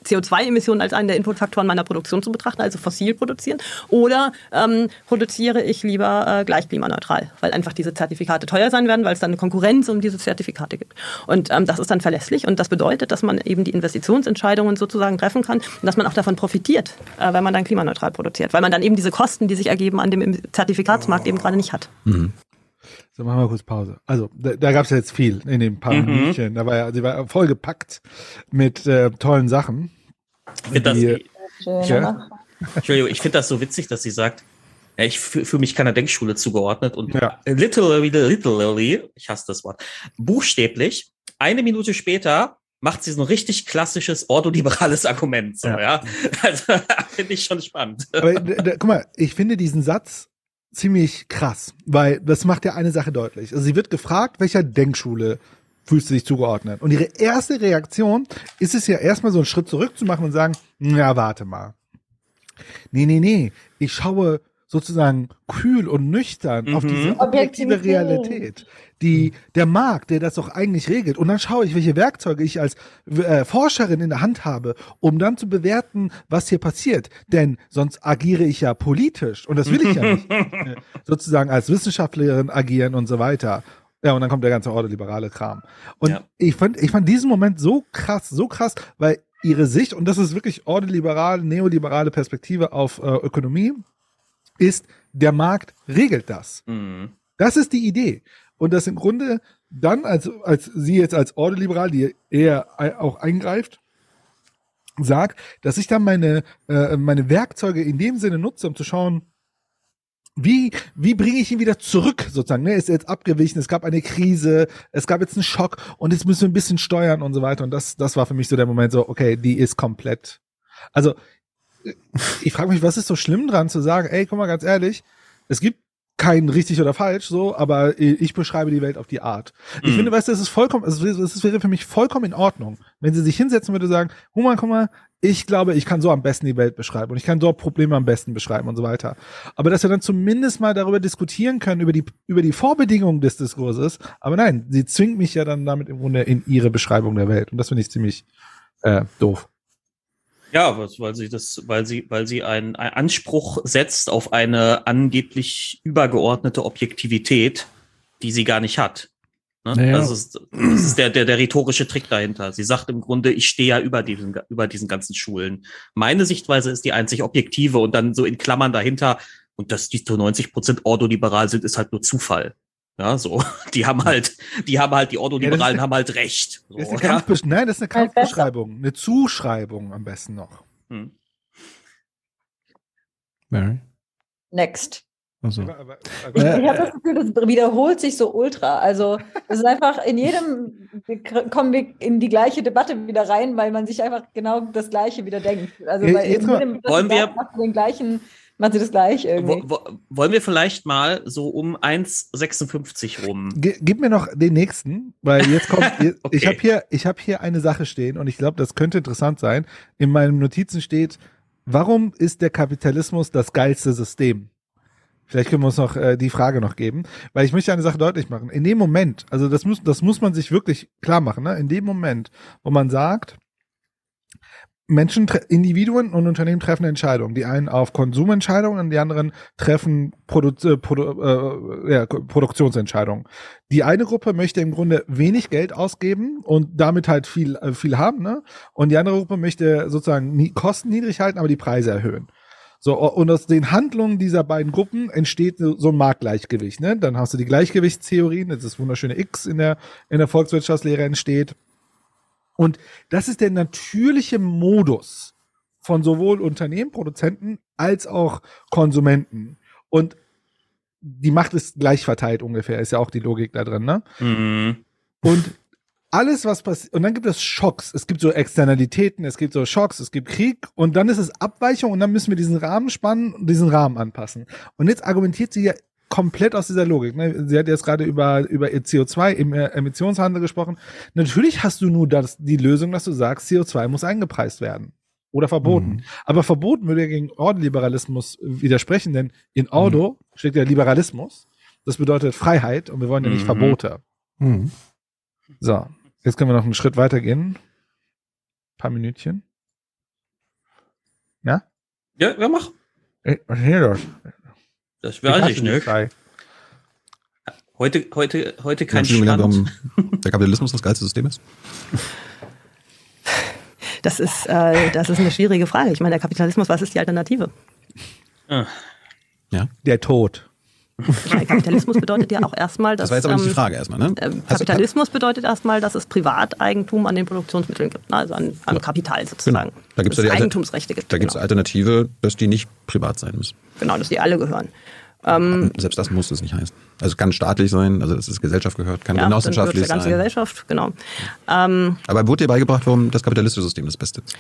[0.05, 5.63] CO2-Emissionen als einen der Inputfaktoren meiner Produktion zu betrachten, also fossil produzieren, oder ähm, produziere
[5.63, 9.31] ich lieber äh, gleich klimaneutral, weil einfach diese Zertifikate teuer sein werden, weil es dann
[9.31, 10.95] eine Konkurrenz um diese Zertifikate gibt.
[11.27, 15.19] Und ähm, das ist dann verlässlich und das bedeutet, dass man eben die Investitionsentscheidungen sozusagen
[15.19, 18.61] treffen kann und dass man auch davon profitiert, äh, wenn man dann klimaneutral produziert, weil
[18.61, 21.89] man dann eben diese Kosten, die sich ergeben, an dem Zertifikatsmarkt eben gerade nicht hat.
[22.05, 22.33] Mhm.
[23.13, 24.01] So, machen wir kurz Pause.
[24.07, 26.05] Also, da, da gab es ja jetzt viel in den paar mhm.
[26.07, 26.55] Minuten.
[26.55, 28.01] Da war ja, sie war vollgepackt
[28.51, 29.91] mit äh, tollen Sachen.
[30.67, 31.25] Ich finde
[31.65, 32.29] das, ja.
[32.75, 34.45] Entschuldigung, ich finde das so witzig, dass sie sagt,
[34.99, 37.41] ja, ich fühle mich keiner Denkschule zugeordnet und ja.
[37.47, 39.83] literally, literally, ich hasse das Wort,
[40.19, 45.59] buchstäblich, eine Minute später macht sie so ein richtig klassisches ordoliberales Argument.
[45.59, 45.81] So, ja.
[45.81, 46.03] ja.
[46.43, 46.75] Also
[47.09, 48.07] finde ich schon spannend.
[48.13, 50.29] Aber, da, guck mal, ich finde diesen Satz
[50.73, 53.53] ziemlich krass, weil das macht ja eine Sache deutlich.
[53.53, 55.39] Also sie wird gefragt, welcher Denkschule
[55.85, 56.81] fühlst du dich zugeordnet?
[56.81, 58.27] Und ihre erste Reaktion
[58.59, 61.75] ist es ja erstmal so einen Schritt zurück zu machen und sagen, ja, warte mal.
[62.91, 64.41] Nee, nee, nee, ich schaue
[64.73, 66.77] sozusagen kühl und nüchtern mhm.
[66.77, 68.65] auf diese objektive Realität,
[69.03, 71.19] die der Markt, der das doch eigentlich regelt.
[71.19, 75.19] Und dann schaue ich, welche Werkzeuge ich als äh, Forscherin in der Hand habe, um
[75.19, 77.11] dann zu bewerten, was hier passiert.
[77.27, 80.23] Denn sonst agiere ich ja politisch und das will ich ja nicht.
[80.33, 83.63] Äh, sozusagen als Wissenschaftlerin agieren und so weiter.
[84.03, 85.63] Ja, und dann kommt der ganze ordoliberale Kram.
[85.99, 86.21] Und ja.
[86.39, 90.19] ich fand, ich fand diesen Moment so krass, so krass, weil ihre Sicht, und das
[90.19, 93.73] ist wirklich ordoliberale, neoliberale Perspektive auf äh, Ökonomie,
[94.59, 96.63] ist, der Markt regelt das.
[96.67, 97.13] Mhm.
[97.37, 98.23] Das ist die Idee.
[98.57, 102.69] Und das im Grunde dann, als, als sie jetzt als Ordoliberal, die eher
[103.01, 103.81] auch eingreift,
[105.01, 109.23] sagt, dass ich dann meine, äh, meine Werkzeuge in dem Sinne nutze, um zu schauen,
[110.35, 112.63] wie, wie bringe ich ihn wieder zurück, sozusagen?
[112.63, 112.75] Ne?
[112.75, 116.43] Ist jetzt abgewichen, es gab eine Krise, es gab jetzt einen Schock und jetzt müssen
[116.43, 117.65] wir ein bisschen steuern und so weiter.
[117.65, 120.41] Und das, das war für mich so der Moment so, okay, die ist komplett.
[120.93, 121.15] Also
[122.43, 125.03] ich frage mich, was ist so schlimm dran zu sagen, ey, guck mal ganz ehrlich,
[125.49, 125.79] es gibt
[126.17, 129.53] kein richtig oder falsch, so, aber ich beschreibe die Welt auf die Art.
[129.83, 129.97] Ich mhm.
[129.97, 133.23] finde, weißt du, es ist vollkommen, es wäre für mich vollkommen in Ordnung, wenn sie
[133.23, 134.89] sich hinsetzen würde und sagen, guck mal, guck mal,
[135.25, 137.95] ich glaube, ich kann so am besten die Welt beschreiben und ich kann dort Probleme
[137.95, 139.17] am besten beschreiben und so weiter.
[139.55, 143.37] Aber dass wir dann zumindest mal darüber diskutieren können, über die, über die Vorbedingungen des
[143.37, 144.01] Diskurses.
[144.21, 147.53] Aber nein, sie zwingt mich ja dann damit im Grunde in ihre Beschreibung der Welt.
[147.53, 148.25] Und das finde ich ziemlich
[148.83, 149.49] äh, doof.
[150.53, 155.81] Ja, weil sie das, weil sie, weil sie einen, einen Anspruch setzt auf eine angeblich
[155.85, 157.67] übergeordnete Objektivität,
[158.23, 159.09] die sie gar nicht hat.
[159.65, 159.77] Ne?
[159.77, 159.97] Naja.
[159.99, 162.53] Also es- das ist der, der, der rhetorische Trick dahinter.
[162.53, 165.65] Sie sagt im Grunde, ich stehe ja über diesen, über diesen ganzen Schulen.
[165.95, 169.19] Meine Sichtweise ist die einzig objektive und dann so in Klammern dahinter.
[169.55, 172.55] Und dass die zu 90 Prozent ordoliberal sind, ist halt nur Zufall.
[172.99, 173.43] Ja, so.
[173.75, 174.37] Die haben halt,
[174.67, 176.63] die haben halt, die Ordoliberalen haben halt recht.
[176.69, 177.37] So, Das ist eine ja.
[177.45, 177.89] Nein, das ist eine.
[177.89, 178.77] Kampfbeschreibung.
[178.77, 180.63] Eine Zuschreibung am besten noch.
[180.91, 181.11] Hm.
[183.49, 183.81] Mary.
[184.51, 185.05] Next.
[185.45, 185.63] Also.
[185.63, 188.79] Ich, ich habe das Gefühl, das wiederholt sich so ultra.
[188.79, 193.57] Also es ist einfach in jedem wir kommen wir in die gleiche Debatte wieder rein,
[193.57, 195.73] weil man sich einfach genau das Gleiche wieder denkt.
[195.87, 196.49] Also bei jedem
[196.85, 198.21] Wollen wir- den gleichen,
[198.63, 199.63] macht sie das gleich irgendwie.
[199.67, 203.51] Wo, wo, wollen wir vielleicht mal so um 1,56 rum?
[203.57, 205.93] Ge- Gib mir noch den nächsten, weil jetzt kommt.
[206.01, 206.47] Ich Okay.
[206.47, 209.67] habe hier, ich habe hier eine Sache stehen und ich glaube, das könnte interessant sein.
[209.99, 211.19] In meinen Notizen steht:
[211.67, 214.49] Warum ist der Kapitalismus das geilste System?
[215.27, 217.97] Vielleicht können wir uns noch äh, die Frage noch geben, weil ich möchte eine Sache
[217.99, 218.51] deutlich machen.
[218.51, 221.45] In dem Moment, also das muss, das muss man sich wirklich klar machen.
[221.45, 221.57] Ne?
[221.57, 222.31] In dem Moment,
[222.63, 223.39] wo man sagt,
[224.93, 227.35] Menschen, Individuen und Unternehmen treffen Entscheidungen.
[227.35, 233.25] Die einen auf Konsumentscheidungen und die anderen treffen Produ äh, Produ äh, ja, Produktionsentscheidungen.
[233.71, 237.99] Die eine Gruppe möchte im Grunde wenig Geld ausgeben und damit halt viel, äh, viel
[237.99, 238.43] haben, ne?
[238.75, 242.29] Und die andere Gruppe möchte sozusagen nie, Kosten niedrig halten, aber die Preise erhöhen.
[242.85, 246.97] So, und aus den Handlungen dieser beiden Gruppen entsteht so ein Marktgleichgewicht, ne?
[246.97, 249.79] Dann hast du die Gleichgewichtstheorien, das ist wunderschöne X in der,
[250.11, 251.55] in der Volkswirtschaftslehre entsteht.
[252.63, 252.79] Und
[253.09, 255.35] das ist der natürliche Modus
[255.81, 258.41] von sowohl Unternehmen, Produzenten als auch
[258.71, 259.59] Konsumenten.
[259.89, 260.17] Und
[261.01, 264.05] die Macht ist gleich verteilt ungefähr, ist ja auch die Logik da drin, ne?
[264.21, 264.85] Mhm.
[265.25, 265.59] Und
[266.13, 267.93] alles, was passiert, und dann gibt es Schocks.
[267.95, 271.33] Es gibt so Externalitäten, es gibt so Schocks, es gibt Krieg und dann ist es
[271.41, 274.47] Abweichung und dann müssen wir diesen Rahmen spannen und diesen Rahmen anpassen.
[274.77, 275.75] Und jetzt argumentiert sie ja
[276.13, 277.17] komplett aus dieser Logik.
[277.17, 277.49] Ne?
[277.49, 280.79] Sie hat jetzt gerade über, über ihr CO2 im äh, Emissionshandel gesprochen.
[281.15, 284.93] Natürlich hast du nur das, die Lösung, dass du sagst, CO2 muss eingepreist werden.
[285.31, 285.87] Oder verboten.
[285.87, 286.01] Mhm.
[286.27, 291.49] Aber verboten würde ja gegen Ordoliberalismus widersprechen, denn in Ordo steht ja Liberalismus.
[291.87, 293.47] Das bedeutet Freiheit und wir wollen ja nicht Mhm.
[293.47, 294.03] Verbote.
[294.37, 294.71] Mhm.
[295.61, 295.87] So,
[296.25, 297.57] jetzt können wir noch einen Schritt weiter gehen.
[298.77, 299.45] paar Minütchen.
[301.43, 301.63] Ja?
[302.17, 302.71] Ja, ja, mach.
[303.23, 304.01] Ey, Was ist hier los?
[305.03, 305.87] Das weiß ich nicht.
[307.79, 309.27] Heute, heute, heute kein Stand.
[309.27, 309.69] warum
[310.25, 311.41] der Kapitalismus das geilste System ist?
[314.03, 315.91] Das ist, äh, das ist eine schwierige Frage.
[315.93, 317.51] Ich meine, der Kapitalismus, was ist die Alternative?
[318.49, 318.67] Ah,
[319.85, 320.49] Der Tod.
[321.33, 323.77] Der Kapitalismus bedeutet ja auch erstmal, dass Das war jetzt aber nicht die ähm, Frage
[323.77, 324.15] erstmal, ne?
[324.15, 328.17] du- Kapitalismus bedeutet erstmal, dass es Privateigentum an den Produktionsmitteln gibt, ne?
[328.17, 329.71] also an, an Kapital sozusagen.
[329.71, 329.83] Genau.
[329.97, 331.13] Da ja die es Alter- Eigentumsrechte gibt.
[331.13, 331.43] Da gibt es genau.
[331.43, 333.55] Alternative, dass die nicht privat sein müssen.
[333.81, 334.69] genau, dass die alle gehören.
[335.25, 336.75] Ähm, Selbst das muss es nicht heißen.
[337.01, 340.11] Also es kann staatlich sein, also dass es Gesellschaft gehört, kann ja, genossenschaftlich zur ganzen
[340.11, 340.19] sein.
[340.19, 340.93] Gesellschaft, genau.
[341.49, 344.37] Ähm, Aber wurde dir beigebracht, warum das kapitalistische System das Beste ist?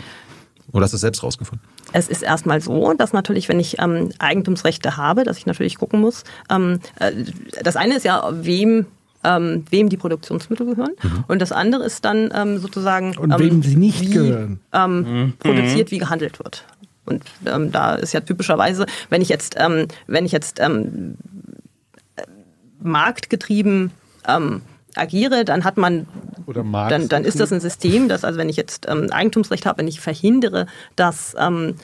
[0.72, 1.66] Oder hast du es selbst rausgefunden?
[1.92, 6.00] Es ist erstmal so, dass natürlich, wenn ich ähm, Eigentumsrechte habe, dass ich natürlich gucken
[6.00, 6.24] muss.
[6.50, 7.12] Ähm, äh,
[7.62, 8.86] das eine ist ja, wem
[9.24, 10.94] ähm, wem die Produktionsmittel gehören.
[11.28, 14.60] Und das andere ist dann ähm, sozusagen, Und ähm, wem sie nicht wie, gehören.
[14.72, 16.64] Ähm, produziert, wie gehandelt wird.
[17.04, 21.16] Und ähm, da ist ja typischerweise, wenn ich jetzt, ähm, wenn ich jetzt ähm,
[22.16, 22.22] äh,
[22.80, 23.90] marktgetrieben
[24.26, 24.62] ähm,
[24.97, 26.06] agiere, dann hat man
[26.47, 29.89] dann, dann ist das ein System, dass also wenn ich jetzt ähm, Eigentumsrecht habe, wenn
[29.89, 30.66] ich verhindere,
[30.97, 31.77] dass ähm,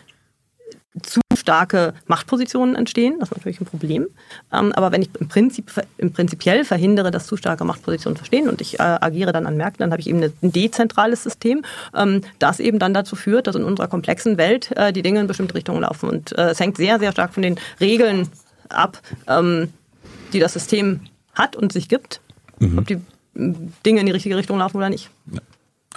[1.02, 4.08] zu starke Machtpositionen entstehen, das ist natürlich ein Problem.
[4.52, 8.60] Ähm, aber wenn ich im Prinzip im prinzipiell verhindere, dass zu starke Machtpositionen entstehen und
[8.60, 11.62] ich äh, agiere dann an Märkten, dann habe ich eben ein dezentrales System,
[11.94, 15.26] ähm, das eben dann dazu führt, dass in unserer komplexen Welt äh, die Dinge in
[15.26, 16.08] bestimmte Richtungen laufen.
[16.08, 18.28] Und äh, es hängt sehr, sehr stark von den Regeln
[18.68, 19.72] ab, ähm,
[20.32, 21.00] die das System
[21.34, 22.20] hat und sich gibt,
[22.76, 22.98] ob die
[23.34, 25.10] Dinge in die richtige Richtung laufen oder nicht.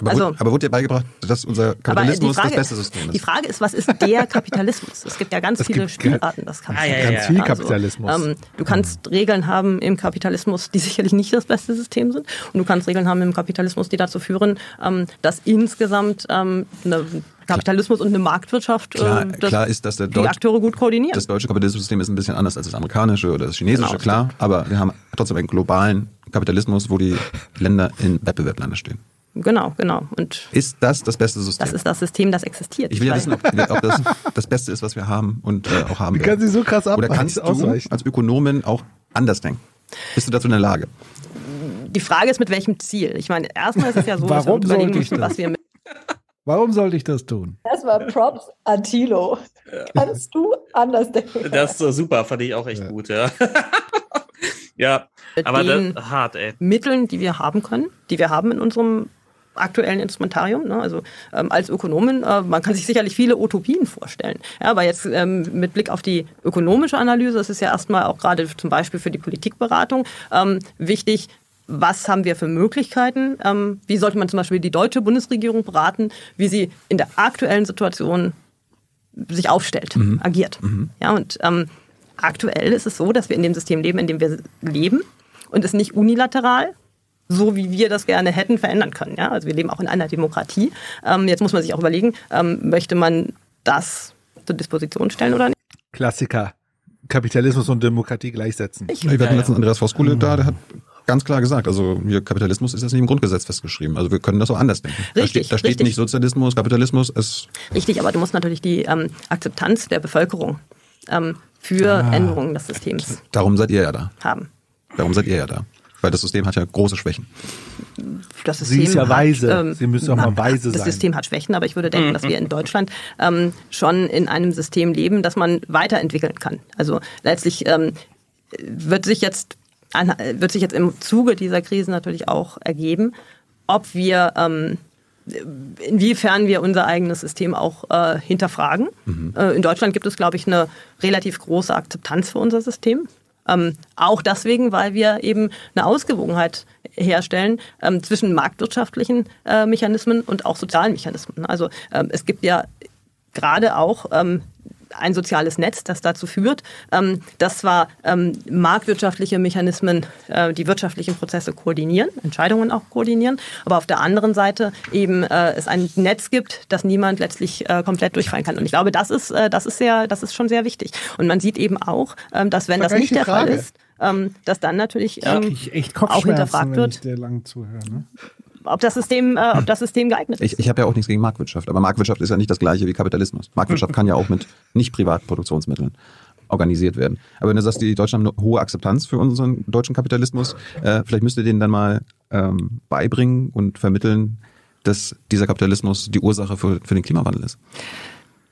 [0.00, 3.12] Aber, Also- wurde, aber wurde dir beigebracht, dass unser Kapitalismus Frage, das beste System ist?
[3.14, 5.04] Die Frage ist, was ist der Kapitalismus?
[5.04, 7.04] Es gibt ja ganz Es viele Spielarten des Ah, ja, Kapitalismus.
[7.04, 8.10] ja, Ganz viel Kapitalismus.
[8.10, 12.26] Also, ähm, du kannst Regeln haben im Kapitalismus, die sicherlich nicht das beste System sind.
[12.52, 17.04] Und du kannst Regeln haben im Kapitalismus, die dazu führen, ähm, dass insgesamt ähm, eine
[17.46, 21.14] Kapitalismus und eine Marktwirtschaft Klar, äh, das, klar ist, dass der die Akteure gut koordinieren.
[21.14, 24.00] das deutsche kapitalistische System ist ein bisschen anders als das amerikanische oder das chinesische, Genau,
[24.02, 24.28] klar.
[24.38, 27.16] Aber wir haben trotzdem einen globalen Kapitalismus, wo die
[27.58, 28.98] Länder in Wettbewerb miteinander stehen.
[29.34, 30.06] genau, genau.
[30.16, 31.64] Und Ist das das beste System?
[31.66, 32.92] das ist das System, das existiert.
[32.92, 34.00] ich will ja wissen, ob, ob das
[34.34, 36.40] das Beste ist, was wir haben und äh, auch haben Wie kann werden.
[36.40, 37.14] sie so krass Oder abweichen?
[37.14, 37.90] kannst du ausweichen?
[37.92, 38.82] als Ökonomin auch
[39.14, 39.60] anders denken?
[40.14, 40.88] Bist du dazu in der Lage?
[41.94, 43.14] die Frage ist, mit welchem Ziel?
[43.18, 45.30] Ich meine, erstmal ist es ja so, dass wir überlegen sollte ich müssen, das?
[45.32, 45.60] was wir mit
[46.46, 47.58] Warum sollte ich das tun?
[47.62, 49.36] Erstmal Props an Thilo.
[49.94, 51.50] Kannst du anders denken?
[51.52, 53.30] Das ist so super, fand ich auch echt gut, ja.
[54.76, 55.06] Ja,
[55.44, 56.54] aber den das, hart, ey.
[56.58, 59.08] Mitteln, die wir haben können, die wir haben in unserem
[59.54, 60.66] aktuellen Instrumentarium.
[60.66, 60.80] Ne?
[60.80, 61.02] Also
[61.32, 64.38] ähm, als Ökonomin, äh, man kann sich sicherlich viele Utopien vorstellen.
[64.60, 68.18] Ja, aber jetzt ähm, mit Blick auf die ökonomische Analyse, das ist ja erstmal auch
[68.18, 71.28] gerade zum Beispiel für die Politikberatung ähm, wichtig,
[71.66, 73.38] was haben wir für Möglichkeiten?
[73.44, 77.64] Ähm, wie sollte man zum Beispiel die deutsche Bundesregierung beraten, wie sie in der aktuellen
[77.64, 78.32] Situation
[79.28, 80.58] sich aufstellt, agiert?
[81.00, 81.66] Ja, und ähm,
[82.16, 85.02] aktuell ist es so, dass wir in dem System leben, in dem wir leben
[85.52, 86.74] und es nicht unilateral
[87.28, 89.16] so wie wir das gerne hätten, verändern können.
[89.16, 89.30] Ja?
[89.30, 90.70] Also wir leben auch in einer Demokratie.
[91.04, 93.32] Ähm, jetzt muss man sich auch überlegen, ähm, möchte man
[93.64, 94.14] das
[94.44, 95.56] zur Disposition stellen oder nicht?
[95.92, 96.52] Klassiker.
[97.08, 98.86] Kapitalismus und Demokratie gleichsetzen.
[98.88, 100.54] Wir hatten letztens Andreas Voskule da, der hat
[101.06, 103.96] ganz klar gesagt, also hier Kapitalismus ist jetzt nicht im Grundgesetz festgeschrieben.
[103.96, 105.02] Also wir können das auch anders denken.
[105.14, 108.82] da Richtig, steht, da steht nicht Sozialismus, Kapitalismus, es Richtig, aber du musst natürlich die
[108.82, 110.58] ähm, Akzeptanz der Bevölkerung
[111.08, 112.12] ähm, für Ah.
[112.12, 114.10] Änderungen des Systems darum seid ihr ja da.
[114.22, 114.48] haben.
[114.96, 115.64] Darum seid ihr ja da.
[116.00, 117.26] Weil das System hat ja große Schwächen.
[118.44, 119.50] Das Sie System ist ja hat, weise.
[119.52, 120.90] ähm, Sie müssen auch mal weise das sein.
[120.90, 122.90] System hat Schwächen, aber ich würde denken, dass wir in Deutschland
[123.20, 126.58] ähm, schon in einem System leben, das man weiterentwickeln kann.
[126.76, 127.92] Also letztlich ähm,
[128.58, 129.56] wird sich jetzt
[130.34, 133.12] wird sich jetzt im Zuge dieser Krise natürlich auch ergeben,
[133.66, 134.78] ob wir ähm,
[135.86, 138.88] inwiefern wir unser eigenes System auch äh, hinterfragen.
[139.36, 140.68] Äh, in Deutschland gibt es, glaube ich, eine
[141.02, 143.06] relativ große Akzeptanz für unser System.
[143.48, 150.46] Ähm, auch deswegen, weil wir eben eine Ausgewogenheit herstellen ähm, zwischen marktwirtschaftlichen äh, Mechanismen und
[150.46, 151.46] auch sozialen Mechanismen.
[151.46, 152.64] Also ähm, es gibt ja
[153.32, 154.42] gerade auch ähm,
[154.96, 161.14] ein soziales Netz, das dazu führt, ähm, dass zwar ähm, marktwirtschaftliche Mechanismen äh, die wirtschaftlichen
[161.14, 166.30] Prozesse koordinieren, Entscheidungen auch koordinieren, aber auf der anderen Seite eben äh, es ein Netz
[166.30, 168.58] gibt, das niemand letztlich äh, komplett durchfallen kann.
[168.58, 170.92] Und ich glaube, das ist, äh, das ist sehr, das ist schon sehr wichtig.
[171.18, 173.52] Und man sieht eben auch, ähm, dass wenn Das nicht der die Fall Frage.
[173.52, 177.44] ist, ähm, dass dann natürlich ähm, Ich echt auch hinterfragt wenn wird, ich der lang
[177.44, 177.84] zuhöre.
[177.90, 178.04] Ne?
[178.64, 180.52] Ob das System, äh, ob das System geeignet ist.
[180.52, 182.86] Ich, ich habe ja auch nichts gegen Marktwirtschaft, aber Marktwirtschaft ist ja nicht das gleiche
[182.86, 183.50] wie Kapitalismus.
[183.54, 185.92] Marktwirtschaft kann ja auch mit nicht privaten Produktionsmitteln
[186.48, 187.18] organisiert werden.
[187.40, 191.02] Aber wenn du sagst, die Deutschen haben eine hohe Akzeptanz für unseren deutschen Kapitalismus, äh,
[191.04, 194.38] vielleicht müsst ihr denen dann mal ähm, beibringen und vermitteln,
[194.84, 197.58] dass dieser Kapitalismus die Ursache für, für den Klimawandel ist.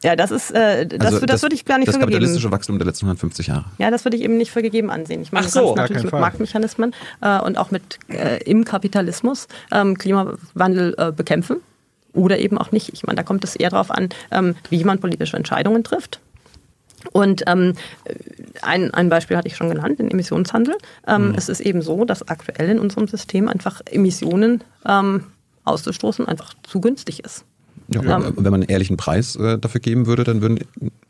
[0.02, 2.12] Ja, das ist, äh, das, Also das, würde ich gar nicht Das für gegeben.
[2.14, 3.66] kapitalistische Wachstum der letzten 150 Jahre.
[3.78, 5.20] Ja, das würde ich eben nicht für gegeben ansehen.
[5.22, 5.74] Ich meine, Ach so.
[5.74, 6.20] Natürlich mit Fall.
[6.20, 11.56] Marktmechanismen äh, und auch mit äh, im Kapitalismus ähm, Klimawandel äh, bekämpfen
[12.14, 12.92] oder eben auch nicht.
[12.94, 16.20] Ich meine, da kommt es eher darauf an, ähm, wie man politische Entscheidungen trifft.
[17.12, 17.74] Und ähm,
[18.62, 20.76] ein, ein Beispiel hatte ich schon genannt, den Emissionshandel.
[21.06, 25.24] Ähm, Es ist eben so, dass aktuell in unserem System einfach Emissionen ähm,
[25.64, 27.44] auszustoßen einfach zu günstig ist.
[27.92, 28.16] Ja, Ja.
[28.16, 30.60] aber Wenn man einen ehrlichen Preis äh, dafür geben würde, dann würden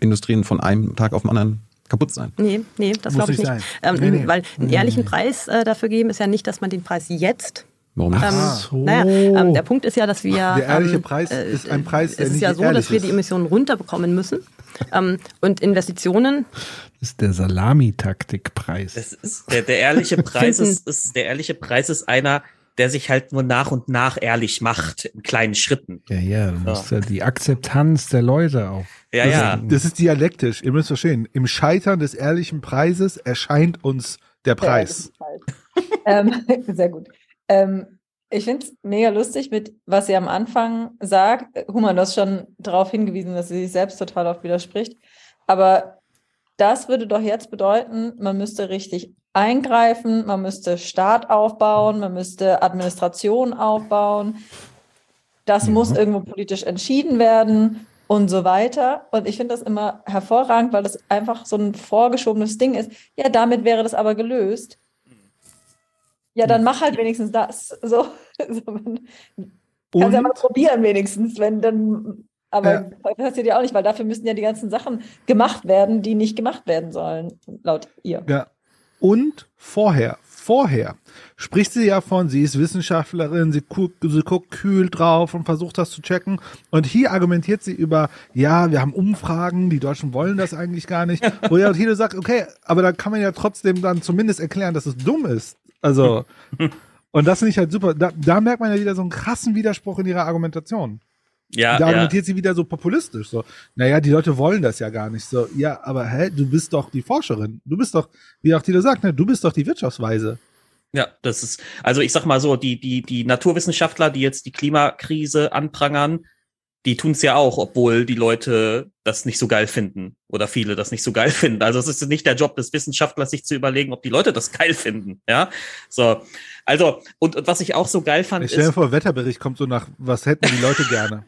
[0.01, 2.32] Industrien von einem Tag auf den anderen kaputt sein.
[2.39, 3.51] Nee, nee, das glaube ich nicht.
[3.82, 4.27] Ähm, Nee, nee.
[4.27, 7.66] Weil einen ehrlichen Preis äh, dafür geben ist ja nicht, dass man den Preis jetzt
[7.97, 8.23] Warum nicht?
[8.23, 8.31] Ähm,
[8.70, 8.77] so.
[8.85, 10.55] naja, ähm, der Punkt ist ja, dass wir.
[10.57, 12.89] Der ehrliche ähm, Preis äh, ist ein Preis, der Es ist nicht ja so, dass
[12.90, 13.05] wir ist.
[13.07, 14.39] die Emissionen runterbekommen müssen.
[14.93, 16.44] ähm, und Investitionen,
[17.01, 19.16] Das ist der Salamitaktikpreis.
[19.51, 22.43] Der, der ehrliche Preis ist, ist, der ehrliche Preis ist einer,
[22.81, 26.02] der sich halt nur nach und nach ehrlich macht, in kleinen Schritten.
[26.09, 28.86] Ja, ja, du musst ja die Akzeptanz der Leute auch.
[29.12, 29.55] Ja, das, ja.
[29.55, 31.28] Ist, das ist dialektisch, ihr müsst verstehen.
[31.35, 34.16] Im Scheitern des ehrlichen Preises erscheint uns
[34.47, 35.12] der Preis.
[36.07, 36.32] ähm,
[36.69, 37.09] sehr gut.
[37.48, 37.98] Ähm,
[38.31, 41.59] ich finde es mega lustig, mit was sie am Anfang sagt.
[41.69, 44.97] Human, du hast schon darauf hingewiesen, dass sie sich selbst total oft widerspricht.
[45.47, 45.98] Aber
[46.57, 52.62] das würde doch jetzt bedeuten, man müsste richtig eingreifen, man müsste Staat aufbauen, man müsste
[52.62, 54.36] Administration aufbauen.
[55.44, 59.07] Das muss irgendwo politisch entschieden werden und so weiter.
[59.11, 62.91] Und ich finde das immer hervorragend, weil das einfach so ein vorgeschobenes Ding ist.
[63.17, 64.78] Ja, damit wäre das aber gelöst.
[66.34, 67.68] Ja, dann mach halt wenigstens das.
[67.83, 68.07] So,
[68.49, 69.00] so man-
[69.92, 72.25] kannst ja mal probieren wenigstens, wenn dann.
[72.52, 72.81] Aber Ja.
[73.02, 76.17] das passiert ja auch nicht, weil dafür müssen ja die ganzen Sachen gemacht werden, die
[76.17, 78.25] nicht gemacht werden sollen, laut ihr.
[78.28, 78.49] Ja.
[79.01, 80.95] Und vorher, vorher
[81.37, 85.79] spricht sie ja von, sie ist Wissenschaftlerin, sie guckt, sie guckt kühl drauf und versucht
[85.79, 86.41] das zu checken.
[86.70, 91.07] Und hier argumentiert sie über, ja, wir haben Umfragen, die Deutschen wollen das eigentlich gar
[91.07, 91.25] nicht.
[91.49, 94.87] Wo ja Tilo sagt, okay, aber da kann man ja trotzdem dann zumindest erklären, dass
[94.87, 95.57] es dumm ist.
[95.81, 96.27] Also,
[97.11, 97.95] und das finde ich halt super.
[97.95, 101.01] Da, da merkt man ja wieder so einen krassen Widerspruch in ihrer Argumentation.
[101.55, 101.87] Ja, da ja.
[101.89, 103.29] argumentiert sie wieder so populistisch.
[103.29, 105.25] So, naja, die Leute wollen das ja gar nicht.
[105.25, 107.61] So, ja, aber hä, du bist doch die Forscherin.
[107.65, 108.09] Du bist doch,
[108.43, 110.39] wie auch Tilo sagt, ne, du bist doch die Wirtschaftsweise.
[110.93, 114.53] Ja, das ist, also ich sag mal so, die, die, die Naturwissenschaftler, die jetzt die
[114.53, 116.27] Klimakrise anprangern,
[116.86, 120.76] die tun es ja auch, obwohl die Leute das nicht so geil finden oder viele
[120.76, 121.62] das nicht so geil finden.
[121.62, 124.52] Also es ist nicht der Job des Wissenschaftlers, sich zu überlegen, ob die Leute das
[124.52, 125.20] geil finden.
[125.28, 125.50] Ja,
[125.89, 126.23] so.
[126.65, 129.41] Also und, und was ich auch so geil fand, Ich stelle mir ist vor, Wetterbericht
[129.41, 131.25] kommt so nach, was hätten die Leute gerne?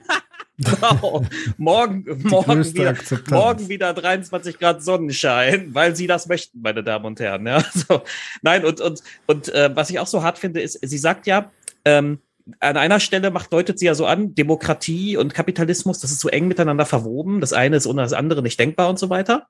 [0.58, 3.30] wow, morgen morgen wieder, Akzeptanz.
[3.30, 7.46] morgen wieder 23 Grad Sonnenschein, weil sie das möchten, meine Damen und Herren.
[7.46, 8.02] Ja, so.
[8.42, 11.50] Nein und und und äh, was ich auch so hart finde, ist, sie sagt ja.
[11.84, 12.20] Ähm,
[12.60, 16.28] an einer Stelle macht, deutet sie ja so an, Demokratie und Kapitalismus, das ist so
[16.28, 17.40] eng miteinander verwoben.
[17.40, 19.48] Das eine ist ohne das andere nicht denkbar und so weiter.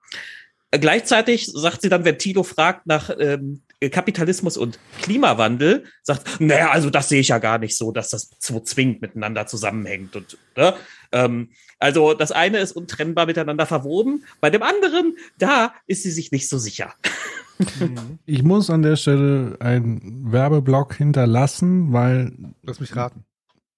[0.71, 6.89] Gleichzeitig sagt sie dann, wenn Tilo fragt nach ähm, Kapitalismus und Klimawandel, sagt, naja, also
[6.89, 10.17] das sehe ich ja gar nicht so, dass das so zwingend miteinander zusammenhängt.
[10.17, 10.75] Und ne?
[11.13, 16.33] ähm, also das eine ist untrennbar miteinander verwoben, bei dem anderen, da ist sie sich
[16.33, 16.95] nicht so sicher.
[18.27, 22.33] Ich muss an der Stelle einen Werbeblock hinterlassen, weil,
[22.63, 23.25] Lass mich raten.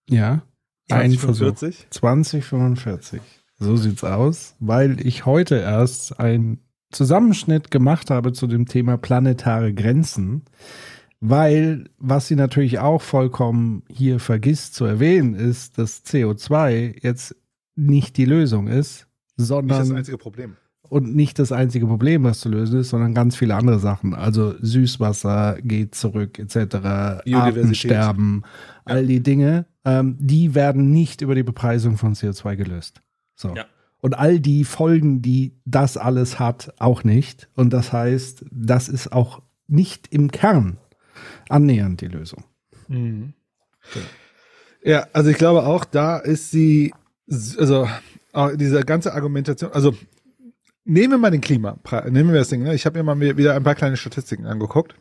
[0.08, 0.42] ja,
[0.90, 1.54] ein Versuch.
[1.54, 1.86] 2045?
[1.90, 3.20] 2045.
[3.58, 9.72] So sieht's aus, weil ich heute erst einen Zusammenschnitt gemacht habe zu dem Thema planetare
[9.72, 10.42] Grenzen,
[11.20, 17.34] weil was sie natürlich auch vollkommen hier vergisst zu erwähnen, ist, dass CO2 jetzt
[17.76, 19.06] nicht die Lösung ist,
[19.36, 20.56] Nicht das sondern einzige Problem.
[20.88, 24.14] Und nicht das einzige Problem, was zu lösen ist, sondern ganz viele andere Sachen.
[24.14, 26.76] Also Süßwasser geht zurück, etc.
[27.32, 28.44] Artensterben,
[28.84, 33.00] all die Dinge, ähm, die werden nicht über die Bepreisung von CO2 gelöst.
[33.34, 33.54] So.
[33.54, 33.64] Ja.
[34.00, 37.48] Und all die Folgen, die das alles hat, auch nicht.
[37.54, 40.76] Und das heißt, das ist auch nicht im Kern
[41.48, 42.44] annähernd die Lösung.
[44.82, 46.92] Ja, also ich glaube auch, da ist sie,
[47.58, 47.88] also
[48.34, 49.94] auch diese ganze Argumentation, also
[50.84, 52.74] nehmen wir mal den Klimapreis, nehmen wir das Ding, ne?
[52.74, 54.94] ich habe mir mal wieder ein paar kleine Statistiken angeguckt.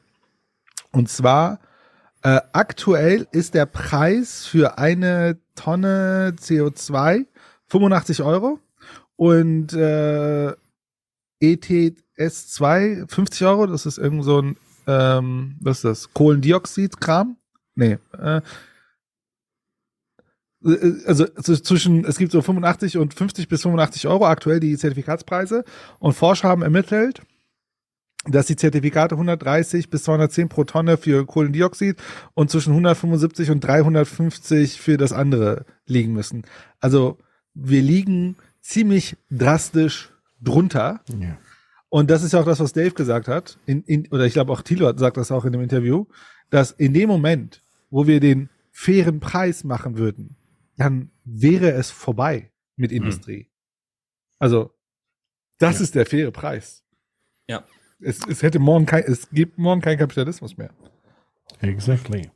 [0.92, 1.60] Und zwar,
[2.24, 7.26] äh, aktuell ist der Preis für eine Tonne CO2
[7.68, 8.60] 85 Euro
[9.16, 10.52] und äh,
[11.44, 17.36] E ETS2 50 Euro, das ist irgend so ein, ähm, was ist das, Kohlendioxid-Kram?
[17.76, 18.42] Nee, äh,
[20.64, 25.64] also, also zwischen, es gibt so 85 und 50 bis 85 Euro aktuell die Zertifikatspreise
[26.00, 27.22] und Forscher haben ermittelt,
[28.25, 31.98] dass die Zertifikate 130 bis 210 pro Tonne für Kohlendioxid
[32.33, 36.43] und zwischen 175 und 350 für das andere liegen müssen.
[36.80, 37.17] Also
[37.53, 40.11] wir liegen ziemlich drastisch
[40.42, 41.01] drunter.
[41.19, 41.38] Ja.
[41.90, 44.51] Und das ist ja auch das, was Dave gesagt hat, in, in, oder ich glaube
[44.51, 46.06] auch Thilo sagt das auch in dem Interview,
[46.50, 50.35] dass in dem Moment, wo wir den fairen Preis machen würden,
[50.77, 53.50] dann wäre es vorbei mit Industrie.
[54.40, 54.72] Also,
[55.60, 56.84] das ist der faire Preis.
[57.48, 57.64] Ja.
[58.00, 60.72] Es, es hätte morgen kein, es gibt morgen keinen Kapitalismus mehr.
[61.61, 62.30] Exactly.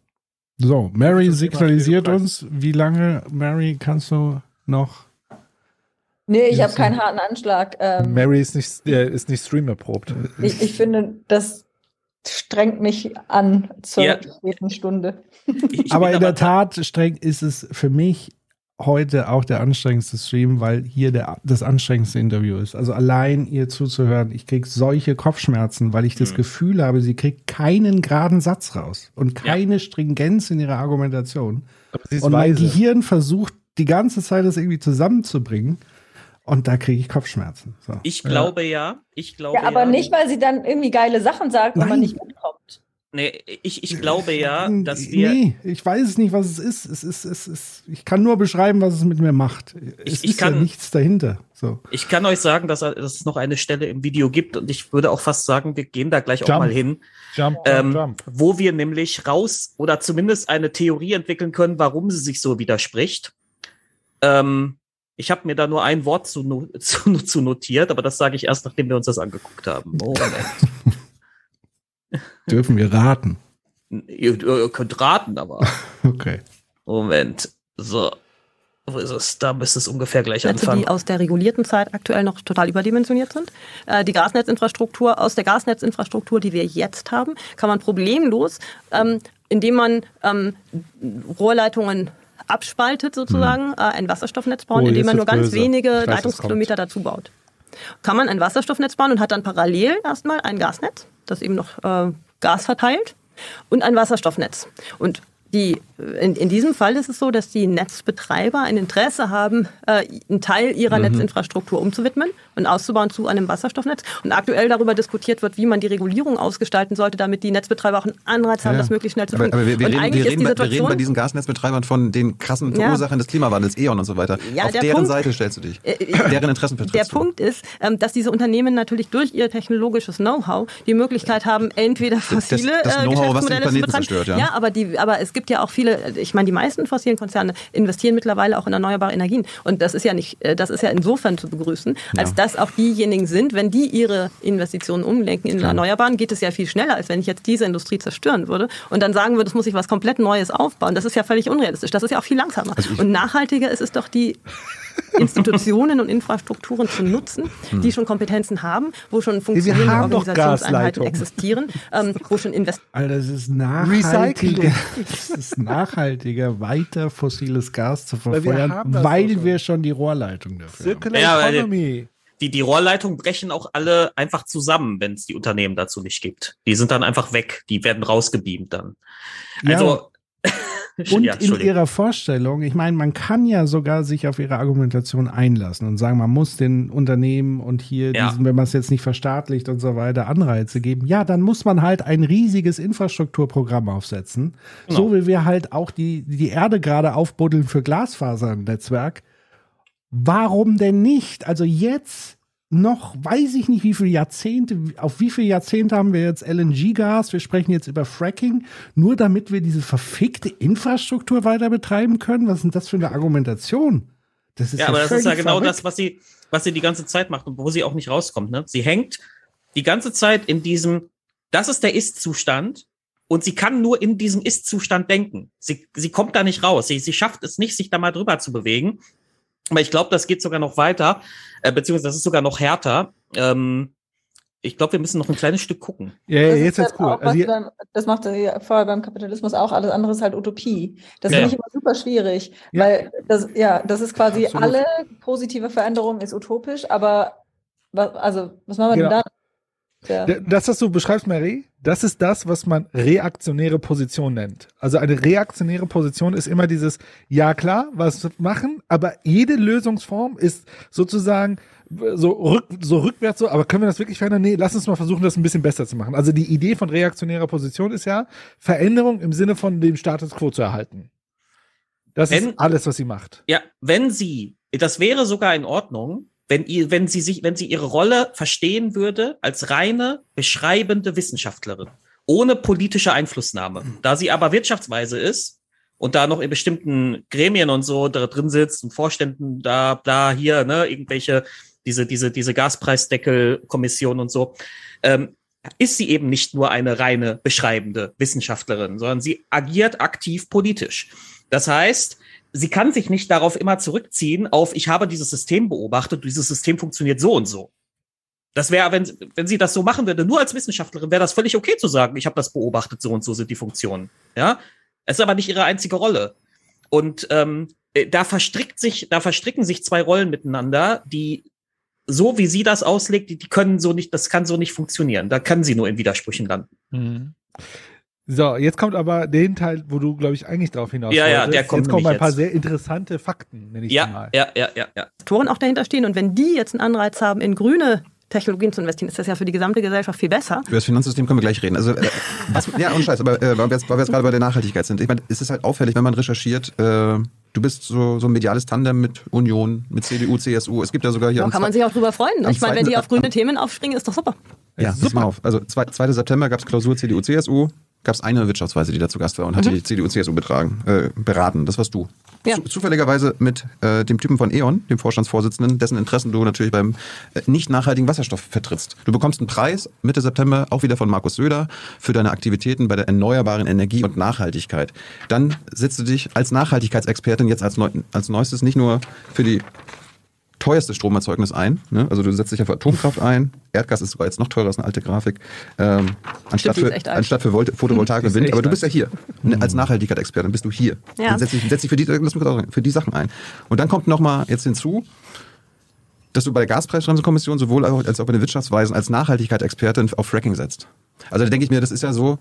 [0.58, 5.06] So, Mary signalisiert uns, wie lange, Mary, kannst du noch?
[6.26, 7.76] Nee, ich Ja, habe keinen harten Anschlag.
[7.80, 10.14] Ähm, Mary ist nicht, ist nicht Stream erprobt.
[10.42, 11.67] ich, ich finde, das
[12.26, 14.18] strengt mich an zur Ja.
[14.22, 15.24] späten Stunde.
[15.72, 18.32] Ich, Aber in der Tat streng ist es für mich
[18.80, 22.76] heute auch der anstrengendste Stream, weil hier der, das anstrengendste Interview ist.
[22.76, 26.36] Also allein ihr zuzuhören, ich krieg solche Kopfschmerzen, weil ich das Mhm.
[26.36, 31.64] Gefühl habe, sie kriegt keinen geraden Satz raus und keine Stringenz in ihrer Argumentation.
[32.22, 32.62] Und mein weise.
[32.66, 35.78] Gehirn versucht die ganze Zeit, das irgendwie zusammenzubringen.
[36.48, 37.76] Und da kriege ich Kopfschmerzen.
[37.86, 37.94] So.
[38.04, 41.52] Ich glaube ja, ich glaube Ja, aber ja, nicht, weil sie dann irgendwie geile Sachen
[41.52, 42.00] sagt und man Nein.
[42.00, 42.82] nicht mitkommt.
[43.14, 45.30] Nee, ich, ich glaube ja, dass wir.
[45.30, 46.86] Nee, ich weiß es nicht, was es ist.
[46.86, 47.84] Es ist, es ist.
[47.88, 49.76] Ich kann nur beschreiben, was es mit mir macht.
[50.06, 51.40] Es Ich- ich ist ja kann- nichts dahinter.
[51.54, 51.80] So.
[51.92, 54.94] Ich kann euch sagen, dass, dass es noch eine Stelle im Video gibt und ich
[54.94, 56.60] würde auch fast sagen, wir gehen da gleich auch Jump.
[56.60, 57.02] mal hin,
[57.36, 58.24] jump, ähm, jump.
[58.26, 63.34] wo wir nämlich raus oder zumindest eine Theorie entwickeln können, warum sie sich so widerspricht.
[64.22, 64.78] Ähm,
[65.18, 68.36] ich habe mir da nur ein Wort zu, no- zu, zu notiert, aber das sage
[68.36, 69.98] ich erst, nachdem wir uns das angeguckt haben.
[69.98, 70.22] Moment.
[72.50, 73.38] Dürfen wir raten.
[73.90, 75.68] ihr, ihr könnt raten, aber
[76.04, 76.40] Okay.
[76.86, 77.50] Moment.
[77.76, 78.12] So.
[78.90, 79.38] Wo ist es?
[79.38, 80.82] Da müsste es ungefähr gleich Netze, anfangen.
[80.84, 83.52] die aus der regulierten Zeit aktuell noch total überdimensioniert sind.
[83.86, 88.60] Äh, die Gasnetzinfrastruktur, aus der Gasnetzinfrastruktur, die wir jetzt haben, kann man problemlos,
[88.92, 90.56] ähm, indem man ähm,
[91.38, 92.12] Rohrleitungen
[92.48, 95.56] abspaltet sozusagen, äh, ein Wasserstoffnetz bauen, Oh, indem man nur ganz böse.
[95.56, 97.32] wenige weiß, Leitungskilometer dazu baut.
[98.02, 101.78] Kann man ein Wasserstoffnetz bauen und hat dann parallel erstmal ein Gasnetz, das eben noch
[101.84, 103.16] äh, Gas verteilt
[103.70, 104.68] und ein Wasserstoffnetz.
[104.98, 105.22] Und
[105.54, 105.82] die,
[106.22, 110.42] in, in diesem Fall ist es so, dass die Netzbetreiber ein Interesse haben, äh, einen
[110.42, 111.04] Teil ihrer Mhm.
[111.04, 114.02] Netzinfrastruktur umzuwidmen und auszubauen zu einem Wasserstoffnetz.
[114.24, 118.06] Und aktuell darüber diskutiert wird, wie man die Regulierung ausgestalten sollte, damit die Netzbetreiber auch
[118.06, 118.80] einen Anreiz haben, Ja.
[118.80, 119.54] das möglichst schnell zu aber, tun.
[119.54, 122.38] aber wir, wir, und reden, wir, reden bei, wir reden bei diesen Gasnetzbetreibern von den
[122.38, 122.84] krassen Ja.
[122.88, 124.38] Verursachern des Klimawandels, E.ON und so weiter.
[124.54, 125.80] Ja, Auf der deren Punkt- Seite stellst du dich.
[125.84, 127.10] Äh, äh, deren Interessen Der du.
[127.10, 132.18] Punkt ist, ähm, dass diese Unternehmen natürlich durch ihr technologisches Know-how die Möglichkeit haben, entweder
[132.20, 133.92] fossile das äh, was den Geschäftsmodelle zu betreiben.
[133.92, 134.38] zerstört, ja.
[134.38, 136.14] ja, aber die, aber es gibt ja auch viele.
[136.16, 140.04] Ich meine, die meisten fossilen Konzerne investieren mittlerweile auch in erneuerbare Energien und das ist
[140.04, 142.36] ja nicht, äh, das ist ja insofern zu begrüßen, als Ja.
[142.38, 145.70] dass auch diejenigen sind, wenn die ihre Investitionen umlenken in Klar.
[145.70, 149.04] Erneuerbaren, geht es ja viel schneller, als wenn ich jetzt diese Industrie zerstören würde und
[149.04, 150.96] dann sagen würde, es muss ich was komplett Neues aufbauen.
[150.96, 151.92] Das ist ja völlig unrealistisch.
[151.92, 152.74] Das ist ja auch viel langsamer.
[152.76, 154.38] Also und nachhaltiger ist es doch die
[155.20, 162.14] Institutionen und Infrastrukturen zu nutzen, die schon Kompetenzen haben, wo schon funktionierende Organisationseinheiten existieren, ähm,
[162.30, 164.74] wo schon Invest Alter, es ist nachhaltiger, Recycling.
[165.12, 169.44] es ist nachhaltiger, weiter fossiles Gas zu Weil wir verfeuern, das weil doch schon.
[169.46, 171.02] wir schon die Rohrleitung dafür haben.
[171.02, 172.08] Circular Ja, weil- Economy.
[172.40, 176.56] Die, die Rohrleitungen brechen auch alle einfach zusammen, wenn es die Unternehmen dazu nicht gibt.
[176.68, 177.64] Die sind dann einfach weg.
[177.68, 178.94] Die werden rausgebeamt dann.
[179.64, 180.12] Ja, Also,
[181.14, 185.28] Und ja, in ihrer Vorstellung, ich meine, man kann ja sogar sich auf ihre Argumentation
[185.28, 188.30] einlassen und sagen, man muss den Unternehmen und hier, Ja.
[188.30, 191.06] diesen, wenn man es jetzt nicht verstaatlicht und so weiter, Anreize geben.
[191.06, 194.56] Ja, dann muss man halt ein riesiges Infrastrukturprogramm aufsetzen.
[194.88, 194.98] Genau.
[194.98, 199.22] So wie wir halt auch die, die Erde gerade aufbuddeln für Glasfasernetzwerk.
[200.10, 201.48] Warum denn nicht?
[201.48, 202.37] Also jetzt
[202.70, 207.32] noch, weiß ich nicht, wie viele Jahrzehnte, auf wie viele Jahrzehnte haben wir jetzt LNG-Gas?
[207.32, 212.48] Wir sprechen jetzt über Fracking, nur damit wir diese verfickte Infrastruktur weiter betreiben können?
[212.48, 214.10] Was ist denn das für eine Argumentation?
[214.56, 215.68] Das ist ja, aber das ist ja genau verrückt.
[215.68, 218.52] das, was sie, was sie die ganze Zeit macht und wo sie auch nicht rauskommt.
[218.52, 218.64] Ne?
[218.66, 219.20] Sie hängt
[219.76, 221.10] die ganze Zeit in diesem,
[221.52, 222.86] das ist der Ist-Zustand
[223.28, 225.52] und sie kann nur in diesem Ist-Zustand denken.
[225.60, 226.88] Sie, sie kommt da nicht raus.
[226.88, 229.00] Sie, sie schafft es nicht, sich da mal drüber zu bewegen.
[229.70, 231.22] Aber ich glaube, das geht sogar noch weiter,
[231.62, 233.14] äh, beziehungsweise das ist sogar noch härter.
[233.36, 233.94] Ähm,
[234.62, 236.14] ich glaube, wir müssen noch ein kleines Stück gucken.
[236.28, 237.06] Ja, ja, Das jetzt ist halt cool.
[237.14, 239.72] auch, was Also, beim, das macht er ja vorher beim Kapitalismus auch.
[239.72, 241.00] Alles andere ist halt Utopie.
[241.22, 241.38] Das Ja.
[241.40, 242.84] finde ich immer super schwierig, Ja.
[242.84, 244.64] weil das, ja, das ist quasi Absolut.
[244.64, 244.86] alle
[245.22, 247.44] positive Veränderung ist utopisch, aber
[247.92, 249.10] was, also, was machen wir Genau.
[249.10, 249.32] denn dann?
[250.08, 250.26] Ja.
[250.26, 254.68] Das, was du beschreibst, Mary, das ist das, was man reaktionäre Position nennt.
[254.80, 260.68] Also eine reaktionäre Position ist immer dieses, ja klar, was machen, aber jede Lösungsform ist
[260.92, 261.58] sozusagen
[262.16, 264.42] so, rück, so rückwärts so, aber können wir das wirklich verändern?
[264.42, 266.16] Nee, lass uns mal versuchen, das ein bisschen besser zu machen.
[266.16, 268.28] Also die Idee von reaktionärer Position ist ja,
[268.60, 271.10] Veränderung im Sinne von dem Status quo zu erhalten.
[272.14, 273.44] Das Wenn- ist alles, was sie macht.
[273.48, 277.66] Ja, wenn sie, das wäre sogar in Ordnung, wenn ihr, wenn sie sich, wenn sie
[277.66, 281.90] ihre Rolle verstehen würde als reine beschreibende Wissenschaftlerin,
[282.26, 283.86] ohne politische Einflussnahme.
[284.02, 285.60] Da sie aber wirtschaftsweise ist
[285.98, 290.64] und da noch in bestimmten Gremien und so drin sitzt und Vorständen da, da hier,
[290.64, 291.44] ne, irgendwelche,
[291.86, 294.56] diese, diese, diese Gaspreisdeckelkommission und so,
[295.04, 295.36] ähm,
[295.80, 301.10] ist sie eben nicht nur eine reine beschreibende Wissenschaftlerin, sondern sie agiert aktiv politisch.
[301.50, 302.18] Das heißt,
[302.54, 306.78] sie kann sich nicht darauf immer zurückziehen, auf ich habe dieses System beobachtet, dieses System
[306.78, 307.72] funktioniert so und so.
[308.54, 311.56] Das wäre, wenn, wenn sie das so machen würde, nur als Wissenschaftlerin, wäre das völlig
[311.56, 314.10] okay zu sagen, ich habe das beobachtet, so und so sind die Funktionen.
[314.36, 314.60] Ja,
[315.06, 316.36] es ist aber nicht ihre einzige Rolle.
[316.90, 321.44] Und ähm, äh, da verstrickt sich, da verstricken sich zwei Rollen miteinander, die
[322.08, 325.30] so wie sie das auslegt, die, die können so nicht, das kann so nicht funktionieren.
[325.30, 326.78] Da kann sie nur in Widersprüchen landen.
[328.30, 331.38] So, jetzt kommt aber den Teil, wo du, glaube ich, eigentlich drauf hinaus Ja, ja,
[331.40, 331.54] wolltest.
[331.54, 332.36] der kommt Jetzt kommen ein paar jetzt.
[332.38, 334.30] sehr interessante Fakten, nenne ich sie Ja, mal.
[334.34, 335.04] ja, ja, ja, ja.
[335.20, 336.04] Investoren auch dahinter stehen.
[336.06, 339.36] Und wenn die jetzt einen Anreiz haben, in grüne Technologien zu investieren, ist das ja
[339.36, 340.62] für die gesamte Gesellschaft viel besser.
[340.68, 341.78] Über das Finanzsystem können wir gleich reden.
[341.78, 342.06] Also, äh,
[342.52, 344.42] was, ja, und Scheiß, aber äh, weil wir jetzt, weil wir jetzt gerade bei der
[344.42, 345.00] Nachhaltigkeit sind.
[345.00, 346.84] Ich meine, es ist halt auffällig, wenn man recherchiert, äh,
[347.54, 350.84] du bist so, so ein mediales Tandem mit Union, mit CDU, CSU.
[350.84, 352.46] Es gibt ja sogar hier Da kann man sich auch drüber freuen.
[352.50, 354.36] Ich meine, wenn die auf grüne Themen aufspringen, ist doch super.
[354.78, 355.40] Ja, pass mal auf.
[355.44, 356.12] Also zwei- 2.
[356.12, 357.70] September gab es Klausur CDU, CSU,
[358.08, 360.82] gab es eine Wirtschaftsweise, die da zu Gast war und hat die CDU, CSU betragen,
[360.86, 361.66] äh, beraten.
[361.66, 362.08] Das warst du.
[362.46, 362.56] Ja.
[362.56, 366.96] Zu, zufälligerweise mit äh, dem Typen von E.ON, dem Vorstandsvorsitzenden, dessen Interessen du natürlich beim
[367.34, 368.96] äh, nicht nachhaltigen Wasserstoff vertrittst.
[369.04, 371.68] Du bekommst einen Preis Mitte September, auch wieder von Markus Söder,
[372.00, 374.94] für deine Aktivitäten bei der erneuerbaren Energie und Nachhaltigkeit.
[375.28, 379.02] Dann setzt du dich als Nachhaltigkeitsexpertin jetzt als, neu, als neuestes nicht nur
[379.34, 379.62] für die
[380.68, 381.80] teuerste Stromerzeugnis ein.
[381.90, 382.08] Ne?
[382.10, 383.52] Also du setzt dich auf Atomkraft ein.
[383.74, 385.40] Erdgas ist sogar jetzt noch teurer als eine alte Grafik.
[385.78, 386.16] Ähm,
[386.50, 388.52] anstatt, ist für, anstatt für Volt Photovoltaik und ist Wind.
[388.52, 389.10] Aber du bist ja hier.
[389.44, 389.58] Ne?
[389.62, 390.98] Als Nachhaltigkeitsexpertin bist du hier.
[391.18, 391.30] Ja.
[391.30, 393.30] Dann setz dich, setz dich für, die, für die Sachen ein.
[393.70, 395.06] Und dann kommt noch mal jetzt hinzu,
[396.34, 400.56] dass du bei der Gaspreisbremsekommission sowohl als auch bei den Wirtschaftsweisen als Nachhaltigkeitsexpertin auf Fracking
[400.56, 400.88] setzt.
[401.32, 402.40] Also da denke ich mir, das ist ja so,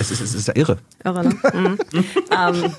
[0.00, 0.78] Es ist, es ist ja irre.
[1.04, 1.36] Irre, ne?
[1.54, 1.78] Mhm.
[2.32, 2.72] ähm,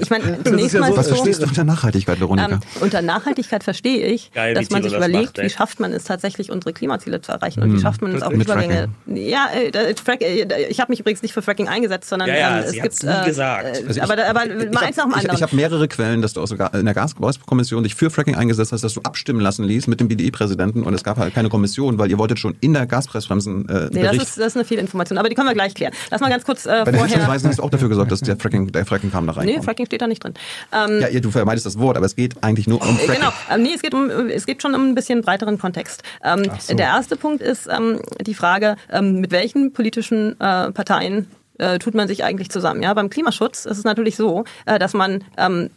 [0.00, 2.50] ich meine, zunächst ja mal so, was verstehst du unter Nachhaltigkeit, Veronika?
[2.54, 5.92] ähm, unter Nachhaltigkeit verstehe ich, Geil, dass man sich das überlegt, macht, wie schafft man
[5.92, 7.80] es tatsächlich, unsere Klimaziele zu erreichen und wie Mhm.
[7.80, 8.88] schafft man es auch Mit Übergänge.
[9.06, 12.58] Ja, äh, Frack, äh, ich habe mich übrigens nicht für Fracking eingesetzt, sondern Ja, ja,
[12.58, 13.64] ähm, es gibt nie gesagt.
[13.64, 15.36] Äh, Also ich- aber, aber ich mal eins nach dem Ich, anderen.
[15.36, 18.72] ich habe mehrere Quellen, dass du aus, der- in der Gaskommission dich für Fracking eingesetzt
[18.72, 21.98] hast, dass du abstimmen lassen ließ mit dem BDI-Präsidenten und es gab halt keine Kommission,
[21.98, 24.22] weil ihr wolltet schon in der Gaspressbremsen äh, nee, das Bericht.
[24.22, 25.92] ist, das ist eine viel Information, aber die können wir gleich klären.
[26.10, 27.16] Lass mal ganz kurz äh, Bei vorher.
[27.16, 29.64] Hilfsweisen hast du auch dafür gesorgt, dass der Fracking, der Fracking-Kram da Nee, reinkommt.
[29.64, 30.34] Fracking steht da nicht drin.
[30.72, 33.14] Ähm, ja, ihr, du vermeidest das Wort, aber es geht eigentlich nur um Äh, Fracking.
[33.16, 36.02] Genau, ähm, nee, es geht, um, es geht schon um ein bisschen breiteren Kontext.
[36.24, 36.74] Ähm, so.
[36.74, 41.94] Der erste Punkt ist ähm, die Frage, ähm, mit welchen politischen äh, Parteien äh, tut
[41.94, 42.82] man sich eigentlich zusammen?
[42.82, 45.70] Ja, beim Klimaschutz ist es natürlich so, äh, dass man ähm,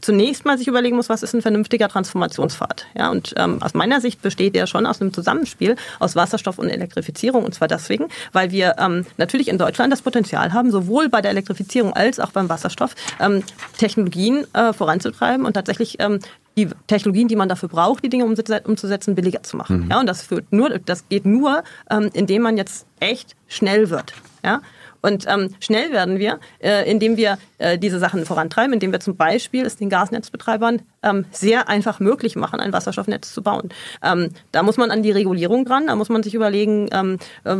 [0.00, 2.86] zunächst mal sich überlegen muss, was ist ein vernünftiger Transformationspfad.
[2.96, 6.68] Ja, und ähm, aus meiner Sicht besteht der schon aus einem Zusammenspiel aus Wasserstoff und
[6.68, 7.44] Elektrifizierung.
[7.44, 11.30] Und zwar deswegen, weil wir ähm, natürlich in Deutschland das Potenzial haben, sowohl bei der
[11.30, 13.42] Elektrifizierung als auch beim Wasserstoff ähm,
[13.78, 16.20] Technologien äh, voranzutreiben und tatsächlich ähm,
[16.56, 19.86] die Technologien, die man dafür braucht, die Dinge umzuse- umzusetzen, billiger zu machen.
[19.88, 24.12] Ja, und das führt nur, das geht nur, ähm, indem man jetzt echt schnell wird.
[24.44, 24.60] Ja.
[25.02, 29.16] Und ähm, schnell werden wir, äh, indem wir äh, diese Sachen vorantreiben, indem wir zum
[29.16, 33.70] Beispiel es den Gasnetzbetreibern ähm, sehr einfach möglich machen, ein Wasserstoffnetz zu bauen.
[34.02, 37.56] Ähm, da muss man an die Regulierung ran, da muss man sich überlegen, ähm, äh,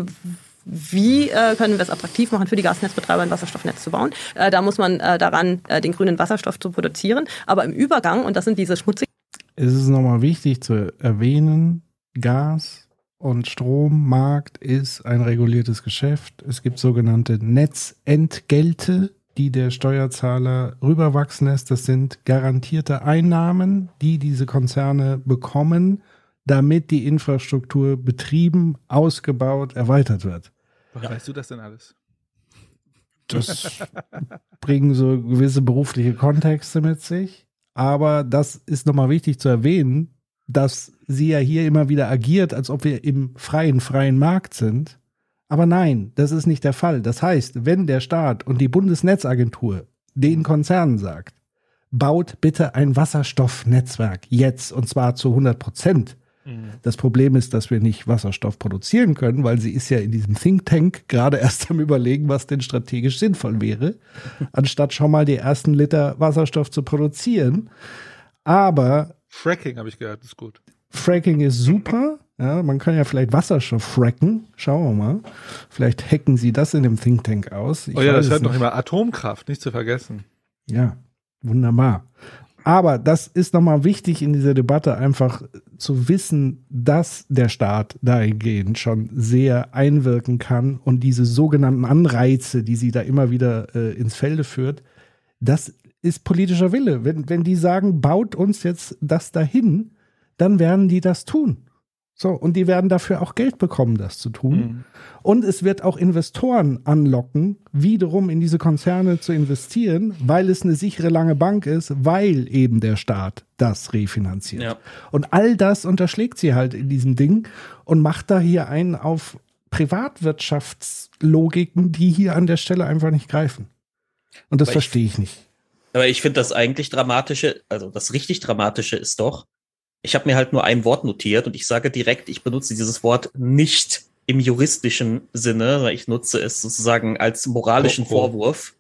[0.65, 4.11] wie äh, können wir es attraktiv machen für die Gasnetzbetreiber, ein Wasserstoffnetz zu bauen.
[4.35, 7.27] Äh, da muss man äh, daran, äh, den grünen Wasserstoff zu produzieren.
[7.47, 9.13] Aber im Übergang, und das sind diese schmutzigen
[9.57, 11.83] Es ist nochmal wichtig zu erwähnen,
[12.21, 12.90] Gas
[13.21, 16.43] und Strommarkt ist ein reguliertes Geschäft.
[16.43, 21.71] Es gibt sogenannte Netzentgelte, die der Steuerzahler rüberwachsen lässt.
[21.71, 26.03] Das sind garantierte Einnahmen, die diese Konzerne bekommen,
[26.47, 30.51] damit die Infrastruktur betrieben, ausgebaut, erweitert wird.
[30.95, 31.95] Woher weißt du das denn alles?
[33.29, 33.83] Das
[34.63, 37.47] bringen so gewisse berufliche Kontexte mit sich.
[37.75, 40.15] Aber das ist nochmal wichtig zu erwähnen,
[40.53, 44.99] dass sie ja hier immer wieder agiert, als ob wir im freien, freien Markt sind.
[45.49, 47.03] Aber nein, das ist nicht der Fall.
[47.03, 51.35] Das heißt, wenn der Staat und die Bundesnetzagentur den Konzernen sagt,
[51.91, 56.17] baut bitte ein Wasserstoffnetzwerk jetzt und zwar zu 100 Prozent.
[56.83, 60.35] Das Problem ist, dass wir nicht Wasserstoff produzieren können, weil sie ist ja in diesem
[60.35, 63.97] Think Tank gerade erst am Überlegen, was denn strategisch sinnvoll wäre,
[64.53, 67.71] anstatt schon mal die ersten Liter Wasserstoff zu produzieren.
[68.43, 70.61] Aber Fracking habe ich gehört, ist gut.
[70.91, 72.19] Fracking ist super.
[72.37, 74.49] Ja, man kann ja vielleicht Wasserstoff fracken.
[74.57, 75.21] Schauen wir mal.
[75.71, 77.87] Vielleicht hacken sie das in dem Think Tank aus.
[77.89, 80.25] Ich oh ja, das hört noch immer Atomkraft, nicht zu vergessen.
[80.67, 80.97] Ja,
[81.43, 82.07] wunderbar.
[82.65, 85.43] Aber das ist nochmal wichtig in dieser Debatte, einfach
[85.79, 92.77] zu wissen, dass der Staat dahingehend schon sehr einwirken kann und diese sogenannten Anreize, die
[92.77, 94.83] sie da immer wieder äh, ins Felde führt,
[95.41, 95.73] das
[96.03, 97.05] ist politischer Wille.
[97.05, 99.93] Wenn, wenn die sagen, baut uns jetzt das dahin,
[100.37, 101.59] dann werden die das tun.
[102.15, 104.85] So, und die werden dafür auch Geld bekommen, das zu tun.
[105.23, 110.75] Und es wird auch Investoren anlocken, wiederum in diese Konzerne zu investieren, weil es eine
[110.75, 114.63] sichere lange Bank ist, weil eben der Staat das refinanziert.
[114.63, 114.77] Ja.
[115.11, 117.49] Und all das unterschlägt sie halt in diesem Ding
[117.87, 119.39] und macht da hier einen auf
[119.71, 123.67] Privatwirtschaftslogiken, die hier an der Stelle einfach nicht greifen.
[124.49, 125.47] Und das Aber ich- verstehe ich nicht.
[125.93, 129.47] Aber ich finde das eigentlich Dramatische, also das richtig Dramatische ist doch,
[130.03, 133.03] ich habe mir halt nur ein Wort notiert und ich sage direkt, ich benutze dieses
[133.03, 138.11] Wort nicht im juristischen Sinne, sondern ich nutze es sozusagen als moralischen Oh, oh.
[138.11, 138.75] Vorwurf.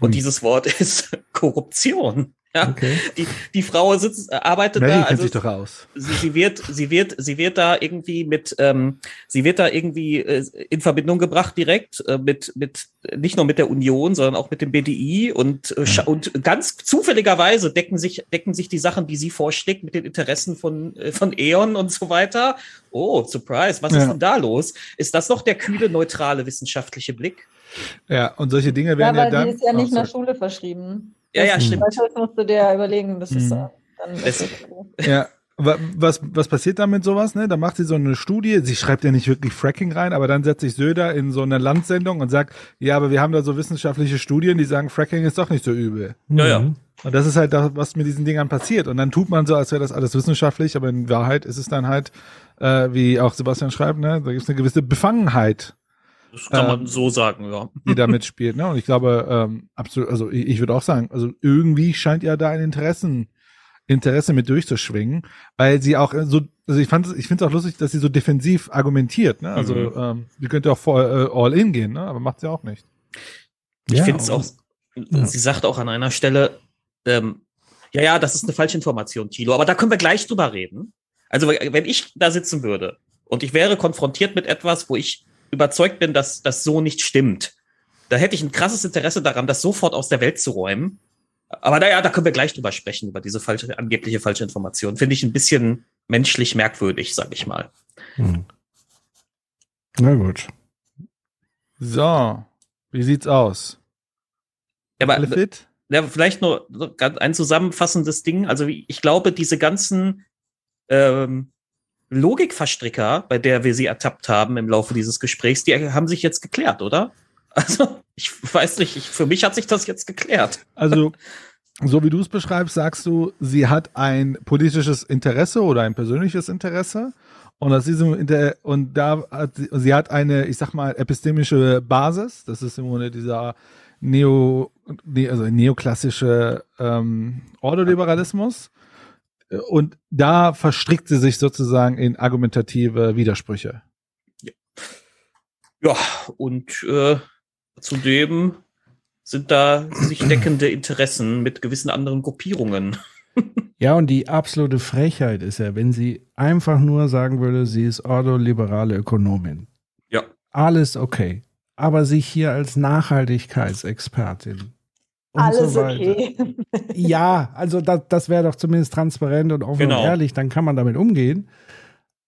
[0.00, 2.34] Und dieses Wort ist Korruption.
[2.56, 2.96] Ja, Okay.
[3.16, 5.86] die, die Frau sitzt, äh, arbeitet Mary da, kennt also sich doch aus.
[5.94, 10.20] sie, sie wird, sie wird, sie wird da irgendwie mit, ähm, sie wird da irgendwie
[10.20, 12.86] äh, in Verbindung gebracht direkt äh, mit, mit
[13.16, 16.76] nicht nur mit der Union, sondern auch mit dem BDI und äh, scha- und ganz
[16.78, 21.12] zufälligerweise decken sich decken sich die Sachen, die sie vorschlägt, mit den Interessen von äh,
[21.12, 22.56] von E.ON und so weiter.
[22.90, 23.82] Oh, surprise!
[23.82, 24.06] Was ist Ja.
[24.08, 24.72] denn da los?
[24.96, 27.46] Ist das noch der kühle neutrale wissenschaftliche Blick?
[28.08, 29.48] Ja, und solche Dinge Ja, werden ja, weil dann.
[29.48, 30.24] die ist ja Oh, nicht nach sorry.
[30.26, 31.14] Schule verschrieben.
[31.36, 31.82] Ja, ja, Das- stimmt.
[31.86, 33.66] Das musst du dir überlegen, bis es Mhm.
[33.98, 34.26] dann ist.
[34.26, 35.28] es- Ja.
[35.58, 37.34] Wa- Was, was passiert da mit sowas?
[37.34, 37.48] Ne?
[37.48, 38.60] Da macht sie so eine Studie.
[38.62, 41.56] Sie schreibt ja nicht wirklich Fracking rein, aber dann setzt sich Söder in so eine
[41.56, 45.38] Landsendung und sagt, ja, aber wir haben da so wissenschaftliche Studien, die sagen, Fracking ist
[45.38, 46.14] doch nicht so übel.
[46.28, 46.58] Ja, ja.
[46.58, 46.76] Mhm.
[47.04, 48.86] Und das ist halt das, was mit diesen Dingern passiert.
[48.86, 51.68] Und dann tut man so, als wäre das alles wissenschaftlich, aber in Wahrheit ist es
[51.68, 52.12] dann halt,
[52.60, 55.74] äh, wie auch Sebastian schreibt, ne, da gibt es eine gewisse Befangenheit,
[56.36, 57.68] Das kann man Ähm, so sagen, ja.
[57.86, 58.56] die da mitspielt.
[58.56, 58.66] Ne?
[58.68, 62.36] Und ich glaube, ähm, absolut, also ich, ich würde auch sagen, also irgendwie scheint ja
[62.36, 63.28] da ein Interessen
[63.88, 65.22] Interesse mit durchzuschwingen,
[65.56, 68.08] weil sie auch so, also ich fand, ich finde es auch lustig, dass sie so
[68.08, 69.42] defensiv argumentiert.
[69.42, 69.52] Ne?
[69.52, 69.92] Also Mhm.
[69.96, 72.00] ähm, die könnte auch voll äh, all in gehen, ne?
[72.00, 72.84] aber macht sie auch nicht.
[73.88, 74.44] Ich Ja, finde es auch,
[74.96, 75.24] ja.
[75.26, 76.58] sie sagt auch an einer Stelle,
[77.06, 77.42] ähm,
[77.92, 80.92] ja, ja, das ist eine falsche Information, Tilo, aber da können wir gleich drüber reden.
[81.28, 85.98] Also, wenn ich da sitzen würde und ich wäre konfrontiert mit etwas, wo ich überzeugt
[85.98, 87.54] bin, dass das so nicht stimmt,
[88.08, 91.00] da hätte ich ein krasses Interesse daran, das sofort aus der Welt zu räumen.
[91.48, 94.96] Aber naja, da können wir gleich drüber sprechen, über diese falsche, angebliche falsche Information.
[94.96, 97.70] Finde ich ein bisschen menschlich merkwürdig, sag ich mal.
[98.14, 98.44] Hm.
[99.98, 100.46] Na gut.
[101.78, 102.44] So,
[102.90, 103.78] wie sieht's aus?
[105.00, 105.68] Aber Alle fit?
[105.88, 106.68] Ja, vielleicht nur
[106.98, 108.46] ein zusammenfassendes Ding.
[108.46, 110.24] Also ich glaube, diese ganzen
[110.88, 111.52] ähm,
[112.08, 116.40] Logikverstricker, bei der wir sie ertappt haben im Laufe dieses Gesprächs, die haben sich jetzt
[116.40, 117.12] geklärt, oder?
[117.50, 120.60] Also ich weiß nicht, ich, für mich hat sich das jetzt geklärt.
[120.74, 121.12] Also,
[121.82, 126.48] so wie du es beschreibst, sagst du, sie hat ein politisches Interesse oder ein persönliches
[126.48, 127.12] Interesse.
[127.58, 131.80] Und aus diesem Inter und da hat sie, sie hat eine, ich sag mal, epistemische
[131.80, 132.44] Basis.
[132.44, 133.54] Das ist im Grunde dieser
[134.00, 134.70] Neo,
[135.04, 138.70] ne, also neoklassische ähm, Ordoliberalismus.
[139.68, 143.82] Und da verstrickt sie sich sozusagen in argumentative Widersprüche.
[145.82, 145.96] Ja,
[146.36, 147.16] und äh,
[147.80, 148.56] zudem
[149.22, 152.96] sind da sich deckende Interessen mit gewissen anderen Gruppierungen.
[153.78, 158.06] Ja, und die absolute Frechheit ist ja, wenn sie einfach nur sagen würde, sie ist
[158.06, 159.66] ordoliberale Ökonomin.
[160.08, 160.22] Ja.
[160.50, 161.42] Alles okay.
[161.76, 164.72] Aber sich hier als Nachhaltigkeitsexpertin.
[165.36, 166.10] Und Alles so weiter.
[166.10, 166.36] okay.
[166.94, 170.00] Ja, also das, das wäre doch zumindest transparent und offen Genau.
[170.00, 171.48] und ehrlich, dann kann man damit umgehen.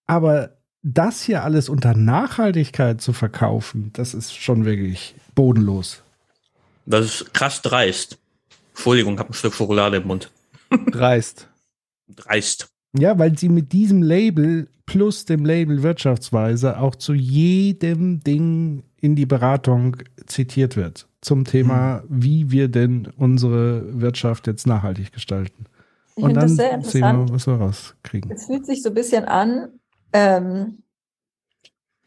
[0.06, 0.50] Aber
[0.82, 6.02] das hier alles unter Nachhaltigkeit zu verkaufen, das ist schon wirklich bodenlos.
[6.86, 8.18] Das ist krass dreist.
[8.74, 10.30] Entschuldigung, ich habe ein Stück Schokolade im Mund.
[10.92, 11.48] Dreist.
[12.14, 12.68] Dreist.
[12.96, 19.16] Ja, weil sie mit diesem Label plus dem Label Wirtschaftsweise auch zu jedem Ding in
[19.16, 19.96] die Beratung
[20.26, 21.07] zitiert wird.
[21.20, 25.64] Zum Thema, wie wir denn unsere Wirtschaft jetzt nachhaltig gestalten.
[26.16, 27.32] Ich Und finde dann das sehr sehen wir, interessant.
[27.32, 28.30] was wir rauskriegen.
[28.30, 29.68] Es fühlt sich so ein bisschen an,
[30.12, 30.82] ähm,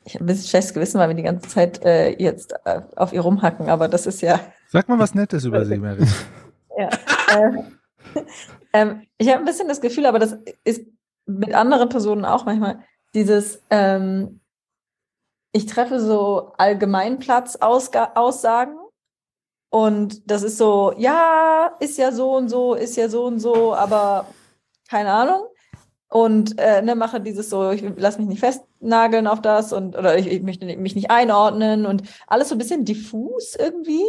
[0.03, 3.13] ich habe ein bisschen schlechtes Gewissen, weil wir die ganze Zeit äh, jetzt äh, auf
[3.13, 6.05] ihr rumhacken, aber das ist ja, Sag mal was Nettes über sie, Mary.
[6.77, 6.87] ja.
[6.87, 7.51] äh,
[8.73, 10.85] ähm, ich habe ein bisschen das Gefühl, aber das ist
[11.25, 12.79] mit anderen Personen auch manchmal,
[13.13, 14.39] dieses, ähm,
[15.51, 18.77] ich treffe so Allgemeinplatz-Aussagen
[19.71, 23.73] und das ist so, ja, ist ja so und so, ist ja so und so,
[23.73, 24.27] aber
[24.89, 25.47] keine Ahnung.
[26.09, 30.17] Und äh, ne, mache dieses so, ich lass mich nicht festnageln auf das und oder
[30.17, 34.03] ich, ich möchte mich nicht einordnen und alles so ein bisschen diffus irgendwie.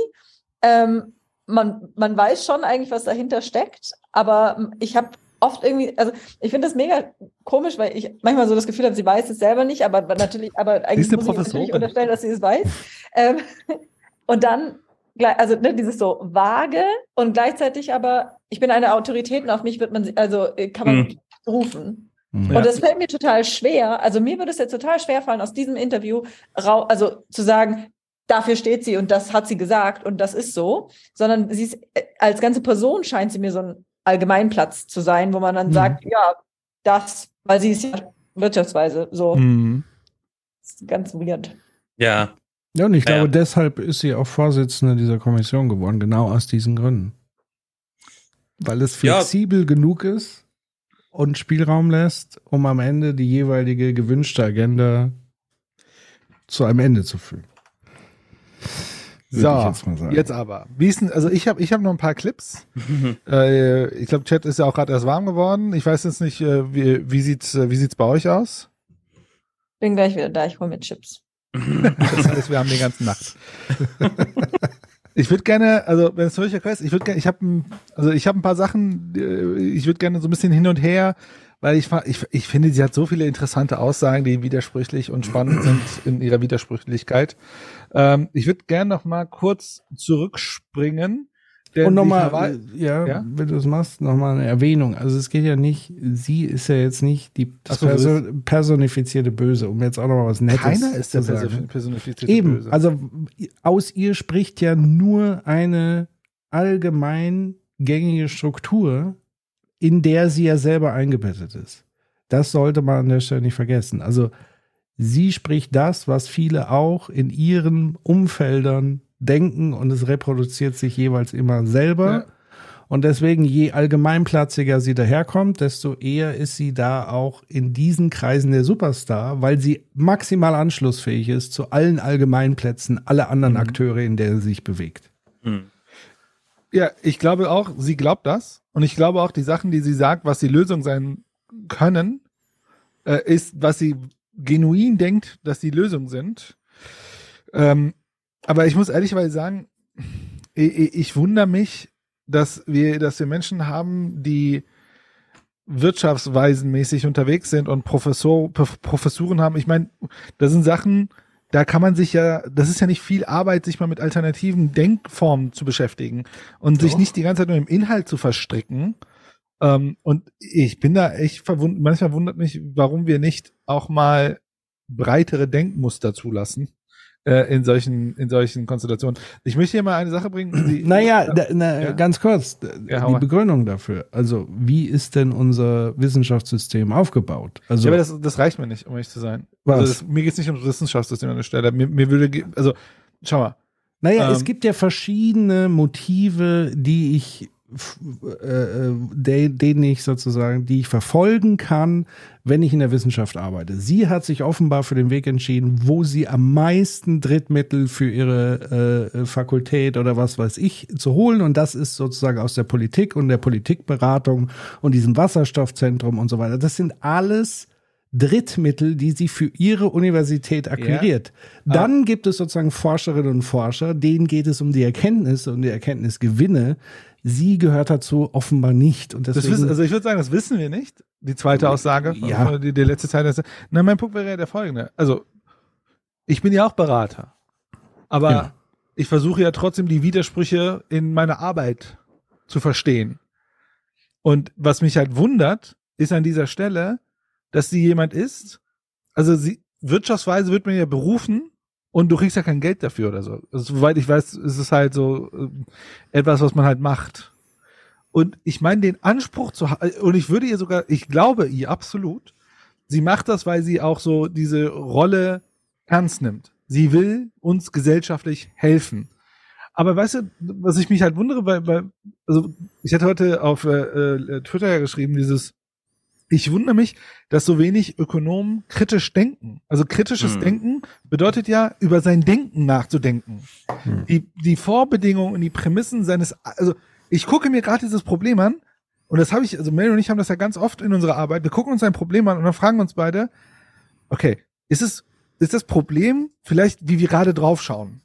[0.62, 1.14] Ähm,
[1.46, 6.10] man, man weiß schon eigentlich, was dahinter steckt, aber ich habe oft irgendwie, also
[6.40, 9.38] ich finde das mega komisch, weil ich manchmal so das Gefühl habe, sie weiß es
[9.38, 12.66] selber nicht, aber natürlich, aber eigentlich muss ich natürlich unterstellen, dass sie es weiß.
[13.14, 13.38] Ähm,
[14.26, 14.80] und dann,
[15.20, 16.82] also ne, dieses so vage
[17.14, 20.86] und gleichzeitig aber, ich bin eine Autorität und auf mich wird man, also äh, kann
[20.86, 21.18] man Hm.
[21.46, 22.10] rufen.
[22.32, 22.56] Ja.
[22.56, 24.00] Und das fällt mir total schwer.
[24.02, 26.22] Also mir würde es jetzt total schwer fallen, aus diesem Interview
[26.54, 27.88] also zu sagen,
[28.26, 31.78] dafür steht sie und das hat sie gesagt und das ist so, sondern sie ist
[31.94, 35.68] äh, als ganze Person scheint sie mir so ein Allgemeinplatz zu sein, wo man dann
[35.68, 35.72] Mhm.
[35.72, 36.36] sagt, ja,
[36.84, 37.90] das, weil sie ist ja
[38.34, 39.36] wirtschaftsweise so.
[39.36, 39.84] Mhm.
[40.64, 41.54] Ist ganz weird.
[41.98, 42.30] Ja.
[42.76, 43.40] Ja, und ich Ja, glaube, ja.
[43.40, 47.12] deshalb ist sie auch Vorsitzende dieser Kommission geworden, genau aus diesen Gründen.
[48.58, 49.16] Weil es Ja.
[49.16, 50.44] flexibel genug ist
[51.10, 55.10] und Spielraum lässt, um am Ende die jeweilige gewünschte Agenda
[56.46, 57.44] zu einem Ende zu führen.
[59.30, 60.14] Würde So, ich jetzt mal sagen.
[60.14, 60.66] jetzt aber.
[60.76, 62.66] Wie ist denn, also ich habe ich hab noch ein paar Clips.
[63.26, 65.72] äh, ich glaube, Chat ist ja auch gerade erst warm geworden.
[65.74, 68.68] Ich weiß jetzt nicht, äh, wie, wie sieht's äh, wie sieht's bei euch aus?
[69.80, 71.22] Bin gleich wieder da, ich hole mir Chips.
[71.52, 73.36] Das heißt, wir haben die ganze Nacht.
[75.14, 77.64] Ich würde gerne, also wenn es für euch okay ist, ich würde gerne, ich habe
[77.94, 79.12] also ich habe ein paar Sachen,
[79.58, 81.16] ich würde gerne so ein bisschen hin und her,
[81.60, 85.62] weil ich, ich ich finde, sie hat so viele interessante Aussagen, die widersprüchlich und spannend
[85.64, 87.36] sind in ihrer Widersprüchlichkeit.
[87.92, 91.28] Ähm, ich würde gerne noch mal kurz zurückspringen.
[91.74, 93.24] Und nochmal, ja, Ja?
[93.26, 94.94] wenn du es machst, nochmal eine Erwähnung.
[94.94, 99.80] Also es geht ja nicht, sie ist ja jetzt nicht die so, personifizierte Böse, um
[99.82, 101.40] jetzt auch nochmal was Nettes keiner ist der sagen.
[101.48, 102.72] perso- personifizierte Eben, Böse.
[102.72, 103.00] also
[103.62, 106.08] aus ihr spricht ja nur eine
[106.50, 109.16] allgemein gängige Struktur,
[109.78, 111.84] in der sie ja selber eingebettet ist.
[112.28, 114.00] Das sollte man an der Stelle nicht vergessen.
[114.02, 114.30] Also
[114.96, 121.32] sie spricht das, was viele auch in ihren Umfeldern denken und es reproduziert sich jeweils
[121.32, 122.10] immer selber.
[122.10, 122.24] Ja.
[122.88, 128.52] Und deswegen, je allgemeinplatziger sie daherkommt, desto eher ist sie da auch in diesen Kreisen
[128.52, 134.36] der Superstar, weil sie maximal anschlussfähig ist zu allen Allgemeinplätzen, alle anderen Akteure, in der
[134.36, 135.10] sie sich bewegt.
[136.70, 138.62] Ja, ich glaube auch, sie glaubt das.
[138.72, 141.24] Und ich glaube auch, die Sachen, die sie sagt, was die Lösung sein
[141.68, 142.20] können,
[143.04, 143.96] äh, ist, was sie
[144.34, 146.56] genuin denkt, dass die Lösung sind.
[147.52, 147.94] Ähm,
[148.46, 149.68] aber ich muss ehrlicherweise sagen,
[150.54, 151.90] ich, ich, ich wundere mich,
[152.26, 154.64] dass wir, dass wir Menschen haben, die
[155.66, 159.56] wirtschaftsweisenmäßig unterwegs sind und Professor, Prof- Professuren haben.
[159.56, 159.90] Ich meine,
[160.38, 161.08] das sind Sachen,
[161.50, 164.72] da kann man sich ja, das ist ja nicht viel Arbeit, sich mal mit alternativen
[164.72, 166.24] Denkformen zu beschäftigen
[166.58, 168.96] und sich nicht die ganze Zeit nur im Inhalt zu verstricken.
[169.60, 174.40] Ähm, und ich bin da echt verwundert, manchmal wundert mich, warum wir nicht auch mal
[174.88, 176.70] breitere Denkmuster zulassen
[177.24, 179.18] äh, in solchen in solchen Konstellationen.
[179.44, 180.66] Ich möchte hier mal eine Sache bringen.
[180.68, 181.92] Die, Naja, da, na, Ja?
[181.92, 183.18] ganz kurz, Ja, die.
[183.20, 184.06] Begründung dafür.
[184.10, 187.60] Also, wie ist denn unser Wissenschaftssystem aufgebaut?
[187.68, 189.46] Also, ja, aber das, das reicht mir nicht, um ehrlich zu sein.
[189.64, 189.78] Was?
[189.80, 191.70] Also das, mir geht es nicht ums Wissenschaftssystem an der Stelle.
[191.72, 192.74] Mir, mir würde, also,
[193.22, 193.56] schau mal.
[194.00, 197.48] Naja, Ähm, es gibt ja verschiedene Motive, die ich,
[198.42, 202.06] äh, äh, de, denen ich sozusagen, die ich verfolgen kann,
[202.44, 203.76] wenn ich in der Wissenschaft arbeite.
[203.76, 209.10] Sie hat sich offenbar für den Weg entschieden, wo sie am meisten Drittmittel für ihre
[209.14, 211.40] äh, Fakultät oder was weiß ich zu holen.
[211.40, 216.38] Und das ist sozusagen aus der Politik und der Politikberatung und diesem Wasserstoffzentrum und so
[216.38, 216.58] weiter.
[216.58, 217.68] Das sind alles
[218.14, 221.32] Drittmittel, die sie für ihre Universität akquiriert.
[221.64, 225.70] Dann gibt es sozusagen Forscherinnen und Forscher, denen geht es um die Erkenntnisse und die
[225.70, 226.76] Erkenntnisgewinne.
[227.22, 229.14] Sie gehört dazu offenbar nicht.
[229.14, 231.04] Und deswegen, wissen, also ich würde sagen, das wissen wir nicht.
[231.20, 232.58] Die zweite Aussage, Ja.
[232.58, 234.90] die, die letzte ist- Na, mein Punkt wäre ja der folgende.
[234.96, 235.24] Also,
[236.26, 237.34] ich bin ja auch Berater.
[238.08, 238.54] Aber Ja.
[238.96, 241.96] ich versuche ja trotzdem die Widersprüche in meiner Arbeit
[242.48, 243.20] zu verstehen.
[244.22, 246.98] Und was mich halt wundert, ist an dieser Stelle,
[247.52, 248.60] dass sie jemand ist,
[249.14, 251.50] also sie, wirtschaftsweise wird man ja berufen
[251.92, 253.42] und du kriegst ja kein Geld dafür oder so.
[253.52, 255.66] Also, soweit ich weiß, ist es halt so ähm,
[256.10, 257.32] etwas, was man halt macht.
[258.10, 259.66] Und ich meine, den Anspruch zu
[260.00, 262.34] und ich würde ihr sogar, ich glaube ihr absolut,
[262.88, 265.42] sie macht das, weil sie auch so diese Rolle
[265.86, 266.52] ernst nimmt.
[266.66, 269.08] Sie will uns gesellschaftlich helfen.
[269.74, 271.84] Aber weißt du, was ich mich halt wundere, weil, weil
[272.26, 275.54] also ich hatte heute auf äh, äh, Twitter ja geschrieben, dieses,
[276.32, 276.96] ich wundere mich,
[277.28, 279.60] dass so wenig Ökonomen kritisch denken.
[279.68, 280.40] Also kritisches Hm.
[280.40, 283.44] Denken bedeutet ja, über sein Denken nachzudenken.
[284.08, 286.74] Die, die Vorbedingungen und die Prämissen seines, also
[287.10, 288.56] ich gucke mir gerade dieses Problem an
[289.08, 291.16] und das habe ich, also Mary und ich haben das ja ganz oft in unserer
[291.16, 291.44] Arbeit.
[291.44, 293.28] Wir gucken uns ein Problem an und dann fragen uns beide,
[294.08, 294.38] okay,
[294.68, 295.04] ist es,
[295.38, 298.00] ist das Problem vielleicht, wie wir gerade draufschauen?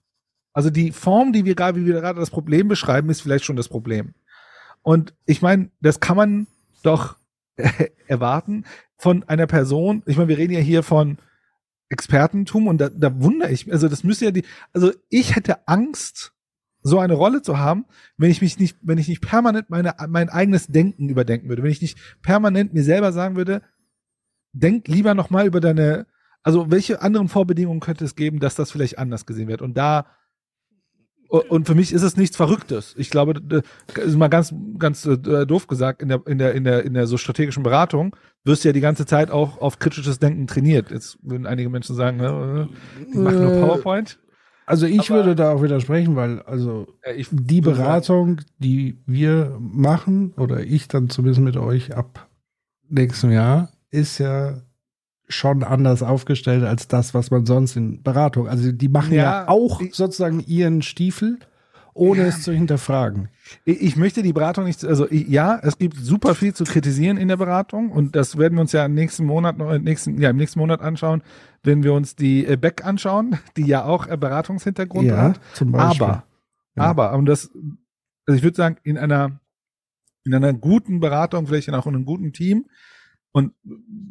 [0.51, 3.55] Also die Form, die wir gerade, wie wir gerade das Problem beschreiben, ist vielleicht schon
[3.55, 4.15] das Problem.
[4.81, 6.47] Und ich meine, das kann man
[6.83, 7.16] doch
[8.07, 8.65] erwarten
[8.97, 10.03] von einer Person.
[10.05, 11.17] Ich meine, wir reden ja hier von
[11.89, 15.67] Expertentum und da, da wundere ich mich, also das müsste ja die, also ich hätte
[15.67, 16.33] Angst,
[16.83, 17.85] so eine Rolle zu haben,
[18.17, 21.71] wenn ich mich nicht, wenn ich nicht permanent meine, mein eigenes Denken überdenken würde, wenn
[21.71, 23.61] ich nicht permanent mir selber sagen würde,
[24.53, 26.07] denk lieber nochmal über deine,
[26.43, 29.61] also welche anderen Vorbedingungen könnte es geben, dass das vielleicht anders gesehen wird?
[29.61, 30.05] Und da
[31.29, 32.93] und für mich ist es nichts Verrücktes.
[32.97, 33.63] Ich glaube, das
[34.05, 37.07] ist mal ganz, ganz äh, doof gesagt, in der, in der, in der, in der
[37.07, 40.89] so strategischen Beratung wirst du ja die ganze Zeit auch auf kritisches Denken trainiert.
[40.91, 42.67] Jetzt würden einige Menschen sagen, äh,
[43.13, 44.19] die machen nur Äh, PowerPoint.
[44.65, 49.57] also ich aber- würde da auch widersprechen, weil also Ja, ich die Beratung, die wir
[49.59, 52.29] machen oder ich dann zumindest mit euch ab
[52.89, 54.61] nächstem Jahr, ist ja
[55.27, 58.47] schon anders aufgestellt als das, was man sonst in Beratung.
[58.47, 61.39] Also die machen ja, Ja, auch sozusagen ihren Stiefel,
[61.93, 63.29] ohne es zu hinterfragen.
[63.65, 67.37] Ich möchte die Beratung nicht, also ja, es gibt super viel zu kritisieren in der
[67.37, 70.37] Beratung und das werden wir uns ja im nächsten Monat noch, im nächsten, ja, im
[70.37, 71.23] nächsten Monat anschauen,
[71.63, 75.39] wenn wir uns die äh, Beck anschauen, die ja auch äh, Beratungshintergrund Ja, hat.
[75.53, 76.05] zum Beispiel.
[76.07, 76.23] Aber,
[76.75, 76.83] Ja.
[76.83, 77.49] aber, und das,
[78.27, 79.39] also ich würde sagen, in einer,
[80.23, 82.65] in einer guten Beratung, vielleicht auch in einem guten Team,
[83.31, 83.53] und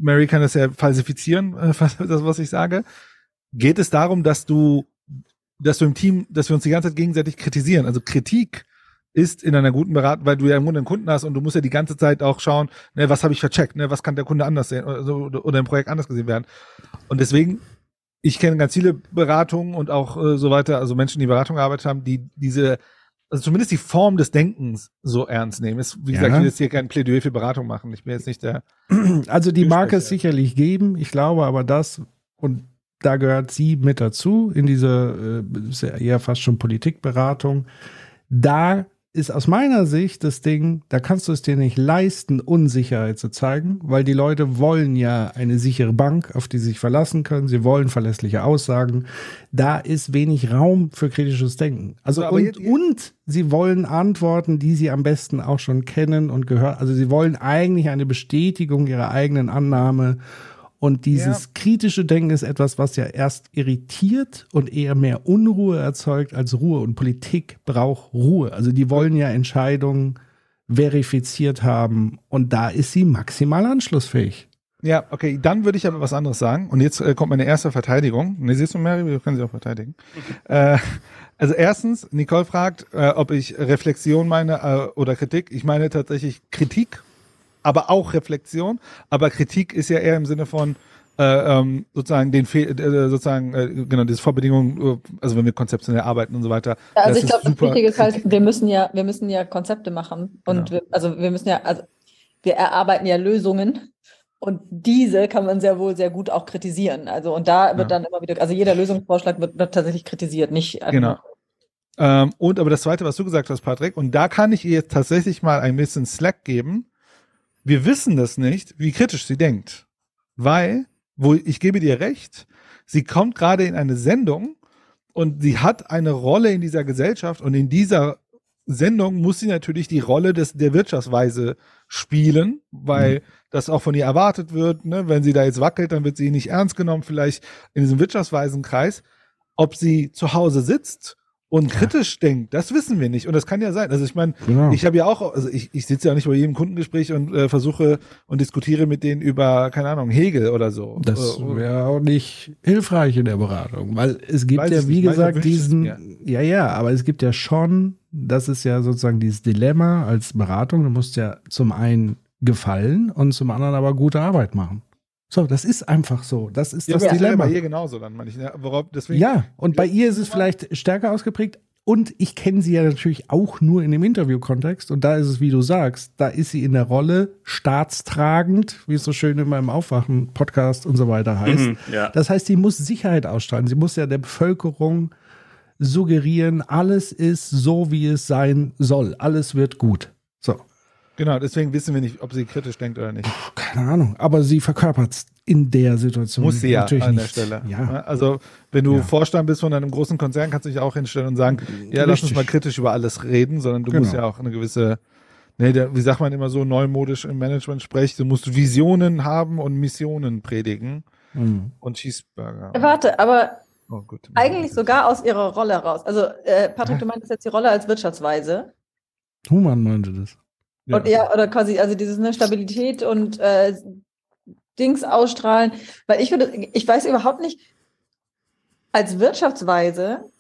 [0.01, 2.85] Mary kann das ja falsifizieren, äh, das, was ich sage,
[3.53, 4.87] geht es darum, dass du,
[5.59, 7.87] dass du im Team, dass wir uns die ganze Zeit gegenseitig kritisieren.
[7.87, 8.67] Also Kritik
[9.17, 11.41] ist in einer guten Beratung, weil du ja im Grunde einen Kunden hast und du
[11.41, 14.15] musst ja die ganze Zeit auch schauen, ne, was habe ich vercheckt, ne, was kann
[14.15, 16.45] der Kunde anders sehen oder, so, oder, im Projekt anders gesehen werden.
[17.09, 17.61] Und deswegen,
[18.21, 21.87] ich kenne ganz viele Beratungen und auch äh, so weiter, also Menschen, die Beratung gearbeitet
[21.87, 22.79] haben, die diese,
[23.31, 25.79] also zumindest die Form des Denkens so ernst nehmen.
[25.81, 26.21] Ist, wie Ja.
[26.21, 27.93] gesagt, ich will jetzt hier kein Plädoyer für Beratung machen.
[27.93, 28.63] Ich bin jetzt nicht der.
[29.27, 30.97] Also die mag es sicherlich geben.
[30.97, 32.03] Ich glaube aber das,
[32.37, 32.65] und
[33.01, 37.67] da gehört sie mit dazu, in dieser äh, ist ja eher fast schon Politikberatung.
[38.29, 38.87] Da
[39.17, 43.31] ist aus meiner Sicht das Ding, da kannst du es dir nicht leisten, Unsicherheit zu
[43.31, 47.49] zeigen, weil die Leute wollen ja eine sichere Bank, auf die sie sich verlassen können.
[47.49, 49.07] Sie wollen verlässliche Aussagen.
[49.53, 51.97] Da ist wenig Raum für kritisches Denken.
[52.03, 56.47] Also und, jetzt- und sie wollen Antworten, die sie am besten auch schon kennen und
[56.47, 56.81] gehört.
[56.81, 60.19] Also sie wollen eigentlich eine Bestätigung ihrer eigenen Annahme.
[60.79, 61.51] Und dieses Ja.
[61.55, 66.81] kritische Denken ist etwas, was ja erst irritiert und eher mehr Unruhe erzeugt als Ruhe.
[66.81, 68.53] Und Politik braucht Ruhe.
[68.53, 70.19] Also die wollen ja Entscheidungen
[70.69, 72.19] verifiziert haben.
[72.29, 74.49] Und da ist sie maximal anschlussfähig.
[74.83, 76.69] Ja, okay, dann würde ich aber was anderes sagen.
[76.69, 78.37] Und jetzt äh, kommt meine erste Verteidigung.
[78.39, 79.95] Ne, siehst du, Mary, wir können sie auch verteidigen.
[80.45, 80.79] äh,
[81.39, 85.51] also erstens, Nicole fragt, äh, ob ich Reflexion meine äh, oder Kritik.
[85.51, 87.03] Ich meine tatsächlich Kritik,
[87.67, 88.79] aber auch Reflexion.
[89.11, 90.77] Aber Kritik ist ja eher im Sinne von
[91.19, 95.53] äh, ähm, sozusagen den Fe äh, sozusagen äh, genau diese Vorbedingungen, äh, also wenn wir
[95.53, 96.77] konzeptionell arbeiten und so weiter.
[96.95, 99.91] Ja, also ich glaube, das Wichtige ist halt, wir müssen ja, wir müssen ja Konzepte
[99.91, 101.83] machen und wir, also wir müssen ja, also
[102.43, 103.93] wir erarbeiten ja Lösungen
[104.39, 107.09] und diese kann man sehr wohl sehr gut auch kritisieren.
[107.09, 107.99] Also und da wird Ja.
[107.99, 111.17] dann immer wieder, also jeder Lösungsvorschlag wird, wird tatsächlich kritisiert, nicht Genau.
[111.99, 114.73] Ähm, und aber das Zweite, was du gesagt hast, Patrick, und da kann ich ihr
[114.73, 116.91] jetzt tatsächlich mal ein bisschen Slack geben.
[117.67, 119.89] Wir wissen das nicht, wie kritisch sie denkt.
[120.37, 120.87] Weil,
[121.17, 122.47] wo ich gebe dir recht,
[122.85, 124.55] sie kommt gerade in eine Sendung
[125.13, 128.21] und sie hat eine Rolle in dieser Gesellschaft und in dieser
[128.67, 131.57] Sendung muss sie natürlich die Rolle des, der Wirtschaftsweise
[131.89, 134.85] spielen, weil das auch von ihr erwartet wird.
[134.85, 135.09] Ne?
[135.09, 138.63] Wenn sie da jetzt wackelt, dann wird sie nicht ernst genommen, vielleicht in diesem wirtschaftsweisen
[138.63, 139.03] Kreis.
[139.57, 141.17] Ob sie zu Hause sitzt
[141.49, 143.29] und kritisch denkt, das wissen wir nicht.
[143.29, 143.91] Und das kann ja sein.
[143.91, 144.73] Also ich meine, Genau.
[144.73, 147.49] ich habe ja auch, also ich, ich sitze ja nicht bei jedem Kundengespräch und äh,
[147.49, 151.01] versuche und diskutiere mit denen über, keine Ahnung, Hegel oder so.
[151.05, 155.03] Das Äh, wäre auch nicht hilfreich in der Beratung, weil es gibt Weiß ja, wie
[155.03, 155.99] gesagt, diesen, mir.
[156.25, 160.83] ja, ja, aber es gibt ja schon, das ist ja sozusagen dieses Dilemma als Beratung,
[160.83, 164.83] du musst ja zum einen gefallen und zum anderen aber gute Arbeit machen.
[165.29, 166.51] So, das ist einfach so.
[166.51, 167.45] Das ist ja, das aber das Dilemma.
[167.45, 168.37] bei ihr genauso dann, meine ich.
[168.37, 168.53] Ne?
[168.57, 171.59] Worauf, deswegen, Ja, und bei ihr ist es vielleicht stärker ausgeprägt.
[171.89, 174.91] Und ich kenne sie ja natürlich auch nur in dem Interviewkontext.
[174.91, 178.95] Und da ist es, wie du sagst, da ist sie in der Rolle staatstragend, wie
[178.95, 181.67] es so schön in meinem Aufwachen-Podcast und so weiter heißt.
[181.67, 182.09] Mhm, ja.
[182.09, 183.69] Das heißt, sie muss Sicherheit ausstrahlen.
[183.69, 185.15] Sie muss ja der Bevölkerung
[185.79, 189.15] suggerieren, alles ist so, wie es sein soll.
[189.19, 190.11] Alles wird gut.
[191.17, 193.29] Genau, deswegen wissen wir nicht, ob sie kritisch denkt oder nicht.
[193.55, 194.17] keine Ahnung.
[194.19, 196.45] Aber sie verkörpert es in der Situation.
[196.45, 197.25] Muss sie ja natürlich an nicht.
[197.37, 197.63] der Stelle.
[197.69, 198.03] Ja.
[198.03, 198.39] Also,
[198.73, 199.03] wenn du Ja.
[199.03, 201.59] Vorstand bist von einem großen Konzern, kannst du dich auch hinstellen und sagen,
[201.91, 202.37] ja, lass uns Richtig.
[202.37, 204.03] mal kritisch über alles reden, sondern du Genau.
[204.03, 204.99] musst ja auch eine gewisse,
[205.57, 209.59] ne, der, wie sagt man immer so neumodisch im Management spricht, du musst Visionen haben
[209.59, 211.73] und Missionen predigen Mhm.
[211.81, 212.73] und Cheeseburger.
[212.79, 213.53] Warte, aber
[213.89, 214.29] Oh, gut.
[214.35, 216.05] eigentlich sogar aus ihrer Rolle raus.
[216.05, 218.75] Also äh, Patrick, du meintest jetzt die Rolle als Wirtschaftsweise.
[219.49, 220.37] Human meinte das.
[220.87, 220.97] Ja.
[220.97, 223.75] Und ja, oder quasi, also dieses ne, Stabilität und äh,
[224.79, 225.73] Dings ausstrahlen.
[226.07, 227.61] Weil ich würde, ich weiß überhaupt nicht,
[228.93, 230.31] als Wirtschaftsweise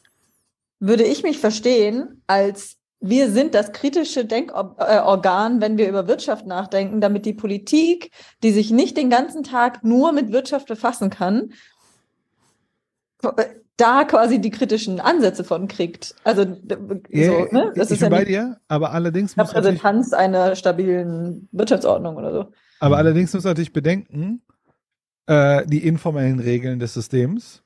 [0.78, 7.00] würde ich mich verstehen, als wir sind das kritische Denkorgan, wenn wir über Wirtschaft nachdenken,
[7.00, 8.10] damit die Politik,
[8.42, 11.52] die sich nicht den ganzen Tag nur mit Wirtschaft befassen kann,
[13.77, 16.15] da quasi die kritischen Ansätze von kriegt.
[16.25, 17.73] Also so, ne?
[17.75, 22.53] das ist ja bei dir, aber allerdings muss Repräsentanz einer stabilen Wirtschaftsordnung oder so.
[22.81, 24.43] aber allerdings muss natürlich bedenken,
[25.27, 27.63] äh, die informellen Regeln des Systems.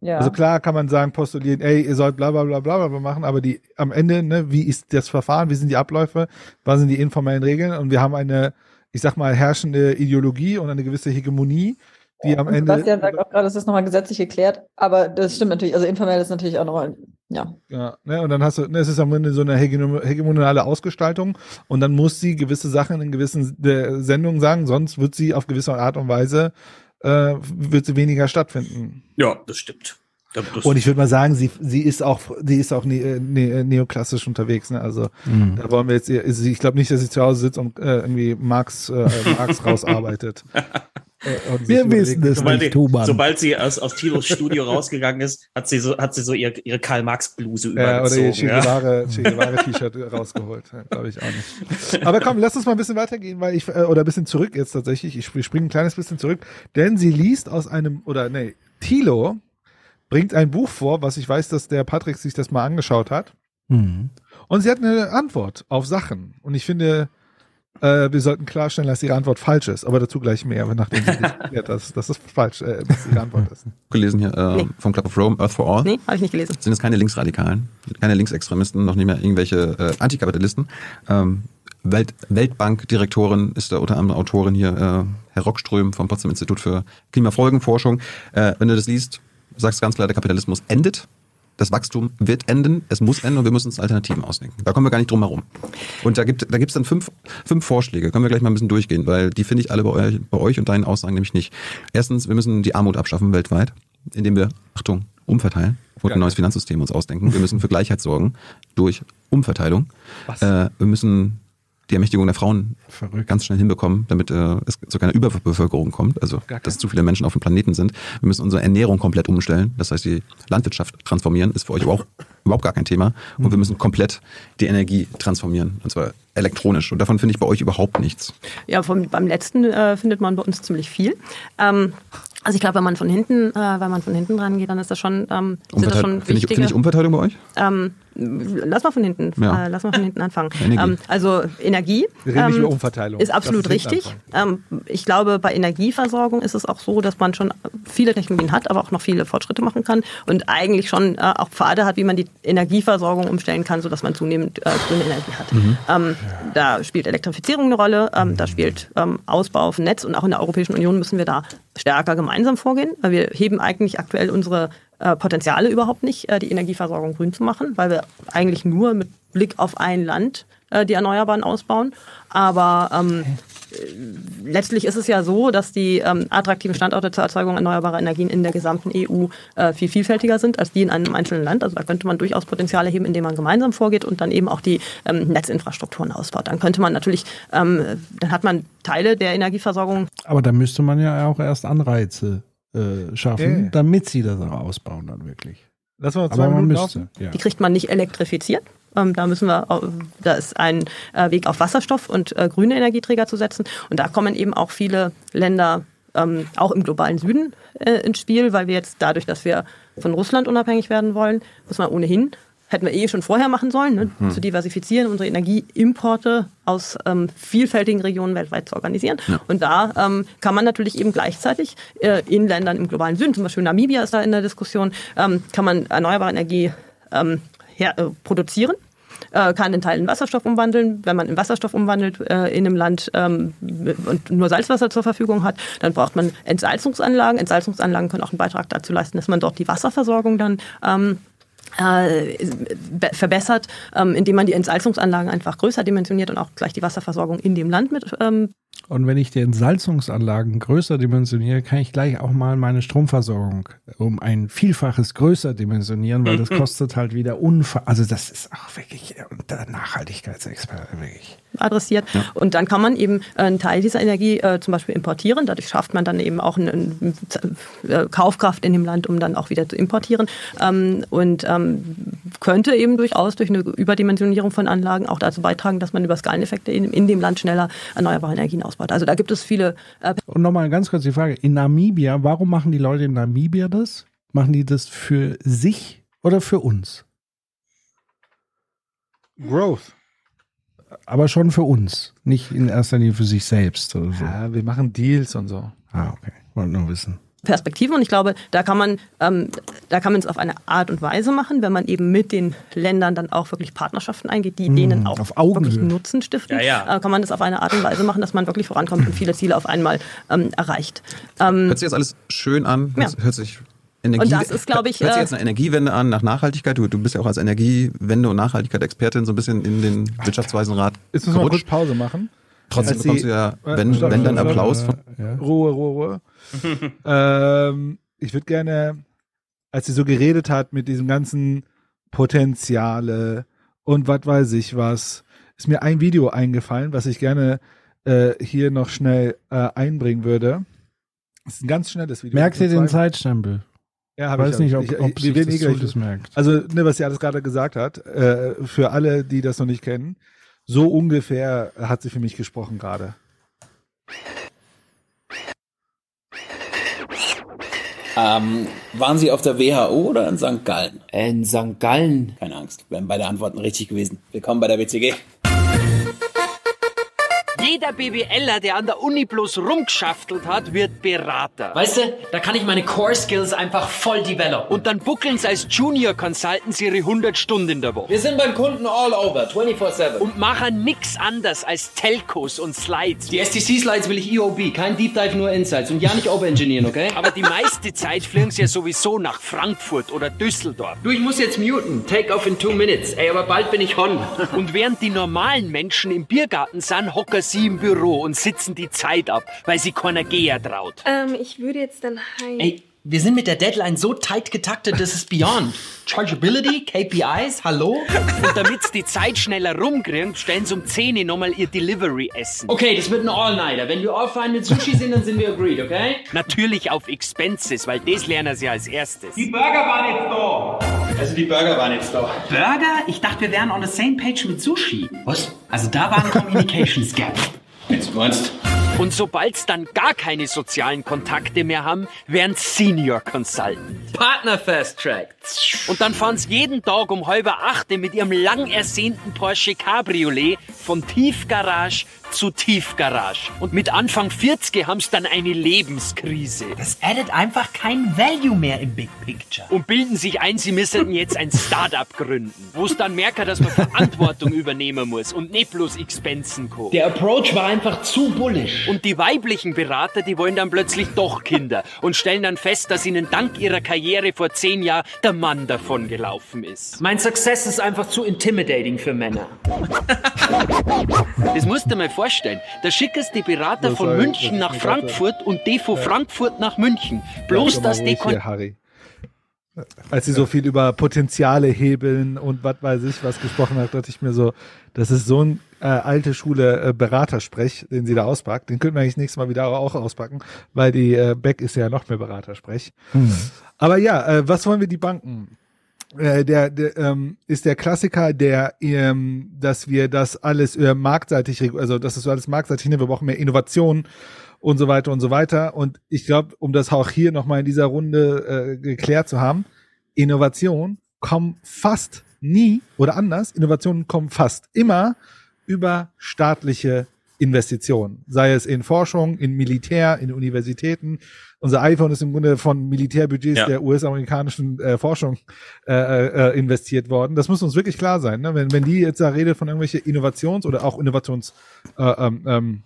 [0.00, 0.18] Ja.
[0.18, 3.00] Also klar kann man sagen, postulieren, ey, ihr sollt bla bla bla bla bla bla
[3.00, 6.28] machen, aber die am Ende, ne, wie ist das Verfahren, wie sind die Abläufe,
[6.62, 8.52] was sind die informellen Regeln und wir haben eine,
[8.92, 11.78] ich sag mal, herrschende Ideologie und eine gewisse Hegemonie,
[12.22, 12.60] die am Ende.
[12.72, 15.74] Sebastian sagt auch gerade, es ist nochmal gesetzlich geklärt, aber das stimmt natürlich.
[15.74, 16.96] Also informell ist natürlich auch nochmal,
[17.28, 17.54] ja.
[17.68, 20.64] Ja, ne, und dann hast du, ne, es ist am Ende so eine hegemo- hegemoniale
[20.64, 21.36] Ausgestaltung
[21.68, 25.46] und dann muss sie gewisse Sachen in gewissen äh, Sendungen sagen, sonst wird sie auf
[25.46, 26.52] gewisse Art und Weise,
[27.00, 29.02] äh, wird sie weniger stattfinden.
[29.16, 29.96] Ja, das stimmt.
[30.32, 33.62] Das, Und ich würde mal sagen, sie, sie ist auch, die ist auch ne, ne,
[33.62, 34.68] neoklassisch unterwegs.
[34.70, 34.80] Ne?
[34.80, 35.54] Also Mhm.
[35.56, 38.34] da wollen wir jetzt, ich glaube nicht, dass sie zu Hause sitzt und äh, irgendwie
[38.34, 40.42] Marx, äh, Marx rausarbeitet.
[41.24, 43.06] Äh, Wir wissen es sobald, nicht, Human.
[43.06, 46.54] sobald sie aus, aus Tilos Studio rausgegangen ist, hat sie so, hat sie so ihr,
[46.66, 48.48] ihre Karl-Marx-Bluse Ja, oder ihr übergezogen.
[48.48, 48.60] Ja.
[48.60, 50.64] Guevara, Che Guevara T-Shirt rausgeholt.
[50.90, 52.06] Glaube ich auch nicht.
[52.06, 54.54] Aber komm, lass uns mal ein bisschen weitergehen, weil ich, äh, oder ein bisschen zurück
[54.54, 55.16] jetzt tatsächlich.
[55.16, 56.40] Ich springe ein kleines bisschen zurück,
[56.76, 59.36] denn sie liest aus einem, oder nee, Thilo
[60.10, 63.32] bringt ein Buch vor, was ich weiß, dass der Patrick sich das mal angeschaut hat.
[63.68, 64.10] Mhm.
[64.48, 66.34] Und sie hat eine Antwort auf Sachen.
[66.42, 67.08] Und ich finde,
[67.80, 71.10] Äh, wir sollten klarstellen, dass Ihre Antwort falsch ist, aber dazu gleich mehr, nachdem Sie
[71.22, 73.64] diskutiert, dass, dass das falsch äh, dass Ihre Antwort ist.
[73.90, 74.68] Gelesen hier äh, Nee.
[74.78, 75.82] vom Club of Rome, Earth for All.
[75.82, 76.56] Nee, habe ich nicht gelesen.
[76.60, 77.68] Sind es keine Linksradikalen,
[78.00, 80.68] keine Linksextremisten, noch nicht mehr irgendwelche äh, Antikapitalisten.
[81.08, 81.42] Ähm,
[81.82, 85.04] Welt, Weltbank-Direktorin ist da unter anderem Autorin hier, äh,
[85.34, 88.00] Herr Rockström vom Potsdam Institut für Klimafolgenforschung.
[88.32, 89.20] Äh, wenn du das liest,
[89.56, 91.06] sagst du ganz klar, der Kapitalismus endet.
[91.56, 94.56] Das Wachstum wird enden, es muss enden und wir müssen uns Alternativen ausdenken.
[94.64, 95.42] Da kommen wir gar nicht drum herum.
[96.02, 97.10] Und da gibt da gibt's dann fünf,
[97.44, 99.90] fünf Vorschläge, können wir gleich mal ein bisschen durchgehen, weil die finde ich alle bei
[99.90, 101.52] euch, bei euch und deinen Aussagen nämlich nicht.
[101.92, 103.72] Erstens, wir müssen die Armut abschaffen weltweit,
[104.14, 107.32] indem wir, Achtung, umverteilen und ein neues Finanzsystem uns ausdenken.
[107.32, 108.34] Wir müssen für Gleichheit sorgen
[108.74, 109.86] durch Umverteilung.
[110.40, 111.40] Äh, wir müssen
[111.90, 112.76] die Ermächtigung der Frauen
[113.26, 117.26] ganz schnell hinbekommen, damit äh, es zu keiner Überbevölkerung kommt, also dass zu viele Menschen
[117.26, 117.92] auf dem Planeten sind.
[118.20, 122.04] Wir müssen unsere Ernährung komplett umstellen, das heißt die Landwirtschaft transformieren, ist für euch auch
[122.44, 123.12] überhaupt gar kein Thema.
[123.38, 124.20] Und wir müssen komplett
[124.60, 126.92] die Energie transformieren, und zwar elektronisch.
[126.92, 128.34] Und davon finde ich bei euch überhaupt nichts.
[128.66, 131.16] Ja, vom, beim letzten äh, findet man bei uns ziemlich viel.
[131.58, 131.92] Ähm,
[132.42, 134.90] also ich glaube, wenn man von hinten, äh, wenn man von hinten rangeht, dann ist
[134.90, 136.54] das schon, ähm, sind das schon Finde ich, wichtige.
[136.54, 137.36] finde ich Umverteilung bei euch?
[137.56, 139.66] ähm, lass mal von hinten, Ja.
[139.66, 140.50] äh, lass mal von hinten anfangen.
[140.74, 143.20] Ähm, also Energie ähm, Umverteilung.
[143.20, 144.04] ist absolut richtig.
[144.32, 147.52] Ähm, ich glaube, bei Energieversorgung ist es auch so, dass man schon
[147.84, 151.48] viele Technologien hat, aber auch noch viele Fortschritte machen kann und eigentlich schon äh, auch
[151.50, 155.52] Pfade hat, wie man die Energieversorgung umstellen kann, sodass man zunehmend äh, grüne Energie hat.
[155.52, 155.76] Mhm.
[155.88, 156.16] Ähm,
[156.54, 160.30] da spielt Elektrifizierung eine Rolle, ähm, da spielt ähm, Ausbau auf Netz und auch in
[160.30, 161.42] der Europäischen Union müssen wir da
[161.76, 164.70] stärker gemeinsam vorgehen, weil wir heben eigentlich aktuell unsere
[165.04, 169.08] äh, Potenziale überhaupt nicht, äh, die Energieversorgung grün zu machen, weil wir eigentlich nur mit
[169.32, 171.92] Blick auf ein Land äh, die Erneuerbaren ausbauen.
[172.30, 173.24] Aber ähm,
[173.70, 173.76] äh,
[174.42, 178.42] letztlich ist es ja so, dass die ähm, attraktiven Standorte zur Erzeugung erneuerbarer Energien in
[178.42, 179.26] der gesamten EU
[179.56, 181.64] äh, viel vielfältiger sind als die in einem einzelnen Land.
[181.64, 184.62] Also da könnte man durchaus Potenziale heben, indem man gemeinsam vorgeht und dann eben auch
[184.62, 186.48] die ähm, Netzinfrastrukturen ausbaut.
[186.48, 190.98] Dann könnte man natürlich, ähm, dann hat man Teile der Energieversorgung Aber da müsste man
[190.98, 192.42] ja auch erst Anreize
[192.74, 193.70] äh, schaffen, Ja.
[193.70, 195.64] damit sie das auch ausbauen dann wirklich.
[195.98, 197.08] Lass mal zwei Aber man Minuten müsste.
[197.22, 197.30] Ja.
[197.30, 198.64] Die kriegt man nicht elektrifiziert.
[198.96, 199.66] Ähm, da müssen wir,
[200.20, 203.64] da ist ein äh, Weg auf Wasserstoff und äh, grüne Energieträger zu setzen.
[203.90, 205.82] Und da kommen eben auch viele Länder,
[206.14, 209.64] ähm, auch im globalen Süden, äh, ins Spiel, weil wir jetzt dadurch, dass wir
[209.98, 212.32] von Russland unabhängig werden wollen, muss man ohnehin,
[212.74, 214.30] hätten wir eh schon vorher machen sollen, ne, Mhm.
[214.30, 219.18] zu diversifizieren, unsere Energieimporte aus ähm, vielfältigen Regionen weltweit zu organisieren.
[219.26, 219.40] Ja.
[219.48, 223.42] Und da ähm, kann man natürlich eben gleichzeitig äh, in Ländern im globalen Süden, zum
[223.44, 226.72] Beispiel Namibia ist da in der Diskussion, ähm, kann man erneuerbare Energie
[227.12, 227.40] ähm,
[227.76, 228.74] her, äh, produzieren
[229.34, 231.00] äh, kann in Teilen Wasserstoff umwandeln.
[231.04, 235.42] Wenn man in Wasserstoff umwandelt äh, in einem Land ähm, und nur Salzwasser zur Verfügung
[235.42, 237.38] hat, dann braucht man Entsalzungsanlagen.
[237.38, 241.18] Entsalzungsanlagen können auch einen Beitrag dazu leisten, dass man dort die Wasserversorgung dann ähm,
[241.78, 242.36] äh,
[242.90, 247.38] be- verbessert, ähm, indem man die Entsalzungsanlagen einfach größer dimensioniert und auch gleich die Wasserversorgung
[247.38, 248.54] in dem Land mit ähm,
[248.88, 254.18] Und wenn ich die Entsalzungsanlagen größer dimensioniere, kann ich gleich auch mal meine Stromversorgung um
[254.18, 257.88] ein Vielfaches größer dimensionieren, weil das kostet halt wieder unver...
[257.88, 261.38] Also das ist auch wirklich äh, der Nachhaltigkeitsexperte, wirklich.
[261.58, 262.04] adressiert.
[262.34, 265.46] Und dann kann man eben äh, einen Teil dieser Energie äh, zum Beispiel importieren.
[265.46, 269.48] Dadurch schafft man dann eben auch eine, eine Kaufkraft in dem Land, um dann auch
[269.48, 270.26] wieder zu importieren.
[270.60, 271.96] Ähm, und ähm,
[272.40, 276.70] könnte eben durchaus durch eine Überdimensionierung von Anlagen auch dazu beitragen, dass man über Skaleneffekte
[276.70, 278.92] in, in dem Land schneller erneuerbare Energien ausbaut.
[278.92, 282.50] Also da gibt es viele äh, Und nochmal ganz kurz die Frage, in Namibia, warum
[282.50, 284.06] machen die Leute in Namibia das?
[284.32, 287.04] Machen die das für sich oder für uns?
[289.40, 289.94] Growth.
[291.06, 294.24] Aber schon für uns, nicht in erster Linie für sich selbst oder so.
[294.24, 295.70] Ja, wir machen Deals und so.
[295.90, 296.32] Ah, okay.
[296.54, 297.18] Wollte nur wissen.
[297.44, 299.48] Perspektive und ich glaube, da kann man, ähm,
[299.88, 302.54] da kann man es auf eine Art und Weise machen, wenn man eben mit den
[302.74, 306.58] Ländern dann auch wirklich Partnerschaften eingeht, die denen auch wirklich Nutzen stiften.
[306.58, 306.96] Ja, ja.
[306.96, 309.12] Äh, kann man das auf eine Art und Weise machen, dass man wirklich vorankommt und
[309.14, 309.98] viele Ziele auf einmal
[310.30, 311.02] ähm, erreicht.
[311.40, 313.24] Ähm, Hört sich jetzt alles schön an, hört, Ja.
[313.24, 313.58] hört sich
[314.02, 316.76] Energie, Und das ist, glaub ich, hört sich äh, jetzt eine Energiewende an nach Nachhaltigkeit.
[316.76, 320.92] Du, du bist ja auch als Energiewende und Nachhaltigkeit-Expertin so ein bisschen in den Wirtschaftsweisenrat
[321.12, 321.64] Jetzt müssen wir mal kurz.
[321.64, 322.28] Pause machen.
[322.68, 324.48] Trotzdem Als bekommst sie- du ja, Äh, wenn, stopp, wenn dann stopp.
[324.48, 325.34] Applaus von, Ja.
[325.36, 326.20] Ruhe, Ruhe, Ruhe.
[327.04, 329.04] ähm, ich würde gerne,
[329.70, 331.64] als sie so geredet hat mit diesem ganzen
[332.10, 333.46] Potenziale
[333.82, 335.24] und was weiß ich was,
[335.56, 337.60] ist mir ein Video eingefallen, was ich gerne
[338.04, 340.64] äh, hier noch schnell äh, einbringen würde.
[341.44, 342.38] Das ist ein ganz schnelles Video.
[342.38, 343.62] Merkt ihr den Zeitstempel?
[344.16, 346.30] Ja, Ich hab weiß ich, nicht, ob, ich, ob ich, sich das Zules merkt.
[346.36, 349.82] Also, ne, was sie alles gerade gesagt hat, äh, für alle, die das noch nicht
[349.82, 350.16] kennen,
[350.64, 353.14] so ungefähr hat sie für mich gesprochen gerade.
[358.16, 360.64] Ähm, waren Sie auf der WHO oder in St.
[360.64, 361.00] Gallen?
[361.10, 361.80] In St.
[361.80, 362.36] Gallen.
[362.38, 364.18] Keine Angst, wären beide Antworten richtig gewesen.
[364.30, 365.14] Willkommen bei der WCG.
[367.84, 371.74] Jeder BWLer, der an der Uni bloß rumgeschaftelt hat, wird Berater.
[371.74, 372.00] Weißt du,
[372.32, 374.74] da kann ich meine Core Skills einfach voll developen.
[374.74, 378.08] Und dann buckeln sie als Junior Consultants ihre 100 Stunden in der Woche.
[378.08, 380.16] Wir sind beim Kunden all over, 24-7.
[380.16, 383.28] Und machen nix anders als Telcos und Slides.
[383.28, 385.90] Die STC-Slides will ich EOB, kein Deep Dive, nur Insights.
[385.90, 387.10] Und ja nicht overengineeren, okay?
[387.14, 390.96] Aber die meiste Zeit fliegen sie ja sowieso nach Frankfurt oder Düsseldorf.
[391.02, 392.06] Du, ich muss jetzt muten.
[392.06, 393.12] Take off in two minutes.
[393.12, 394.18] Ey, aber bald bin ich on.
[394.56, 398.90] Und während die normalen Menschen im Biergarten sind, hocken sie im Büro und sitzen die
[398.90, 400.94] Zeit ab, weil sie keiner Geher traut.
[401.04, 402.60] Ähm, ich würde jetzt dann heim.
[402.60, 405.74] Ey, wir sind mit der Deadline so tight getaktet, das ist beyond.
[406.06, 407.98] Chargeability, KPIs, hallo?
[407.98, 412.70] Und damit die Zeit schneller rumkriegen, stellen sie um 10 Uhr nochmal ihr Delivery essen.
[412.70, 413.88] Okay, das wird ein All-Nighter.
[413.88, 416.16] Wenn wir all fein mit Sushi sind, dann sind wir agreed, okay?
[416.32, 419.34] Natürlich auf Expenses, weil das lernen sie als erstes.
[419.34, 420.78] Die Burger waren jetzt da.
[421.20, 422.20] Also die Burger waren jetzt da.
[422.48, 423.02] Burger?
[423.06, 425.10] Ich dachte, wir wären on the same page mit Sushi.
[425.26, 425.54] Was?
[425.68, 427.34] Also da war ein Communications Gap.
[427.88, 428.52] Jetzt du meinst.
[428.98, 434.12] Und sobald sie dann gar keine sozialen Kontakte mehr haben, werden Senior Consultant.
[434.12, 435.34] Partner Fast Track.
[435.88, 440.58] Und dann fahren sie jeden Tag um halb acht mit ihrem lang ersehnten Porsche Cabriolet
[440.84, 443.50] von Tiefgarage zu Tiefgarage.
[443.60, 446.66] Und mit Anfang 40 haben sie dann eine Lebenskrise.
[446.76, 449.66] Das addet einfach kein Value mehr im Big Picture.
[449.70, 453.60] Und bilden sich ein, sie müssten jetzt ein Startup gründen, wo es dann merken, dass
[453.60, 456.92] man Verantwortung übernehmen muss und nicht bloß Expensen kommt.
[456.92, 458.88] Der Approach war einfach zu bullish.
[458.88, 463.06] Und die weiblichen Berater, die wollen dann plötzlich doch Kinder und stellen dann fest, dass
[463.06, 467.00] ihnen dank ihrer Karriere vor zehn Jahren der Mann davon gelaufen ist.
[467.00, 469.46] Mein Success ist einfach zu intimidating für Männer.
[471.54, 472.23] Das musst du mal vorstellen.
[472.82, 477.22] Da schickst die Berater Das von München nach Frankfurt und die von Frankfurt nach München.
[477.48, 478.16] Bloß, dass die...
[478.16, 478.76] hier, Harry.
[480.10, 484.08] Als sie so viel über Potenziale hebeln und was weiß ich was gesprochen hat, dachte
[484.08, 484.52] ich mir so,
[484.92, 488.70] das ist so ein äh, alte Schule äh, Beratersprech, den sie da auspackt.
[488.70, 490.38] Den könnten wir eigentlich nächstes Mal wieder auch auspacken,
[490.74, 492.92] weil die äh, Beck ist ja noch mehr Beratersprech.
[493.76, 495.58] Aber ja, äh, was wollen wir die Banken?
[496.18, 501.72] Äh, der, der ähm, ist der Klassiker, der, ähm, dass wir das alles äh, marktseitig,
[501.74, 504.04] also dass das alles marktseitig, ne, wir brauchen mehr Innovation
[504.60, 505.76] und so weiter und so weiter.
[505.76, 509.64] Und ich glaube, um das auch hier nochmal in dieser Runde äh, geklärt zu haben,
[510.14, 515.16] Innovation kommen fast nie oder anders, Innovationen kommen fast immer
[515.66, 517.06] über staatliche
[517.38, 521.18] Investitionen, sei es in Forschung, in Militär, in Universitäten.
[521.64, 523.64] Unser iPhone ist im Grunde von Militärbudgets Ja.
[523.64, 525.38] der US-amerikanischen äh, Forschung
[525.86, 527.36] äh, äh, investiert worden.
[527.36, 528.42] Das muss uns wirklich klar sein.
[528.42, 528.54] Ne?
[528.54, 531.54] Wenn, wenn die jetzt da redet von irgendwelche Innovations- oder auch Innovations,
[531.96, 532.82] äh, ähm, ähm,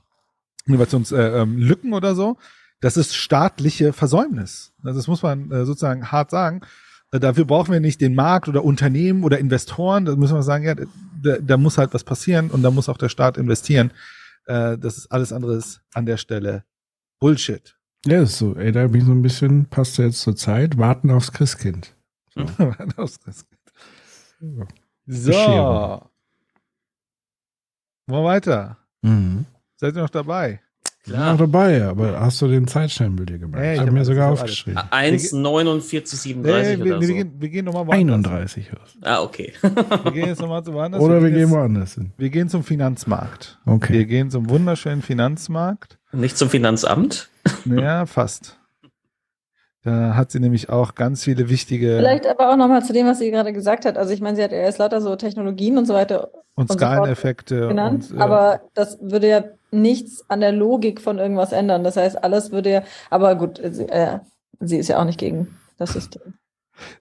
[0.66, 2.36] Innovationslücken äh, ähm, oder so,
[2.80, 4.70] das ist staatliche Versäumnis.
[4.84, 6.60] Also das muss man äh, sozusagen hart sagen.
[7.10, 10.04] Äh, dafür brauchen wir nicht den Markt oder Unternehmen oder Investoren.
[10.04, 12.98] Da müssen wir sagen, ja, da, da muss halt was passieren und da muss auch
[12.98, 13.90] der Staat investieren.
[14.46, 16.62] Äh, das ist alles anderes an der Stelle
[17.18, 17.74] Bullshit.
[18.06, 18.54] Ja, ist so.
[18.56, 21.94] Ey, da bin ich so ein bisschen, passt ja jetzt zur Zeit, warten aufs Christkind.
[22.34, 22.42] So.
[22.96, 23.60] Aufs Christkind.
[25.06, 25.30] So.
[25.30, 26.08] Bescherung.
[28.06, 28.78] Mal weiter.
[29.02, 29.46] Mhm.
[29.76, 30.60] Seid ihr noch dabei?
[31.08, 33.60] Ich bin noch dabei, aber hast du den Zeitstempel dir gemacht?
[33.62, 34.80] Ja, ich ich hab habe mir sogar ich aufgeschrieben.
[34.90, 37.14] 1, 49, 37 Nee, wir, oder wir, so.
[37.14, 38.24] gehen, wir gehen nochmal woanders.
[38.56, 39.52] 31 hörst Ah, okay.
[40.04, 41.00] Wir gehen jetzt nochmal woanders.
[41.02, 42.12] Oder wir jetzt- gehen woanders hin.
[42.16, 43.58] Wir gehen zum Finanzmarkt.
[43.64, 43.92] Okay.
[43.94, 45.98] Wir gehen zum wunderschönen Finanzmarkt.
[46.12, 47.30] Nicht zum Finanzamt?
[47.64, 48.58] Ja, fast.
[49.84, 53.20] Da hat sie nämlich auch ganz viele wichtige Vielleicht aber auch nochmal zu dem, was
[53.20, 53.96] sie gerade gesagt hat.
[53.96, 56.80] Also ich meine, sie hat ja erst lauter so Technologien und so weiter und fort
[56.80, 61.84] Skaleneffekte genannt, und äh, aber das würde ja nichts an der Logik von irgendwas ändern.
[61.84, 64.18] Das heißt, alles würde ja, aber gut, sie, äh,
[64.60, 66.34] sie ist ja auch nicht gegen das System.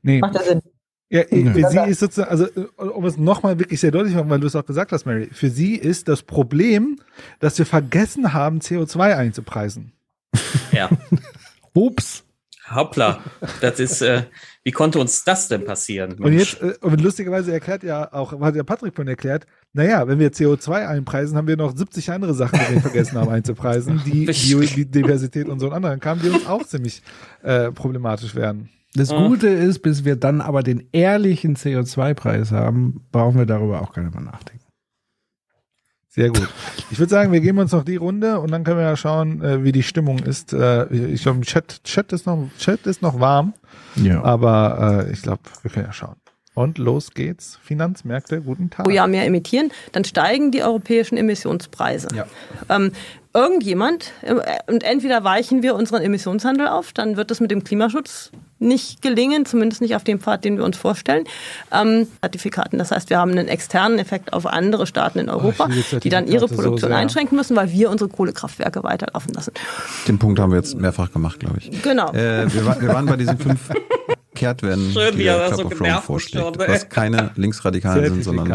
[0.02, 0.20] nee.
[0.20, 0.62] Macht ja Sinn.
[1.10, 1.70] Ja, Ja.
[1.86, 4.48] sie ist sozusagen, also äh, um es nochmal wirklich sehr deutlich zu machen, weil du
[4.48, 7.00] es auch gesagt hast, Mary, für sie ist das Problem,
[7.40, 9.94] dass wir vergessen haben, CO2 einzupreisen.
[10.74, 10.90] Ja.
[11.74, 12.24] Ups.
[12.70, 13.22] Hoppla.
[13.62, 14.24] Das ist, äh,
[14.64, 16.14] wie konnte uns das denn passieren?
[16.14, 16.58] Und Mensch?
[16.62, 20.32] jetzt, äh, und lustigerweise erklärt ja auch, hat ja Patrick von erklärt, naja, wenn wir
[20.32, 25.48] CO2 einpreisen, haben wir noch 70 andere Sachen, die wir vergessen haben einzupreisen, die Biodiversität
[25.48, 27.02] und so und anderen kamen, die uns auch ziemlich
[27.44, 28.70] äh, problematisch werden.
[28.96, 33.94] Das Gute ist, bis wir dann aber den ehrlichen CO2-Preis haben, brauchen wir darüber auch
[33.94, 34.64] gar nicht mehr nachdenken.
[36.08, 36.50] Sehr gut.
[36.90, 39.40] Ich würde sagen, wir geben uns noch die Runde und dann können wir ja schauen,
[39.44, 40.52] äh, wie die Stimmung ist.
[40.52, 43.54] Äh, ich glaube, Chat, Chat ist noch, Chat ist noch warm,
[43.96, 44.24] Ja.
[44.24, 46.16] aber äh, ich glaube, wir können ja schauen.
[46.58, 47.60] Und los geht's.
[47.61, 48.86] Finanzmärkte, guten Tag.
[48.86, 52.08] pro Jahr mehr emittieren, dann steigen die europäischen Emissionspreise.
[52.16, 52.26] Ja.
[52.68, 52.94] Ähm,
[53.32, 54.34] irgendjemand, äh,
[54.66, 59.45] und entweder weichen wir unseren Emissionshandel auf, dann wird das mit dem Klimaschutz nicht gelingen,
[59.45, 61.26] zumindest nicht auf dem Pfad, den wir uns vorstellen.
[61.72, 66.00] Ähm, Zertifikaten, das heißt, wir haben einen externen Effekt auf andere Staaten in Europa, liebe
[66.00, 66.98] die dann ihre so Produktion sehr.
[66.98, 69.52] einschränken müssen, weil wir unsere Kohlekraftwerke weiterlaufen lassen.
[70.08, 71.84] Den Punkt haben wir jetzt mehrfach gemacht, glaube ich.
[71.84, 72.11] Genau.
[72.14, 73.69] Äh, wir, wir waren bei diesen fünf
[74.38, 78.06] Kehrtwenden, Schön, die wie er Club so of Rome genervt vorschlägt, schon, was keine Linksradikalen
[78.14, 78.48] sind, sondern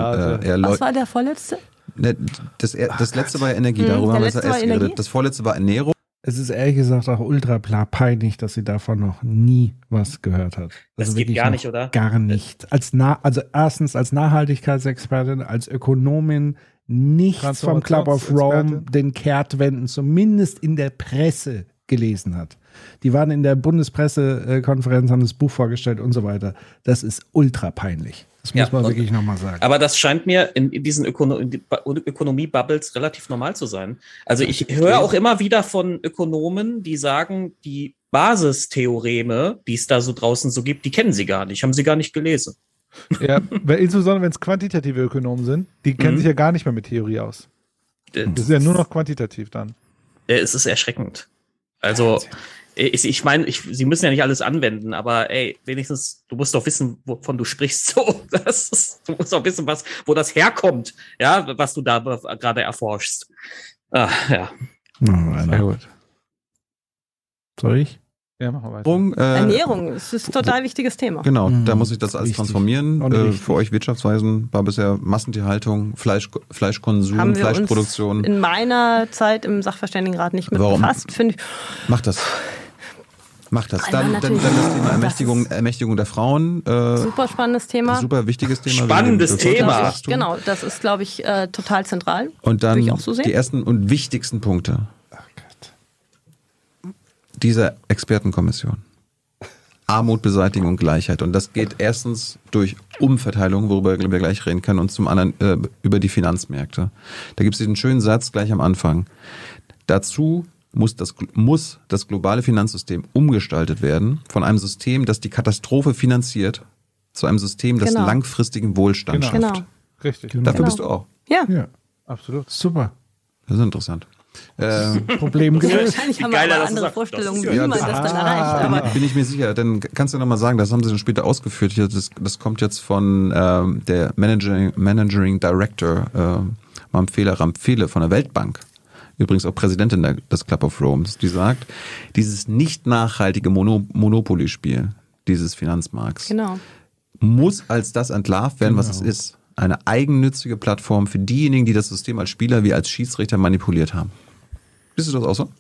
[0.43, 0.81] äh, eher Was Leute.
[0.81, 1.59] war der vorletzte?
[1.97, 2.17] Ne,
[2.59, 4.79] Das, das letzte war ja Energie, Hm, darüber haben wir Energie?
[4.79, 4.99] geredet.
[4.99, 5.93] Das vorletzte war Ernährung.
[6.25, 10.71] Es ist ehrlich gesagt auch ultra peinlich, dass sie davon noch nie was gehört hat.
[10.97, 11.89] Das Also geht gar nicht, oder?
[11.89, 12.71] Gar nicht.
[12.73, 19.87] Als na also erstens als Nachhaltigkeitsexpertin, als Ökonomin nichts vom Club of Rome den Kehrtwenden
[19.89, 22.57] zumindest in der Presse gelesen hat.
[23.03, 26.55] Die waren in der Bundespressekonferenz, haben das Buch vorgestellt und so weiter.
[26.85, 28.27] Das ist ultra peinlich.
[28.43, 29.63] Das muss Ja, man wirklich nochmal sagen.
[29.63, 33.99] Aber das scheint mir in, in diesen Ökono Ökonomie-Bubbles relativ normal zu sein.
[34.27, 40.01] Also ich höre auch immer wieder von Ökonomen, die sagen, die Basistheoreme, die es da
[40.01, 42.57] so draußen so gibt, die kennen sie gar nicht, haben sie gar nicht gelesen.
[43.21, 46.19] Ja, weil insbesondere wenn es quantitative Ökonomen sind, die kennen Mhm.
[46.19, 47.49] sich ja gar nicht mehr mit Theorie aus.
[48.15, 49.75] Äh, Das ist ja nur noch quantitativ dann.
[50.27, 51.29] Äh, Es ist erschreckend.
[51.81, 52.21] Also,
[52.75, 56.55] ich, ich meine, ich, sie müssen ja nicht alles anwenden, aber ey, wenigstens, du musst
[56.55, 57.95] doch wissen, wovon du sprichst.
[57.95, 61.99] So, das ist, du musst auch wissen, was, wo das herkommt, ja, was du da
[61.99, 63.29] gerade erforschst.
[63.91, 64.51] Ah, ja.
[65.01, 65.89] Sehr gut.
[67.61, 67.99] Soll ich?
[68.41, 68.91] Ja, machen wir weiter.
[68.91, 71.23] Ernährung, äh, Ernährung, das ist ein total wichtiges Thema.
[71.23, 71.65] Genau, Mhm.
[71.65, 72.37] da muss ich das alles Richtig.
[72.39, 73.01] transformieren.
[73.13, 78.25] Äh, für euch Wirtschaftsweisen war bisher Massentierhaltung, Fleisch, Fleischkonsum, Haben wir uns Fleischproduktion.
[78.25, 80.81] in meiner Zeit im Sachverständigenrat nicht mit Warum?
[80.81, 81.89] befasst, finde ich.
[81.89, 82.19] Macht das.
[83.53, 83.83] Macht das.
[83.91, 86.65] Dann, dann, dann das Thema das Ermächtigung, Ermächtigung der Frauen.
[86.65, 88.01] Äh, Super spannendes Thema.
[88.01, 88.85] Super wichtiges Thema.
[88.85, 89.67] Spannendes Thema.
[89.67, 90.13] Bevölkerungswachstum.
[90.15, 92.31] Genau, das ist, glaube ich, äh, total zentral.
[92.41, 93.25] Und dann ich so sehen.
[93.27, 94.87] die ersten und wichtigsten Punkte
[97.43, 98.79] dieser Expertenkommission.
[99.87, 101.21] Armut, Beseitigung und Gleichheit.
[101.21, 105.59] Und das geht erstens durch Umverteilung, worüber wir gleich reden können, und zum anderen äh,
[105.83, 106.91] über die Finanzmärkte.
[107.37, 109.07] Da gibt es diesen schönen Satz gleich am Anfang.
[109.87, 115.95] Dazu muss das, muss das globale Finanzsystem umgestaltet werden von einem System, das die Katastrophe
[115.95, 116.63] finanziert,
[117.13, 118.07] zu einem System, das Genau.
[118.07, 119.31] langfristigen Wohlstand Genau.
[119.49, 119.55] schafft.
[119.55, 119.67] Genau.
[120.05, 120.33] Richtig.
[120.33, 120.65] Dafür Genau.
[120.65, 121.07] bist du auch.
[121.29, 121.45] Ja.
[121.49, 121.67] Ja,
[122.07, 122.49] Absolut.
[122.51, 122.93] super.
[123.47, 124.07] Das ist interessant.
[124.57, 125.95] Äh, Problem gelöst.
[125.95, 126.95] Wahrscheinlich haben wir er aber andere sagt.
[126.95, 128.65] Vorstellungen, wie ist- man Ja, das das- dann erreicht.
[128.65, 129.53] Aber bin ich mir sicher.
[129.53, 131.73] Dann kannst du nochmal sagen, das haben sie dann später ausgeführt.
[131.73, 136.57] Hier, das, das kommt jetzt von ähm, der Managing, Managing Director ähm,
[136.93, 138.59] Mamfela Ramphele von der Weltbank.
[139.23, 141.67] Übrigens auch Präsidentin der, des Club of Rome, die sagt,
[142.17, 144.89] dieses nicht nachhaltige Mono, Monopoly-Spiel
[145.29, 146.59] dieses Finanzmarkts genau.
[147.21, 149.39] muss als das entlarvt werden, was es ist.
[149.55, 154.11] Eine eigennützige Plattform für diejenigen, die das System als Spieler wie als Schiedsrichter manipuliert haben.
[154.97, 155.51] Bist du das auch so?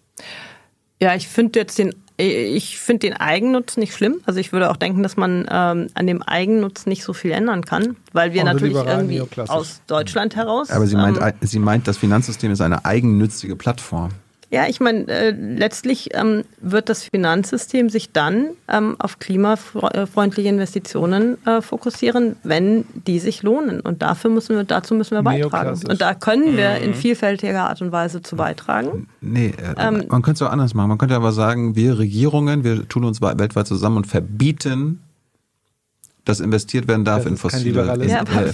[1.00, 4.20] Ja, ich finde jetzt den, ich finde den Eigennutz nicht schlimm.
[4.26, 7.64] Also ich würde auch denken, dass man ähm, an dem Eigennutz nicht so viel ändern
[7.64, 10.70] kann, weil wir Also natürlich irgendwie aus Deutschland heraus.
[10.70, 14.10] Aber sie meint, ähm, sie meint, das Finanzsystem ist eine eigennützige Plattform.
[14.54, 21.38] Ja, ich meine, äh, letztlich ähm, wird das Finanzsystem sich dann ähm, auf klimafreundliche Investitionen
[21.46, 23.80] äh, fokussieren, wenn die sich lohnen.
[23.80, 25.80] Und dafür müssen wir, dazu müssen wir beitragen.
[25.88, 29.08] Und da können wir in vielfältiger Art und Weise zu beitragen.
[29.22, 30.88] Nee, äh, Ähm, man könnte es auch anders machen.
[30.90, 35.00] Man könnte aber sagen, wir Regierungen, wir tun uns we- weltweit zusammen und verbieten,
[36.26, 38.12] dass investiert werden darf Das in fossile Liberalismus.
[38.12, 38.52] Ja, aber äh,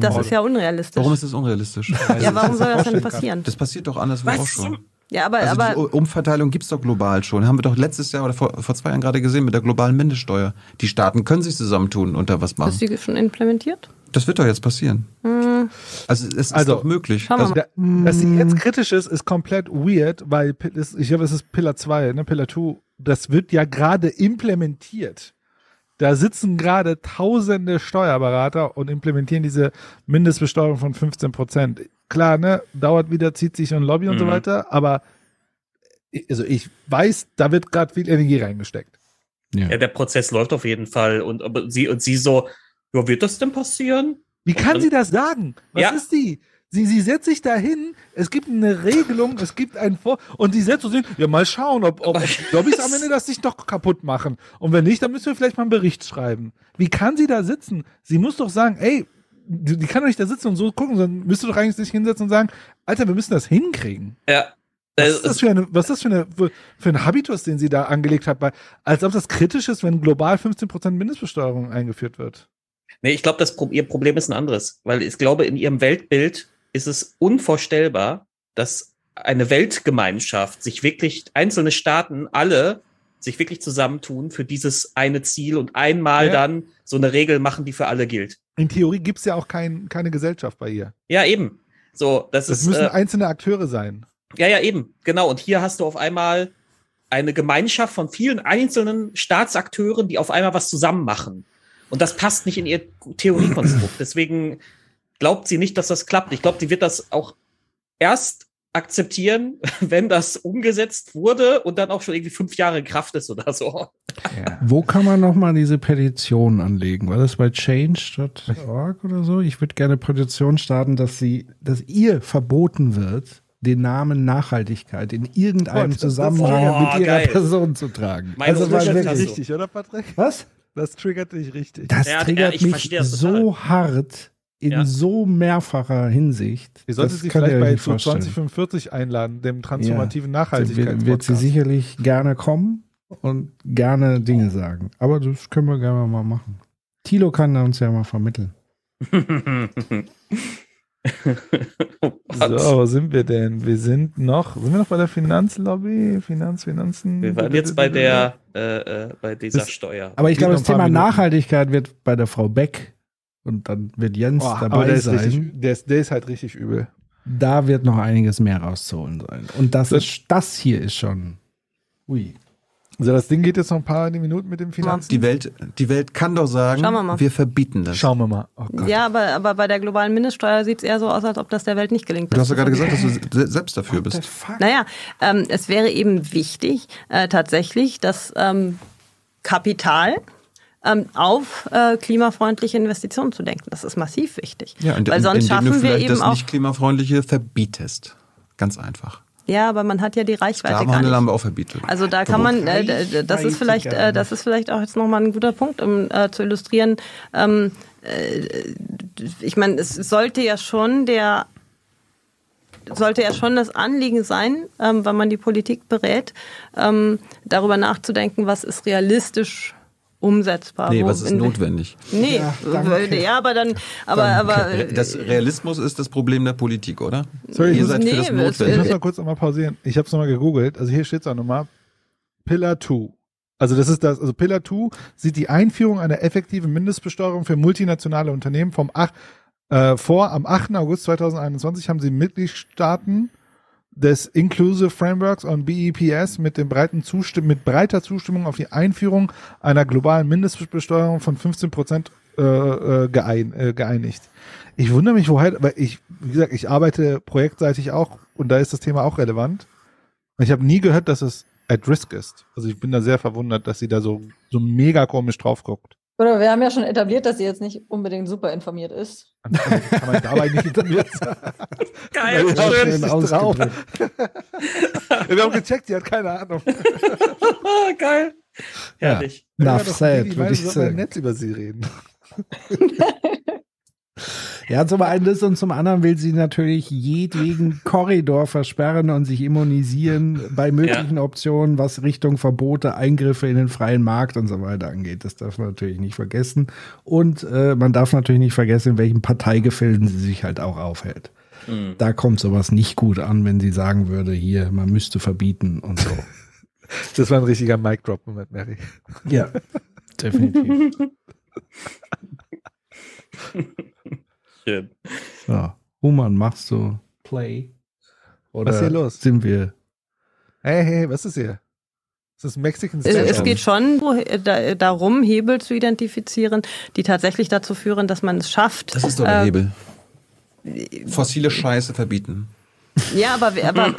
[0.00, 0.96] Das ist ja unrealistisch.
[0.96, 1.92] Warum ist das unrealistisch?
[2.20, 3.42] ja, warum soll das denn passieren?
[3.42, 4.78] Das passiert doch anderswo auch schon.
[5.10, 7.46] Ja, aber, Also aber die Umverteilung gibt's doch global schon.
[7.46, 9.96] Haben wir doch letztes Jahr oder vor, vor zwei Jahren gerade gesehen mit der globalen
[9.96, 10.54] Mindeststeuer.
[10.80, 12.70] Die Staaten können sich zusammentun und da was machen.
[12.70, 13.90] ist die schon implementiert?
[14.12, 15.06] Das wird doch jetzt passieren.
[15.22, 15.70] Hm.
[16.08, 17.30] Also es ist Also, doch möglich.
[17.30, 17.66] Also, mal.
[17.76, 21.50] Da, dass sie jetzt kritisch ist, ist komplett weird, weil es- ich glaube, es ist
[21.52, 25.34] Pillar 2, ne, Pillar 2, das wird ja gerade implementiert.
[25.98, 29.70] Da sitzen gerade tausende Steuerberater und implementieren diese
[30.06, 31.82] Mindestbesteuerung von 15 Prozent.
[32.10, 34.30] Klar, ne, dauert wieder, zieht sich ein Lobby und so Mhm.
[34.30, 35.00] weiter, aber
[36.10, 38.98] ich- also ich weiß, da wird gerade viel Energie reingesteckt.
[39.54, 41.22] Ja, der Prozess läuft auf jeden Fall.
[41.22, 42.48] Und, aber sie, und sie so,
[42.92, 44.16] ja, wird das denn passieren?
[44.44, 45.54] Wie kann Und- sie das sagen?
[45.72, 45.90] Was Ja.
[45.90, 46.40] ist die?
[46.72, 50.18] Sie, sie setzt sich dahin, es gibt eine Regelung, es gibt ein Vor...
[50.36, 52.14] Und sie setzt so hin, ja, mal schauen, ob, ob,
[52.52, 54.36] Lobbys am Ende das sich doch kaputt machen.
[54.60, 56.52] Und wenn nicht, dann müssen wir vielleicht mal einen Bericht schreiben.
[56.76, 57.82] Wie kann sie da sitzen?
[58.04, 59.06] Sie muss doch sagen, ey,
[59.52, 62.24] die, kann doch nicht da sitzen und so gucken, sondern müsste doch eigentlich sich hinsetzen
[62.24, 62.48] und sagen,
[62.86, 64.16] Alter, wir müssen das hinkriegen.
[64.28, 64.54] Ja.
[64.96, 66.26] Was Äh, ist das für, eine, was ist das für, eine,
[66.78, 68.38] für, ein Habitus, den sie da angelegt hat?
[68.38, 68.52] Bei,
[68.84, 72.48] als ob das kritisch ist, wenn global 15% Mindestbesteuerung eingeführt wird.
[73.02, 76.48] Nee, ich glaube, das ihr Problem ist ein anderes, weil ich glaube, in ihrem Weltbild
[76.72, 82.82] ist es unvorstellbar, dass eine Weltgemeinschaft sich wirklich einzelne Staaten alle
[83.18, 86.32] sich wirklich zusammentun für dieses eine Ziel und einmal Ja.
[86.32, 88.38] dann so eine Regel machen, die für alle gilt.
[88.60, 90.92] In Theorie gibt's ja auch kein, keine Gesellschaft bei ihr.
[91.08, 91.60] Ja, eben.
[91.92, 92.66] So, das, Das ist.
[92.68, 94.06] müssen äh, einzelne Akteure sein.
[94.36, 95.28] Ja, ja, eben, genau.
[95.28, 96.52] Und hier hast du auf einmal
[97.08, 101.44] eine Gemeinschaft von vielen einzelnen Staatsakteuren, die auf einmal was zusammen machen.
[101.90, 102.82] Und das passt nicht in ihr
[103.16, 103.94] Theoriekonstrukt.
[103.98, 104.60] Deswegen
[105.18, 106.32] glaubt sie nicht, dass das klappt.
[106.32, 107.34] Ich glaube, die wird das auch
[107.98, 113.14] erst akzeptieren, wenn das umgesetzt wurde und dann auch schon irgendwie fünf Jahre in Kraft
[113.14, 113.88] ist oder so.
[114.62, 117.08] Wo kann man nochmal diese Petition anlegen?
[117.08, 119.40] War das bei change.org oder so?
[119.40, 125.26] Ich würde gerne Petition starten, dass sie, dass ihr verboten wird, den Namen Nachhaltigkeit in
[125.34, 127.28] irgendeinem Gott, das- Zusammenhang Oh, mit ihrer geil.
[127.28, 128.34] Person zu tragen.
[128.36, 130.04] Meine also wirklich, hast Richtig, oder Patrick?
[130.16, 130.46] was?
[130.74, 131.88] Das triggert dich richtig.
[131.88, 134.84] Das Ja, ja, triggert ich mich das so hart in Ja.
[134.84, 136.84] so mehrfacher Hinsicht.
[136.86, 138.20] Ihr solltet Das sie vielleicht bei zu vorstellen.
[138.22, 140.46] 2045 einladen, dem transformativen Ja.
[140.52, 142.84] Wird, wird sie sicherlich gerne kommen
[143.22, 144.90] und gerne Dinge sagen.
[144.98, 146.60] Aber das können wir gerne mal machen.
[147.04, 148.52] Tilo kann uns ja mal vermitteln.
[152.32, 153.64] So, wo sind wir denn?
[153.64, 156.20] Wir sind noch, sind wir noch bei der Finanzlobby?
[156.20, 157.22] Finanz, Finanzen?
[157.22, 160.12] Wir waren jetzt bei der, äh, äh, bei dieser Das- Steuer.
[160.16, 160.92] Aber ich glaube, das Thema Minuten.
[160.94, 162.92] Nachhaltigkeit wird bei der Frau Beck
[163.44, 165.52] und dann wird Jens Oh, dabei der ist, richtig, sein.
[165.54, 166.88] der, ist, der ist halt richtig übel.
[167.24, 169.46] Da wird noch einiges mehr rauszuholen sein.
[169.58, 171.36] Und das, Das- ist, das hier ist schon.
[172.08, 172.34] Ui.
[172.98, 175.08] Also das Ding geht jetzt noch ein paar Minuten mit dem Finanzen.
[175.08, 177.18] Die Welt, die Welt kann doch sagen, Schauen wir mal.
[177.18, 177.96] wir verbieten das.
[177.96, 178.48] Schauen wir mal.
[178.56, 178.88] Oh Gott.
[178.88, 181.64] Ja, aber, aber bei der globalen Mindeststeuer sieht es eher so aus, als ob das
[181.64, 182.34] der Welt nicht gelingt.
[182.36, 184.20] Du hast ja gerade gesagt, dass du se- selbst dafür bist.
[184.58, 184.84] Naja,
[185.22, 188.78] ähm, es wäre eben wichtig, äh, tatsächlich, dass ähm,
[189.42, 190.16] Kapital
[191.14, 193.66] auf äh, klimafreundliche Investitionen zu denken.
[193.70, 194.74] Das ist massiv wichtig.
[194.80, 196.30] Ja, und, Weil sonst indem du schaffen wir eben das auch.
[196.30, 198.16] nicht klimafreundliche verbietest.
[198.56, 199.20] Ganz einfach.
[199.46, 201.16] Ja, aber man hat ja die Reichweite gar Sklavenhandel nicht.
[201.16, 201.82] haben wir auch verbietet.
[201.86, 205.24] Also da kann man, äh, das ist vielleicht, äh, das ist vielleicht auch jetzt nochmal
[205.24, 206.96] ein guter Punkt, um äh, zu illustrieren.
[207.34, 208.74] Ähm, äh,
[209.40, 211.46] ich meine, es sollte ja schon der
[212.92, 216.32] sollte ja schon das Anliegen sein, ähm, wenn man die Politik berät,
[216.76, 219.74] ähm, darüber nachzudenken, was ist realistisch
[220.20, 220.90] umsetzbar.
[220.90, 221.96] Nee, was ist notwendig?
[222.12, 223.30] Nee, Ja, ja, danke.
[223.30, 223.74] aber dann,
[224.06, 227.24] aber, aber Das Realismus ist das Problem der Politik, oder?
[227.48, 228.92] Sorry, ich Ihr muss- seid Nee, für das es- Ich muss notwendig.
[228.92, 229.76] mal kurz nochmal pausieren.
[229.82, 230.78] Ich habe es nochmal gegoogelt.
[230.78, 231.66] Also hier steht es auch nochmal.
[232.44, 233.08] Pillar 2.
[233.58, 238.32] Also das ist das, also Pillar 2 sieht die Einführung einer effektiven Mindestbesteuerung für multinationale
[238.32, 239.12] Unternehmen vom 8,
[239.68, 240.32] äh, vor.
[240.32, 240.76] Am 8.
[240.76, 243.30] August 2021 haben sie Mitgliedstaaten
[244.00, 249.30] des Inclusive Frameworks on BEPS mit, dem breiten Zustimm mit breiter Zustimmung auf die Einführung
[249.60, 254.22] einer globalen Mindestbesteuerung von 15 Prozent äh, äh, geein, äh, geeinigt.
[254.76, 258.72] Ich wundere mich, woher, weil ich, wie gesagt, ich arbeite projektseitig auch und da ist
[258.72, 259.66] das Thema auch relevant.
[260.38, 262.46] Ich habe nie gehört, dass es at risk ist.
[262.56, 265.96] Also ich bin da sehr verwundert, dass sie da so, so mega komisch drauf guckt.
[266.20, 269.32] Oder wir haben ja schon etabliert, dass sie jetzt nicht unbedingt super informiert ist.
[269.42, 271.34] Kann man dabei nicht informiert sein.
[272.12, 273.00] Geil, schön.
[273.00, 273.56] drauf.
[275.28, 276.60] Wir haben gecheckt, die hat keine Ahnung.
[276.66, 278.34] Ah, Geil.
[278.98, 279.46] Herrlich.
[279.58, 280.96] Enough doch said, würde ich sagen.
[280.96, 281.86] nett über sie reden.
[284.68, 289.40] Ja, zum einen das und zum anderen will sie natürlich jedwegen Korridor versperren und sich
[289.40, 294.88] immunisieren bei möglichen Optionen, was Richtung Verbote, Eingriffe in den freien Markt und so weiter
[294.88, 295.24] angeht.
[295.24, 296.68] Das darf man natürlich nicht vergessen.
[297.04, 301.30] Und äh, man darf natürlich nicht vergessen, in welchen Parteigefilden sie sich halt auch aufhält.
[301.66, 301.94] Mhm.
[301.98, 306.00] Da kommt sowas nicht gut an, wenn sie sagen würde, hier, man müsste verbieten und
[306.00, 306.10] so.
[307.16, 308.76] Das war ein richtiger Mic-Drop-Moment, Mary.
[309.28, 309.48] Ja,
[310.20, 310.92] definitiv.
[314.64, 314.90] Schön.
[315.46, 317.70] So, Human, machst du Play?
[318.52, 319.20] Oder Was ist hier los?
[319.20, 319.74] sind wir
[320.62, 321.60] Hey, hey, was ist hier?
[322.36, 326.62] Das ist Mexican Es, es geht schon wo- da, darum, Hebel zu identifizieren,
[326.96, 328.94] die tatsächlich dazu führen, dass man es schafft.
[328.94, 329.72] Das ist doch der äh, Hebel.
[331.06, 332.48] Fossile Scheiße verbieten.
[333.14, 333.94] Ja, aber, aber,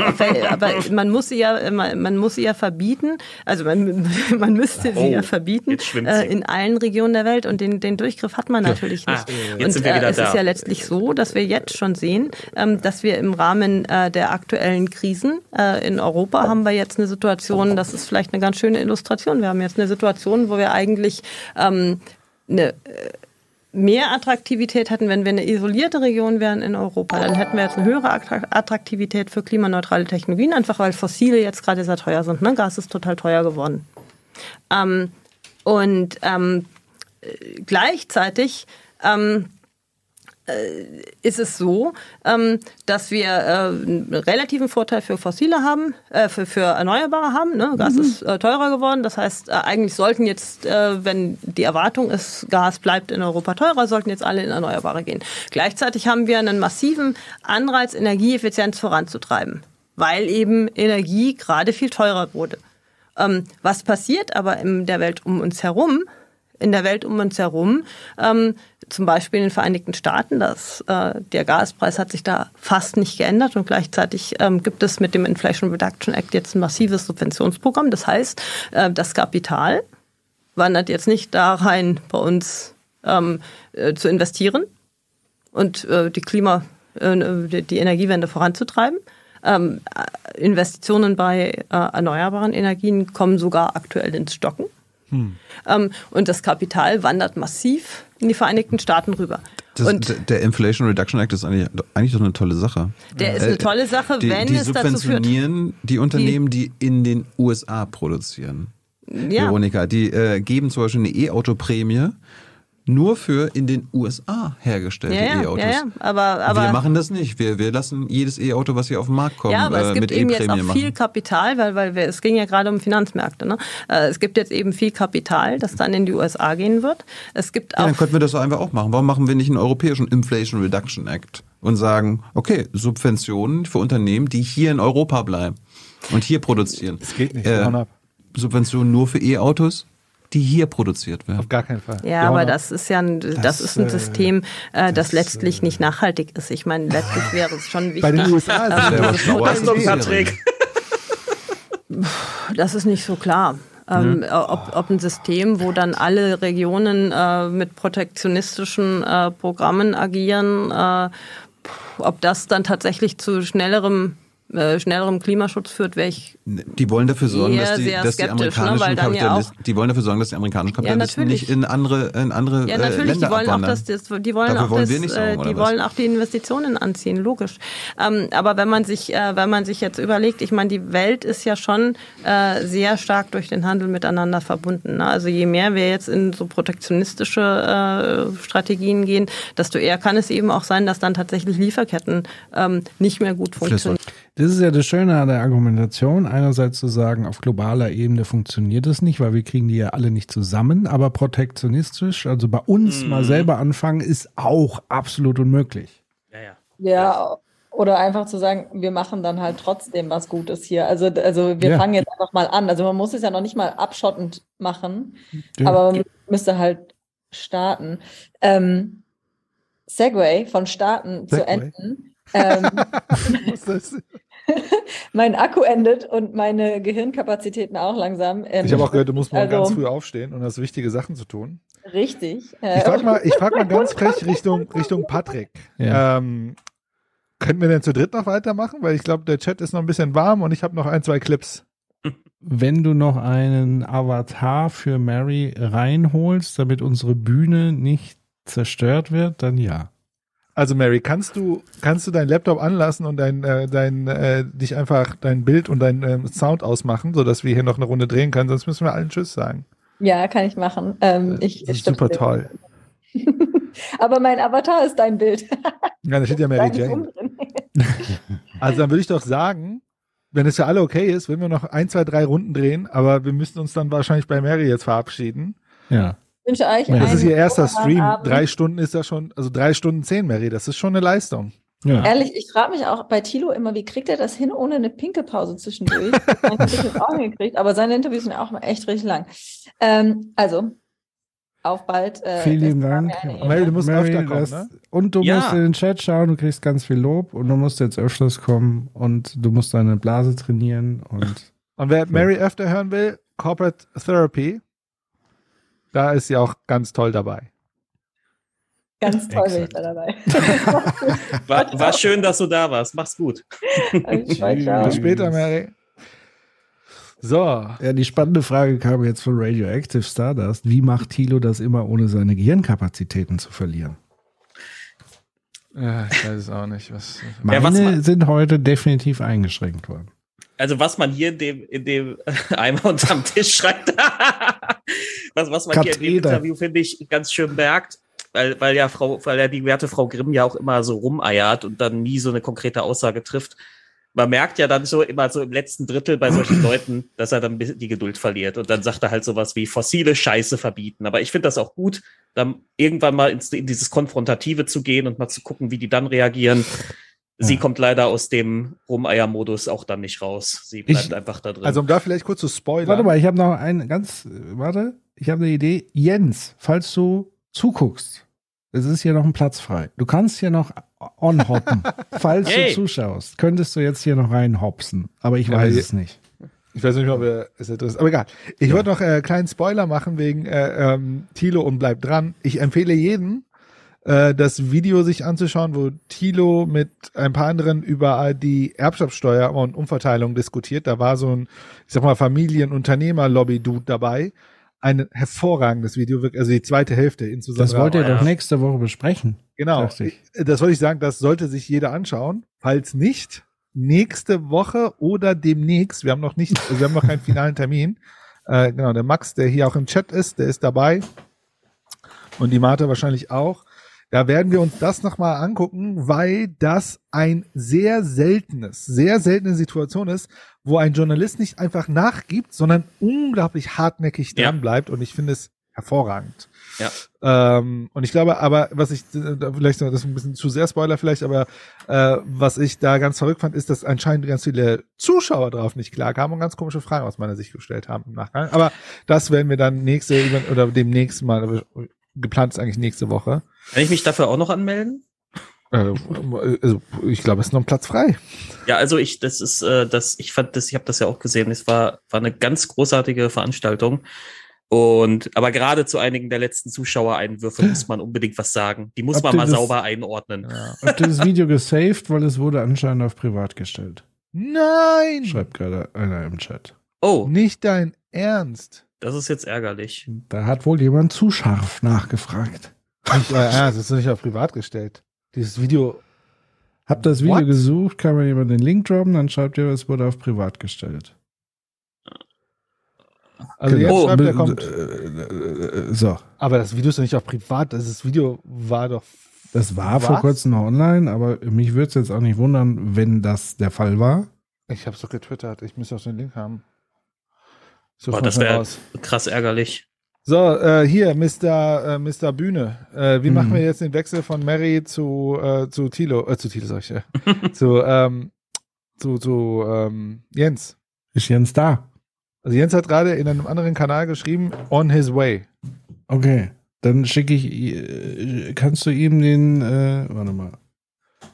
[0.49, 3.17] aber man muss sie ja, man, man muss sie ja verbieten.
[3.45, 4.05] Also man,
[4.37, 6.25] man müsste sie Oh, ja verbieten jetzt schwimmt äh, sie.
[6.27, 9.59] in allen Regionen der Welt und den, den Durchgriff hat man natürlich Ah, nicht.
[9.59, 10.27] jetzt und äh, es da.
[10.27, 14.11] ist ja letztlich so, dass wir jetzt schon sehen, ähm, dass wir im Rahmen äh,
[14.11, 18.41] der aktuellen Krisen äh, in Europa haben wir jetzt eine Situation, das ist vielleicht eine
[18.41, 19.41] ganz schöne Illustration.
[19.41, 21.21] Wir haben jetzt eine Situation, wo wir eigentlich
[21.57, 22.01] ähm,
[22.49, 22.73] eine
[23.73, 27.19] mehr Attraktivität hätten, wenn wir eine isolierte Region wären in Europa.
[27.19, 31.63] Dann hätten wir jetzt eine höhere Attra- Attraktivität für klimaneutrale Technologien, einfach weil fossile jetzt
[31.63, 32.41] gerade sehr teuer sind.
[32.41, 32.53] Ne?
[32.53, 33.85] Gas ist total teuer geworden.
[34.69, 35.11] Ähm,
[35.63, 36.65] und ähm,
[37.21, 38.65] äh, gleichzeitig
[39.03, 39.60] ähm, äh,
[41.21, 41.93] ist es so,
[42.25, 47.55] ähm, dass wir äh, einen relativen Vorteil für Fossile haben, äh, für, für Erneuerbare haben.
[47.57, 47.73] Ne?
[47.77, 48.01] Gas Mhm.
[48.01, 49.03] ist äh, teurer geworden.
[49.03, 53.53] Das heißt, äh, eigentlich sollten jetzt, äh, wenn die Erwartung ist, Gas bleibt in Europa
[53.53, 55.23] teurer, sollten jetzt alle in Erneuerbare gehen.
[55.51, 59.63] Gleichzeitig haben wir einen massiven Anreiz, Energieeffizienz voranzutreiben,
[59.95, 62.57] weil eben Energie gerade viel teurer wurde.
[63.17, 66.03] Ähm, was passiert aber in der Welt um uns herum?
[66.59, 67.85] In der Welt um uns herum,
[68.19, 68.55] ähm,
[68.91, 73.17] zum Beispiel in den Vereinigten Staaten, das, äh, der Gaspreis hat sich da fast nicht
[73.17, 77.89] geändert und gleichzeitig ähm, gibt es mit dem Inflation Reduction Act jetzt ein massives Subventionsprogramm.
[77.89, 79.83] Das heißt, äh, das Kapital
[80.55, 84.65] wandert jetzt nicht da rein, bei uns ähm, äh, zu investieren
[85.51, 86.63] und äh, die Klima,
[86.95, 88.99] äh, die Energiewende voranzutreiben.
[89.43, 94.65] Ähm, äh, Investitionen bei äh, erneuerbaren Energien kommen sogar aktuell ins Stocken.
[95.11, 95.35] Hm.
[95.67, 99.39] Ähm, und das Kapital wandert massiv in die Vereinigten Staaten rüber.
[99.75, 102.91] Das, und der Inflation Reduction Act ist eigentlich, eigentlich doch eine tolle Sache.
[103.17, 104.99] Der ist eine tolle Sache, die, wenn die es dazu führt.
[104.99, 108.67] subventionieren die Unternehmen, die, in den USA produzieren.
[109.07, 109.43] Ja.
[109.43, 112.09] Veronika, die äh, geben zum Beispiel eine E-Auto-Prämie
[112.85, 115.63] nur für in den USA hergestellte Ja, ja, E-Autos.
[115.63, 117.37] ja, ja, aber, aber wir machen das nicht.
[117.37, 119.87] Wir, wir lassen jedes E-Auto, was hier auf den Markt kommt, Ja, aber äh, es
[119.93, 120.91] gibt mit eben jetzt auch viel.
[120.91, 123.45] Kapital, weil, weil wir, es ging ja gerade um Finanzmärkte.
[123.45, 123.57] Ne?
[123.87, 127.05] Äh, Es gibt jetzt eben viel Kapital, das dann in die USA gehen wird.
[127.33, 128.91] Es gibt Ja, auch dann könnten wir das doch einfach auch machen.
[128.91, 134.27] Warum machen wir nicht einen europäischen Inflation Reduction Act und sagen, okay, Subventionen für Unternehmen,
[134.27, 135.55] die hier in Europa bleiben
[136.11, 136.97] und hier produzieren.
[136.99, 137.85] Das geht nicht, Äh.
[138.35, 139.85] Subventionen nur für E-Autos,
[140.33, 141.39] die hier produziert werden.
[141.39, 141.97] Auf gar keinen Fall.
[142.03, 144.43] Ja, aber das ist ja ein, das, Das, ist ein äh, System,
[144.73, 146.51] äh, das, letztlich nicht nachhaltig ist.
[146.51, 148.01] Ich meine, letztlich wäre es schon wichtig.
[148.01, 150.25] Bei den USA ist ähm, es ja was das wir.
[152.55, 153.57] Das ist nicht so klar.
[153.89, 154.49] Ähm, Ja.
[154.49, 161.09] ob, ob ein System, wo dann alle Regionen äh, mit protektionistischen äh, Programmen agieren, äh,
[161.97, 164.15] ob das dann tatsächlich zu schnellerem,
[164.53, 168.23] äh, schnellerem Klimaschutz führt, wäre ich Die wollen dafür sorgen, dass die, sehr dass die
[168.23, 171.23] skeptisch, ne, amerikanischen weil dann ja Kapitalisten, die wollen dafür sorgen, dass die amerikanischen Kapitalisten
[171.23, 171.41] natürlich.
[171.41, 173.69] nicht in andere, in andere Ja, äh, natürlich, Länder die wollen auch, abwandern.
[173.69, 175.93] dass das, die wollen Dafür auch, wollen das, nicht sorgen, äh, oder die wollen auch
[175.93, 177.57] die Investitionen anziehen, logisch.
[177.99, 181.25] Ähm, aber wenn man sich, äh, wenn man sich jetzt überlegt, ich meine, die Welt
[181.25, 184.97] ist ja schon äh, sehr stark durch den Handel miteinander verbunden.
[184.97, 185.05] Ne?
[185.05, 190.29] Also je mehr wir jetzt in so protektionistische äh, Strategien gehen, desto eher kann es
[190.29, 192.23] eben auch sein, dass dann tatsächlich Lieferketten
[192.55, 193.99] ähm, nicht mehr gut funktionieren.
[194.35, 196.25] Das ist ja das Schöne an der Argumentation.
[196.25, 200.09] Einerseits zu sagen, auf globaler Ebene funktioniert es nicht, weil wir kriegen die ja alle
[200.09, 206.03] nicht zusammen, aber protektionistisch, also bei uns mal selber anfangen, ist auch absolut unmöglich.
[206.83, 207.37] Ja,
[207.69, 210.87] oder einfach zu sagen, wir machen dann halt trotzdem was Gutes hier.
[210.87, 211.77] Also, also wir Ja.
[211.77, 212.69] fangen jetzt einfach mal an.
[212.69, 215.15] Also man muss es ja noch nicht mal abschottend machen,
[215.59, 215.67] Ja.
[215.69, 216.95] aber man müsste halt
[217.31, 217.99] starten.
[218.41, 219.03] Ähm,
[219.87, 221.53] Segway von starten zu Segway.
[221.53, 222.10] enden.
[222.33, 222.65] Ähm,
[225.13, 228.45] mein Akku endet und meine Gehirnkapazitäten auch langsam.
[228.47, 230.89] Ähm, Ich habe auch gehört, du musst morgen also, ganz früh aufstehen und hast wichtige
[230.89, 231.59] Sachen zu tun.
[231.93, 232.53] Richtig.
[232.61, 235.49] Ich frage mal, ich frag mal ganz frech Richtung, Richtung Patrick.
[235.77, 236.17] Ja.
[236.17, 236.55] Ähm,
[237.39, 238.79] könnten wir denn zu dritt noch weitermachen?
[238.81, 241.01] Weil ich glaube, der Chat ist noch ein bisschen warm und ich habe noch ein,
[241.01, 241.65] zwei Clips.
[242.39, 249.57] Wenn du noch einen Avatar für Mary reinholst, damit unsere Bühne nicht zerstört wird, dann
[249.57, 249.90] ja.
[250.61, 254.75] Also Mary, kannst du kannst du deinen Laptop anlassen und dein äh, dein äh, dich
[254.75, 258.29] einfach dein Bild und dein ähm, Sound ausmachen, sodass wir hier noch eine Runde drehen
[258.29, 258.47] können?
[258.47, 259.65] Sonst müssen wir allen Tschüss sagen.
[259.99, 260.97] Ja, kann ich machen.
[261.01, 262.47] Ähm, ich, Das ist super toll.
[263.97, 265.49] Aber mein Avatar ist dein Bild.
[266.03, 267.11] Ja, da steht ja Mary Jane.
[268.59, 269.81] Also dann würde ich doch sagen,
[270.31, 273.25] wenn es für alle okay ist, wenn wir noch ein, zwei, drei Runden drehen, aber
[273.25, 275.55] wir müssen uns dann wahrscheinlich bei Mary jetzt verabschieden.
[275.89, 276.17] Ja.
[276.45, 278.01] Wünsche euch Das ist ihr erster Stream.
[278.01, 278.27] Abend.
[278.27, 280.49] Drei Stunden ist ja schon, also drei Stunden zehn, Mary.
[280.49, 281.51] Das ist schon eine Leistung.
[281.83, 282.03] Ja.
[282.05, 284.89] Ehrlich, ich frage mich auch bei Thilo immer, wie kriegt er das hin ohne eine
[284.89, 286.11] Pinkelpause zwischendurch?
[286.27, 289.25] Ich habe das auch hingekriegt, aber seine Interviews sind auch mal echt richtig lang.
[289.79, 290.71] Ähm, also,
[291.63, 292.23] auf bald.
[292.23, 293.13] Äh, Vielen Dank.
[293.23, 294.69] Mary, du musst öfter kommen, das- ne?
[294.89, 295.35] Und du Ja.
[295.37, 298.41] musst in den Chat schauen, du kriegst ganz viel Lob und du musst jetzt öfters
[298.41, 303.85] kommen und du musst deine Blase trainieren und Und wer Mary öfter hören will, Corporate
[304.03, 304.61] Therapy,
[305.91, 307.51] da ist sie auch ganz toll dabei.
[309.01, 310.15] Ganz toll bin ich da dabei.
[311.47, 312.93] War, war schön, dass du da warst.
[312.93, 313.43] Mach's gut.
[313.91, 315.69] Bis später, Mary.
[317.19, 317.37] So,
[317.79, 320.69] Ja, die spannende Frage kam jetzt von Radioactive Stardust.
[320.69, 323.97] Wie macht Thilo das immer, ohne seine Gehirnkapazitäten zu verlieren?
[325.75, 326.91] ja, ich weiß es auch nicht.
[326.93, 330.11] Was, Meine Ja, was sind heute definitiv eingeschränkt worden.
[330.61, 332.17] Also was man hier in dem, in dem
[332.51, 333.95] Eimer unterm Tisch schreibt,
[335.33, 336.17] was, was man hier in dem.
[336.17, 337.97] Interview, finde ich, ganz schön merkt,
[338.31, 341.65] weil, weil ja Frau, weil ja die werte Frau Grimm ja auch immer so rumeiert
[341.65, 343.57] und dann nie so eine konkrete Aussage trifft.
[344.13, 347.39] Man merkt ja dann so immer so im letzten Drittel bei solchen Leuten, dass er
[347.39, 351.07] dann die Geduld verliert und dann sagt er halt sowas wie fossile Scheiße verbieten.
[351.07, 352.03] Aber ich finde das auch gut,
[352.35, 356.05] dann irgendwann mal in dieses Konfrontative zu gehen und mal zu gucken, wie die dann
[356.05, 356.63] reagieren.
[357.43, 360.61] Sie kommt leider aus dem Rumeier-Modus auch dann nicht raus.
[360.65, 361.65] Sie bleibt Ich- einfach da drin.
[361.65, 362.87] Also um da vielleicht kurz zu spoilern.
[362.87, 365.87] Warte mal, ich habe noch einen ganz, warte, ich habe eine Idee.
[365.93, 368.25] Jens, falls du zuguckst,
[368.71, 369.89] es ist hier noch ein Platz frei.
[369.97, 370.71] Du kannst hier noch
[371.19, 371.83] onhoppen.
[372.13, 372.69] falls Yay.
[372.69, 375.09] du zuschaust, könntest du jetzt hier noch reinhopsen.
[375.19, 376.19] Aber ich Ja, weiß aber es nicht.
[376.73, 377.99] Ich weiß nicht mehr, ob er es interessiert.
[377.99, 378.25] Aber egal.
[378.57, 382.33] Ich wollte noch äh, einen kleinen Spoiler machen wegen äh, ähm, Thilo und bleibt dran.
[382.43, 383.43] Ich empfehle jedem,
[384.03, 389.75] äh, das Video sich anzuschauen, wo Thilo mit ein paar anderen über die Erbschaftssteuer und
[389.75, 390.87] Umverteilung diskutiert.
[390.87, 391.47] Da war so ein,
[391.87, 394.33] ich sag mal, Familienunternehmer-Lobby-Dude dabei.
[394.79, 397.67] Ein hervorragendes Video, wirklich- also die zweite Hälfte insbesondere.
[397.67, 399.35] Das wollt ihr doch nächste Woche besprechen.
[399.55, 399.87] Genau.
[399.99, 400.19] ich.
[400.33, 402.45] Das wollte ich sagen, das sollte sich jeder anschauen.
[402.57, 407.53] Falls nicht, nächste Woche oder demnächst, wir haben noch nicht, wir haben noch keinen finalen
[407.53, 407.99] Termin.
[408.45, 411.01] Äh, genau, der Max, der hier auch im Chat ist, der ist dabei.
[412.39, 413.65] Und die Martha wahrscheinlich auch.
[414.11, 420.09] Da werden wir uns das nochmal angucken, weil das ein sehr seltenes, sehr seltene Situation
[420.09, 420.29] ist,
[420.65, 424.89] wo ein Journalist nicht einfach nachgibt, sondern unglaublich hartnäckig dran bleibt.
[424.89, 426.49] Und ich finde es hervorragend.
[426.77, 426.91] Ja.
[427.57, 430.67] Ähm, und ich glaube, aber was ich, äh, vielleicht, das ist ein bisschen zu sehr
[430.67, 431.47] Spoiler vielleicht, aber
[431.87, 435.93] äh, was ich da ganz verrückt fand, ist, dass anscheinend ganz viele Zuschauer drauf nicht
[435.93, 438.49] klar kamen und ganz komische Fragen aus meiner Sicht gestellt haben im Nachgang.
[438.49, 438.73] Aber
[439.07, 441.63] das werden wir dann nächste oder demnächst mal,
[442.15, 443.41] geplant ist eigentlich nächste Woche.
[443.73, 445.05] Kann ich mich dafür auch noch anmelden?
[445.71, 445.93] Äh,
[446.61, 448.17] also ich glaube, es ist noch ein Platz frei.
[448.67, 451.19] Ja, also ich, das ist, äh, das, ich fand das, ich habe das ja auch
[451.19, 451.49] gesehen.
[451.51, 454.01] Es war, war eine ganz großartige Veranstaltung.
[454.67, 458.93] Und aber gerade zu einigen der letzten Zuschauereinwürfe muss man unbedingt was sagen.
[458.97, 460.47] Die muss Habt man mal das- sauber einordnen.
[460.81, 464.05] Habt ihr das Video gesaved, weil es wurde anscheinend auf privat gestellt?
[464.31, 465.25] Nein!
[465.25, 466.73] Schreibt gerade einer im Chat.
[467.01, 467.27] Oh.
[467.29, 468.85] Nicht dein Ernst.
[469.01, 470.09] Das ist jetzt ärgerlich.
[470.29, 472.73] Da hat wohl jemand zu scharf nachgefragt.
[473.17, 475.03] Nicht euer Ernst, das ist nicht auf privat gestellt.
[475.35, 475.99] Dieses Video.
[476.85, 477.45] Habt das Video What?
[477.45, 481.15] gesucht, kann man jemand den Link droppen, dann schreibt ihr, es wurde auf privat gestellt.
[483.57, 483.99] Also Genau.
[483.99, 484.61] jetzt schreibt, er Be- kommt.
[484.63, 486.17] äh, So.
[486.37, 487.73] Aber das Video ist doch nicht auf privat.
[487.73, 489.03] Das Video war doch.
[489.53, 490.21] Das war vor Was?
[490.21, 493.99] kurzem noch online, aber mich würde es jetzt auch nicht wundern, wenn das der Fall
[493.99, 494.27] war.
[494.67, 495.61] Ich hab's doch getwittert.
[495.61, 496.63] Ich müsste auch den Link haben.
[497.97, 498.63] So, Boah, das wäre
[499.01, 499.87] krass ärgerlich.
[500.23, 501.95] So, äh, hier, Mr.
[501.95, 502.31] Äh, Mr.
[502.31, 502.77] Bühne.
[502.93, 503.35] Äh, wie Mhm.
[503.35, 506.27] machen wir jetzt den Wechsel von Mary zu, äh, zu Tilo?
[506.29, 506.91] Äh, zu Tilo, sag ich.
[506.91, 507.01] Äh,
[507.53, 508.31] zu, ähm,
[508.97, 510.77] zu, zu ähm, Jens.
[511.13, 511.89] Ist Jens da?
[512.43, 515.41] Also Jens hat gerade in einem anderen Kanal geschrieben, on his way.
[516.07, 516.51] Okay,
[516.81, 520.51] dann schicke ich, äh, kannst du ihm den, äh, warte mal.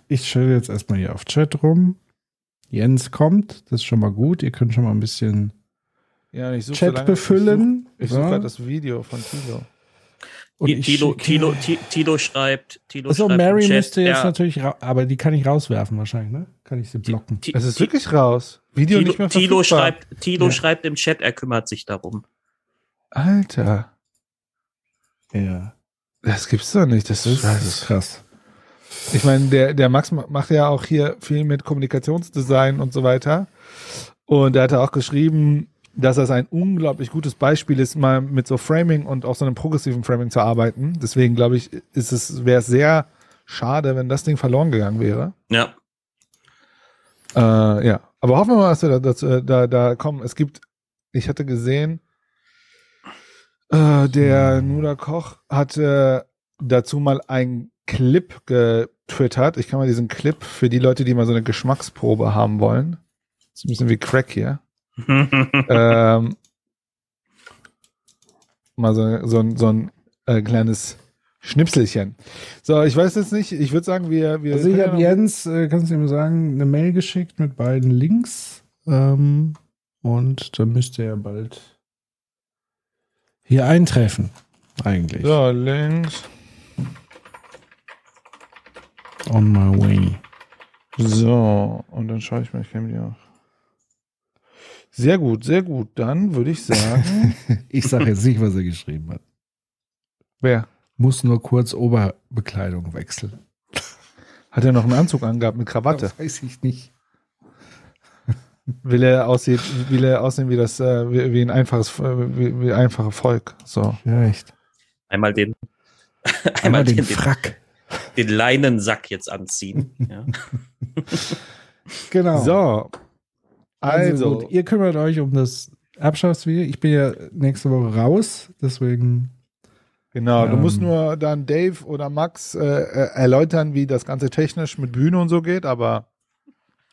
[0.07, 1.97] Ich stelle jetzt erstmal hier auf Chat rum.
[2.69, 4.43] Jens kommt, das ist schon mal gut.
[4.43, 5.51] Ihr könnt schon mal ein bisschen
[6.31, 7.86] Ja, ich suche Chat befüllen.
[7.97, 8.29] Ich suche Ja.
[8.29, 9.61] gerade das Video von Tilo.
[10.59, 15.45] Und Tilo, schreibt, Tilo Achso, schreibt Mary müsste jetzt er- natürlich, aber die kann ich
[15.45, 16.47] rauswerfen wahrscheinlich, ne?
[16.63, 17.39] Kann ich sie blocken.
[17.41, 18.61] Ti- Es ist wirklich raus.
[18.73, 20.51] Video Tilo, nicht mehr Tilo schreibt, Tilo Ja.
[20.51, 22.25] schreibt im Chat, er kümmert sich darum.
[23.11, 23.91] Alter,
[25.33, 25.73] Ja,
[26.23, 27.09] das gibt's doch nicht.
[27.09, 28.23] Das, das ist, ist, ist krass.
[29.13, 33.03] Ich meine, der, der Max ma- macht ja auch hier viel mit Kommunikationsdesign und so
[33.03, 33.47] weiter.
[34.25, 38.57] Und er hat auch geschrieben, dass das ein unglaublich gutes Beispiel ist, mal mit so
[38.57, 40.93] Framing und auch so einem progressiven Framing zu arbeiten.
[41.01, 43.07] Deswegen glaube ich, ist es, wäre es sehr
[43.45, 45.33] schade, wenn das Ding verloren gegangen wäre.
[45.49, 45.73] Ja.
[47.35, 50.21] Äh, ja, aber hoffen wir mal, dass wir da, dass, wir da, da kommen.
[50.23, 50.61] Es gibt,
[51.11, 51.99] ich hatte gesehen,
[53.69, 56.27] äh, der Nuda Koch hatte
[56.59, 59.57] dazu mal einen Clip getwittert.
[59.57, 62.97] Ich kann mal diesen Clip für die Leute, die mal so eine Geschmacksprobe haben wollen.
[63.39, 64.59] Das ist ein bisschen wie Crack hier.
[65.69, 66.35] ähm,
[68.75, 69.91] mal so, so, ein- so ein
[70.25, 70.97] äh, kleines
[71.39, 72.15] Schnipselchen.
[72.63, 75.67] So, ich weiß jetzt nicht, ich würde sagen, wir, wir Also ich habe Jens, äh,
[75.67, 78.63] kannst du ihm sagen, eine Mail geschickt mit beiden Links.
[78.85, 79.53] Ähm,
[80.01, 81.79] und dann müsste er bald
[83.43, 84.29] hier eintreffen.
[84.83, 85.23] Eigentlich.
[85.25, 86.23] So, links.
[89.31, 90.15] On my way.
[90.97, 93.15] So, und dann schaue ich mal, ich kenne die auch.
[94.97, 95.89] Sehr gut, sehr gut.
[95.95, 97.35] Dann würde ich sagen,
[97.69, 99.21] Ich sage jetzt nicht, was er geschrieben hat.
[100.39, 100.67] wer?
[100.99, 103.37] Muss nur kurz Oberbekleidung wechseln.
[104.49, 106.05] Hat er noch einen Anzug angehabt mit Krawatte?
[106.07, 106.91] Das weiß ich nicht.
[108.83, 109.59] Will er aussehen,
[109.89, 113.53] will er aussehen wie das, äh, wie, wie ein einfaches, äh, wie, wie einfache Volk.
[113.63, 113.95] So.
[114.01, 114.53] Vielleicht.
[115.07, 115.53] Einmal den,
[116.63, 117.61] Einmal den den, Frack.
[118.17, 119.91] den Leinensack jetzt anziehen.
[120.09, 120.25] Ja.
[122.09, 122.43] Genau.
[122.43, 122.89] So.
[123.79, 126.63] Also, Also, gut, ihr kümmert euch um das Abschaftsvideo.
[126.63, 129.31] Ich bin ja nächste Woche raus, deswegen.
[130.11, 130.61] genau, du Ähm.
[130.61, 135.19] musst nur dann Dave oder Max äh, äh, erläutern, wie das Ganze technisch mit Bühne
[135.19, 136.07] und so geht, aber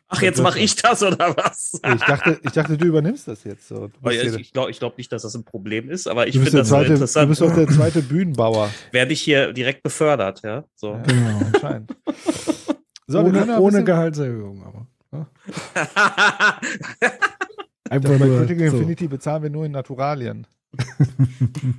[0.07, 1.79] Ach, jetzt mache ich das oder was?
[1.83, 3.87] ich dachte, ich dachte, du übernimmst das jetzt so.
[3.87, 6.35] Du bist, ich ich glaube ich glaub nicht, dass das ein Problem ist, aber ich
[6.35, 7.29] du finde das so zweite, du interessant.
[7.29, 8.69] bist doch der zweite Bühnenbauer.
[8.91, 10.63] Werde ich hier direkt befördert, ja?
[10.75, 10.99] So.
[11.07, 11.39] Genau.
[11.51, 11.95] Anscheinend.
[13.07, 14.87] So, ohne ja ohne Gehaltserhöhung, aber.
[15.15, 16.59] Ja.
[17.89, 18.39] Einfach Bei nur.
[18.39, 18.77] Critical So.
[18.77, 20.47] Infinity bezahlen wir nur in Naturalien.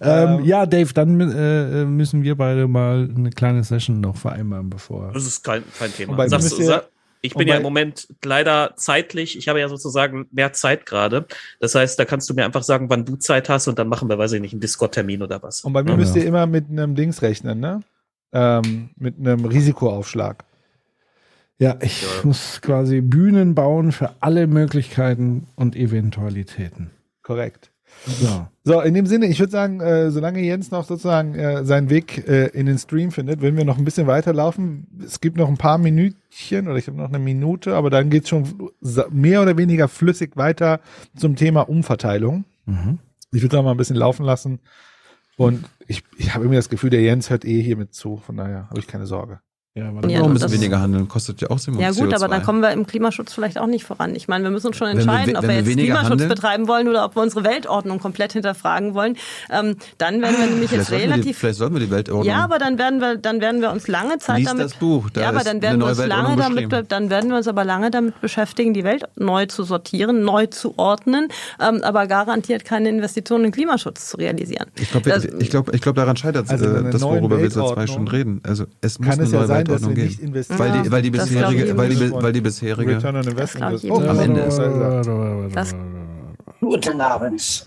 [0.00, 5.10] Ähm, ja, Dave, dann äh, müssen wir beide mal eine kleine Session noch vereinbaren, bevor.
[5.12, 6.28] Das ist kein, kein Thema.
[6.28, 6.88] Sagst, ihr- sag,
[7.22, 11.26] ich bin ja im Moment leider zeitlich, ich habe ja sozusagen mehr Zeit gerade.
[11.58, 14.08] Das heißt, da kannst du mir einfach sagen, wann du Zeit hast und dann machen
[14.08, 15.62] wir, weiß ich nicht, einen Discord-Termin oder was.
[15.62, 15.96] Und bei mir Ja.
[15.96, 17.80] müsst ihr immer mit einem Dings rechnen, ne?
[18.32, 20.44] Ähm, mit einem Risikoaufschlag.
[21.58, 22.08] Ja, ich Ja.
[22.24, 26.90] muss quasi Bühnen bauen für alle Möglichkeiten und Eventualitäten.
[27.22, 27.70] Korrekt.
[28.06, 28.46] So.
[28.64, 32.28] So, in dem Sinne, ich würde sagen, äh, solange Jens noch sozusagen äh, seinen Weg
[32.28, 34.86] äh, in den Stream findet, würden wir noch ein bisschen weiterlaufen.
[35.04, 38.28] Es gibt noch ein paar Minütchen oder ich habe noch eine Minute, aber dann geht's
[38.28, 40.80] schon sa- mehr oder weniger flüssig weiter
[41.16, 42.44] zum Thema Umverteilung.
[42.66, 42.98] Mhm.
[43.32, 44.60] Ich würde da mal ein bisschen laufen lassen.
[45.36, 48.18] Und ich, ich habe irgendwie das Gefühl, der Jens hört eh hier mit zu.
[48.18, 49.40] Von daher habe ich keine Sorge.
[49.78, 52.14] Ja, Auch Ja, ein bisschen weniger handeln, kostet ja auch Simon Ja gut, CO2.
[52.16, 54.14] aber dann kommen wir im Klimaschutz vielleicht auch nicht voran.
[54.14, 56.10] Ich meine, wir müssen uns schon Wenn wir entscheiden, we- ob wir wir jetzt Klimaschutz
[56.10, 59.16] handeln- betreiben wollen oder ob wir unsere Weltordnung komplett hinterfragen wollen.
[59.50, 61.90] Ähm, dann werden wir nämlich vielleicht, jetzt sollten wir die, relativ vielleicht sollten wir die
[61.90, 62.24] Weltordnung.
[62.26, 64.64] ja, aber dann werden wir, dann werden wir uns lange Zeit Lies damit.
[64.64, 67.30] das Buch, da ja, aber ist dann werden wir neue uns lange damit, dann werden
[67.30, 71.28] wir uns aber lange damit beschäftigen, die Welt neu zu sortieren, neu zu ordnen,
[71.60, 74.66] ähm, aber garantiert keine Investitionen in Klimaschutz zu realisieren.
[74.76, 77.86] Ich glaube, ich glaub, ich glaub, daran scheitert Also äh, das, worüber wir seit zwei
[77.86, 78.40] Stunden reden.
[78.44, 80.58] Also es muss Kann eine es ja neue sein, nicht investieren.
[80.58, 82.96] Weil die, weil die bisherige, weil die, weil die bisherige.
[82.96, 83.84] Return on Investment.
[83.84, 84.58] ich oh, am Ende ist.
[85.54, 85.74] Das-
[86.60, 87.66] Guten Abend.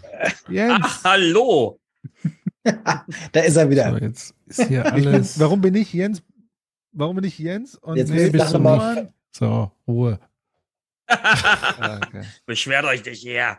[0.49, 0.80] Jens.
[0.83, 1.80] Ach, hallo!
[3.31, 3.89] Da ist er wieder.
[3.91, 5.39] So, jetzt ist hier Ich bin, alles.
[5.39, 6.21] warum bin ich Jens?
[6.91, 7.75] Warum bin ich Jens?
[7.75, 9.13] Und Jetzt Nee, bist du mal- nicht.
[9.31, 10.19] So, Ruhe.
[11.09, 12.23] Okay.
[12.45, 13.57] Beschwert euch nicht hier.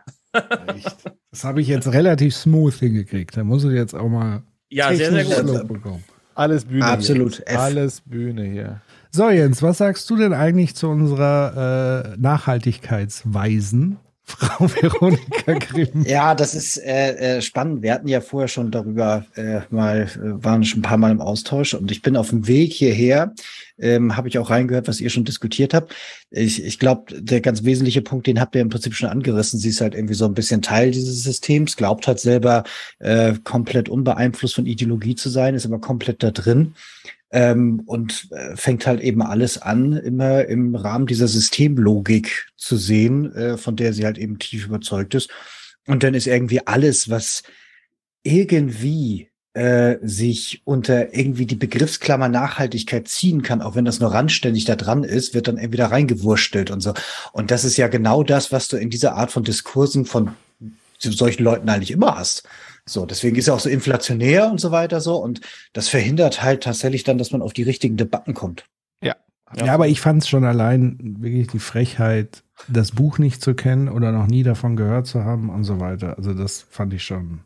[1.31, 3.35] Das habe ich jetzt relativ smooth hingekriegt.
[3.37, 5.67] Da muss ich jetzt auch mal Ja, sehr, sehr gut.
[5.67, 6.03] Bekommen.
[6.35, 6.85] Alles Bühne.
[6.85, 7.59] Absolut, Hier.
[7.59, 8.81] Alles Bühne hier.
[9.11, 13.97] So, Jens, was sagst du denn eigentlich zu unserer äh, Nachhaltigkeitsweisen,
[14.37, 16.03] Frau Veronika Grimm?
[16.05, 17.81] Ja, das ist äh, äh, spannend.
[17.81, 21.21] Wir hatten ja vorher schon darüber äh, mal, äh, waren schon ein paar Mal im
[21.21, 23.33] Austausch und ich bin auf dem Weg hierher,
[23.79, 25.93] ähm, habe ich auch reingehört, was ihr schon diskutiert habt.
[26.29, 29.59] Ich, ich glaube, der ganz wesentliche Punkt, den habt ihr im Prinzip schon angerissen.
[29.59, 32.63] Sie ist halt irgendwie so ein bisschen Teil dieses Systems, glaubt halt selber
[32.99, 36.73] äh, komplett unbeeinflusst von Ideologie zu sein, ist aber komplett da drin.
[37.35, 43.33] Ähm, und äh, fängt halt eben alles an, immer im Rahmen dieser Systemlogik zu sehen,
[43.35, 45.31] äh, von der sie halt eben tief überzeugt ist.
[45.87, 47.41] Und dann ist irgendwie alles, was
[48.21, 54.65] irgendwie äh, sich unter irgendwie die Begriffsklammer Nachhaltigkeit ziehen kann, auch wenn das nur randständig
[54.65, 56.93] da dran ist, wird dann irgendwie da reingewurstelt und so.
[57.33, 60.35] Und das ist ja genau das, was du in dieser Art von Diskursen von
[60.97, 62.47] solchen Leuten eigentlich immer hast.
[62.87, 65.15] So, deswegen ist er auch so inflationär und so weiter so.
[65.17, 68.65] Und das verhindert halt tatsächlich dann, dass man auf die richtigen Debatten kommt.
[69.01, 69.15] Ja.
[69.55, 73.87] Ja, aber ich fand es schon allein wirklich die Frechheit, das Buch nicht zu kennen
[73.87, 76.17] oder noch nie davon gehört zu haben und so weiter.
[76.17, 77.39] Also das fand ich schon.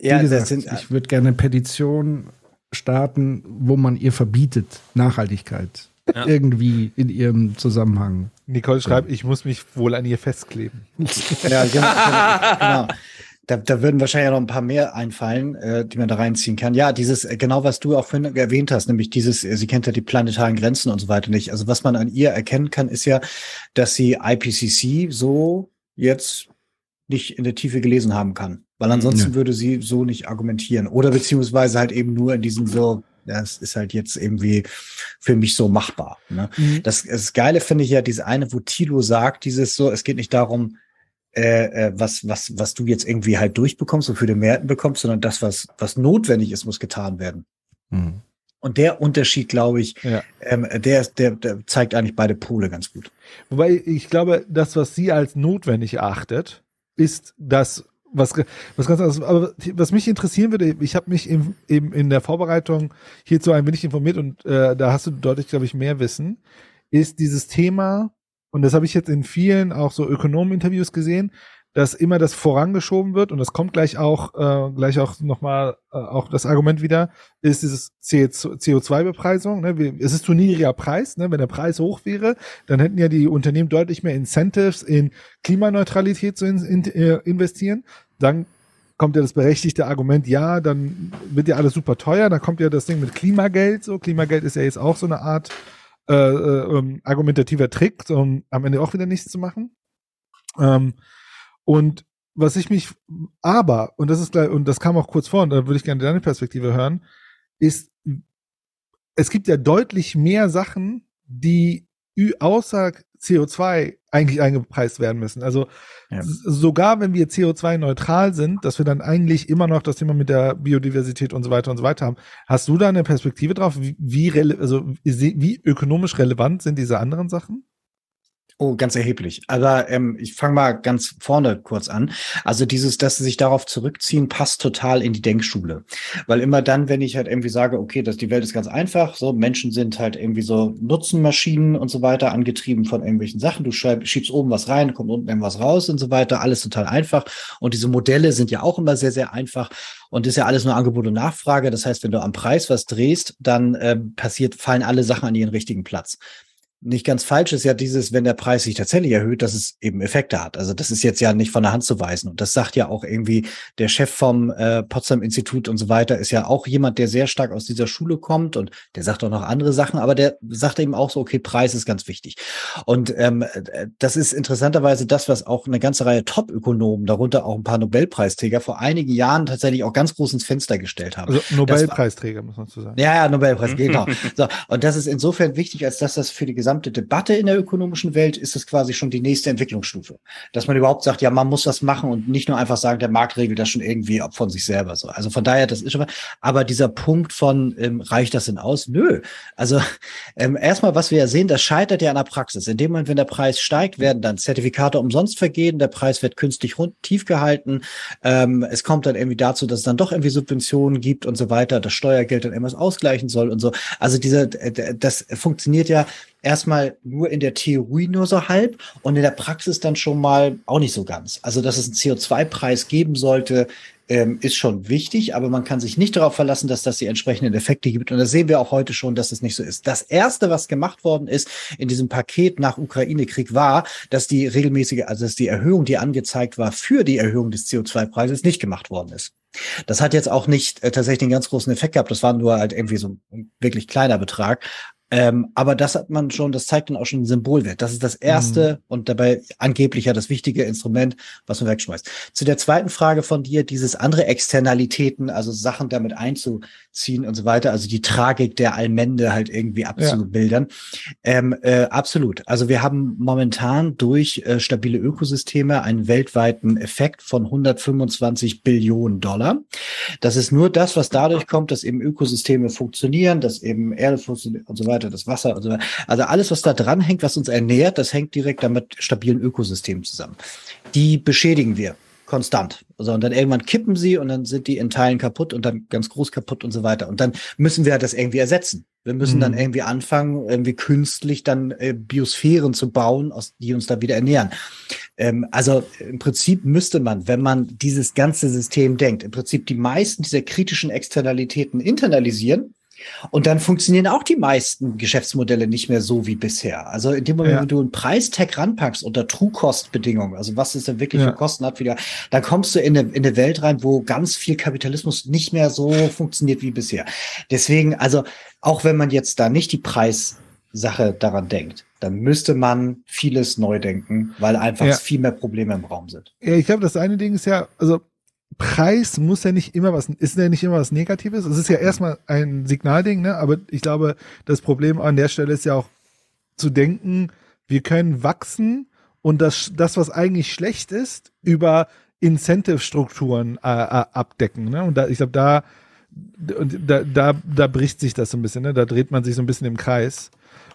[0.00, 2.26] Ja, Wie gesagt, sind, ich würde gerne eine Petition
[2.72, 6.26] starten, wo man ihr verbietet, Nachhaltigkeit Ja.
[6.26, 8.30] irgendwie in ihrem Zusammenhang.
[8.46, 10.86] Nicole schreibt, ich muss mich wohl an ihr festkleben.
[11.48, 11.86] Ja, genau.
[12.58, 12.88] genau, genau.
[13.50, 16.74] Da, da würden wahrscheinlich noch ein paar mehr einfallen, äh, die man da reinziehen kann.
[16.74, 19.86] Ja, dieses, äh, genau was du auch vorhin erwähnt hast, nämlich dieses, äh, sie kennt
[19.86, 21.50] ja die planetaren Grenzen und so weiter nicht.
[21.50, 23.20] Also was man an ihr erkennen kann, ist ja,
[23.74, 26.46] dass sie IPCC so jetzt
[27.08, 28.64] nicht in der Tiefe gelesen haben kann.
[28.78, 29.34] Weil ansonsten Ja.
[29.34, 30.86] würde sie so nicht argumentieren.
[30.86, 34.62] Oder beziehungsweise halt eben nur in diesem so, das ist halt jetzt irgendwie
[35.18, 36.18] für mich so machbar.
[36.28, 36.48] Ne?
[36.56, 36.82] Mhm.
[36.84, 40.16] Das, das Geile finde ich ja, diese eine, wo Tilo sagt, dieses so, es geht
[40.16, 40.76] nicht darum,
[41.32, 45.02] äh, äh, was, was, was du jetzt irgendwie halt durchbekommst und für den Mehrheiten bekommst,
[45.02, 47.44] sondern das, was, was notwendig ist, muss getan werden.
[47.90, 48.20] Hm.
[48.58, 50.22] Und der Unterschied, glaube ich, Ja.
[50.40, 53.10] ähm, der, der, der zeigt eigentlich beide Pole ganz gut.
[53.48, 56.62] Wobei ich glaube, das, was sie als notwendig erachtet,
[56.96, 58.34] ist das, was,
[58.76, 59.22] was ganz anderes.
[59.22, 62.92] Aber was mich interessieren würde, ich habe mich im, eben in der Vorbereitung
[63.24, 66.42] hierzu ein wenig informiert und äh, da hast du deutlich, glaube ich, mehr Wissen,
[66.90, 68.12] ist dieses Thema,
[68.50, 71.32] und das habe ich jetzt in vielen auch so Ökonomen-Interviews gesehen,
[71.72, 75.98] dass immer das vorangeschoben wird und das kommt gleich auch äh, gleich auch nochmal äh,
[75.98, 77.10] auch das Argument wieder
[77.42, 79.60] ist dieses CO2-Bepreisung.
[79.60, 79.94] Ne?
[80.00, 81.16] Es ist zu niedriger Preis.
[81.16, 81.30] Ne?
[81.30, 82.34] Wenn der Preis hoch wäre,
[82.66, 85.12] dann hätten ja die Unternehmen deutlich mehr Incentives in
[85.44, 87.84] Klimaneutralität zu in, in, äh, investieren.
[88.18, 88.46] Dann
[88.96, 92.28] kommt ja das berechtigte Argument, ja, dann wird ja alles super teuer.
[92.28, 93.84] Dann kommt ja das Ding mit Klimageld.
[93.84, 95.50] So Klimageld ist ja jetzt auch so eine Art
[96.10, 99.76] äh, äh, ähm, argumentativer Trick, um am Ende auch wieder nichts zu machen.
[100.58, 100.94] Ähm,
[101.62, 102.88] und was ich mich,
[103.42, 105.84] aber, und das ist gleich, und das kam auch kurz vor, und da würde ich
[105.84, 107.04] gerne deine Perspektive hören,
[107.60, 107.92] ist,
[109.14, 111.86] es gibt ja deutlich mehr Sachen, die
[112.40, 112.92] außer
[113.22, 115.42] CO2 eigentlich eingepreist werden müssen.
[115.42, 115.66] Also
[116.20, 120.28] s- sogar wenn wir CO2-neutral sind, dass wir dann eigentlich immer noch das Thema mit
[120.28, 122.16] der Biodiversität und so weiter und so weiter haben.
[122.46, 123.78] Hast du da eine Perspektive drauf?
[123.78, 127.64] Wie, wie, also, wie ökonomisch relevant sind diese anderen Sachen?
[128.62, 129.40] Oh, ganz erheblich.
[129.46, 132.10] Aber ähm, ich fange mal ganz vorne kurz an.
[132.44, 135.84] Also dieses, dass sie sich darauf zurückziehen, passt total in die Denkschule.
[136.26, 139.16] Weil immer dann, wenn ich halt irgendwie sage, okay, dass die Welt ist ganz einfach,
[139.16, 143.64] so Menschen sind halt irgendwie so Nutzenmaschinen und so weiter, angetrieben von irgendwelchen Sachen.
[143.64, 146.42] Du schreib, schiebst oben was rein, kommt unten irgendwas raus und so weiter.
[146.42, 147.24] Alles total einfach.
[147.60, 149.70] Und diese Modelle sind ja auch immer sehr, sehr einfach.
[150.10, 151.70] Und ist ja alles nur Angebot und Nachfrage.
[151.70, 155.34] Das heißt, wenn du am Preis was drehst, dann ähm, passiert, fallen alle Sachen an
[155.34, 156.18] ihren richtigen Platz
[156.82, 160.00] nicht ganz falsch ist ja dieses, wenn der Preis sich tatsächlich erhöht, dass es eben
[160.00, 160.56] Effekte hat.
[160.56, 162.30] Also das ist jetzt ja nicht von der Hand zu weisen.
[162.30, 166.16] Und das sagt ja auch irgendwie der Chef vom äh, Potsdam Institut und so weiter,
[166.16, 169.28] ist ja auch jemand, der sehr stark aus dieser Schule kommt und der sagt auch
[169.28, 172.36] noch andere Sachen, aber der sagt eben auch so, okay, Preis ist ganz wichtig.
[172.86, 177.56] Und ähm, äh, das ist interessanterweise das, was auch eine ganze Reihe Top-Ökonomen, darunter auch
[177.56, 181.28] ein paar Nobelpreisträger, vor einigen Jahren tatsächlich auch ganz groß ins Fenster gestellt haben.
[181.28, 182.98] Also Das war- Nobelpreisträger, muss man zu sagen.
[182.98, 184.06] ja, ja, Nobelpreis, genau.
[184.34, 187.58] So, und das ist insofern wichtig, als dass das für die gesamte Debatte in der
[187.58, 190.18] ökonomischen Welt ist es quasi schon die nächste Entwicklungsstufe.
[190.52, 193.10] Dass man überhaupt sagt, ja, man muss das machen und nicht nur einfach sagen, der
[193.10, 195.08] Markt regelt das schon irgendwie von sich selber so.
[195.08, 196.06] Also von daher, das ist schon,
[196.40, 198.88] aber dieser Punkt von, ähm, reicht das denn aus?
[198.88, 199.20] Nö.
[199.56, 199.80] Also
[200.36, 202.66] ähm, erstmal, was wir ja sehen, das scheitert ja an der Praxis.
[202.68, 206.36] In dem Moment, wenn der Preis steigt, werden dann Zertifikate umsonst vergeben, der Preis wird
[206.36, 207.82] künstlich rund, tief gehalten.
[208.22, 211.50] Ähm, es kommt dann irgendwie dazu, dass es dann doch irgendwie Subventionen gibt und so
[211.50, 213.72] weiter, das Steuergeld dann irgendwas ausgleichen soll und so.
[213.98, 216.06] Also dieser, äh, das funktioniert ja
[216.42, 220.58] erstmal nur in der Theorie nur so halb und in der Praxis dann schon mal
[220.66, 221.40] auch nicht so ganz.
[221.42, 223.66] Also, dass es einen CO2-Preis geben sollte,
[224.10, 227.54] ähm, ist schon wichtig, aber man kann sich nicht darauf verlassen, dass das die entsprechenden
[227.54, 228.10] Effekte gibt.
[228.10, 229.86] Und das sehen wir auch heute schon, dass es nicht so ist.
[229.86, 235.04] Das erste, was gemacht worden ist in diesem Paket nach Ukraine-Krieg war, dass die regelmäßige,
[235.06, 239.12] also dass die Erhöhung, die angezeigt war für die Erhöhung des CO2-Preises, nicht gemacht worden
[239.12, 239.32] ist.
[239.86, 242.10] Das hat jetzt auch nicht äh, tatsächlich einen ganz großen Effekt gehabt.
[242.10, 244.64] Das war nur halt irgendwie so ein wirklich kleiner Betrag.
[245.10, 247.82] Ähm, aber das hat man schon, das zeigt dann auch schon einen Symbolwert.
[247.82, 251.16] Das ist das erste und dabei angeblich ja das wichtige Instrument,
[251.46, 252.08] was man wegschmeißt.
[252.32, 257.44] Zu der zweiten Frage von dir, dieses andere Externalitäten, also Sachen damit einzuziehen und so
[257.44, 260.68] weiter, also die Tragik der Allmende halt irgendwie abzubildern.
[261.24, 262.46] Ähm, äh, absolut.
[262.46, 269.58] Also wir haben momentan durch äh, stabile Ökosysteme einen weltweiten Effekt von 125 Billionen Dollar.
[270.20, 274.68] Das ist nur das, was dadurch kommt, dass eben Ökosysteme funktionieren, dass eben Erde funktioniert
[274.68, 275.84] und so weiter, das Wasser und so weiter.
[276.06, 280.04] Also alles, was da dran hängt, was uns ernährt, das hängt direkt damit stabilen Ökosystemen
[280.04, 280.36] zusammen.
[280.94, 281.96] Die beschädigen wir
[282.26, 282.84] konstant.
[282.98, 285.86] Also und dann irgendwann kippen sie und dann sind die in Teilen kaputt und dann
[285.88, 287.08] ganz groß kaputt und so weiter.
[287.08, 288.84] Und dann müssen wir das irgendwie ersetzen.
[289.02, 289.58] Wir müssen dann Mhm.
[289.58, 294.50] irgendwie anfangen, irgendwie künstlich dann äh, Biosphären zu bauen, aus die uns da wieder ernähren.
[295.16, 299.74] Ähm, also im Prinzip müsste man, wenn man dieses ganze System denkt, im Prinzip die
[299.74, 302.74] meisten dieser kritischen Externalitäten internalisieren.
[303.30, 306.88] Und dann funktionieren auch die meisten Geschäftsmodelle nicht mehr so wie bisher.
[306.88, 307.60] Also in dem Moment, Ja.
[307.62, 311.28] wenn du einen Preistag ranpackst unter True-Cost-Bedingungen, also was es denn wirklich Ja.
[311.30, 311.96] für Kosten hat, wieder,
[312.30, 315.70] dann kommst du in eine, in eine Welt rein, wo ganz viel Kapitalismus nicht mehr
[315.70, 317.04] so funktioniert wie bisher.
[317.50, 318.24] Deswegen, also
[318.60, 323.78] auch wenn man jetzt da nicht die Preissache daran denkt, dann müsste man vieles neu
[323.78, 324.96] denken, weil einfach Ja.
[324.96, 326.32] viel mehr Probleme im Raum sind.
[326.40, 328.00] Ja, ich glaube, das eine Ding ist ja, also
[328.60, 331.46] Preis muss ja nicht immer was, ist ja nicht immer was Negatives.
[331.46, 333.36] Es ist ja erstmal ein Signalding, ne?
[333.36, 335.88] Aber ich glaube, das Problem an der Stelle ist ja auch
[336.56, 337.28] zu denken,
[337.66, 338.86] wir können wachsen
[339.22, 341.88] und das, das was eigentlich schlecht ist, über
[342.20, 344.66] Incentive-Strukturen äh, äh, abdecken.
[344.66, 344.84] Ne?
[344.84, 345.64] Und da, ich glaube, da,
[346.10, 348.74] da, da, da bricht sich das so ein bisschen, ne?
[348.74, 350.30] Da dreht man sich so ein bisschen im Kreis.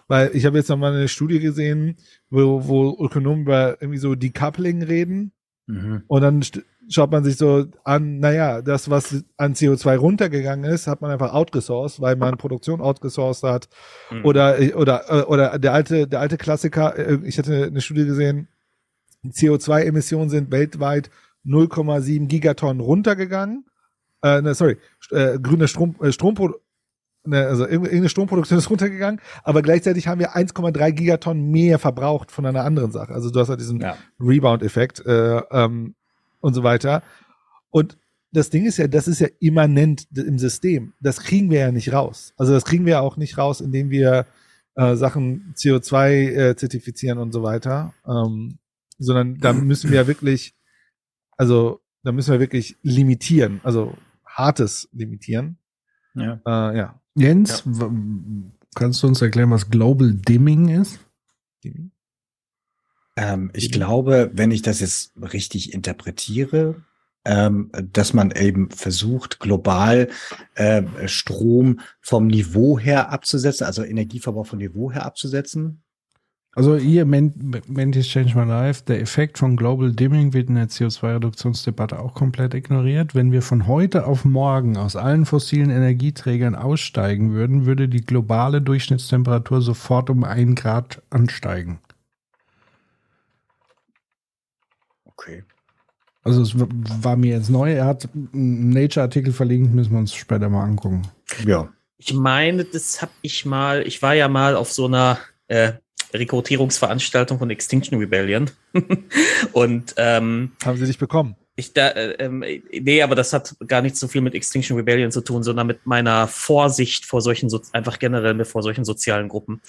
[0.08, 1.94] Weil ich habe jetzt noch mal eine Studie gesehen,
[2.30, 5.30] wo, wo Ökonomen über irgendwie so Decoupling reden.
[6.08, 6.42] Und dann
[6.88, 11.32] schaut man sich so an, naja, das, was an CO2 runtergegangen ist, hat man einfach
[11.34, 13.68] outgesourced, weil man Produktion outgesourced hat.
[14.10, 14.24] Mhm.
[14.24, 18.48] Oder, oder, äh, oder der alte, der alte Klassiker, äh, ich hatte eine Studie gesehen,
[19.22, 21.10] Die CO2-Emissionen sind weltweit
[21.44, 23.66] 0,7 Gigatonnen runtergegangen.
[24.22, 24.76] Äh, ne, sorry,
[25.10, 26.54] äh, grüne Strom, äh, Strompro
[27.24, 32.46] ne, also irgendeine Stromproduktion ist runtergegangen, aber gleichzeitig haben wir 1,3 Gigatonnen mehr verbraucht von
[32.46, 33.12] einer anderen Sache.
[33.12, 33.96] Also du hast halt diesen Ja.
[34.20, 35.94] Rebound-Effekt äh, ähm,
[36.46, 37.02] und so weiter.
[37.70, 37.98] Und
[38.32, 40.92] das Ding ist ja, das ist ja immanent im System.
[41.00, 42.32] Das kriegen wir ja nicht raus.
[42.36, 44.26] Also das kriegen wir ja auch nicht raus, indem wir
[44.74, 47.94] äh, Sachen CO2 äh, zertifizieren und so weiter.
[48.06, 48.58] Ähm,
[48.98, 50.54] sondern da müssen wir ja wirklich,
[51.36, 53.94] also da müssen wir wirklich limitieren, also
[54.24, 55.58] hartes limitieren.
[56.14, 56.40] Ja.
[56.46, 57.00] Äh, ja.
[57.14, 57.90] Jens, w-
[58.74, 60.98] kannst du uns erklären, was Global Dimming ist?
[63.16, 66.76] Ähm, ich glaube, wenn ich das jetzt richtig interpretiere,
[67.24, 70.08] ähm, dass man eben versucht, global
[70.54, 75.82] äh, Strom vom Niveau her abzusetzen, also Energieverbrauch vom Niveau her abzusetzen.
[76.54, 80.68] Also hier, Men- Mentis Change My Life, der Effekt von Global Dimming wird in der
[80.70, 83.14] CO2-Reduktionsdebatte auch komplett ignoriert.
[83.14, 88.62] Wenn wir von heute auf morgen aus allen fossilen Energieträgern aussteigen würden, würde die globale
[88.62, 91.78] Durchschnittstemperatur sofort um ein Grad ansteigen.
[95.16, 95.44] Okay.
[96.22, 97.72] Also es war mir jetzt neu.
[97.72, 101.02] Er hat einen Nature-Artikel verlinkt, müssen wir uns später mal angucken.
[101.44, 101.72] Ja.
[101.98, 105.74] Ich meine, das habe ich mal, ich war ja mal auf so einer äh,
[106.12, 108.50] Rekrutierungsveranstaltung von Extinction Rebellion.
[109.52, 111.36] Und ähm, haben sie dich bekommen?
[111.54, 115.10] Ich da, äh, ähm, nee, aber das hat gar nicht so viel mit Extinction Rebellion
[115.10, 119.62] zu tun, sondern mit meiner Vorsicht vor solchen, so einfach generell vor solchen sozialen Gruppen.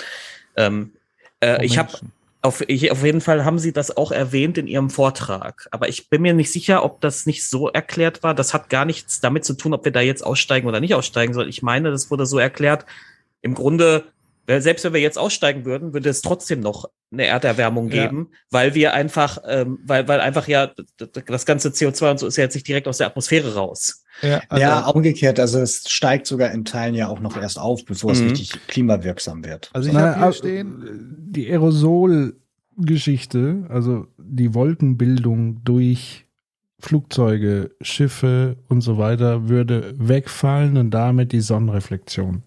[0.55, 0.91] Ähm,
[1.39, 1.93] äh, Vor ich habe.
[2.47, 5.67] Auf, auf jeden Fall haben sie das auch erwähnt in ihrem Vortrag.
[5.71, 8.33] Aber ich bin mir nicht sicher, ob das nicht so erklärt war.
[8.33, 11.33] Das hat gar nichts damit zu tun, ob wir da jetzt aussteigen oder nicht aussteigen
[11.33, 11.49] sollen.
[11.49, 12.85] Ich meine, das wurde so erklärt.
[13.41, 14.05] Im Grunde,
[14.47, 18.05] weil selbst wenn wir jetzt aussteigen würden, würde es trotzdem noch eine Erderwärmung Ja.
[18.07, 22.37] geben, weil wir einfach, ähm, weil, weil einfach ja das ganze CO2 und so ist
[22.37, 24.03] ja jetzt nicht direkt aus der Atmosphäre raus.
[24.21, 25.39] Ja, also, ja, umgekehrt.
[25.39, 28.29] Also es steigt sogar in Teilen ja auch noch erst auf, bevor es Mhm.
[28.29, 29.69] richtig klimawirksam wird.
[29.73, 36.25] also ich habe hier aber, stehen, Die Aerosolgeschichte, also die Wolkenbildung durch
[36.79, 42.43] Flugzeuge, Schiffe und so weiter, würde wegfallen und damit die Sonnenreflexion.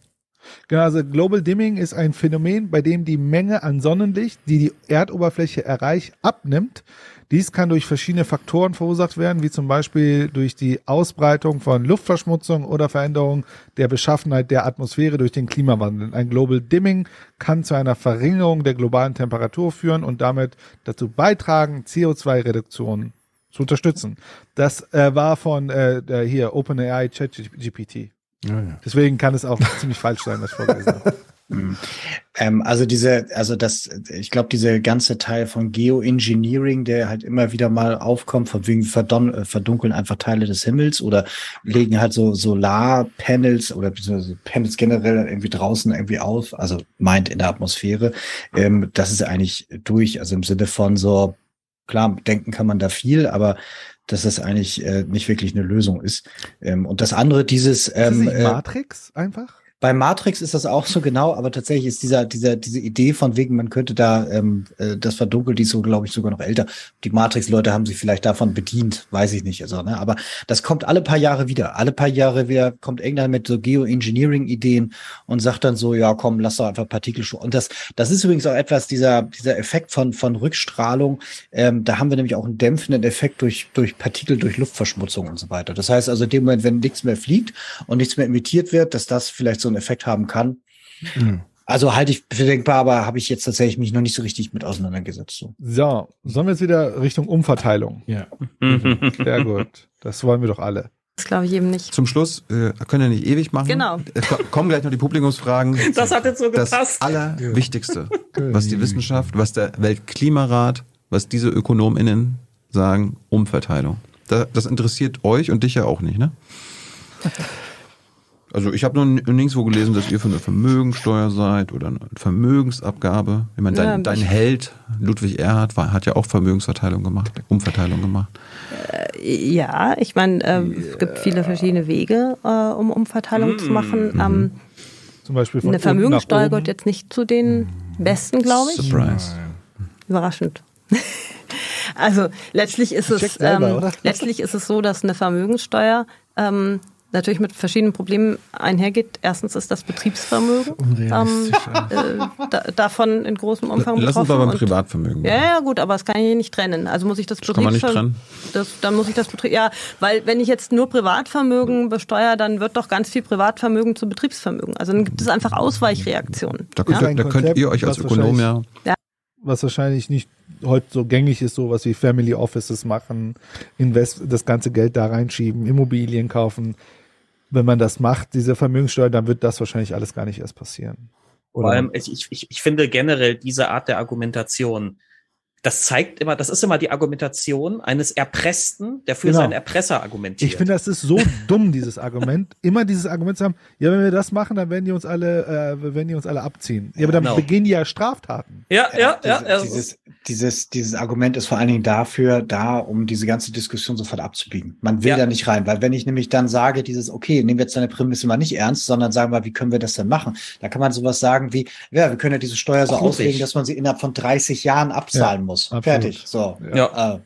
[0.69, 4.73] Genau, also Global Dimming ist ein Phänomen, bei dem die Menge an Sonnenlicht, die die
[4.89, 6.83] Erdoberfläche erreicht, abnimmt.
[7.31, 12.65] Dies kann durch verschiedene Faktoren verursacht werden, wie zum Beispiel durch die Ausbreitung von Luftverschmutzung
[12.65, 13.45] oder Veränderung
[13.77, 16.13] der Beschaffenheit der Atmosphäre durch den Klimawandel.
[16.13, 17.07] Ein Global Dimming
[17.39, 23.13] kann zu einer Verringerung der globalen Temperatur führen und damit dazu beitragen, CO2-Reduktionen
[23.53, 24.17] zu unterstützen.
[24.57, 28.11] Das äh, war von äh, hier OpenAI ChatGPT.
[28.45, 28.81] Ja, ja.
[28.85, 31.15] Deswegen kann es auch ziemlich falsch sein, was ich vorgelesen habe.
[31.51, 31.77] Mhm.
[32.37, 37.53] Ähm, also diese, also das, ich glaube, diese ganze Teil von Geoengineering, der halt immer
[37.53, 41.27] wieder mal aufkommt, von wegen verdon äh, verdunkeln einfach Teile des Himmels oder
[41.65, 47.39] legen halt so Solarpanels oder beziehungsweise Panels generell irgendwie draußen irgendwie auf, also meint in
[47.39, 48.13] der Atmosphäre.
[48.55, 51.35] Ähm, das ist eigentlich durch, also im Sinne von so,
[51.87, 53.57] klar, denken kann man da viel, aber
[54.07, 56.29] dass das eigentlich äh, nicht wirklich eine Lösung ist.
[56.61, 59.60] Ähm, und das andere, dieses Ist das ähm, nicht äh, Matrix einfach?
[59.81, 63.37] Bei Matrix ist das auch so genau, aber tatsächlich ist dieser, dieser, diese Idee von
[63.37, 66.41] wegen, man könnte da ähm, äh, das verdunkelt, die ist so, glaube ich, sogar noch
[66.41, 66.67] älter.
[67.03, 69.63] Die Matrix-Leute haben sich vielleicht davon bedient, weiß ich nicht.
[69.63, 69.99] Also, ne?
[69.99, 71.77] Aber das kommt alle paar Jahre wieder.
[71.77, 74.93] Alle paar Jahre wieder kommt irgendeiner mit so Geoengineering-Ideen
[75.25, 78.23] und sagt dann so, ja, komm, lass doch einfach Partikel schu- Und das, das ist
[78.23, 81.21] übrigens auch etwas, dieser, dieser Effekt von, von Rückstrahlung.
[81.53, 85.39] Ähm, da haben wir nämlich auch einen dämpfenden Effekt durch, durch Partikel, durch Luftverschmutzung und
[85.39, 85.73] so weiter.
[85.73, 87.55] Das heißt also, in dem Moment, wenn nichts mehr fliegt
[87.87, 90.59] und nichts mehr emittiert wird, dass das vielleicht so einen Effekt haben kann.
[91.17, 91.41] Mhm.
[91.67, 94.53] Also halte ich für denkbar, aber habe ich jetzt tatsächlich mich noch nicht so richtig
[94.53, 95.37] mit auseinandergesetzt.
[95.39, 95.55] So.
[95.61, 98.03] So, sollen wir jetzt wieder Richtung Umverteilung?
[98.07, 98.27] Ja.
[98.61, 99.89] Sehr gut.
[100.01, 100.91] Das wollen wir doch alle.
[101.17, 101.93] Das glaube ich eben nicht.
[101.95, 103.69] Zum Schluss, äh, können wir nicht ewig machen.
[103.69, 103.99] Genau.
[104.15, 105.79] Es ko- kommen gleich noch die Publikumsfragen.
[105.95, 107.03] Das hat jetzt so Das gepasst.
[107.03, 112.37] Allerwichtigste, was die Wissenschaft, was der Weltklimarat, was diese ÖkonomInnen
[112.71, 113.99] sagen, Umverteilung.
[114.29, 116.33] Da, das interessiert euch und dich ja auch nicht, ne?
[118.53, 123.47] Also ich habe nur nirgendwo gelesen, dass ihr für eine Vermögensteuer seid oder eine Vermögensabgabe.
[123.57, 127.31] Ich meine, dein, Ja, dein ich- Held, Ludwig Erhard, war, hat ja auch Vermögensverteilung gemacht,
[127.49, 128.29] Umverteilung gemacht.
[129.23, 134.19] Ja, ich meine, ähm, es gibt viele verschiedene Wege, äh, um Umverteilung zu machen.
[134.21, 134.51] Ähm,
[135.23, 136.11] Zum Beispiel von eine oben.
[136.11, 138.77] gehört jetzt nicht zu den besten, glaube ich.
[138.91, 139.33] Surprise.
[140.09, 140.63] Überraschend.
[141.97, 146.07] Also letztlich ist es selber, ähm, letztlich ist es so, dass eine Vermögenssteuer
[146.37, 146.81] ähm,
[147.13, 149.19] natürlich mit verschiedenen Problemen einhergeht.
[149.23, 151.51] Erstens ist das Betriebsvermögen ähm,
[151.91, 154.29] äh, da, davon in großem Umfang Lass uns betroffen.
[154.29, 155.25] mal beim Und- Privatvermögen.
[155.25, 156.87] Ja, ja, gut, aber das kann ich hier nicht trennen.
[156.87, 158.15] Also muss ich das kann man nicht Betriebsvermögen.
[158.15, 158.53] trennen?
[158.53, 159.53] Das, dann muss ich das Betrieb.
[159.53, 164.09] Ja, weil wenn ich jetzt nur Privatvermögen besteuere, dann wird doch ganz viel Privatvermögen zu
[164.09, 164.77] Betriebsvermögen.
[164.77, 166.69] Also dann gibt es einfach Ausweichreaktionen.
[166.75, 167.09] Da könnt, ja?
[167.09, 168.63] ihr, da könnt ihr euch als was Ökonom ja.
[169.43, 170.29] Was wahrscheinlich nicht
[170.65, 173.35] heute so gängig ist, sowas wie Family Offices machen,
[173.79, 176.77] invest, das ganze Geld da reinschieben, Immobilien kaufen.
[177.51, 181.11] Wenn man das macht, diese Vermögenssteuer, dann wird das wahrscheinlich alles gar nicht erst passieren.
[181.53, 184.99] Vor allem, ich, ich, ich finde generell diese Art der Argumentation,
[185.63, 189.41] das zeigt immer, das ist immer die Argumentation eines Erpressten, der für Genau.
[189.41, 190.51] seinen Erpresser argumentiert.
[190.51, 192.55] Ich finde, das ist so dumm, dieses Argument.
[192.63, 195.45] Immer dieses Argument zu haben, ja, wenn wir das machen, dann werden die uns alle,
[195.79, 196.93] äh, werden die uns alle abziehen.
[196.97, 197.37] Ja, aber dann Genau.
[197.37, 198.65] begehen die ja Straftaten.
[198.71, 199.41] Ja, ja, ja.
[199.43, 199.99] Diese, dieses,
[200.29, 204.79] dieses, dieses Argument ist vor allen Dingen dafür da, um diese ganze Diskussion sofort abzubiegen.
[204.81, 205.17] Man will Ja.
[205.19, 207.89] da nicht rein, weil wenn ich nämlich dann sage, dieses, okay, nehmen wir jetzt deine
[207.89, 210.37] Prämisse mal nicht ernst, sondern sagen wir, wie können wir das denn machen?
[210.61, 213.55] Da kann man sowas sagen wie, ja, wir können ja diese Steuer so auslegen, dass
[213.55, 215.65] man sie innerhalb von 30 Jahren abzahlen Ja, muss.
[215.73, 215.85] absolut.
[215.85, 216.23] Fertig.
[216.27, 216.59] So.
[216.75, 217.17] Ja.
[217.17, 217.21] Äh,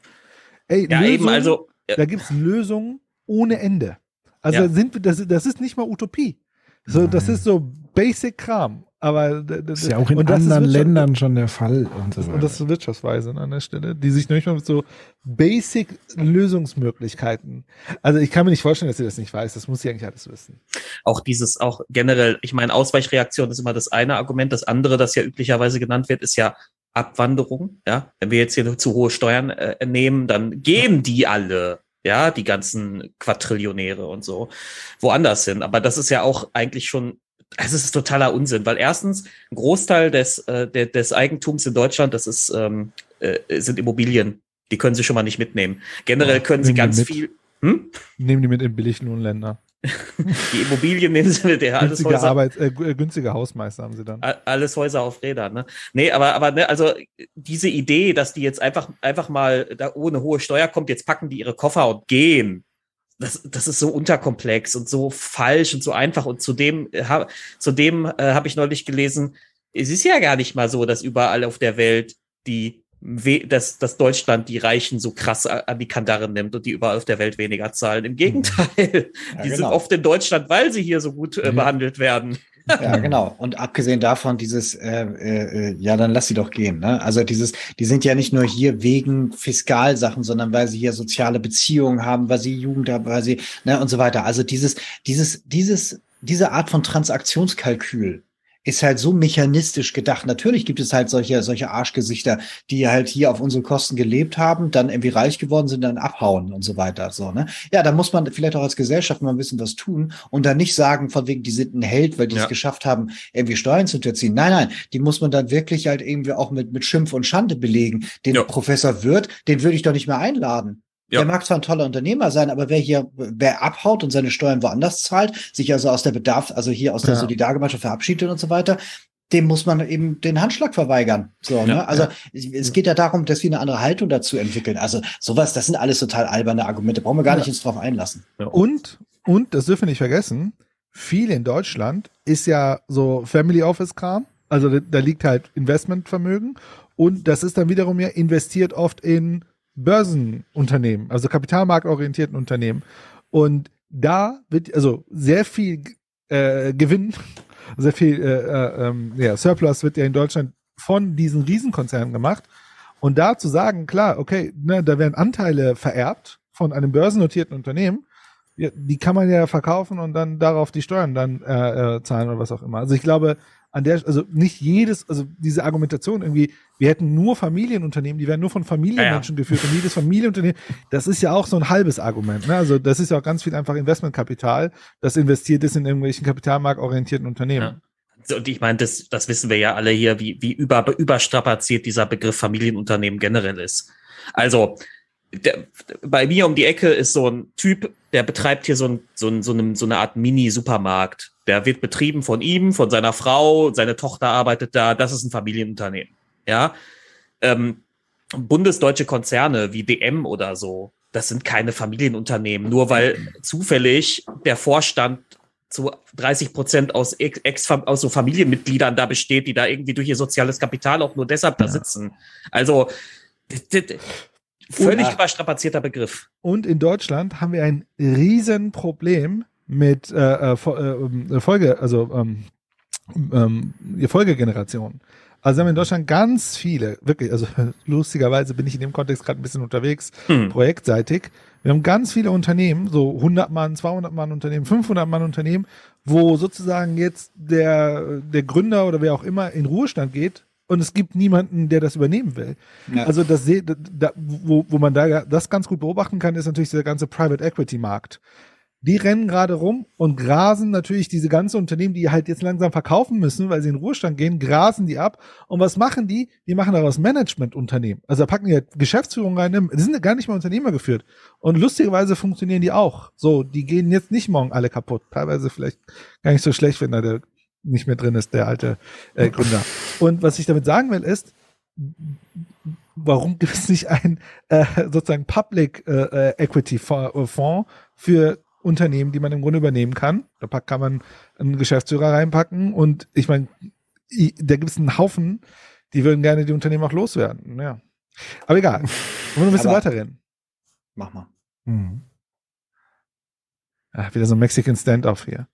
[0.68, 3.96] Ey, Ja, eben, also, Da gibt's Lösungen ohne Ende.
[4.42, 4.68] Also Ja.
[4.68, 6.38] sind wir, das, das ist nicht mal Utopie.
[6.86, 7.60] So, das ist so
[7.94, 8.84] Basic Kram.
[9.00, 12.14] Aber d- d- Das ist ja auch in das anderen Ländern schon der Fall und
[12.14, 14.82] so Und das ist Wirtschaftsweise an der Stelle, die sich noch nicht mal mit so
[15.24, 15.88] Basic
[16.64, 17.64] Lösungsmöglichkeiten.
[18.02, 19.54] Also ich kann mir nicht vorstellen, dass sie das nicht weiß.
[19.54, 20.60] Das muss sie eigentlich alles wissen.
[21.04, 24.52] auch dieses, auch generell, ich meine, Ausweichreaktion ist immer das eine Argument.
[24.52, 26.56] Das andere, das ja üblicherweise genannt wird, ist ja
[26.94, 27.80] Abwanderung.
[27.86, 31.80] Ja, wenn wir jetzt hier zu hohe Steuern äh, nehmen, dann gehen die alle.
[32.06, 34.50] Ja, die ganzen Quadrillionäre und so
[35.00, 35.62] woanders hin.
[35.62, 37.18] Aber das ist ja auch eigentlich schon,
[37.56, 41.72] also es ist totaler Unsinn, weil erstens ein Großteil des, äh, der, des Eigentums in
[41.72, 44.42] Deutschland, das ist, ähm, äh, sind Immobilien.
[44.70, 45.80] Die können sie schon mal nicht mitnehmen.
[46.04, 47.06] Generell können sie Nehmen die ganz mit.
[47.06, 47.30] viel,
[47.62, 47.90] hm?
[48.18, 49.58] Nehmen die mit in Billiglohnländer.
[50.52, 52.28] die Immobilien nehmen sie mit, ja, alles Günstige Häuser.
[52.28, 54.20] Arbeit, äh, äh, günstige Hausmeister haben sie dann.
[54.22, 55.66] Alles Häuser auf Rädern, ne?
[55.92, 56.92] Nee, aber, aber, ne, also
[57.34, 61.28] diese Idee, dass die jetzt einfach, einfach mal da ohne hohe Steuer kommt, jetzt packen
[61.28, 62.64] die ihre Koffer und gehen.
[63.18, 66.26] Das, das ist so unterkomplex und so falsch und so einfach.
[66.26, 67.26] Und zudem, äh, ha,
[67.58, 69.36] zudem äh, habe ich neulich gelesen,
[69.72, 73.96] es ist ja gar nicht mal so, dass überall auf der Welt die dass, dass
[73.98, 77.36] Deutschland die Reichen so krass an die Kandare nimmt und die überall auf der Welt
[77.36, 78.04] weniger zahlen.
[78.04, 78.66] Im Gegenteil,
[79.44, 79.72] die sind genau.
[79.72, 82.38] oft in Deutschland, weil sie hier so gut äh, behandelt werden.
[82.68, 83.34] Ja, genau.
[83.36, 86.78] Und abgesehen davon, dieses, äh, äh, äh, ja, dann lass sie doch gehen.
[86.78, 87.00] Ne?
[87.02, 91.40] Also dieses, die sind ja nicht nur hier wegen Fiskalsachen, sondern weil sie hier soziale
[91.40, 94.24] Beziehungen haben, weil sie Jugend haben, weil sie, ne, und so weiter.
[94.24, 94.76] Also dieses,
[95.06, 98.22] dieses, dieses, diese Art von Transaktionskalkül
[98.64, 100.26] ist halt so mechanistisch gedacht.
[100.26, 102.38] Natürlich gibt es halt solche, solche Arschgesichter,
[102.70, 106.52] die halt hier auf unsere Kosten gelebt haben, dann irgendwie reich geworden sind, dann abhauen
[106.52, 107.10] und so weiter.
[107.10, 107.46] So, ne?
[107.72, 110.56] Ja, da muss man vielleicht auch als Gesellschaft mal ein bisschen was tun und dann
[110.56, 112.42] nicht sagen, von wegen, die sind ein Held, weil die Ja.
[112.42, 114.34] es geschafft haben, irgendwie Steuern zu unterziehen.
[114.34, 117.56] Nein, nein, die muss man dann wirklich halt irgendwie auch mit, mit Schimpf und Schande
[117.56, 118.06] belegen.
[118.24, 120.82] Den Professor Wirth, den würde ich doch nicht mehr einladen.
[121.14, 121.20] Ja.
[121.20, 124.62] Der mag zwar ein toller Unternehmer sein, aber wer hier, wer abhaut und seine Steuern
[124.62, 127.20] woanders zahlt, sich also aus der Bedarf, also hier aus der Ja.
[127.20, 128.76] Solidargemeinschaft verabschiedet und so weiter,
[129.32, 131.30] dem muss man eben den Handschlag verweigern.
[131.40, 131.88] So, Ja, ne?
[131.88, 134.76] Also es- es geht ja darum, dass wir eine andere Haltung dazu entwickeln.
[134.76, 137.00] Also sowas, das sind alles total alberne Argumente.
[137.00, 138.24] Brauchen wir gar nicht uns drauf einlassen.
[138.38, 140.52] Und, und, das dürfen wir nicht vergessen,
[140.90, 144.26] viel in Deutschland ist ja so Family Office Kram.
[144.50, 146.56] Also da, da liegt halt Investmentvermögen
[146.96, 149.44] und das ist dann wiederum ja investiert oft in
[149.74, 152.82] Börsenunternehmen, also kapitalmarktorientierten Unternehmen.
[153.30, 155.82] Und da wird also sehr viel
[156.28, 157.14] äh, Gewinn,
[157.76, 162.44] sehr viel äh, äh, ähm, ja, Surplus wird ja in Deutschland von diesen Riesenkonzernen gemacht.
[163.00, 168.06] Und da zu sagen, klar, okay, ne, da werden Anteile vererbt von einem börsennotierten Unternehmen,
[168.56, 172.28] ja, die kann man ja verkaufen und dann darauf die Steuern dann äh, äh, zahlen
[172.28, 172.78] oder was auch immer.
[172.78, 173.36] Also ich glaube,
[173.74, 178.40] an der, also nicht jedes, also diese Argumentation irgendwie, wir hätten nur Familienunternehmen, die werden
[178.40, 180.56] nur von Familienmenschen geführt und jedes Familienunternehmen,
[180.90, 182.46] das ist ja auch so ein halbes Argument.
[182.46, 182.54] Ne?
[182.54, 184.70] Also das ist ja auch ganz viel einfach Investmentkapital,
[185.00, 187.82] das investiert ist in irgendwelchen kapitalmarktorientierten Unternehmen.
[188.22, 191.84] So, Und ich meine, das, das wissen wir ja alle hier, wie, wie über, überstrapaziert
[191.84, 193.90] dieser Begriff Familienunternehmen generell ist.
[194.34, 194.78] Also,
[195.34, 195.66] der,
[196.02, 199.28] bei mir um die Ecke ist so ein Typ, der betreibt hier so, ein, so,
[199.28, 201.32] ein, so, eine, so eine Art Mini-Supermarkt.
[201.46, 204.94] Der wird betrieben von ihm, von seiner Frau, seine Tochter arbeitet da.
[204.94, 206.14] Das ist ein Familienunternehmen.
[206.46, 206.74] Ja.
[207.40, 207.84] Ähm,
[208.36, 215.20] bundesdeutsche Konzerne wie DM oder so, das sind keine Familienunternehmen, nur weil zufällig der Vorstand
[215.68, 220.16] zu 30 Prozent aus, Ex, aus so Familienmitgliedern da besteht, die da irgendwie durch ihr
[220.16, 222.12] soziales Kapital auch nur deshalb da sitzen.
[222.50, 222.88] Also
[224.70, 226.28] völlig Und- überstrapazierter Begriff.
[226.42, 232.44] Und in Deutschland haben wir ein Riesenproblem mit äh, äh, Fo- äh, Folge, also ähm,
[233.32, 233.74] ähm,
[234.08, 235.00] Folgegenerationen.
[235.40, 237.46] Also wir haben in Deutschland ganz viele, wirklich, also
[237.86, 240.48] lustigerweise bin ich in dem Kontext gerade ein bisschen unterwegs, Hm.
[240.50, 241.30] projektseitig.
[241.62, 245.66] Wir haben ganz viele Unternehmen, so 100 Mann, 200 Mann Unternehmen, 500 Mann Unternehmen,
[246.04, 250.94] wo sozusagen jetzt der, der Gründer oder wer auch immer in Ruhestand geht und es
[250.94, 252.56] gibt niemanden, der das übernehmen will.
[252.92, 253.04] Ja.
[253.04, 256.82] Also das, da, wo, wo man da das ganz gut beobachten kann, ist natürlich der
[256.82, 258.20] ganze Private Equity Markt.
[258.86, 263.18] Die rennen gerade rum und grasen natürlich diese ganzen Unternehmen, die halt jetzt langsam verkaufen
[263.18, 265.22] müssen, weil sie in Ruhestand gehen, grasen die ab.
[265.48, 266.28] Und was machen die?
[266.46, 268.02] Die machen daraus Managementunternehmen.
[268.06, 271.06] Also da packen die halt Geschäftsführung rein, die sind gar nicht mehr Unternehmer geführt.
[271.40, 273.10] Und lustigerweise funktionieren die auch.
[273.16, 275.00] So, die gehen jetzt nicht morgen alle kaputt.
[275.10, 275.78] Teilweise vielleicht
[276.22, 277.22] gar nicht so schlecht, wenn da der
[277.64, 278.78] nicht mehr drin ist, der alte
[279.14, 279.62] äh, Gründer.
[280.00, 281.34] Und was ich damit sagen will, ist,
[282.94, 288.42] warum gibt es nicht einen äh, sozusagen Public äh, äh, Equity Fonds äh, Fonds für
[288.62, 290.24] Unternehmen, die man im Grunde übernehmen kann?
[290.40, 291.02] Da pack- kann man
[291.38, 293.48] einen Geschäftsführer reinpacken und ich meine,
[294.38, 295.40] da gibt es einen Haufen,
[295.92, 297.58] die würden gerne die Unternehmen auch loswerden.
[297.60, 297.80] Ja.
[298.46, 298.82] Aber egal.
[298.82, 298.90] Wollen
[299.36, 300.20] wir ein bisschen Aber- weiterreden?
[300.94, 301.26] Mach mal.
[301.66, 302.02] Hm.
[303.92, 305.48] Ah, wieder so ein Mexican Standoff hier.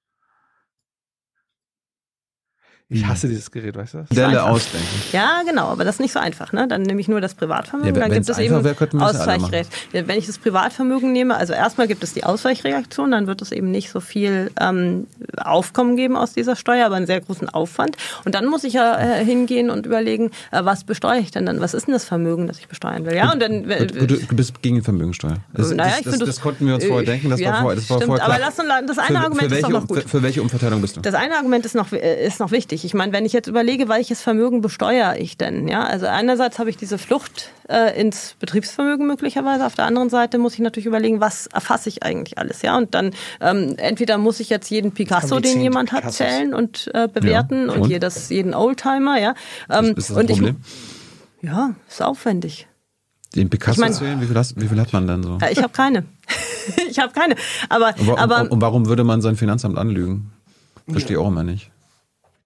[2.92, 3.98] Ich hasse dieses Gerät, weißt du?
[3.98, 4.10] das?
[4.10, 4.86] Modelle ausdenken.
[5.12, 6.52] Ja, genau, aber das ist nicht so einfach.
[6.52, 6.66] Ne?
[6.66, 9.00] Dann nehme ich nur das Privatvermögen, Ja, dann gibt es eben machen.
[9.00, 9.70] Ausweichrecht.
[9.92, 13.70] Wenn ich das Privatvermögen nehme, also erstmal gibt es die Ausweichreaktion, dann wird es eben
[13.70, 17.96] nicht so viel ähm, Aufkommen geben aus dieser Steuer, aber einen sehr großen Aufwand.
[18.24, 21.60] Und dann muss ich ja äh, hingehen und überlegen, äh, was besteuere ich denn dann?
[21.60, 23.14] Was ist denn das Vermögen, das ich besteuern will?
[23.14, 25.36] Ja, und dann äh, Gut, gut, du bist gegen die Vermögensteuer.
[25.52, 27.30] Das, Naja, das, ich das, das, das- konnten wir uns vorher denken.
[27.30, 28.48] Das ja, war vorher, das war stimmt, vorher aber klar.
[28.48, 30.02] lass uns- das eine für, Argument für ist welche, doch noch gut.
[30.02, 31.00] Für, für welche Umverteilung bist du?
[31.02, 32.79] Das eine Argument ist noch, äh, ist noch wichtig.
[32.84, 35.68] Ich meine, wenn ich jetzt überlege, welches Vermögen besteuere ich denn?
[35.68, 39.66] Ja, also einerseits habe ich diese Flucht äh, ins Betriebsvermögen möglicherweise.
[39.66, 42.62] Auf der anderen Seite muss ich natürlich überlegen, was erfasse ich eigentlich alles?
[42.62, 46.16] Ja, und dann ähm, entweder muss ich jetzt jeden Picasso, den jemand hat, Picassos.
[46.18, 47.90] zählen und äh, bewerten Ja, und, und?
[47.90, 49.18] jedes jeden Oldtimer.
[49.20, 49.34] Ja,
[49.68, 50.56] ähm, Ist das ein und ich, Problem?
[51.42, 52.66] ja, ist aufwendig.
[53.34, 54.20] Den Picasso Ich mein- zählen?
[54.20, 55.38] Wie viel, hast, wie viel hat man denn so?
[55.40, 56.04] Äh, ich habe keine.
[56.90, 57.36] ich habe keine.
[57.68, 60.32] Aber, Und, wa- aber und, und warum würde man sein Finanzamt anlügen?
[60.88, 61.70] Verstehe ich auch immer nicht.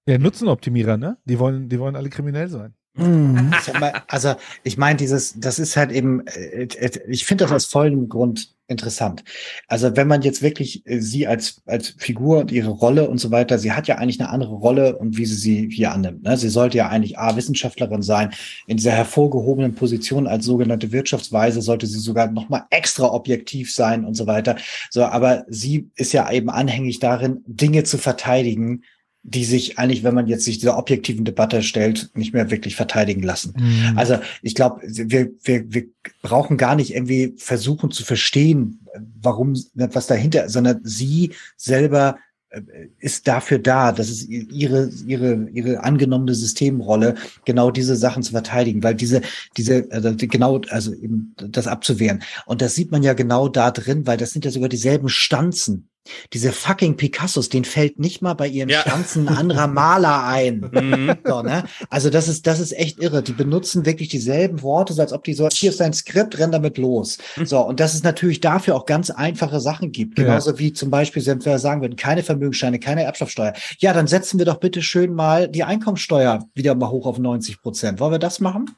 [0.07, 1.17] Ja, Nutzenoptimierer, ne?
[1.25, 2.75] Die wollen, die wollen alle kriminell sein.
[2.97, 7.65] Mal, also ich meine, dieses, das ist halt eben, äh, äh, ich finde das aus
[7.67, 9.25] vollem Grund interessant.
[9.67, 13.33] Also wenn man jetzt wirklich äh, sie als als Figur und ihre Rolle und so
[13.33, 16.23] weiter, sie hat ja eigentlich eine andere Rolle und wie sie sie hier annimmt.
[16.23, 16.37] Ne?
[16.37, 18.33] Sie sollte ja eigentlich A, Wissenschaftlerin sein.
[18.69, 24.05] In dieser hervorgehobenen Position als sogenannte Wirtschaftsweise sollte sie sogar noch mal extra objektiv sein
[24.05, 24.55] und so weiter.
[24.91, 28.85] So, aber sie ist ja eben anhängig darin, Dinge zu verteidigen,
[29.27, 33.23] die sich eigentlich, wenn man jetzt sich dieser objektiven Debatte stellt, nicht mehr wirklich verteidigen
[33.23, 33.55] lassen.
[33.59, 33.97] Mhm.
[33.97, 35.85] Also ich glaube, wir, wir, wir
[36.21, 38.87] brauchen gar nicht irgendwie versuchen zu verstehen,
[39.21, 42.19] warum was dahinter, sondern sie selber
[42.51, 42.61] äh,
[42.99, 47.15] ist dafür da, das ist ihre, ihre, ihre angenommene Systemrolle,
[47.47, 49.23] genau diese Sachen zu verteidigen, weil diese,
[49.57, 52.23] diese, also genau, also eben das abzuwehren.
[52.45, 55.89] Und das sieht man ja genau da drin, weil das sind ja sogar dieselben Stanzen.
[56.33, 58.81] Diese fucking Picassos, denen fällt nicht mal bei ihren Ja.
[58.83, 60.71] Stanzen ein anderer Maler ein.
[60.85, 61.15] Mhm.
[61.25, 61.65] So, ne?
[61.89, 63.23] Also das ist, das ist echt irre.
[63.23, 66.53] Die benutzen wirklich dieselben Worte, so als ob die so, hier ist dein Skript, renn
[66.53, 67.19] damit los.
[67.43, 70.19] So, und dass es natürlich dafür auch ganz einfache Sachen gibt.
[70.19, 70.25] Ja.
[70.25, 73.55] Genauso wie zum Beispiel, wenn wir sagen würden, keine Vermögensscheine, keine Erbschaftssteuer.
[73.79, 77.63] Ja, dann setzen wir doch bitte schön mal die Einkommensteuer wieder mal hoch auf 90
[77.63, 78.01] Prozent.
[78.01, 78.71] Wollen wir das machen?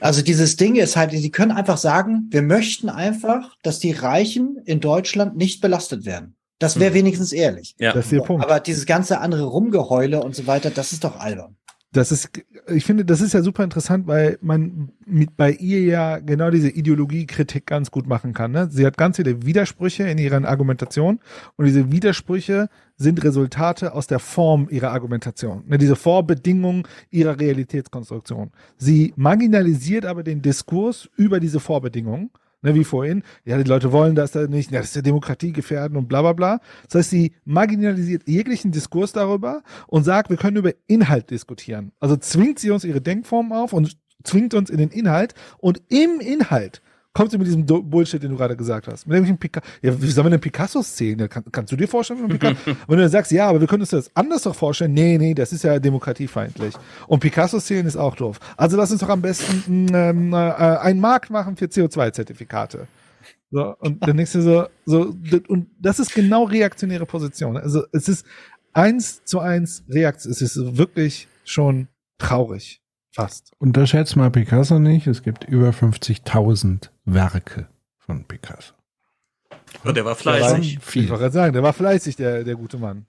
[0.00, 4.58] Also dieses Ding ist halt, sie können einfach sagen, wir möchten einfach, dass die Reichen
[4.64, 6.34] in Deutschland nicht belastet werden.
[6.58, 7.74] Das wäre wenigstens ehrlich.
[7.78, 7.92] Ja.
[7.92, 8.44] Das ist der Punkt.
[8.44, 11.56] Aber dieses ganze andere Rumgeheule und so weiter, das ist doch albern.
[11.92, 12.30] Das ist,
[12.68, 16.68] ich finde, das ist ja super interessant, weil man mit bei ihr ja genau diese
[16.68, 18.50] Ideologiekritik ganz gut machen kann.
[18.50, 18.68] Ne?
[18.70, 21.20] Sie hat ganz viele Widersprüche in ihrer Argumentation
[21.56, 25.64] und diese Widersprüche sind Resultate aus der Form ihrer Argumentation.
[25.66, 25.78] Ne?
[25.78, 28.50] Diese Vorbedingungen ihrer Realitätskonstruktion.
[28.76, 32.30] Sie marginalisiert aber den Diskurs über diese Vorbedingungen.
[32.66, 35.52] Ne, wie vorhin, ja, die Leute wollen das da nicht, ja, das ist ja Demokratie
[35.52, 36.60] gefährden und bla bla bla.
[36.86, 41.92] Das heißt, sie marginalisiert jeglichen Diskurs darüber und sagt, wir können über Inhalt diskutieren.
[42.00, 46.18] Also zwingt sie uns ihre Denkform auf und zwingt uns in den Inhalt und im
[46.18, 46.82] Inhalt
[47.16, 49.06] kommt sie mit diesem Bullshit, den du gerade gesagt hast.
[49.06, 51.18] Mit irgendwelchen Pica ja, wie sollen wir denn Picassos zählen?
[51.18, 52.56] Ja, kann, kannst du dir vorstellen, ein Picasso?
[52.66, 54.92] Wenn du dann sagst, ja, aber wir können uns das anders doch vorstellen.
[54.92, 56.74] Nee, nee, das ist ja demokratiefeindlich.
[57.06, 58.38] Und Picassos zählen ist auch doof.
[58.58, 62.86] Also lass uns doch am besten ähm, äh, einen Markt machen für CO2-Zertifikate.
[63.50, 65.14] So, und dann denkst du so, so,
[65.48, 67.56] und das ist genau reaktionäre Position.
[67.56, 68.26] Also es ist
[68.74, 70.32] eins zu eins Reaktion.
[70.32, 71.88] Es ist wirklich schon
[72.18, 72.82] traurig.
[73.16, 73.52] Fast.
[73.58, 75.06] Unterschätzt mal Picasso nicht.
[75.06, 77.66] Es gibt über 50.000 Werke
[77.98, 78.74] von Picasso.
[79.84, 80.78] Und der war Der war, fleißig.
[80.94, 83.06] ich wollte gerade sagen, der war fleißig, der, der gute Mann.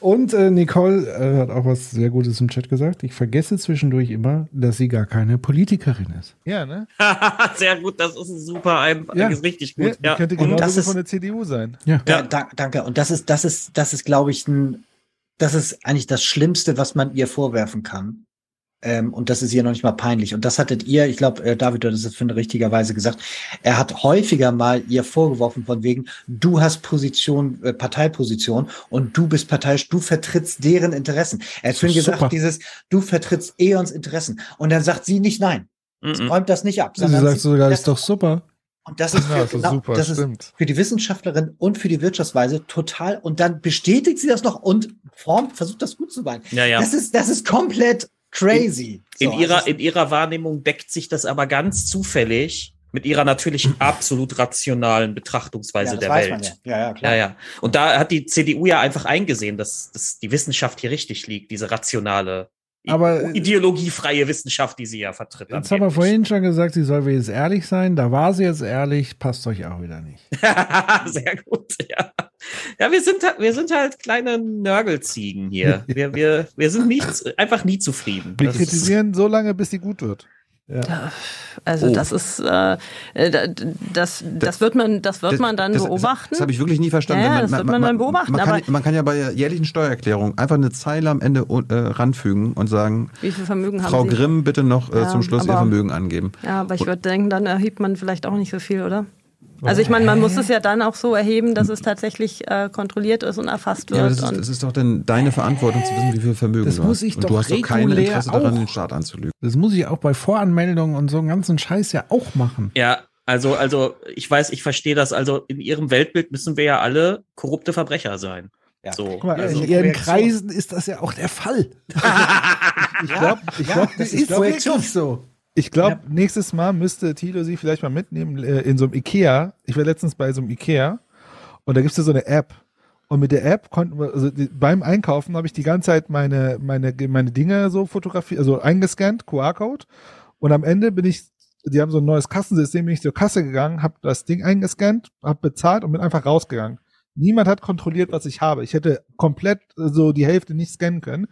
[0.00, 3.02] Und äh, Nicole äh, hat auch was sehr Gutes im Chat gesagt.
[3.02, 6.34] Ich vergesse zwischendurch immer, dass sie gar keine Politikerin ist.
[6.44, 6.86] Ja, ne?
[7.56, 9.28] Sehr gut, das ist ein super, ein, Ja.
[9.28, 9.98] ist richtig Ja, gut.
[10.00, 10.14] die Ja.
[10.16, 11.76] könnte genau das ist- von der CDU sein.
[11.84, 12.00] Ja.
[12.08, 12.82] Ja, da, danke.
[12.84, 14.84] Und das ist, das ist, das ist, glaube ich, ein,
[15.38, 18.24] das ist eigentlich das Schlimmste, was man ihr vorwerfen kann.
[18.82, 20.32] Ähm, und das ist ihr noch nicht mal peinlich.
[20.34, 23.18] Und das hattet ihr, ich glaube, äh, David hat es finde richtigerweise gesagt.
[23.62, 29.28] Er hat häufiger mal ihr vorgeworfen von wegen, du hast Position, äh, Parteiposition und du
[29.28, 31.42] bist parteiisch, du vertrittst deren Interessen.
[31.62, 31.92] Er hat Super.
[31.92, 34.40] gesagt, dieses, du vertrittst Eons Interessen.
[34.56, 35.68] Und dann sagt sie nicht nein.
[36.02, 36.96] Sie räumt das nicht ab.
[36.96, 38.42] Sie sagt sogar, ist doch super.
[38.88, 41.76] und das ist, Ja, für, das ist genau, super, das ist für die Wissenschaftlerin und
[41.76, 43.18] für die Wirtschaftsweise total.
[43.18, 46.42] Und dann bestätigt sie das noch und formt, versucht das gut zu meinen.
[46.50, 46.80] Ja, ja.
[46.80, 49.02] Das ist, das ist komplett crazy.
[49.18, 53.24] In, So, ihrer, also in ihrer Wahrnehmung deckt sich das aber ganz zufällig mit ihrer
[53.24, 56.58] natürlich absolut rationalen Betrachtungsweise ja, der Welt.
[56.64, 56.78] ja.
[56.78, 56.94] Ja.
[57.00, 57.36] Ja, ja.
[57.60, 61.50] Und da hat die CDU ja einfach eingesehen, dass, dass die Wissenschaft hier richtig liegt,
[61.50, 62.50] diese rationale,
[62.88, 65.50] Aber- äh, ideologiefreie Wissenschaft, die sie ja vertritt.
[65.50, 67.94] Jetzt haben wir vorhin schon gesagt, sie soll jetzt ehrlich sein.
[67.96, 70.26] Da war sie jetzt ehrlich, passt euch auch wieder nicht.
[71.06, 72.12] Sehr gut, ja.
[72.78, 75.84] Ja, wir sind, halt- wir sind halt kleine Nörgelziegen hier.
[75.88, 78.34] Wir, wir, wir sind nicht, einfach nie zufrieden.
[78.38, 80.26] Wir Das kritisieren so lange, bis die gut wird.
[81.64, 81.92] Also Oh.
[81.92, 82.76] das ist, äh,
[83.14, 83.46] äh, da-
[83.92, 86.28] das, das wird man, das wird man dann das, beobachten.
[86.30, 87.24] Das, das habe ich wirklich nie verstanden.
[87.24, 89.32] Ja, Wenn das wird man dann beobachten, Man kann, aber- man kann ja bei der
[89.32, 93.90] jährlichen Steuererklärung einfach eine Zeile am Ende äh, ranfügen und sagen, Wie viel Vermögen haben
[93.90, 94.10] Frau Sie?
[94.10, 96.32] Grimm, bitte noch äh, Ja, zum Schluss Ihr aber- Vermögen angeben.
[96.42, 99.04] Ja, aber ich würde denken, dann erhebt man vielleicht auch nicht so viel, oder?
[99.62, 102.68] Also ich meine, man muss es ja dann auch so erheben, dass es tatsächlich äh,
[102.72, 104.02] kontrolliert ist und erfasst Ja, wird.
[104.04, 106.64] aber das, ist, und das ist doch dann deine Verantwortung zu wissen, wie viel Vermögen
[106.66, 107.02] Das du muss hast.
[107.02, 108.58] ich und doch du hast doch kein Interesse daran, auch.
[108.58, 109.32] den Staat anzulügen.
[109.40, 112.70] Das muss ich auch bei Voranmeldungen und so einen ganzen Scheiß ja auch machen.
[112.76, 115.12] Ja, also, also, ich weiß, ich verstehe das.
[115.12, 118.50] Also, in ihrem Weltbild müssen wir ja alle korrupte Verbrecher sein.
[118.84, 118.92] Ja.
[118.92, 119.04] So.
[119.06, 119.92] Guck mal, also, in ihren.
[119.92, 121.70] Kreisen ist das ja auch der Fall.
[123.02, 125.24] Ich glaube, ich ja, glaub, das ich ist glaub, wirklich so.
[125.60, 129.52] Ich glaube, nächstes Mal müsste Tilo sie vielleicht mal mitnehmen äh, in so einem Ikea.
[129.66, 131.00] Ich war letztens bei so einem Ikea
[131.64, 132.54] und da gibt es ja so eine App.
[133.08, 136.08] Und mit der App konnten wir, also die, beim Einkaufen habe ich die ganze Zeit
[136.08, 139.84] meine, meine, meine Dinge so fotografiert, also eingescannt, QR-Code.
[140.38, 141.24] Und am Ende bin ich,
[141.66, 145.10] die haben so ein neues Kassensystem, bin ich zur Kasse gegangen, habe das Ding eingescannt,
[145.22, 146.80] habe bezahlt und bin einfach rausgegangen.
[147.14, 148.64] Niemand hat kontrolliert, was ich habe.
[148.64, 151.26] Ich hätte komplett äh, so die Hälfte nicht scannen können.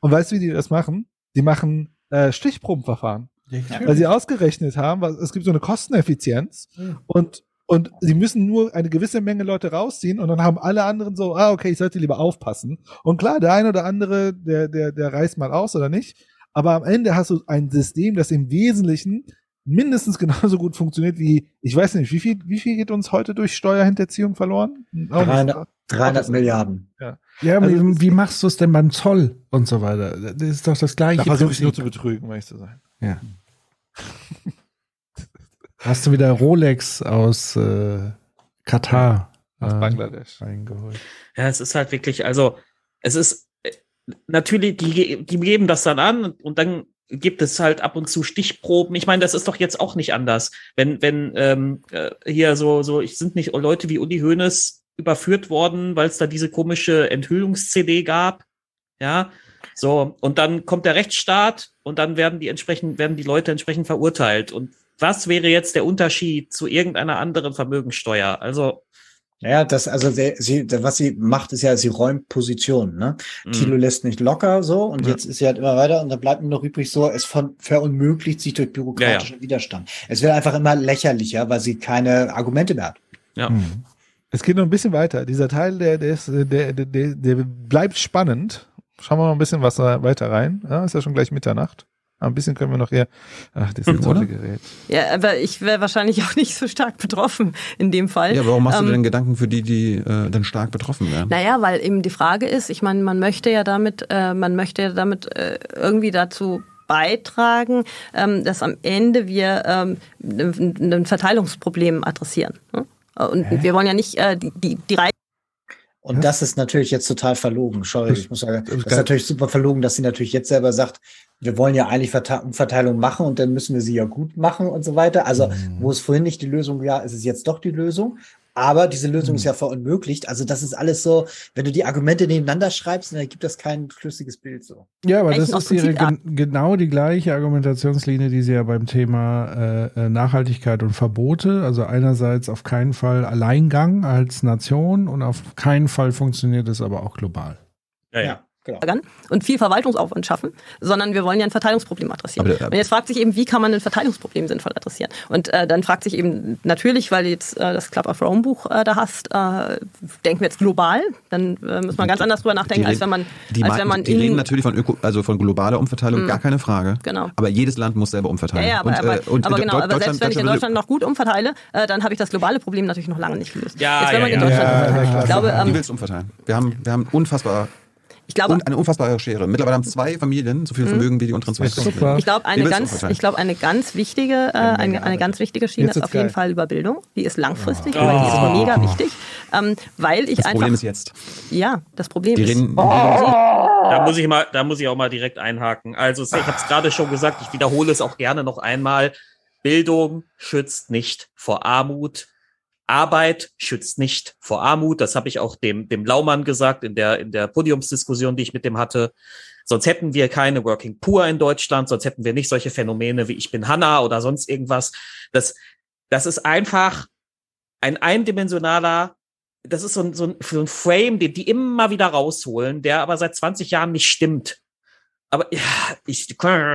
[0.00, 1.10] Und weißt du, wie die das machen?
[1.34, 3.28] Die machen äh, Stichprobenverfahren
[3.84, 6.68] weil sie ausgerechnet haben, was, es gibt so eine Kosteneffizienz
[7.06, 11.16] und und sie müssen nur eine gewisse Menge Leute rausziehen und dann haben alle anderen
[11.16, 12.78] so, ah, okay, ich sollte lieber aufpassen.
[13.02, 16.16] Und klar, der eine oder andere, der, der, der reißt mal aus oder nicht.
[16.52, 19.26] Aber am Ende hast du ein System, das im Wesentlichen
[19.64, 23.34] mindestens genauso gut funktioniert wie, ich weiß nicht, wie viel, wie viel geht uns heute
[23.34, 24.86] durch Steuerhinterziehung verloren?
[25.10, 25.28] Auch nicht.
[25.28, 26.92] 300, 300 Milliarden.
[27.00, 27.18] Ja.
[27.42, 30.34] Ja, Also wie, wie machst du es denn beim Zoll und so weiter?
[30.34, 31.18] Das ist doch das gleiche.
[31.18, 32.80] Da versuche ich nur zu betrügen, um ehrlich zu sein.
[33.00, 33.20] Ja.
[35.78, 38.10] Hast du wieder Rolex aus äh,
[38.64, 40.40] Katar Aus äh, Bangladesch.
[40.40, 40.98] reingeholt?
[41.36, 42.58] Ja, es ist halt wirklich, also
[43.00, 43.72] es ist äh,
[44.26, 48.08] natürlich, die, die geben das dann an und, und dann gibt es halt ab und
[48.08, 48.96] zu Stichproben.
[48.96, 50.50] Ich meine, das ist doch jetzt auch nicht anders.
[50.74, 55.50] Wenn, wenn ähm, äh, hier so, so, ich sind nicht Leute wie Uli Hoeneß überführt
[55.50, 58.44] worden, weil es da diese komische Enthüllungs-CD gab.
[59.00, 59.30] Ja,
[59.74, 63.86] so, und dann kommt der Rechtsstaat und dann werden die entsprechend, werden die Leute entsprechend
[63.86, 64.52] verurteilt.
[64.52, 68.40] Und was wäre jetzt der Unterschied zu irgendeiner anderen Vermögensteuer?
[68.40, 68.82] Also,
[69.40, 72.96] Ja, das, also der, sie, was sie macht, ist ja, sie räumt Positionen.
[72.96, 73.16] Ne?
[73.44, 73.52] Mhm.
[73.52, 75.12] Thilo lässt nicht locker so und Ja.
[75.12, 77.54] jetzt ist sie halt immer weiter und dann bleibt nur noch übrig so, es von
[77.58, 79.90] verunmöglicht sich durch bürokratischen Widerstand.
[80.08, 82.96] Es wird einfach immer lächerlicher, weil sie keine Argumente mehr hat.
[83.36, 83.50] ja.
[84.30, 85.24] Es geht noch ein bisschen weiter.
[85.24, 88.66] Dieser Teil, der, der, ist, der, der, der, der bleibt spannend.
[89.00, 90.62] Schauen wir mal ein bisschen was da weiter rein.
[90.68, 91.86] Ja, ist ja schon gleich Mitternacht.
[92.18, 93.08] Ein bisschen können wir noch hier.
[93.52, 94.60] Ach, das ist tolle Gerät.
[94.88, 98.34] ja, aber ich wäre wahrscheinlich auch nicht so stark betroffen in dem Fall.
[98.34, 100.70] Ja, aber warum machst du Ähm, dir denn Gedanken für die, die äh, dann stark
[100.70, 101.28] betroffen werden?
[101.28, 104.82] Naja, weil eben die Frage ist, ich meine, man möchte ja damit, äh, man möchte
[104.82, 107.84] ja damit äh, irgendwie dazu beitragen,
[108.14, 112.54] ähm, dass am Ende wir ähm, ein, Verteilungsproblem adressieren.
[112.72, 112.86] Ne?
[113.16, 115.12] Und wir wollen ja nicht äh, die, die, die Reichen
[116.06, 117.82] Und das ist natürlich jetzt total verlogen.
[117.82, 121.00] Sorry, ich muss sagen, das ist natürlich super verlogen, dass sie natürlich jetzt selber sagt,
[121.40, 124.68] wir wollen ja eigentlich Verte- Umverteilung machen und dann müssen wir sie ja gut machen
[124.68, 125.26] und so weiter.
[125.26, 128.18] Also, wo es vorhin nicht die Lösung war, ist es jetzt doch die Lösung.
[128.56, 130.30] Aber diese Lösung ist ja verunmöglicht.
[130.30, 133.90] Also das ist alles so, wenn du die Argumente nebeneinander schreibst, dann ergibt das kein
[133.90, 134.86] schlüssiges Bild so.
[135.04, 138.62] Ja, aber das Eigentlich aus ist ihre, gen genau die gleiche Argumentationslinie, die sie ja
[138.62, 145.06] beim Thema äh, äh, Nachhaltigkeit und Verbote, also einerseits auf keinen Fall Alleingang als Nation
[145.06, 147.58] und auf keinen Fall funktioniert es aber auch global.
[148.14, 148.45] Ja, ja.
[148.68, 152.50] Ärgern und viel Verwaltungsaufwand schaffen, sondern wir wollen ja ein Verteilungsproblem adressieren.
[152.50, 155.10] Aber und jetzt fragt sich eben, wie kann man ein Verteilungsproblem sinnvoll adressieren?
[155.28, 158.42] Und äh, dann fragt sich eben natürlich, weil du jetzt äh, das Club of Rome
[158.42, 159.78] Buch äh, da hast, äh,
[160.24, 163.26] denken wir jetzt global, dann äh, muss man ganz anders drüber nachdenken, als wenn man,
[163.50, 166.26] die, als wenn man die in, reden natürlich von, Öko, also von globaler Umverteilung, Mhm.
[166.28, 166.94] gar keine Frage.
[167.02, 167.30] Genau.
[167.36, 168.68] Aber jedes Land muss selber ja, umverteilen.
[168.68, 170.86] ja, aber, und, aber, äh, und aber genau, aber selbst wenn ich in Deutschland- noch
[170.86, 173.80] gut umverteile, äh, dann habe ich das globale Problem natürlich noch lange nicht gelöst.
[173.80, 174.46] Ja, jetzt, wenn man ja, in ja.
[174.48, 175.12] Deutschland Ja, umverteilt.
[175.14, 176.30] ja, ich glaube, Wie ähm, willst du umverteilen?
[176.44, 177.68] Wir haben, wir haben unfassbar,
[178.26, 179.46] ich glaube, un, eine unfassbare Schere.
[179.46, 180.88] Mittlerweile haben zwei Familien so viel Mhm.
[180.88, 181.66] Vermögen wie die unteren zwei.
[181.66, 185.90] Ich glaube, eine ganz, ich glaube, eine ganz wichtige, äh, eine, eine ganz wichtige Schiene
[185.90, 186.32] ist auf jeden geil.
[186.32, 187.02] Fall über Bildung.
[187.14, 188.00] Die ist langfristig, Oh.
[188.00, 189.12] aber die ist mega wichtig,
[189.52, 190.52] ähm, weil ich Das einfach.
[190.58, 191.12] Problem ist jetzt.
[191.50, 192.50] Ja, das Problem Die ist.
[192.50, 195.94] reden- Da muss ich mal, da muss ich auch mal direkt einhaken.
[195.94, 199.12] Also ich habe es gerade schon gesagt, ich wiederhole es auch gerne noch einmal.
[199.62, 202.26] Bildung schützt nicht vor Armut.
[202.86, 205.00] Arbeit schützt nicht vor Armut.
[205.00, 208.54] Das habe ich auch dem, dem Laumann gesagt in der, in der Podiumsdiskussion, die ich
[208.54, 209.12] mit dem hatte.
[209.64, 213.32] Sonst hätten wir keine Working Poor in Deutschland, sonst hätten wir nicht solche Phänomene wie
[213.32, 214.92] ich bin Hanna oder sonst irgendwas.
[215.32, 215.54] Das,
[216.08, 217.06] das ist einfach
[217.80, 219.16] ein eindimensionaler,
[219.64, 223.00] das ist so ein, so ein, so ein Frame, den die immer wieder rausholen, der
[223.00, 224.60] aber seit 20 Jahren nicht stimmt.
[225.30, 225.60] Aber ja,
[226.06, 226.28] ich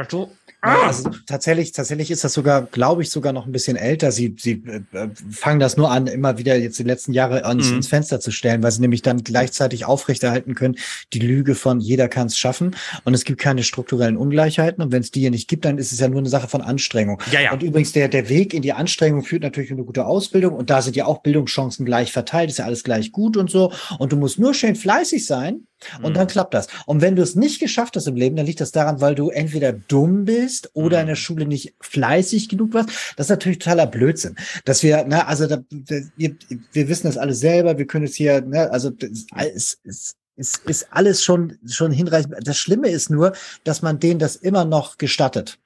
[0.10, 0.32] so,
[0.64, 4.12] Ja, also tatsächlich, tatsächlich ist das sogar, glaube ich, sogar noch ein bisschen älter.
[4.12, 4.62] Sie, sie
[4.94, 7.78] äh, fangen das nur an, immer wieder jetzt die letzten Jahre ans, Mhm.
[7.78, 10.76] ins Fenster zu stellen, weil sie nämlich dann gleichzeitig aufrechterhalten können,
[11.14, 12.76] die Lüge von jeder kann es schaffen
[13.06, 15.92] und es gibt keine strukturellen Ungleichheiten und wenn es die hier nicht gibt, dann ist
[15.92, 17.20] es ja nur eine Sache von Anstrengung.
[17.32, 17.54] Ja, ja.
[17.54, 20.70] Und übrigens, der, der Weg in die Anstrengung führt natürlich in eine gute Ausbildung und
[20.70, 24.12] da sind ja auch Bildungschancen gleich verteilt, ist ja alles gleich gut und so und
[24.12, 25.66] du musst nur schön fleißig sein
[26.04, 26.14] und Mhm.
[26.14, 26.68] dann klappt das.
[26.86, 29.30] Und wenn du es nicht geschafft hast im Leben, dann liegt das daran, weil du
[29.30, 31.02] entweder dumm bist oder Mhm.
[31.02, 32.90] in der Schule nicht fleißig genug warst.
[33.18, 34.36] Das ist natürlich totaler Blödsinn.
[34.66, 36.36] Dass wir, ne, also da, wir,
[36.74, 39.80] wir wissen das alles selber, wir können es hier, ne, also das ist, alles-
[40.36, 42.34] ist, alles schon, schon hinreichend.
[42.44, 45.60] Das Schlimme ist nur, dass man denen das immer noch gestattet.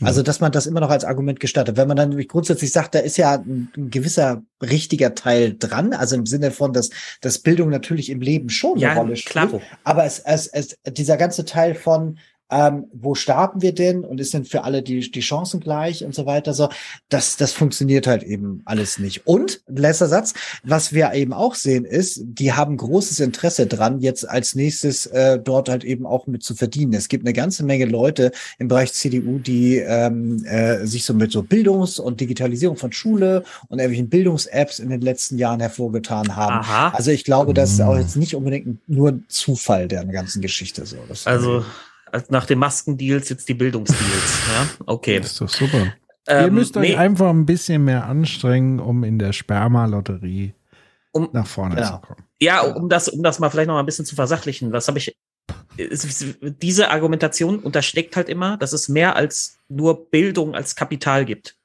[0.00, 1.76] Also, dass man das immer noch als Argument gestattet.
[1.76, 5.92] Wenn man dann nämlich grundsätzlich sagt, da ist ja ein, ein gewisser richtiger Teil dran,
[5.92, 9.30] also im Sinne von, dass, dass Bildung natürlich im Leben schon Ja, eine Rolle spielt.
[9.30, 9.62] klaro.
[9.84, 12.18] Aber es, es, es, dieser ganze Teil von,
[12.50, 16.14] ähm, wo starten wir denn und ist denn für alle die, die Chancen gleich und
[16.14, 16.68] so weiter, so,
[17.08, 19.26] das, das funktioniert halt eben alles nicht.
[19.26, 24.28] Und, letzter Satz, was wir eben auch sehen ist, die haben großes Interesse dran, jetzt
[24.28, 26.94] als nächstes äh, dort halt eben auch mit zu verdienen.
[26.94, 31.32] Es gibt eine ganze Menge Leute im Bereich CDU, die ähm, äh, sich so mit
[31.32, 36.60] so Bildungs- und Digitalisierung von Schule und irgendwelchen Bildungs-Apps in den letzten Jahren hervorgetan haben.
[36.60, 36.90] Aha.
[36.90, 40.86] Also ich glaube, das ist auch jetzt nicht unbedingt nur ein Zufall der ganzen Geschichte
[40.86, 40.96] so.
[41.08, 41.64] Das Also als
[42.28, 44.02] nach den Maskendeals jetzt die Bildungsdeals.
[44.54, 45.18] ja, okay.
[45.20, 45.78] Das ist doch super.
[46.28, 46.96] Ihr Ähm, müsst euch nee.
[46.96, 50.52] einfach ein bisschen mehr anstrengen, um in der Sperma-Lotterie
[51.32, 51.86] nach vorne Genau.
[51.96, 52.24] zu kommen.
[52.40, 54.98] Ja, um das, um das mal vielleicht noch mal ein bisschen zu versachlichen, was habe
[54.98, 55.16] ich.
[56.62, 61.56] Diese Argumentation unterschlägt halt immer, dass es mehr als nur Bildung als Kapital gibt.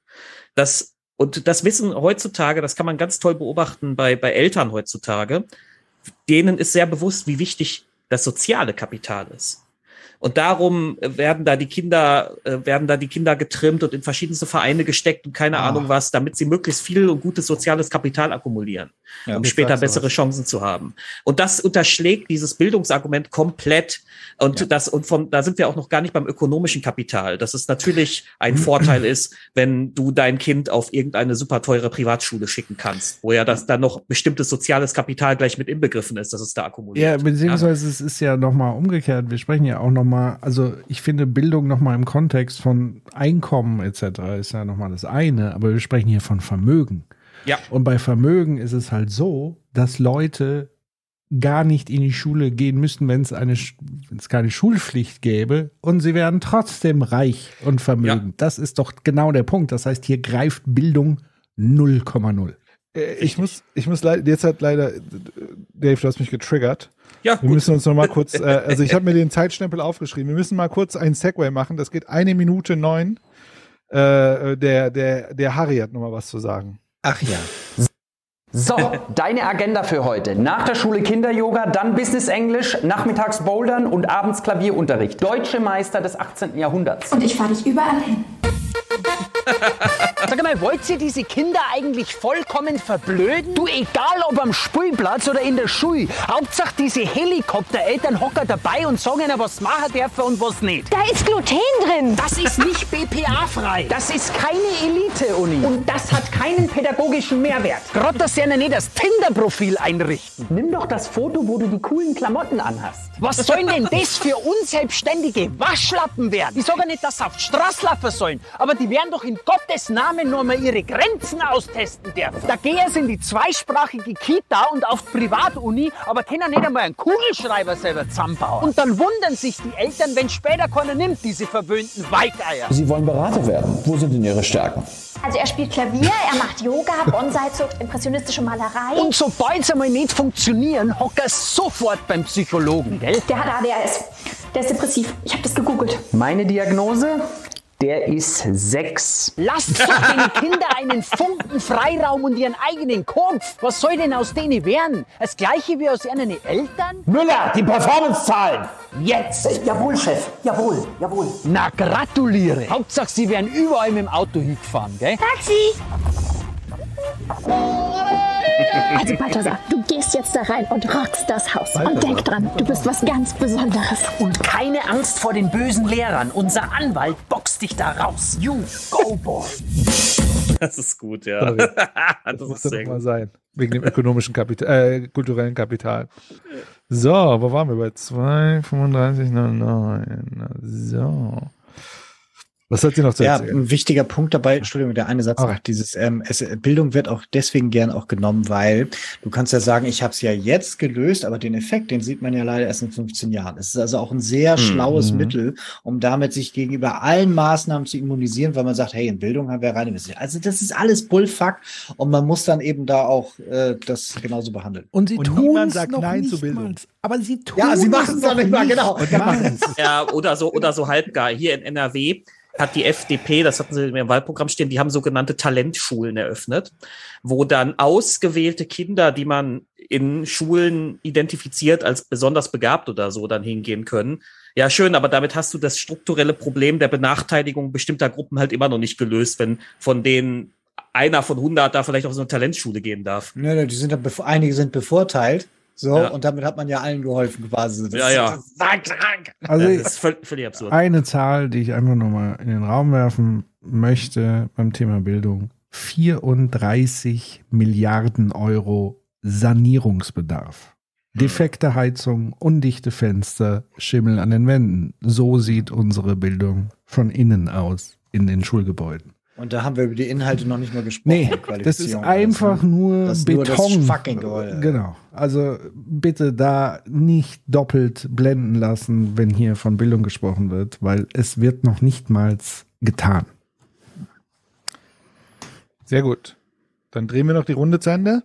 [0.56, 5.46] Das, und das Wissen heutzutage, das kann man ganz toll beobachten bei, bei Eltern heutzutage.
[6.30, 9.63] Denen ist sehr bewusst, wie wichtig das soziale Kapital ist.
[10.24, 14.02] Und darum äh, werden da die Kinder, äh, werden da die Kinder getrimmt und in
[14.04, 15.68] verschiedenste Vereine gesteckt und keine Ah.
[15.68, 18.90] Ahnung was, damit sie möglichst viel und gutes soziales Kapital akkumulieren,
[19.26, 20.14] Ja, um später bessere was.
[20.14, 20.96] Chancen zu haben.
[21.26, 24.00] Und das unterschlägt dieses Bildungsargument komplett.
[24.40, 27.54] Und das, und von, da sind wir auch noch gar nicht beim ökonomischen Kapital, dass
[27.54, 32.78] es natürlich ein Vorteil ist, wenn du dein Kind auf irgendeine super teure Privatschule schicken
[32.78, 36.54] kannst, wo ja das dann noch bestimmtes soziales Kapital gleich mit inbegriffen ist, dass es
[36.54, 37.04] da akkumuliert.
[37.04, 39.30] Ja, beziehungsweise es ist ja nochmal umgekehrt.
[39.30, 44.20] Wir sprechen ja auch nochmal, also ich finde Bildung nochmal im Kontext von Einkommen etc.
[44.40, 47.06] ist ja nochmal das eine, aber wir sprechen hier von Vermögen.
[47.46, 47.60] Ja.
[47.70, 50.70] Und bei Vermögen ist es halt so, dass Leute
[51.40, 55.72] gar nicht in die Schule gehen müssten, wenn es eine, wenn es keine Schulpflicht gäbe
[55.82, 58.36] und sie wären trotzdem reich und vermögend.
[58.42, 59.72] Das ist doch genau der Punkt.
[59.72, 61.22] Das heißt, hier greift Bildung
[61.58, 62.54] 0,0.
[62.96, 64.92] Äh, Ich muss, ich muss leider, jetzt hat leider,
[65.74, 66.92] Dave, du hast mich getriggert.
[67.24, 70.30] Ja, Wir müssen uns noch mal kurz, äh, also ich habe mir den Zeitstempel aufgeschrieben.
[70.30, 71.78] Wir müssen mal kurz einen Segway machen.
[71.78, 73.20] Das geht eine Minute neun.
[73.90, 76.80] Äh, der, der, der Harry hat noch mal was zu sagen.
[77.02, 77.38] Ach ja.
[78.52, 78.76] So,
[79.16, 80.36] deine Agenda für heute.
[80.36, 85.24] Nach der Schule Kinder-Yoga, dann Business Englisch, nachmittags Bouldern und abends Klavierunterricht.
[85.24, 86.58] Deutsche Meister des 18.
[86.58, 87.12] Jahrhunderts.
[87.12, 88.26] Und ich fahre dich überall hin.
[90.30, 93.54] Sag mal, wollt ihr diese Kinder eigentlich vollkommen verblöden?
[93.54, 99.00] Du, egal ob am Spielplatz oder in der Schule, Hauptsache diese Helikoptereltern hocken dabei und
[99.00, 100.92] sagen ihnen, was machen dürfen und was nicht.
[100.92, 102.16] Da ist Gluten drin.
[102.16, 103.86] Das ist nicht BPA-frei.
[103.90, 105.66] Das ist keine Elite-Uni.
[105.66, 107.82] Und das hat keinen pädagogischen Mehrwert.
[107.94, 110.48] Gerade, dass sie ihnen nicht das Tinder-Profil einrichten.
[110.50, 113.12] Nimm doch das Foto, wo du die coolen Klamotten anhast.
[113.20, 116.58] Was sollen denn das für unselbstständige Waschlappen werden?
[116.58, 117.34] Ich sage nicht, dass sie auf
[117.82, 122.42] laufen sollen, aber die werden doch in Gottes Namen nur mal ihre Grenzen austesten dürfen.
[122.48, 126.84] Da gehen sie in die zweisprachige Kita und auf die Privatuni, aber können nicht einmal
[126.84, 128.64] einen Kugelschreiber selber zusammenbauen.
[128.64, 132.68] Und dann wundern sich die Eltern, wenn später keiner nimmt, diese verwöhnten Weigeier.
[132.70, 133.80] Sie wollen Berater werden.
[133.86, 134.84] Wo sind denn Ihre Stärken?
[135.22, 139.00] Also er spielt Klavier, er macht Yoga, Bonsai-Zucht, impressionistische Malerei.
[139.02, 143.22] Und sobald sie mal nicht funktionieren, hockt er sofort beim Psychologen, gell?
[143.30, 144.04] Der hat ADHS.
[144.54, 145.14] Der ist depressiv.
[145.24, 145.98] Ich habe das gegoogelt.
[146.12, 147.22] Meine Diagnose?
[147.84, 149.34] Der ist sechs.
[149.36, 153.58] Lasst doch den Kindern einen Funken Freiraum und ihren eigenen Kopf.
[153.60, 155.06] Was soll denn aus denen werden?
[155.20, 157.04] Das gleiche wie aus ihren Eltern?
[157.06, 158.70] Müller, die Performance-Zahlen!
[159.02, 159.66] Jetzt!
[159.66, 160.30] Jawohl, Chef.
[160.44, 161.28] Jawohl, jawohl.
[161.44, 162.70] Na, gratuliere.
[162.70, 165.18] Hauptsache, sie werden überall mit dem Auto hingefahren, gell?
[165.18, 165.74] Taxi!
[168.98, 171.76] Also Balthasar, du gehst jetzt da rein und rockst das Haus.
[171.76, 174.04] Und denk dran, du bist was ganz Besonderes.
[174.20, 176.30] Und keine Angst vor den bösen Lehrern.
[176.32, 178.38] Unser Anwalt boxt dich da raus.
[178.40, 178.58] You
[178.92, 179.46] go, boy.
[180.60, 181.40] Das ist gut, ja.
[181.40, 181.58] Sorry.
[181.68, 181.76] das,
[182.38, 183.32] Das muss dann mal sein.
[183.54, 186.08] Wegen dem ökonomischen Kapital, äh, kulturellen Kapital.
[186.90, 187.76] So, wo waren wir?
[187.76, 190.48] Bei 2,35,09.
[190.62, 191.42] So.
[192.74, 193.58] Was hat sie noch zu Ja, erzählen?
[193.58, 197.24] ein wichtiger Punkt dabei, Entschuldigung, der eine Satz noch, dieses ähm, es, Bildung wird auch
[197.34, 198.88] deswegen gern auch genommen, weil
[199.22, 202.22] du kannst ja sagen, ich habe es ja jetzt gelöst, aber den Effekt, den sieht
[202.22, 203.58] man ja leider erst in 15 Jahren.
[203.58, 204.58] Es ist also auch ein sehr Mhm.
[204.62, 209.20] schlaues Mittel, um damit sich gegenüber allen Maßnahmen zu immunisieren, weil man sagt, hey, in
[209.20, 210.18] Bildung haben wir rein investiert.
[210.18, 211.56] Also das ist alles Bullfuck
[211.98, 214.86] und man muss dann eben da auch äh, das genauso behandeln.
[214.92, 216.64] Und sie Und tun sagt noch Nein nicht zu Bildung.
[216.64, 216.76] mal.
[217.02, 218.98] Aber sie tun Ja, sie es machen es noch nicht mal, genau.
[219.78, 221.30] Ja, oder so, oder so halbgar.
[221.30, 222.22] Hier in NRW
[222.58, 226.72] hat die FDP, das hatten sie im Wahlprogramm stehen, die haben sogenannte Talentschulen eröffnet,
[227.24, 233.44] wo dann ausgewählte Kinder, die man in Schulen identifiziert als besonders begabt oder so, dann
[233.44, 234.22] hingehen können.
[234.56, 238.70] Ja, schön, aber damit hast du das strukturelle Problem der Benachteiligung bestimmter Gruppen halt immer
[238.70, 240.54] noch nicht gelöst, wenn von denen
[240.94, 243.36] einer von 100 da vielleicht auf so eine Talentschule gehen darf.
[243.36, 245.48] Nö, die sind dann, einige sind bevorteilt.
[245.84, 246.08] So, Ja.
[246.10, 247.84] und damit hat man ja allen geholfen quasi.
[247.84, 248.32] Das Ja, ja.
[248.32, 249.34] Das ist krank.
[249.48, 250.72] Also das ist völ- völlig absurd.
[250.72, 255.50] eine Zahl, die ich einfach nochmal in den Raum werfen möchte beim Thema Bildung.
[255.72, 260.76] 34 Milliarden Euro Sanierungsbedarf.
[261.16, 264.94] Defekte Heizung, undichte Fenster, Schimmel an den Wänden.
[265.02, 269.13] So sieht unsere Bildung von innen aus in den Schulgebäuden.
[269.36, 271.10] Und da haben wir über die Inhalte noch nicht mal gesprochen.
[271.10, 271.32] Nee,
[271.64, 273.82] das ist einfach nur Das ist nur das Beton.
[273.84, 274.60] fucking Gebäude.
[274.60, 274.96] Genau.
[275.12, 281.42] Also bitte da nicht doppelt blenden lassen, wenn hier von Bildung gesprochen wird, weil es
[281.42, 282.38] wird noch nicht mal
[282.82, 283.26] getan.
[285.86, 286.38] Sehr gut.
[286.92, 288.24] Dann drehen wir noch die Runde zu Ende.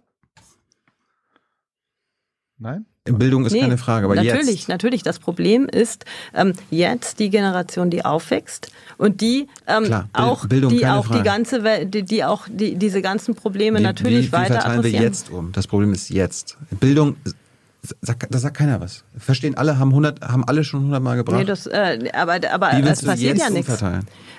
[2.59, 2.85] Nein?
[3.13, 4.69] Bildung ist Nee, keine Frage, aber natürlich, jetzt.
[4.69, 5.03] natürlich.
[5.03, 6.05] Das Problem ist
[6.35, 11.09] ähm, jetzt die Generation, die aufwächst und die ähm, Klar, Bild- auch, Bildung, die auch
[11.09, 14.83] die ganze, Welt, die, die auch die, diese ganzen Probleme Wie- natürlich wie weiter verteilen
[14.83, 15.53] wir jetzt um?
[15.53, 16.57] Das Problem ist jetzt.
[16.81, 17.17] Bildung,
[18.03, 19.05] sag, da sagt keiner was.
[19.17, 21.39] Verstehen alle, haben, 100, haben alle schon 100 Mal gebracht.
[21.39, 23.83] Nee, das, äh, aber aber Wie es passiert jetzt ja nichts.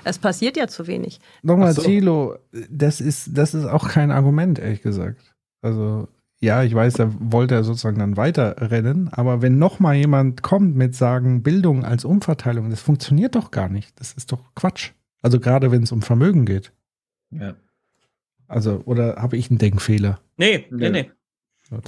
[0.03, 1.19] Es passiert ja zu wenig.
[1.41, 1.81] Nochmal, so.
[1.81, 2.35] Thilo,
[2.69, 5.19] das ist, das ist auch kein Argument, ehrlich gesagt.
[5.61, 6.07] Also,
[6.41, 10.95] ja, ich weiß, da wollte er sozusagen dann weiterrennen, aber wenn nochmal jemand kommt mit
[10.95, 13.99] sagen, Bildung als Umverteilung, das funktioniert doch gar nicht.
[13.99, 14.91] Das ist doch Quatsch.
[15.21, 16.71] Also gerade wenn es um Vermögen geht.
[17.31, 17.55] Ja.
[18.47, 20.19] Also, oder habe ich einen Denkfehler?
[20.37, 21.11] Nee, nee, nee.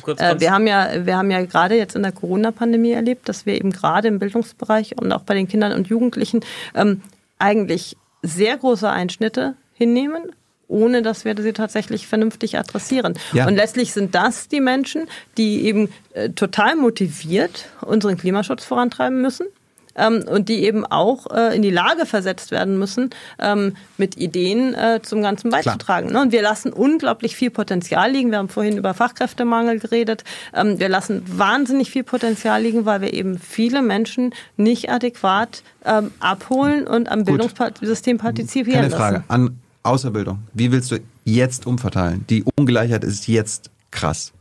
[0.04, 3.48] Kurz, Äh, wir haben ja, wir haben ja gerade jetzt in der Corona-Pandemie erlebt, dass
[3.48, 6.42] wir eben gerade im Bildungsbereich und auch bei den Kindern und Jugendlichen
[6.76, 7.02] ähm,
[7.40, 10.32] eigentlich sehr große Einschnitte hinnehmen,
[10.72, 13.14] ohne dass wir sie tatsächlich vernünftig adressieren.
[13.34, 13.48] Ja.
[13.48, 19.46] Und letztlich sind das die Menschen, die eben äh, total motiviert unseren Klimaschutz vorantreiben müssen.
[19.94, 23.10] Ähm, und die eben auch äh, in die Lage versetzt werden müssen,
[23.40, 26.14] ähm, mit Ideen äh, zum Ganzen beizutragen.
[26.14, 26.22] Ne?
[26.22, 28.32] Und wir lassen unglaublich viel Potenzial liegen.
[28.32, 30.24] Wir haben vorhin über Fachkräftemangel geredet.
[30.54, 36.12] Ähm, wir lassen wahnsinnig viel Potenzial liegen, weil wir eben viele Menschen nicht adäquat ähm,
[36.22, 39.16] abholen und am Bildungssystem partizipieren Keine Frage.
[39.16, 39.26] lassen.
[39.28, 40.40] An Außerbildung.
[40.54, 42.26] Wie willst du jetzt umverteilen?
[42.30, 44.32] Die Ungleichheit ist jetzt krass.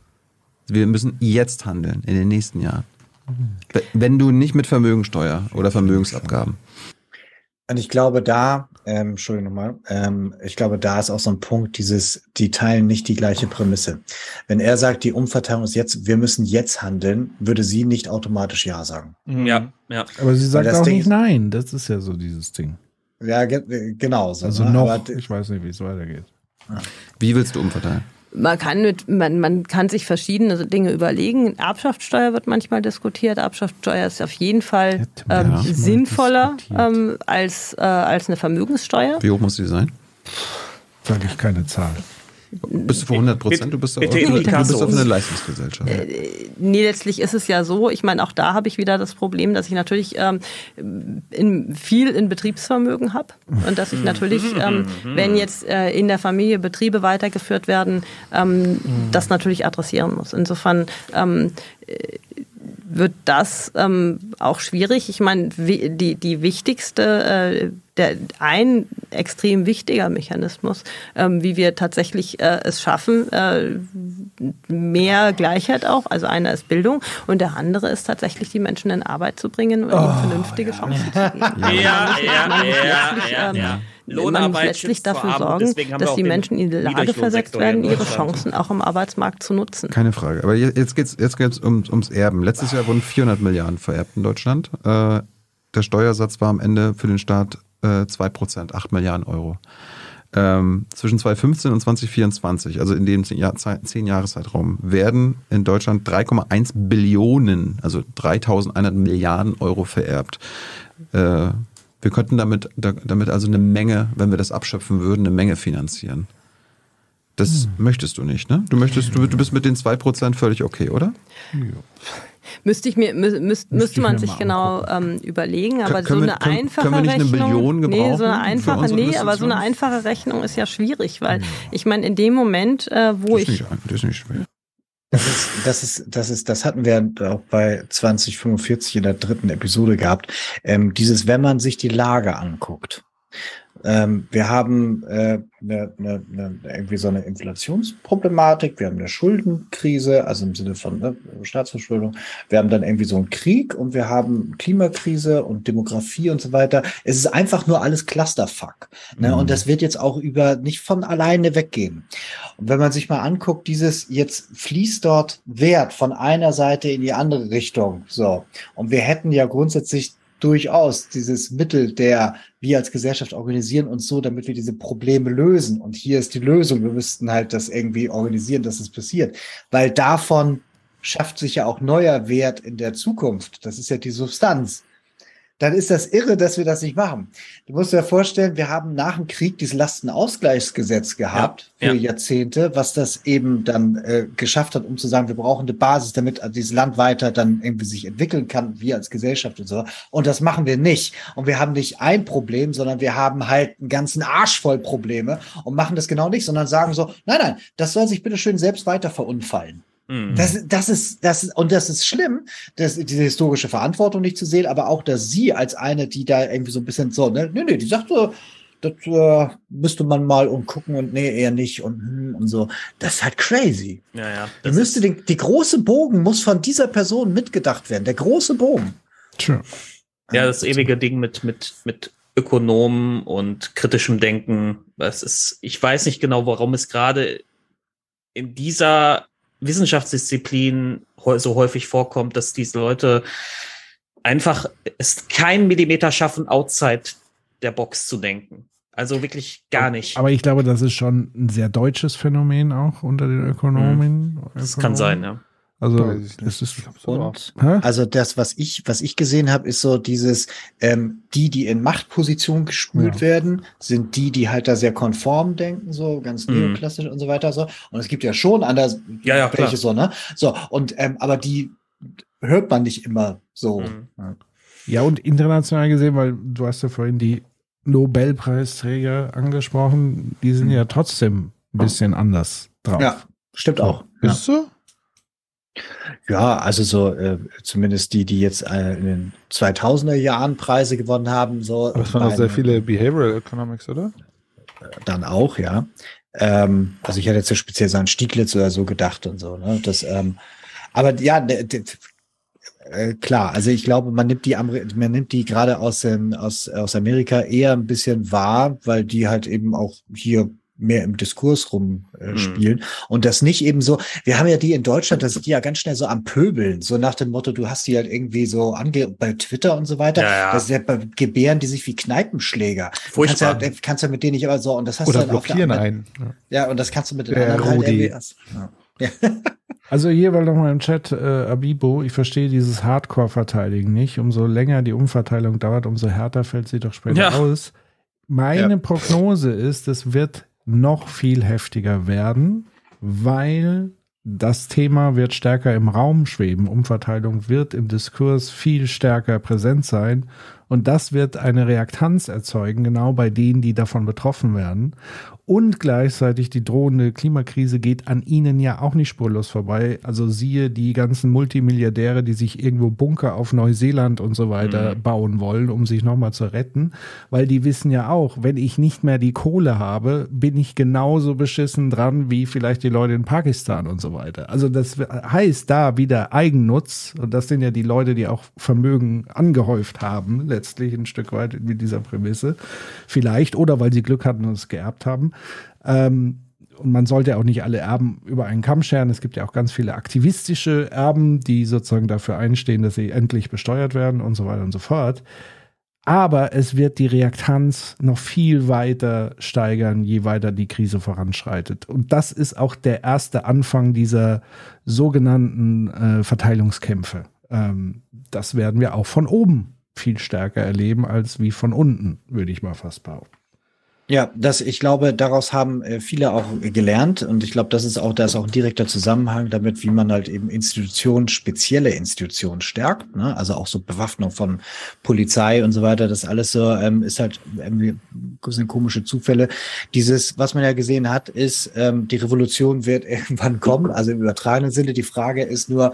[0.67, 2.83] Wir müssen jetzt handeln in den nächsten Jahren.
[3.93, 6.55] Wenn du nicht mit Vermögensteuer oder Vermögensabgaben
[7.69, 11.39] Und ich glaube, da, ähm, Entschuldigung nochmal, ähm, ich glaube, da ist auch so ein
[11.39, 14.01] Punkt, dieses, die teilen nicht die gleiche Prämisse.
[14.47, 18.65] Wenn er sagt, die Umverteilung ist jetzt, wir müssen jetzt handeln, würde sie nicht automatisch
[18.65, 19.15] Ja sagen.
[19.25, 20.05] Ja, ja.
[20.19, 21.49] Aber sie sagt das auch Ding nicht ist- nein.
[21.51, 22.75] Das ist ja so dieses Ding.
[23.23, 24.45] Ja, ge genau so.
[24.45, 24.71] Also ne?
[24.71, 26.23] noch, Aber ich weiß nicht, wie es weitergeht.
[27.19, 28.03] Wie willst du umverteilen?
[28.33, 31.57] Man kann, mit, man, man kann sich verschiedene Dinge überlegen.
[31.57, 33.37] Erbschaftssteuer wird manchmal diskutiert.
[33.37, 39.21] Erbschaftssteuer ist auf jeden Fall ähm, sinnvoller ähm, als, äh, als eine Vermögenssteuer.
[39.21, 39.91] Wie hoch muss die sein?
[41.03, 41.91] Sage ich keine Zahl.
[42.51, 43.73] Bist du für 100 Prozent?
[43.73, 45.89] Du bist, auf, du bist auf eine Leistungsgesellschaft.
[46.57, 49.53] Nee, letztlich ist es ja so, ich meine, auch da habe ich wieder das Problem,
[49.53, 50.39] dass ich natürlich ähm,
[51.29, 53.33] in, viel in Betriebsvermögen habe
[53.67, 58.79] und dass ich natürlich, ähm, wenn jetzt äh, in der Familie Betriebe weitergeführt werden, ähm,
[59.11, 60.33] das natürlich adressieren muss.
[60.33, 61.53] Insofern ähm,
[61.87, 62.17] äh,
[62.95, 65.09] wird das ähm, auch schwierig.
[65.09, 70.83] Ich meine, die, die wichtigste, äh, der, ein extrem wichtiger Mechanismus,
[71.15, 73.79] ähm, wie wir tatsächlich äh, es schaffen, äh,
[74.67, 76.05] mehr Gleichheit auch.
[76.09, 79.83] Also einer ist Bildung und der andere ist tatsächlich die Menschen in Arbeit zu bringen
[79.83, 81.39] und ihnen vernünftige Chancen zu geben.
[81.61, 82.75] Ja, ja, ja, Man muss
[83.31, 83.63] ja, ähm, ja.
[83.69, 87.83] man muss Lohnarbeit letztlich vor dafür sorgen, dass die Menschen in die Lage versetzt werden,
[87.83, 88.03] ihre.
[88.03, 89.89] Chancen auch im Arbeitsmarkt zu nutzen.
[89.89, 90.43] Keine Frage.
[90.43, 92.43] Aber je- jetzt geht's jetzt geht's um, ums Erben.
[92.43, 94.69] Letztes Jahr wurden 400 Milliarden vererbt in Deutschland.
[94.83, 95.21] Äh,
[95.73, 99.57] der Steuersatz war am Ende für den Staat äh, 2%, 8 Milliarden Euro.
[100.33, 106.07] Ähm, zwischen 2015 und 2024, also in dem 10 Jahr, 10 Jahreszeitraum, werden in Deutschland
[106.07, 110.39] 3,1 Billionen, also 3100 Milliarden Euro vererbt.
[111.11, 111.49] Äh,
[112.03, 115.55] wir könnten damit, da- damit also eine Menge, wenn wir das abschöpfen würden, eine Menge
[115.57, 116.27] finanzieren.
[117.35, 118.63] Das möchtest du nicht, ne?
[118.69, 121.13] Du möchtest, du, du bist mit den 2% völlig okay, oder?
[122.63, 126.21] Müsste ich mir, mü- müsst, müsste ich man mir sich genau ähm, überlegen, aber Können
[126.21, 127.49] so wir- eine können- einfache können wir nicht eine Rechnung.
[127.51, 131.21] Billion nee, so gebrauchen eine einfache, nee, aber so eine einfache Rechnung ist ja schwierig,
[131.21, 134.17] weil ich meine, in dem Moment, äh, wo Das ist ich nicht, das ist nicht
[134.17, 134.45] schwer.
[135.13, 139.49] Das ist, das ist, das ist, das hatten wir auch bei 2045 in der dritten
[139.49, 140.31] Episode gehabt.
[140.63, 143.03] Ähm, dieses, wenn man sich die Lage anguckt.
[143.83, 150.27] Ähm, wir haben äh, ne, ne, ne, irgendwie so eine Inflationsproblematik, wir haben eine Schuldenkrise,
[150.27, 152.15] also im Sinne von ne, Staatsverschuldung,
[152.49, 156.51] wir haben dann irgendwie so einen Krieg und wir haben Klimakrise und Demografie und so
[156.51, 156.83] weiter.
[157.03, 158.89] Es ist einfach nur alles Clusterfuck.
[159.17, 159.29] Ne?
[159.29, 159.33] Mhm.
[159.35, 162.03] Und das wird jetzt auch über nicht von alleine weggehen.
[162.57, 167.01] Und wenn man sich mal anguckt, dieses jetzt fließt dort Wert von einer Seite in
[167.01, 168.03] die andere Richtung.
[168.07, 168.45] So.
[168.75, 170.13] Und wir hätten ja grundsätzlich
[170.43, 175.79] durchaus dieses Mittel der, wir als Gesellschaft organisieren uns so, damit wir diese Probleme lösen.
[175.79, 176.83] Und hier ist die Lösung.
[176.83, 179.37] Wir müssten halt das irgendwie organisieren, dass es passiert.
[179.69, 180.61] Weil davon
[181.01, 183.65] schafft sich ja auch neuer Wert in der Zukunft.
[183.65, 184.83] Das ist ja die Substanz.
[185.61, 187.27] Dann ist das irre, dass wir das nicht machen.
[187.67, 191.95] Du musst dir ja vorstellen, wir haben nach dem Krieg dieses Lastenausgleichsgesetz gehabt Ja, für
[191.95, 192.01] ja.
[192.01, 196.13] Jahrzehnte, was das eben dann äh, geschafft hat, um zu sagen, wir brauchen eine Basis,
[196.13, 199.85] damit dieses Land weiter dann irgendwie sich entwickeln kann, wir als Gesellschaft und so.
[200.09, 201.13] Und das machen wir nicht.
[201.35, 205.39] Und wir haben nicht ein Problem, sondern wir haben halt einen ganzen Arsch voll Probleme
[205.63, 208.57] und machen das genau nicht, sondern sagen so, nein, nein, das soll sich bitte schön
[208.57, 209.83] selbst weiter verunfallen.
[210.07, 210.35] Mhm.
[210.35, 212.41] Das, das ist, das ist, und das ist schlimm,
[212.75, 216.49] dass diese historische Verantwortung nicht zu sehen, aber auch, dass sie als eine, die da
[216.51, 218.33] irgendwie so ein bisschen so, ne, nee, nee, die sagt so,
[218.81, 222.67] das äh, müsste man mal umgucken und nee, eher nicht und, hm, und so.
[222.99, 224.01] Das ist halt crazy.
[224.13, 224.49] Ja, ja.
[224.65, 228.05] Die müsste den, die große Bogen muss von dieser Person mitgedacht werden.
[228.05, 228.95] Der große Bogen.
[229.37, 229.61] Tja.
[230.31, 234.79] Ja, das ewige Ding mit, mit, mit Ökonomen und kritischem Denken.
[234.97, 237.43] Das ist, ich weiß nicht genau, warum es gerade
[238.33, 239.27] in dieser
[239.61, 241.05] Wissenschaftsdisziplin
[241.37, 243.23] so häufig vorkommt, dass diese Leute
[244.23, 244.65] einfach
[244.97, 247.03] es keinen Millimeter schaffen, outside
[247.61, 248.65] der Box zu denken.
[248.91, 250.17] Also wirklich gar nicht.
[250.17, 254.41] Aber ich glaube, das ist schon ein sehr deutsches Phänomen auch unter den Ökonomen.
[254.53, 255.39] Das kann sein, ja.
[255.81, 256.11] Also
[256.45, 257.79] es ist Und Hä?
[257.81, 260.45] also das, was ich, was ich gesehen habe, ist so dieses,
[260.79, 263.21] ähm, die, die in Machtpositionen gespült Ja.
[263.21, 266.59] werden, sind die, die halt da sehr konform denken, so ganz Mhm.
[266.59, 267.51] neoklassisch und so weiter.
[267.51, 267.63] So.
[267.89, 269.63] Und es gibt ja schon anders, Ja, ja, klar.
[269.63, 270.11] welche so, ne?
[270.35, 271.71] So, und ähm, aber die
[272.41, 273.81] hört man nicht immer so.
[273.81, 274.07] Mhm.
[274.85, 275.01] Ja.
[275.01, 277.41] Und international gesehen, weil du hast ja vorhin die
[277.85, 283.01] Nobelpreisträger angesprochen, die sind ja trotzdem ein bisschen anders drauf.
[283.01, 283.21] Ja,
[283.53, 284.05] stimmt auch.
[284.21, 284.31] Ja.
[284.31, 284.67] Ist so?
[286.27, 291.29] Ja, also so äh, zumindest die, die jetzt äh, in den 2000er Jahren Preise gewonnen
[291.29, 291.87] haben, so.
[291.93, 294.11] Aber es waren auch sehr viele Behavioral Economics, oder?
[295.05, 295.87] dann auch, ja.
[296.33, 299.57] Ähm, also ich hätte jetzt so speziell so an Stieglitz oder so gedacht und so,
[299.57, 299.79] ne?
[299.83, 300.37] Das, ähm,
[300.93, 301.45] aber ja,
[302.85, 306.33] Äh, klar, also ich glaube, man nimmt die Ameri man nimmt die gerade aus, ähm,
[306.33, 310.49] aus, aus Amerika eher ein bisschen wahr, weil die halt eben auch hier
[310.81, 312.83] mehr im Diskurs rumspielen äh, spielen.
[313.07, 315.59] und das nicht eben so, wir haben ja die in Deutschland, das sind die ja
[315.59, 318.73] ganz schnell so am Pöbeln, so nach dem Motto, du hast die halt irgendwie so
[318.73, 320.53] ange bei Twitter und so weiter, Ja, ja.
[320.53, 322.85] das ist ja bei gebären die sich wie Kneipenschläger.
[322.93, 323.61] Du kannst Furchtbar.
[323.61, 325.45] ja, kannst ja mit denen nicht aber so und das hast Oder du dann auf
[325.45, 326.33] der blockieren anderen- einen.
[326.49, 328.05] Ja, und das kannst du mit den Der anderen halt Rudi.
[328.05, 328.09] irgendwie-
[328.55, 328.69] ja.
[328.99, 329.09] Ja.
[329.89, 331.15] Also hier weil nochmal im Chat, äh,
[331.49, 334.19] Abibo, ich verstehe dieses Hardcore-Verteidigen nicht.
[334.19, 337.29] Umso länger die Umverteilung dauert, umso härter fällt sie doch später Ja.
[337.31, 337.73] aus.
[338.29, 338.77] Meine Ja.
[338.77, 342.67] Prognose ist, es wird noch viel heftiger werden,
[342.99, 343.91] weil
[344.23, 346.67] das Thema wird stärker im Raum schweben.
[346.67, 350.27] Umverteilung wird im Diskurs viel stärker präsent sein.
[350.67, 354.95] Und das wird eine Reaktanz erzeugen, genau bei denen, die davon betroffen werden.
[355.51, 359.99] Und gleichzeitig die drohende Klimakrise geht an ihnen ja auch nicht spurlos vorbei.
[360.01, 365.41] Also siehe die ganzen Multimilliardäre, die sich irgendwo Bunker auf Neuseeland und so weiter bauen
[365.41, 366.93] wollen, um sich nochmal zu retten.
[367.31, 371.35] Weil die wissen ja auch, wenn ich nicht mehr die Kohle habe, bin ich genauso
[371.35, 374.49] beschissen dran wie vielleicht die Leute in Pakistan und so weiter.
[374.49, 377.13] Also das heißt da wieder Eigennutz.
[377.21, 381.59] Und das sind ja die Leute, die auch Vermögen angehäuft haben, letztlich ein Stück weit
[381.59, 382.55] mit dieser Prämisse.
[383.05, 385.33] Vielleicht oder weil sie Glück hatten und es geerbt haben.
[385.83, 386.41] Ähm,
[386.77, 389.09] und man sollte auch nicht alle Erben über einen Kamm scheren.
[389.09, 393.49] Es gibt ja auch ganz viele aktivistische Erben, die sozusagen dafür einstehen, dass sie endlich
[393.49, 395.23] besteuert werden und so weiter und so fort.
[396.03, 401.87] Aber es wird die Reaktanz noch viel weiter steigern, je weiter die Krise voranschreitet.
[401.87, 404.41] Und das ist auch der erste Anfang dieser
[404.83, 407.23] sogenannten äh, Verteilungskämpfe.
[407.51, 412.51] Ähm, das werden wir auch von oben viel stärker erleben als wie von unten, würde
[412.51, 413.40] ich mal fast behaupten.
[414.09, 417.97] Ja, das, ich glaube, daraus haben äh, viele auch gelernt und ich glaube, das ist
[417.97, 422.59] auch, da ist auch ein direkter Zusammenhang damit, wie man halt eben Institutionen, spezielle Institutionen
[422.59, 423.37] stärkt, ne?
[423.37, 424.59] also auch so Bewaffnung von
[425.01, 427.95] Polizei und so weiter, das alles so ähm, ist halt irgendwie
[428.47, 429.47] sind komische Zufälle.
[429.93, 434.21] Dieses, was man ja gesehen hat, ist, ähm, die Revolution wird irgendwann kommen, also im
[434.21, 434.93] übertragenen Sinne.
[434.93, 435.93] Die Frage ist nur,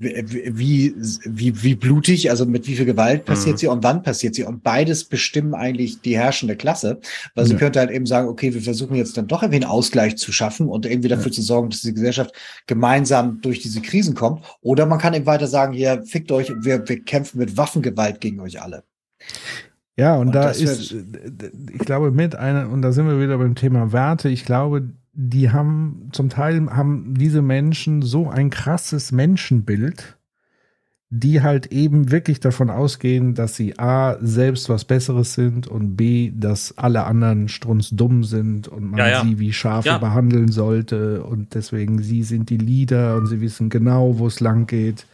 [0.00, 3.58] wie, wie, wie blutig, also mit wie viel Gewalt passiert Mhm.
[3.58, 4.44] sie und wann passiert sie.
[4.44, 7.00] Und beides bestimmen eigentlich die herrschende Klasse.
[7.34, 7.58] Weil sie Ja.
[7.58, 10.68] könnte halt eben sagen, okay, wir versuchen jetzt dann doch irgendwie einen Ausgleich zu schaffen
[10.68, 12.32] und irgendwie dafür zu sorgen, dass die Gesellschaft
[12.66, 14.42] gemeinsam durch diese Krisen kommt.
[14.62, 18.40] Oder man kann eben weiter sagen, hier, fickt euch, wir, wir kämpfen mit Waffengewalt gegen
[18.40, 18.84] euch alle.
[19.96, 21.02] Ja, und, Und da ist, äh,
[21.72, 24.88] ich glaube, mit einer, und da sind wir wieder beim Thema Werte, ich glaube,
[25.22, 30.16] die haben, zum Teil haben diese Menschen so ein krasses Menschenbild,
[31.10, 36.32] die halt eben wirklich davon ausgehen, dass sie A, selbst was Besseres sind und B,
[36.34, 39.24] dass alle anderen strunzdumm sind und man Ja, ja.
[39.24, 39.98] sie wie Schafe Ja.
[39.98, 44.66] behandeln sollte und deswegen sie sind die Leader und sie wissen genau, wo es lang
[44.66, 45.04] geht.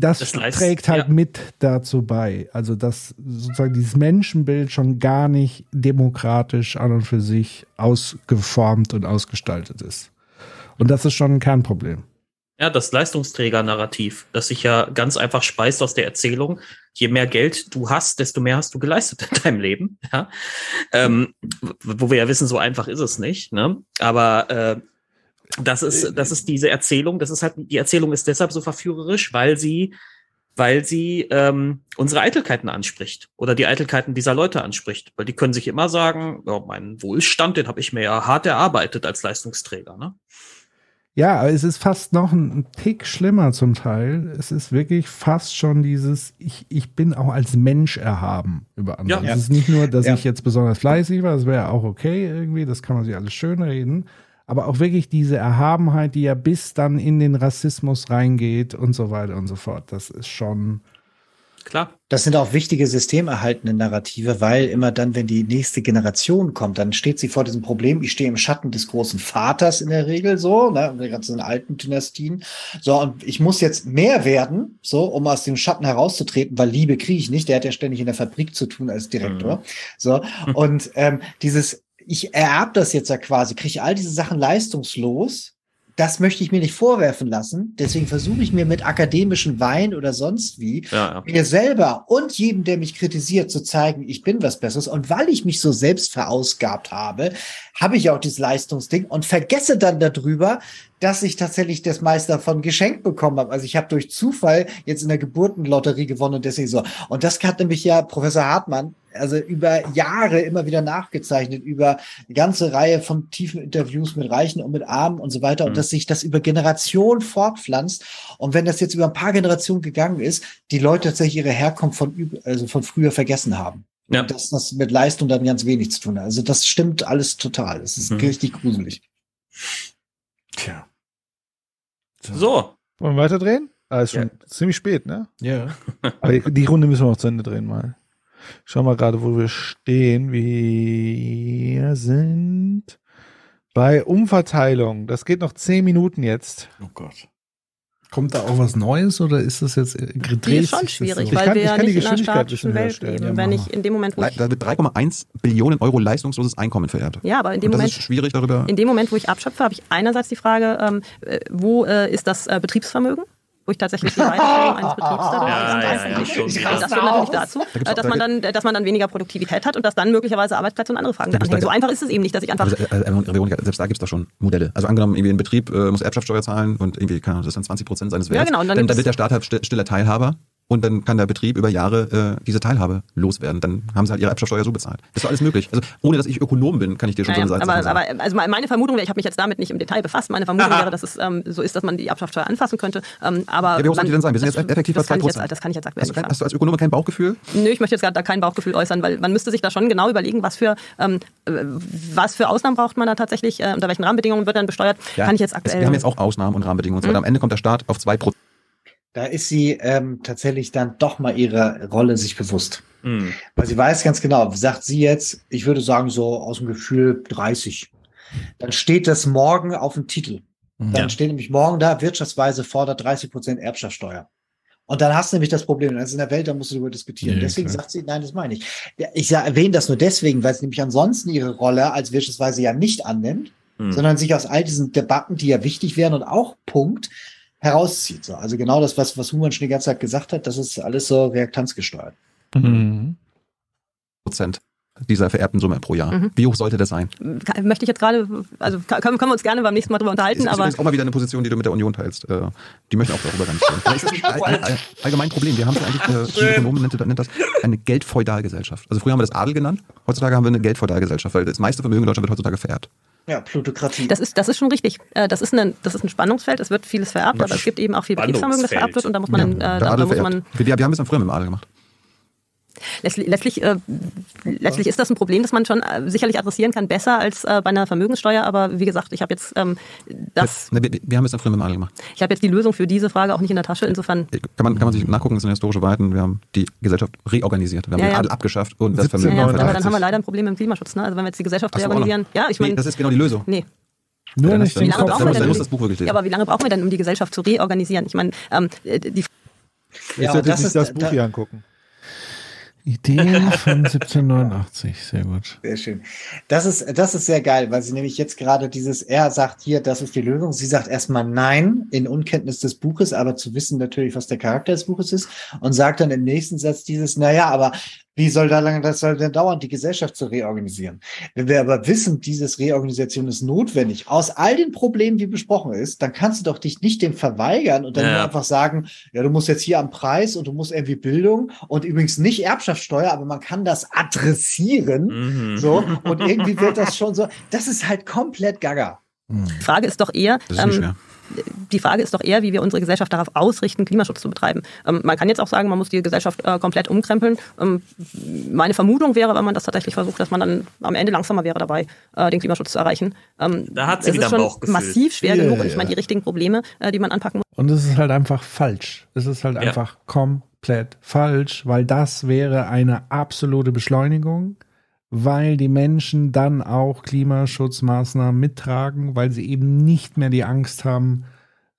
[0.00, 1.12] Das, Das leist- trägt halt ja.
[1.12, 2.48] mit dazu bei.
[2.52, 9.04] Also, dass sozusagen dieses Menschenbild schon gar nicht demokratisch an und für sich ausgeformt und
[9.04, 10.12] ausgestaltet ist.
[10.78, 12.04] Und das ist schon ein Kernproblem.
[12.60, 16.60] Ja, das Leistungsträger-Narrativ, das sich ja ganz einfach speist aus der Erzählung.
[16.94, 19.98] Je mehr Geld du hast, desto mehr hast du geleistet in deinem Leben.
[20.12, 20.28] Ja?
[20.92, 21.34] Ähm,
[21.82, 23.52] wo wir ja wissen, so einfach ist es nicht.
[23.52, 23.78] Ne?
[24.00, 24.80] Aber äh,
[25.64, 27.18] das ist, das ist diese Erzählung.
[27.18, 29.94] Das ist halt die Erzählung ist deshalb so verführerisch, weil sie,
[30.56, 35.52] weil sie ähm, unsere Eitelkeiten anspricht oder die Eitelkeiten dieser Leute anspricht, weil die können
[35.52, 39.96] sich immer sagen, ja, meinen Wohlstand, den habe ich mir ja hart erarbeitet als Leistungsträger.
[39.96, 40.14] Ne?
[41.14, 44.32] Ja, aber es ist fast noch ein Tick schlimmer zum Teil.
[44.38, 49.24] Es ist wirklich fast schon dieses, ich, ich bin auch als Mensch erhaben über andere.
[49.24, 49.32] Ja.
[49.32, 50.14] Es ist nicht nur, dass Ja.
[50.14, 53.32] ich jetzt besonders fleißig war, das wäre auch okay irgendwie, das kann man sich alles
[53.32, 54.04] schön reden.
[54.48, 59.10] Aber auch wirklich diese Erhabenheit, die ja bis dann in den Rassismus reingeht und so
[59.10, 59.92] weiter und so fort.
[59.92, 60.80] Das ist schon.
[61.64, 61.92] Klar.
[62.08, 66.94] Das sind auch wichtige systemerhaltende Narrative, weil immer dann, wenn die nächste Generation kommt, dann
[66.94, 68.02] steht sie vor diesem Problem.
[68.02, 71.40] Ich stehe im Schatten des großen Vaters in der Regel so, ne, und die ganzen
[71.40, 72.42] alten Dynastien.
[72.80, 76.96] So, und ich muss jetzt mehr werden, so, um aus dem Schatten herauszutreten, weil Liebe
[76.96, 77.50] kriege ich nicht.
[77.50, 79.62] Der hat ja ständig in der Fabrik zu tun als Direktor.
[79.98, 80.22] So,
[80.54, 85.52] und ähm, dieses, ich ererb das jetzt ja quasi, kriege all diese Sachen leistungslos.
[85.96, 87.74] Das möchte ich mir nicht vorwerfen lassen.
[87.76, 91.22] Deswegen versuche ich mir mit akademischen Wein oder sonst wie Ja, ja.
[91.26, 94.86] mir selber und jedem, der mich kritisiert, zu zeigen, ich bin was Besseres.
[94.86, 97.32] Und weil ich mich so selbst verausgabt habe,
[97.74, 100.60] habe ich auch dieses Leistungsding und vergesse dann darüber,
[101.00, 103.52] dass ich tatsächlich das meiste davon geschenkt bekommen habe.
[103.52, 106.82] Also ich habe durch Zufall jetzt in der Geburtenlotterie gewonnen und deswegen so.
[107.08, 112.34] Und das hat nämlich ja Professor Hartmann also über Jahre immer wieder nachgezeichnet, über eine
[112.34, 115.64] ganze Reihe von tiefen Interviews mit Reichen und mit Armen und so weiter.
[115.66, 118.04] Und dass sich das über Generationen fortpflanzt.
[118.38, 121.98] Und wenn das jetzt über ein paar Generationen gegangen ist, die Leute tatsächlich ihre Herkunft
[121.98, 123.84] von, also von früher vergessen haben.
[124.10, 124.20] Ja.
[124.20, 126.24] Und dass das mit Leistung dann ganz wenig zu tun hat.
[126.24, 127.80] Also das stimmt alles total.
[127.82, 128.18] Es ist Mhm.
[128.18, 129.02] richtig gruselig.
[130.56, 130.87] Tja.
[132.22, 132.74] So.
[132.98, 133.70] Wollen wir weiterdrehen?
[133.88, 135.28] Ah, ist schon ziemlich spät, ne?
[135.40, 135.68] Ja.
[136.20, 137.96] Aber die, die Runde müssen wir noch zu Ende drehen mal.
[138.64, 140.30] Schau mal gerade, wo wir stehen.
[140.32, 142.98] Wir sind
[143.74, 145.06] bei Umverteilung.
[145.06, 146.68] Das geht noch zehn Minuten jetzt.
[146.82, 147.28] Oh Gott.
[148.10, 150.62] Kommt da auch was Neues oder ist das jetzt Die gedreht?
[150.64, 153.22] ist schon schwierig, Ich weil kann- wir ja die nicht in einer statischen Welt leben.
[153.24, 156.88] Ja, Wenn ich in dem Moment, wo ich, Da wird 3,1 Billionen Euro leistungsloses Einkommen
[156.88, 157.18] vererbt.
[157.22, 158.64] ja, aber in dem Moment, ist schwierig darüber.
[158.66, 162.10] in dem Moment, wo ich abschöpfe, habe ich einerseits die Frage, ähm, äh, wo äh,
[162.12, 163.24] ist das äh, Betriebsvermögen?
[163.68, 166.16] Wo ich tatsächlich die Weiterführung eines Betriebs dadurch Ja, ja, ja.
[166.16, 169.08] Und das führt natürlich dazu, gibt's äh, dass da man dann, dass man dann weniger
[169.08, 171.60] Produktivität hat und dass dann möglicherweise Arbeitsplätze und andere Fragen Da gibt's- anhängen.
[171.60, 173.84] So da- einfach ist es eben nicht, dass ich einfach Also, äh, äh, selbst da
[173.86, 174.70] gibt es doch schon Modelle.
[174.72, 177.56] Also angenommen, irgendwie ein Betrieb äh, muss Erbschaftssteuer zahlen und irgendwie, keine Ahnung, das ist
[177.56, 178.46] dann 20 Prozent seines Ja, Werts.
[178.46, 180.36] genau, und dann dann, dann wird der Staat halt still- stiller Teilhaber
[180.70, 183.60] und dann kann der Betrieb über Jahre äh, diese Teilhabe loswerden.
[183.60, 185.00] Dann haben sie halt ihre Erbschaftssteuer so bezahlt.
[185.14, 185.70] Das ist alles möglich.
[185.72, 187.70] Also ohne, dass ich Ökonom bin, kann ich dir schon Ja, so ja, eine Seite
[187.90, 188.10] aber, sagen.
[188.20, 190.44] aber also meine Vermutung wäre, ich habe mich jetzt damit nicht im Detail befasst, meine
[190.44, 190.80] Vermutung Aha.
[190.80, 193.00] wäre, dass es ähm, so ist, dass man die Erbschaftssteuer anfassen könnte.
[193.22, 194.34] Ähm, aber Ja, wie hoch soll die denn sein?
[194.34, 195.26] Wir sind jetzt effektiv bei das kann, ich 2%.
[195.40, 196.30] jetzt, das kann ich jetzt aktuell Hast du, nicht kein, sagen.
[196.32, 197.36] hast du als Ökonom kein Bauchgefühl?
[197.54, 199.88] Nö, ich möchte jetzt gerade da kein Bauchgefühl äußern, weil man müsste sich da schon
[199.88, 201.52] genau überlegen, was für, ähm, äh,
[202.14, 205.34] was für Ausnahmen braucht man da tatsächlich, äh, unter welchen Rahmenbedingungen wird dann besteuert, kann
[205.34, 205.80] ich jetzt es- aktuell...
[205.80, 207.10] Wir haben jetzt auch Ausnahmen und Rahmenbedingungen und so.
[207.10, 207.16] Mhm.
[207.16, 208.36] Am Ende kommt der Staat auf 2 Prozent.
[209.14, 212.82] Da ist sie ähm, tatsächlich dann doch mal ihrer Rolle sich bewusst.
[213.02, 213.32] Hm.
[213.56, 217.22] Weil sie weiß ganz genau, sagt sie jetzt, ich würde sagen so aus dem Gefühl
[217.28, 217.90] 30.
[218.58, 220.40] Dann steht das morgen auf dem Titel.
[220.78, 221.08] Dann Ja.
[221.08, 224.28] steht nämlich morgen da, Wirtschaftsweise fordert 30 Prozent Erbschaftssteuer.
[224.86, 226.76] Und dann hast du nämlich das Problem, das ist in der Welt, da musst du
[226.76, 227.36] darüber diskutieren.
[227.36, 227.80] Ja, deswegen klar.
[227.80, 228.64] sagt sie, nein, das meine ich.
[229.12, 233.04] Ich erwähne das nur deswegen, weil es nämlich ansonsten ihre Rolle als Wirtschaftsweise ja nicht
[233.06, 233.92] annimmt, Hm.
[233.92, 237.10] sondern sich aus all diesen Debatten, die ja wichtig wären und auch Punkt,
[237.58, 238.24] herauszieht.
[238.24, 240.78] So, also genau das, was, was Human schon die ganze Zeit gesagt hat, das ist
[240.78, 242.14] alles so reaktanzgesteuert.
[242.54, 243.16] Mhm.
[244.24, 244.60] Prozent
[245.08, 246.12] dieser vererbten Summe pro Jahr.
[246.12, 246.30] Mhm.
[246.34, 247.08] Wie hoch sollte das sein?
[247.62, 248.26] Möchte ich jetzt gerade,
[248.58, 250.92] also können, können wir uns gerne beim nächsten Mal drüber unterhalten, ist aber auch mal
[250.92, 252.28] wieder eine Position, die du mit der Union teilst.
[252.28, 252.42] Äh,
[252.90, 253.80] Die möchten auch darüber gar nicht reden.
[253.84, 255.56] Vielleicht ist das ein all, all, allgemein Problem.
[255.56, 257.28] Wir haben ja eigentlich, äh, die Ökonomen nennt, nennt das
[257.62, 258.86] eine Geldfeudalgesellschaft.
[258.90, 261.82] Also früher haben wir das Adel genannt, heutzutage haben wir eine Geldfeudalgesellschaft, weil das meiste
[261.82, 262.88] Vermögen in Deutschland wird heutzutage vererbt.
[263.28, 264.08] Ja, Plutokratie.
[264.08, 264.98] Das ist, das ist schon richtig.
[265.14, 266.60] Äh, Das ist, ein, das ist ein Spannungsfeld.
[266.60, 269.04] Es wird vieles vererbt, aber es gibt eben auch viel Betriebsvermögen, das vererbt wird.
[269.04, 271.18] Und da muss man, dann, äh, da, muss man Wir, wir haben es dann früher
[271.18, 271.68] mit dem Adel gemacht.
[273.02, 273.76] Letztlich, letztlich, äh,
[274.44, 277.60] letztlich ist das ein Problem, das man schon äh, sicherlich adressieren kann, besser als äh,
[277.62, 278.44] bei einer Vermögenssteuer.
[278.44, 279.76] Aber wie gesagt, ich habe jetzt ähm,
[280.34, 281.94] das, Ne, wir, wir haben es früher mit dem Adel gemacht.
[282.14, 283.86] ich habe jetzt die Lösung für diese Frage auch nicht in der Tasche.
[283.86, 286.14] Insofern Kann man, kann man sich nachgucken, das sind historische Weiten.
[286.14, 287.88] Wir haben die Gesellschaft reorganisiert.
[287.88, 288.18] Wir haben Ja, den ja.
[288.18, 290.54] Adel abgeschafft und das 17, Vermögen ja, aber dann haben wir leider ein Problem mit
[290.54, 290.94] dem Klimaschutz.
[290.96, 291.02] Ne?
[291.04, 293.10] Also wenn wir jetzt die Gesellschaft Ach reorganisieren, ja, ich meine, Nee, das ist genau
[293.10, 293.42] die Lösung.
[293.46, 293.64] nee.
[294.36, 296.04] Nur Ja, nicht Wie lange brauchen wir dann denn, muss um das Buch wirklich die,
[296.04, 296.08] lesen.
[296.08, 298.04] ja, aber wie lange brauchen wir denn, um die Gesellschaft zu reorganisieren?
[298.06, 299.26] Ich meine, ähm, äh, die Ich
[300.18, 301.64] Ja, sollte das sich ist- das Buch da- hier angucken.
[302.88, 305.58] Ideen von 1789, sehr gut.
[305.62, 306.02] Sehr schön.
[306.48, 309.82] Das ist, das ist sehr geil, weil sie nämlich jetzt gerade dieses, er sagt hier,
[309.82, 310.54] das ist die Lösung.
[310.54, 314.72] Sie sagt erstmal nein in Unkenntnis des Buches, aber zu wissen natürlich, was der Charakter
[314.72, 315.28] des Buches ist
[315.60, 317.72] und sagt dann im nächsten Satz dieses, naja, aber
[318.18, 321.00] wie soll da lange das soll denn dauern, die Gesellschaft zu reorganisieren?
[321.34, 326.02] Wenn wir aber wissen, dieses Reorganisation ist notwendig, aus all den Problemen, wie besprochen ist,
[326.02, 328.12] dann kannst du doch dich nicht dem verweigern und dann Ja.
[328.14, 331.52] nur einfach sagen, ja, du musst jetzt hier am Preis und du musst irgendwie Bildung
[331.68, 335.52] und übrigens nicht Erbschaftssteuer, aber man kann das adressieren.
[335.52, 335.58] Mhm.
[335.58, 338.98] So, und irgendwie wird das schon so, das ist halt komplett gaga.
[339.28, 340.94] Die Frage ist doch eher, ist ähm.
[341.72, 344.62] Die Frage ist doch eher, wie wir unsere Gesellschaft darauf ausrichten, Klimaschutz zu betreiben.
[344.86, 347.36] Ähm, man kann jetzt auch sagen, man muss die Gesellschaft äh, komplett umkrempeln.
[347.60, 347.82] Ähm,
[348.52, 351.58] meine Vermutung wäre, wenn man das tatsächlich versucht, dass man dann am Ende langsamer wäre
[351.58, 353.14] dabei, äh, den Klimaschutz zu erreichen.
[353.38, 354.72] Ähm, Da hat sie es wieder ist schon Bauchgefühl.
[354.72, 357.44] massiv schwer Ja, genug und ich meine, die richtigen Probleme, äh, die man anpacken muss.
[357.58, 359.06] Und es ist halt einfach falsch.
[359.14, 359.62] Es ist halt Ja.
[359.62, 364.56] einfach komplett falsch, weil das wäre eine absolute Beschleunigung,
[365.10, 371.24] weil die Menschen dann auch Klimaschutzmaßnahmen mittragen, weil sie eben nicht mehr die Angst haben,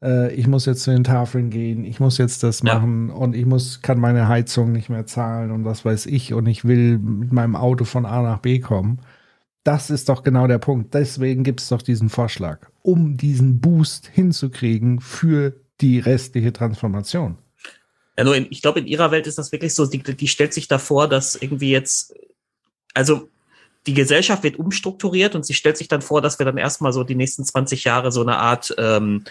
[0.02, 2.76] äh, ich muss jetzt zu den Tafeln gehen, ich muss jetzt das Ja.
[2.76, 6.48] machen und ich muss, kann meine Heizung nicht mehr zahlen und was weiß ich und
[6.48, 9.00] ich will mit meinem Auto von A nach B kommen.
[9.64, 10.94] Das ist doch genau der Punkt.
[10.94, 17.38] Deswegen gibt es doch diesen Vorschlag, um diesen Boost hinzukriegen für die restliche Transformation.
[18.18, 20.54] Ja, nur in, ich glaube, in ihrer Welt ist das wirklich so, die, die stellt
[20.54, 22.14] sich davor, dass irgendwie jetzt,
[22.94, 23.30] also
[23.88, 27.04] die Gesellschaft wird umstrukturiert und sie stellt sich dann vor, dass wir dann erstmal so
[27.04, 29.24] die nächsten 20 Jahre so eine Art ähm,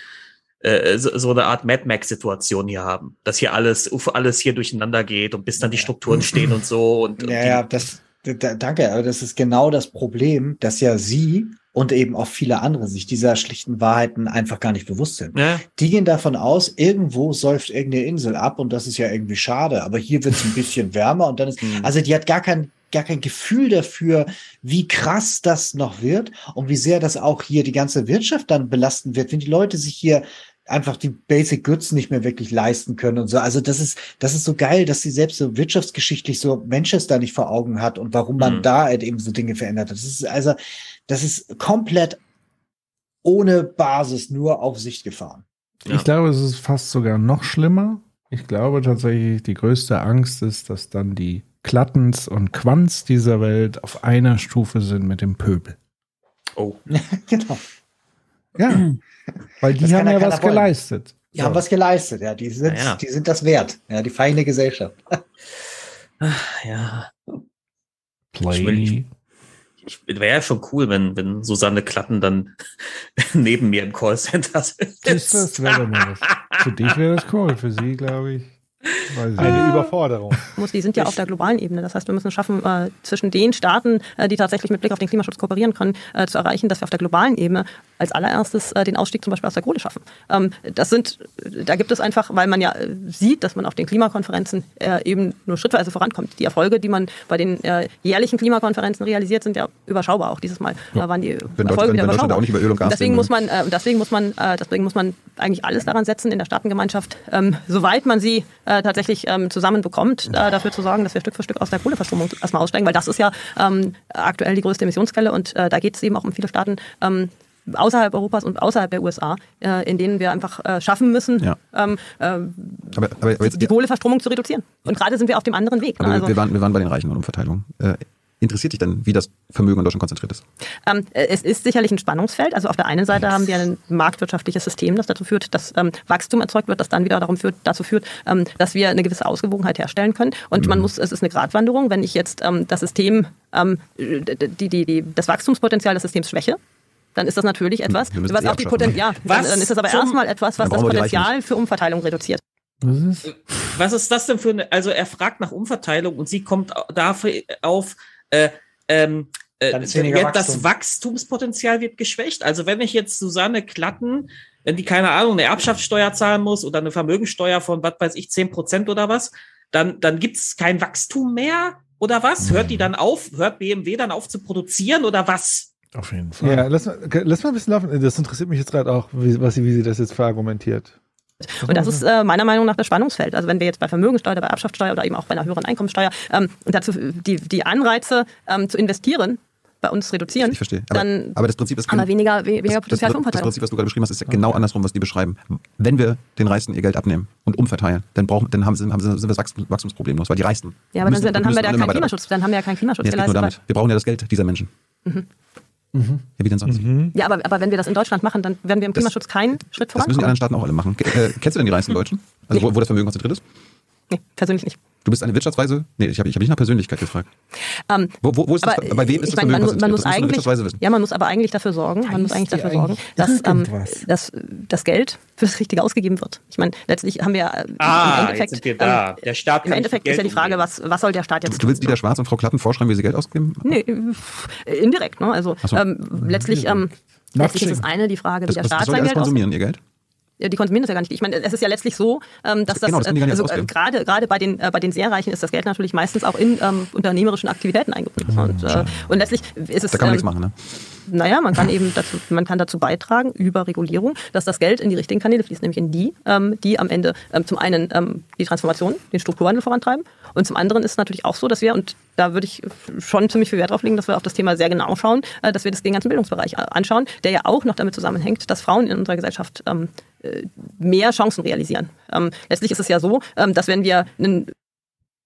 [0.60, 5.04] äh, so, so eine Art Mad Max-Situation hier haben, dass hier alles, alles hier durcheinander
[5.04, 7.04] geht und bis dann die Strukturen stehen und so.
[7.04, 10.98] Und, und Ja, ja, das, da, danke, aber das ist genau das Problem, dass ja
[10.98, 15.38] sie und eben auch viele andere sich dieser schlichten Wahrheiten einfach gar nicht bewusst sind.
[15.38, 15.60] Ja.
[15.78, 19.84] Die gehen davon aus, irgendwo säuft irgendeine Insel ab und das ist ja irgendwie schade,
[19.84, 22.72] aber hier wird es ein bisschen wärmer und dann ist, also die hat gar kein
[22.92, 24.26] gar kein Gefühl dafür,
[24.62, 28.68] wie krass das noch wird und wie sehr das auch hier die ganze Wirtschaft dann
[28.68, 30.22] belasten wird, wenn die Leute sich hier
[30.66, 33.38] einfach die Basic Goods nicht mehr wirklich leisten können und so.
[33.38, 37.32] Also das ist, das ist so geil, dass sie selbst so wirtschaftsgeschichtlich so Manchester nicht
[37.32, 38.62] vor Augen hat und warum man Mhm.
[38.62, 39.96] da halt eben so Dinge verändert hat.
[39.96, 40.54] Das ist also,
[41.06, 42.18] das ist komplett
[43.22, 45.44] ohne Basis, nur auf Sicht gefahren.
[45.84, 48.00] Ich glaube, es ist fast sogar noch schlimmer.
[48.30, 53.84] Ich glaube tatsächlich, die größte Angst ist, dass dann die Klattens und Quants dieser Welt
[53.84, 55.76] auf einer Stufe sind mit dem Pöbel.
[56.56, 56.76] Oh.
[57.28, 57.58] genau.
[58.58, 58.70] Ja,
[59.60, 60.52] weil die Das haben ja was wollen.
[60.54, 61.14] geleistet.
[61.34, 62.34] Die haben was geleistet, ja.
[62.34, 62.96] Die sind, Ja.
[62.96, 63.78] die sind das wert.
[63.88, 64.96] Ja, die feine Gesellschaft.
[66.64, 67.10] ja.
[68.32, 68.50] Play.
[68.60, 69.04] Ich will-
[69.86, 72.56] Ich, wäre ja schon cool, wenn, wenn Susanne Klatten dann
[73.34, 75.06] neben mir im Callcenter sitzt.
[75.06, 76.14] Du, das wäre.
[76.58, 78.42] Für dich wäre das cool, für sie glaube ich.
[79.36, 79.70] Eine.
[79.70, 80.32] Überforderung.
[80.56, 81.82] muss, die sind ja auf der globalen Ebene.
[81.82, 84.92] Das heißt, wir müssen es schaffen, äh, zwischen den Staaten, äh, die tatsächlich mit Blick
[84.92, 87.64] auf den Klimaschutz kooperieren können, äh, zu erreichen, dass wir auf der globalen Ebene
[87.98, 90.02] als allererstes äh, den Ausstieg zum Beispiel aus der Kohle schaffen.
[90.30, 93.74] Ähm, das sind, da gibt es einfach, weil man ja äh, sieht, dass man auf
[93.74, 96.38] den Klimakonferenzen äh, eben nur schrittweise vorankommt.
[96.38, 100.30] Die Erfolge, die man bei den äh, jährlichen Klimakonferenzen realisiert, sind ja überschaubar.
[100.30, 102.36] Auch dieses Mal äh, waren die Wenn Erfolge wieder überschaubar.
[102.36, 104.94] auch nicht über Öl und Gas deswegen muss man, äh, deswegen muss man, deswegen muss
[104.94, 110.30] man eigentlich alles daran setzen in der Staatengemeinschaft, ähm, soweit man sie tatsächlich ähm, zusammenbekommt,
[110.34, 113.08] dafür zu sorgen, dass wir Stück für Stück aus der Kohleverstromung erstmal aussteigen, weil das
[113.08, 116.48] ist ja ähm, aktuell die größte Emissionsquelle und da geht es eben auch um viele
[116.48, 117.30] Staaten ähm,
[117.74, 121.56] außerhalb Europas und außerhalb der USA, äh, in denen wir einfach äh, schaffen müssen, Ja.
[121.74, 122.54] ähm, ähm,
[122.96, 124.62] Aber, aber, jetzt, die Kohleverstromung zu reduzieren.
[124.84, 125.98] Und gerade sind wir auf dem anderen Weg.
[126.00, 126.06] Ne?
[126.06, 127.64] aber Also, wir, waren, wir waren bei den Reichen und Umverteilung.
[127.78, 127.94] Äh,
[128.40, 130.44] interessiert dich denn, wie das Vermögen in Deutschland konzentriert ist?
[130.86, 132.54] Ähm, äh, es ist sicherlich ein Spannungsfeld.
[132.54, 135.90] Also auf der einen Seite haben wir ein marktwirtschaftliches System, das dazu führt, dass ähm,
[136.06, 139.26] Wachstum erzeugt wird, das dann wieder darum führt, dazu führt, ähm, dass wir eine gewisse
[139.26, 140.32] Ausgewogenheit herstellen können.
[140.50, 144.68] Und man muss, es ist eine Gratwanderung, wenn ich jetzt ähm, das System, ähm, die,
[144.68, 146.56] die, die, das Wachstumspotenzial des Systems schwäche.
[147.14, 149.78] Dann ist das natürlich etwas, was auch die Poten ja, Was dann, dann ist das
[149.78, 152.40] aber erstmal etwas, was das Potenzial für Umverteilung reduziert.
[152.80, 153.34] Was ist?
[153.76, 157.42] Was ist das denn für eine, also er fragt nach Umverteilung und sie kommt dafür
[157.62, 157.96] auf,
[158.30, 158.50] äh,
[158.88, 159.28] ähm,
[159.60, 160.64] äh, Dann ist weniger ja, das Wachstum.
[160.64, 162.44] Wachstumspotenzial wird geschwächt.
[162.44, 164.30] Also wenn ich jetzt Susanne Klatten,
[164.62, 168.30] wenn die keine Ahnung, eine Erbschaftssteuer zahlen muss oder eine Vermögensteuer von, was weiß ich,
[168.30, 169.32] 10 Prozent oder was,
[169.70, 172.50] dann, dann gibt's kein Wachstum mehr oder was?
[172.50, 175.74] Hört die dann auf, hört BMW dann auf zu produzieren oder was?
[175.94, 176.50] Auf jeden Fall.
[176.56, 178.00] Ja, lass mal, lass mal ein bisschen laufen.
[178.00, 180.98] Das interessiert mich jetzt gerade auch, wie, was sie, wie sie das jetzt verargumentiert.
[181.66, 183.34] Und das ist äh, meiner Meinung nach das Spannungsfeld.
[183.34, 186.10] Also wenn wir jetzt bei Vermögensteuer, bei Erbschaftssteuer oder eben auch bei einer höheren Einkommensteuer
[186.32, 189.38] ähm, dazu die, die Anreize ähm, zu investieren
[189.80, 190.82] bei uns reduzieren, Ich verstehe.
[190.90, 193.12] Aber, dann aber das Prinzip ist haben wir weniger, we- weniger das, das, Potenzial für
[193.12, 193.42] das Umverteilung.
[193.44, 195.36] Prinzip, was du gerade beschrieben hast, ist ja genau andersrum, was die beschreiben.
[195.78, 198.98] Wenn wir den Reichsten ihr Geld abnehmen und umverteilen, dann brauchen, dann haben, sie- haben,
[198.98, 200.74] sie- sind wir das Wachstum- Wachstumsproblem los, weil die Reichsten.
[200.92, 202.26] Ja, aber dann, müssen- sind- dann haben wir alle keinen Klimaschutz.
[202.26, 203.58] Dann haben wir ja keinen Klimaschutz Nee, geht nur geleistet.
[203.60, 203.68] damit.
[203.68, 204.68] Wir brauchen ja das Geld dieser Menschen.
[205.04, 205.26] Mhm.
[205.94, 206.00] Ja,
[206.38, 206.80] wie denn sonst?
[207.14, 209.26] Ja, aber, aber wenn wir das in Deutschland machen, dann werden wir im Das- Klimaschutz
[209.28, 210.24] keinen Schritt Das müssen die vorankommen.
[210.24, 210.96] anderen Staaten auch alle machen.
[211.00, 212.20] Äh, kennst du denn die reichsten Deutschen?
[212.48, 213.42] Also wo, wo das Vermögen konzentriert ist?
[214.10, 214.78] Nee, persönlich nicht.
[215.08, 215.86] Du bist eine Wirtschaftsweise?
[215.96, 217.30] Nee, ich habe ich hab dich nach Persönlichkeit gefragt.
[217.88, 219.80] Ähm, Wo, wo, wo ist aber, das, bei wem ist ich das meine, Vermögen man,
[219.80, 222.70] man muss Das eigentlich, ja, man muss aber eigentlich dafür sorgen, man muss eigentlich dafür
[222.72, 223.64] sorgen, dass, ähm,
[224.06, 224.30] dass
[224.68, 226.42] das Geld für das Richtige ausgegeben wird.
[226.50, 229.08] Ich meine, letztlich haben wir äh, Ah, im jetzt Endeffekt, sind wir da.
[229.12, 231.44] ähm, Der Staat im Endeffekt nicht ist ja die Frage, was, was soll der Staat
[231.44, 233.54] jetzt Du willst Dieter Schwarz und Frau Klatten vorschreiben, wie sie Geld ausgeben?
[233.62, 233.86] Nee,
[234.66, 235.22] indirekt.
[235.22, 235.32] Ne?
[235.32, 235.74] Also so.
[235.74, 236.90] ähm, letztlich, ähm,
[237.32, 239.18] letztlich ist es eine die Frage, wie Das, der was, was Staat sein Geld ausgibt.
[239.22, 239.78] konsumieren, ihr Geld?
[240.38, 241.12] Die konsumieren das ja gar nicht.
[241.12, 243.64] Ich meine, es ist ja letztlich so, ähm, dass das, Genau, das nicht also, äh,
[243.64, 246.36] gerade gerade bei den äh, bei den sehr Reichen ist das Geld natürlich meistens auch
[246.36, 248.38] in ähm, unternehmerischen Aktivitäten eingebunden.
[248.38, 250.52] Und, äh, und letztlich ist es Da kann man ähm, nichts machen, ne?
[251.10, 254.90] Naja, man kann eben dazu, man kann dazu beitragen über Regulierung, dass das Geld in
[254.90, 258.24] die richtigen Kanäle fließt, nämlich in die, ähm, die am Ende ähm, zum einen ähm,
[258.38, 260.04] die Transformation, den Strukturwandel vorantreiben
[260.34, 262.62] und zum anderen ist es natürlich auch so, dass wir, und da würde ich
[262.98, 265.52] schon ziemlich viel Wert drauf legen, dass wir auf das Thema sehr genau schauen, äh,
[265.52, 268.60] dass wir das den ganzen Bildungsbereich äh, anschauen, der ja auch noch damit zusammenhängt, dass
[268.60, 269.88] Frauen in unserer Gesellschaft ähm,
[270.22, 270.42] äh,
[270.78, 271.90] mehr Chancen realisieren.
[272.12, 274.46] Ähm, letztlich ist es ja so, ähm, dass wenn wir einen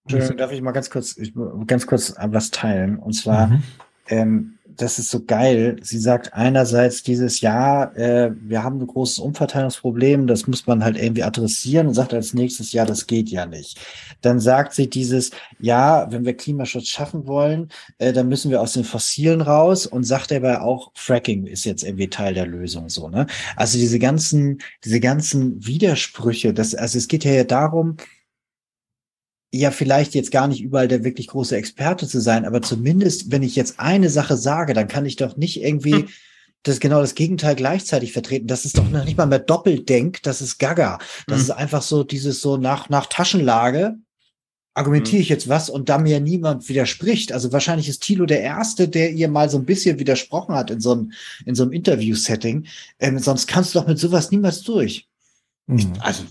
[0.05, 1.33] Entschuldigung, darf ich mal ganz kurz, ich,
[1.67, 2.99] ganz kurz was teilen?
[2.99, 3.61] Und zwar,
[4.09, 5.77] ähm, das ist so geil.
[5.83, 10.97] Sie sagt einerseits dieses Jahr, äh, wir haben ein großes Umverteilungsproblem, das muss man halt
[10.97, 13.81] irgendwie adressieren und sagt als nächstes, ja, das geht ja nicht.
[14.21, 17.69] Dann sagt sie dieses, ja, wenn wir Klimaschutz schaffen wollen,
[17.99, 21.85] äh, dann müssen wir aus den Fossilen raus und sagt dabei auch, Fracking ist jetzt
[21.85, 23.27] irgendwie Teil der Lösung, so, ne?
[23.57, 27.97] Also diese ganzen, diese ganzen Widersprüche, das, also es geht ja darum,
[29.53, 33.43] ja vielleicht jetzt gar nicht überall der wirklich große Experte zu sein, aber zumindest, wenn
[33.43, 36.09] ich jetzt eine Sache sage, dann kann ich doch nicht irgendwie hm.
[36.63, 38.47] das genau das Gegenteil gleichzeitig vertreten.
[38.47, 40.99] Das ist doch noch nicht mal mehr Doppeldenk, das ist Gaga.
[41.27, 41.43] Das hm.
[41.43, 43.97] ist einfach so dieses so nach, nach Taschenlage
[44.75, 45.23] argumentiere hm.
[45.23, 47.33] ich jetzt was und da mir niemand widerspricht.
[47.33, 50.81] Also wahrscheinlich ist Thilo der Erste, der ihr mal so ein bisschen widersprochen hat in
[50.81, 51.13] so einem,
[51.45, 52.67] in so einem Interview-Setting.
[52.99, 55.11] Ähm, sonst kannst du doch mit sowas niemals durch.
[55.79, 55.95] Ich, mhm.
[56.01, 56.25] also,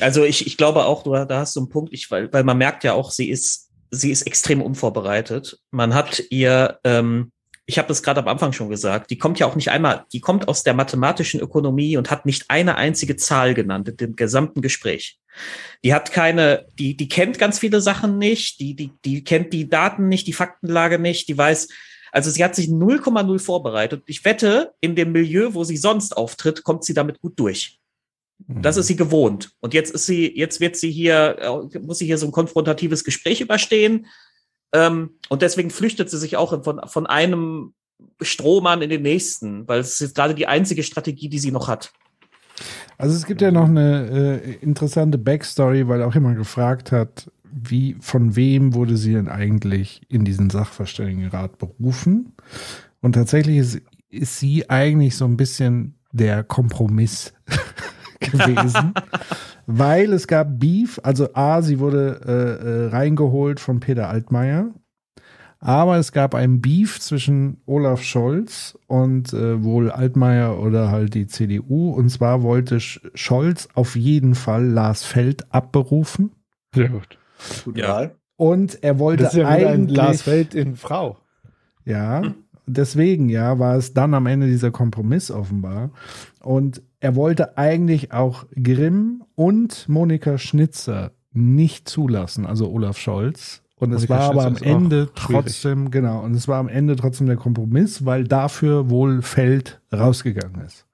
[0.00, 2.58] also ich, ich glaube auch, du, da hast du einen Punkt, ich, weil, weil man
[2.58, 5.58] merkt ja auch, sie ist, sie ist extrem unvorbereitet.
[5.70, 7.32] Man hat ihr, ähm,
[7.66, 10.20] ich habe das gerade am Anfang schon gesagt, die kommt ja auch nicht einmal, die
[10.20, 14.60] kommt aus der mathematischen Ökonomie und hat nicht eine einzige Zahl genannt in dem gesamten
[14.60, 15.18] Gespräch.
[15.82, 19.68] Die hat keine, die, die kennt ganz viele Sachen nicht, die, die, die kennt die
[19.68, 21.68] Daten nicht, die Faktenlage nicht, die weiß,
[22.12, 24.04] also sie hat sich 0,0 vorbereitet.
[24.06, 27.80] Ich wette, in dem Milieu, wo sie sonst auftritt, kommt sie damit gut durch.
[28.46, 29.52] Das ist sie gewohnt.
[29.60, 31.36] Und jetzt ist sie, jetzt wird sie hier,
[31.72, 34.06] äh, muss sie hier so ein konfrontatives Gespräch überstehen.
[34.72, 37.74] Ähm, und deswegen flüchtet sie sich auch von, von einem
[38.20, 41.92] Strohmann in den nächsten, weil es ist gerade die einzige Strategie, die sie noch hat.
[42.98, 47.96] Also es gibt ja noch eine äh, interessante Backstory, weil auch jemand gefragt hat, wie,
[48.00, 52.32] von wem wurde sie denn eigentlich in diesen Sachverständigenrat berufen?
[53.00, 53.80] Und tatsächlich ist,
[54.10, 57.32] ist sie eigentlich so ein bisschen der Kompromiss
[58.30, 58.94] gewesen,
[59.66, 61.00] weil es gab Beef.
[61.02, 64.70] Also A, sie wurde äh, äh, reingeholt von Peter Altmaier.
[65.60, 71.26] Aber es gab einen Beef zwischen Olaf Scholz und äh, wohl Altmaier oder halt die
[71.26, 71.90] CDU.
[71.90, 76.32] Und zwar wollte Scholz auf jeden Fall Lars Feld abberufen.
[76.74, 77.18] Sehr gut.
[77.64, 77.88] Gute ja.
[77.88, 78.14] Wahl.
[78.36, 81.16] Und er wollte das ist ja eigentlich Lars Feld in Frau.
[81.86, 82.34] Ja, hm.
[82.66, 85.90] deswegen ja war es dann am Ende dieser Kompromiss offenbar.
[86.40, 93.62] Und er wollte eigentlich auch Grimm und Monika Schnitzer nicht zulassen, also Olaf Scholz.
[93.76, 97.36] Und es war aber am Ende trotzdem, genau, und es war am Ende trotzdem der
[97.36, 100.86] Kompromiss, weil dafür wohl Feld rausgegangen ist.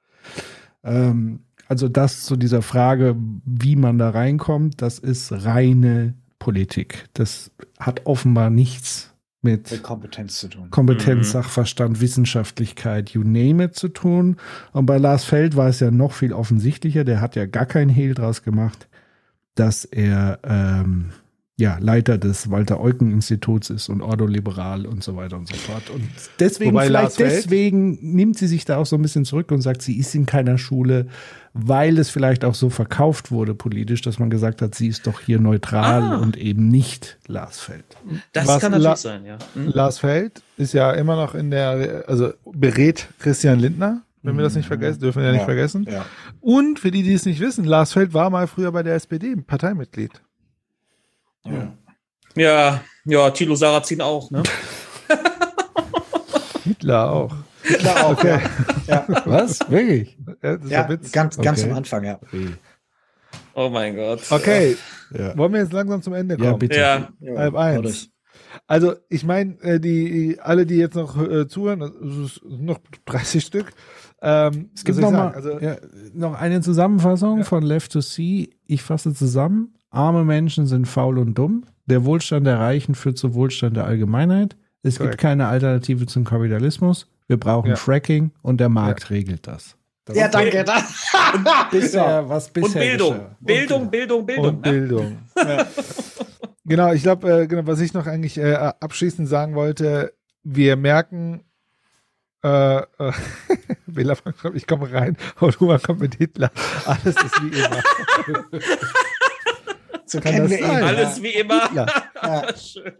[0.82, 7.08] Ähm, also das zu dieser Frage, wie man da reinkommt, das ist reine Politik.
[7.14, 9.09] Das hat offenbar nichts
[9.42, 10.70] mit, mit Kompetenz zu tun.
[10.70, 11.32] Kompetenz, mhm.
[11.32, 14.36] Sachverstand, Wissenschaftlichkeit, you name it zu tun.
[14.72, 17.04] Und bei Lars Feld war es ja noch viel offensichtlicher.
[17.04, 18.88] Der hat ja gar keinen Hehl draus gemacht,
[19.54, 21.12] dass er ähm,
[21.60, 25.90] ja, Leiter des Walter-Eucken-Instituts ist und Ordo-Liberal und so weiter und so fort.
[25.90, 26.08] Und
[26.40, 29.82] deswegen, Wobei vielleicht deswegen nimmt sie sich da auch so ein bisschen zurück und sagt,
[29.82, 31.06] sie ist in keiner Schule,
[31.52, 35.20] weil es vielleicht auch so verkauft wurde politisch, dass man gesagt hat, sie ist doch
[35.20, 36.16] hier neutral ah.
[36.16, 37.84] und eben nicht Lars Feld.
[38.32, 39.38] Das Was kann natürlich La sein, ja.
[39.54, 39.68] Mhm.
[39.68, 44.54] Lars Feld ist ja immer noch in der, also berät Christian Lindner, wenn wir das
[44.54, 45.86] nicht vergessen, dürfen wir ja nicht vergessen.
[45.90, 46.04] Ja.
[46.40, 49.34] Und für die, die es nicht wissen, Lars Feld war mal früher bei der SPD
[49.36, 50.10] Parteimitglied.
[51.44, 51.72] Ja.
[52.36, 54.42] Ja, ja, Thilo Sarrazin auch, ne?
[56.64, 57.34] Hitler auch.
[57.62, 58.40] Hitler auch, okay.
[58.86, 59.06] ja.
[59.08, 59.22] ja.
[59.26, 59.58] Was?
[59.68, 60.16] Wirklich?
[60.42, 61.70] Ja, ja ganz, ganz okay.
[61.70, 62.20] am Anfang, ja.
[63.54, 64.20] Oh mein Gott.
[64.30, 64.76] Okay.
[65.12, 65.36] Ja.
[65.36, 66.50] Wollen wir jetzt langsam zum Ende kommen?
[66.50, 66.78] Ja, bitte.
[67.20, 67.36] Ja.
[67.36, 68.10] Halb eins.
[68.66, 73.44] Also, ich meine, äh, die, alle, die jetzt noch äh, zuhören, das sind noch 30
[73.44, 73.72] Stück.
[74.22, 75.76] Ähm, es gibt noch, mal, also, ja,
[76.12, 77.44] noch eine Zusammenfassung ja.
[77.44, 78.50] von Left to See.
[78.66, 79.74] Ich fasse zusammen.
[79.90, 81.64] Arme Menschen sind faul und dumm.
[81.86, 84.56] Der Wohlstand der Reichen führt zu Wohlstand der Allgemeinheit.
[84.82, 85.12] Es Correct.
[85.12, 87.06] gibt keine Alternative zum Kapitalismus.
[87.26, 87.76] Wir brauchen ja.
[87.76, 89.08] Fracking und der Markt ja.
[89.08, 89.76] regelt das.
[90.04, 90.64] das ja, danke.
[91.70, 93.20] bisher, was bisher und Bildung.
[93.40, 95.18] Bildung, Bildung, Bildung, Und Bildung.
[95.36, 95.66] Ja.
[96.64, 101.44] genau, ich glaube, äh, genau, was ich noch eigentlich äh, abschließend sagen wollte, wir merken,
[102.42, 103.12] äh, äh,
[104.54, 106.50] ich komme rein und Human kommt mit Hitler.
[106.86, 107.82] Alles ist wie immer.
[110.10, 110.64] So Kann kennen wir ihn.
[110.64, 111.70] Alles wie immer.
[112.22, 112.46] Ja.
[112.56, 112.92] Schön.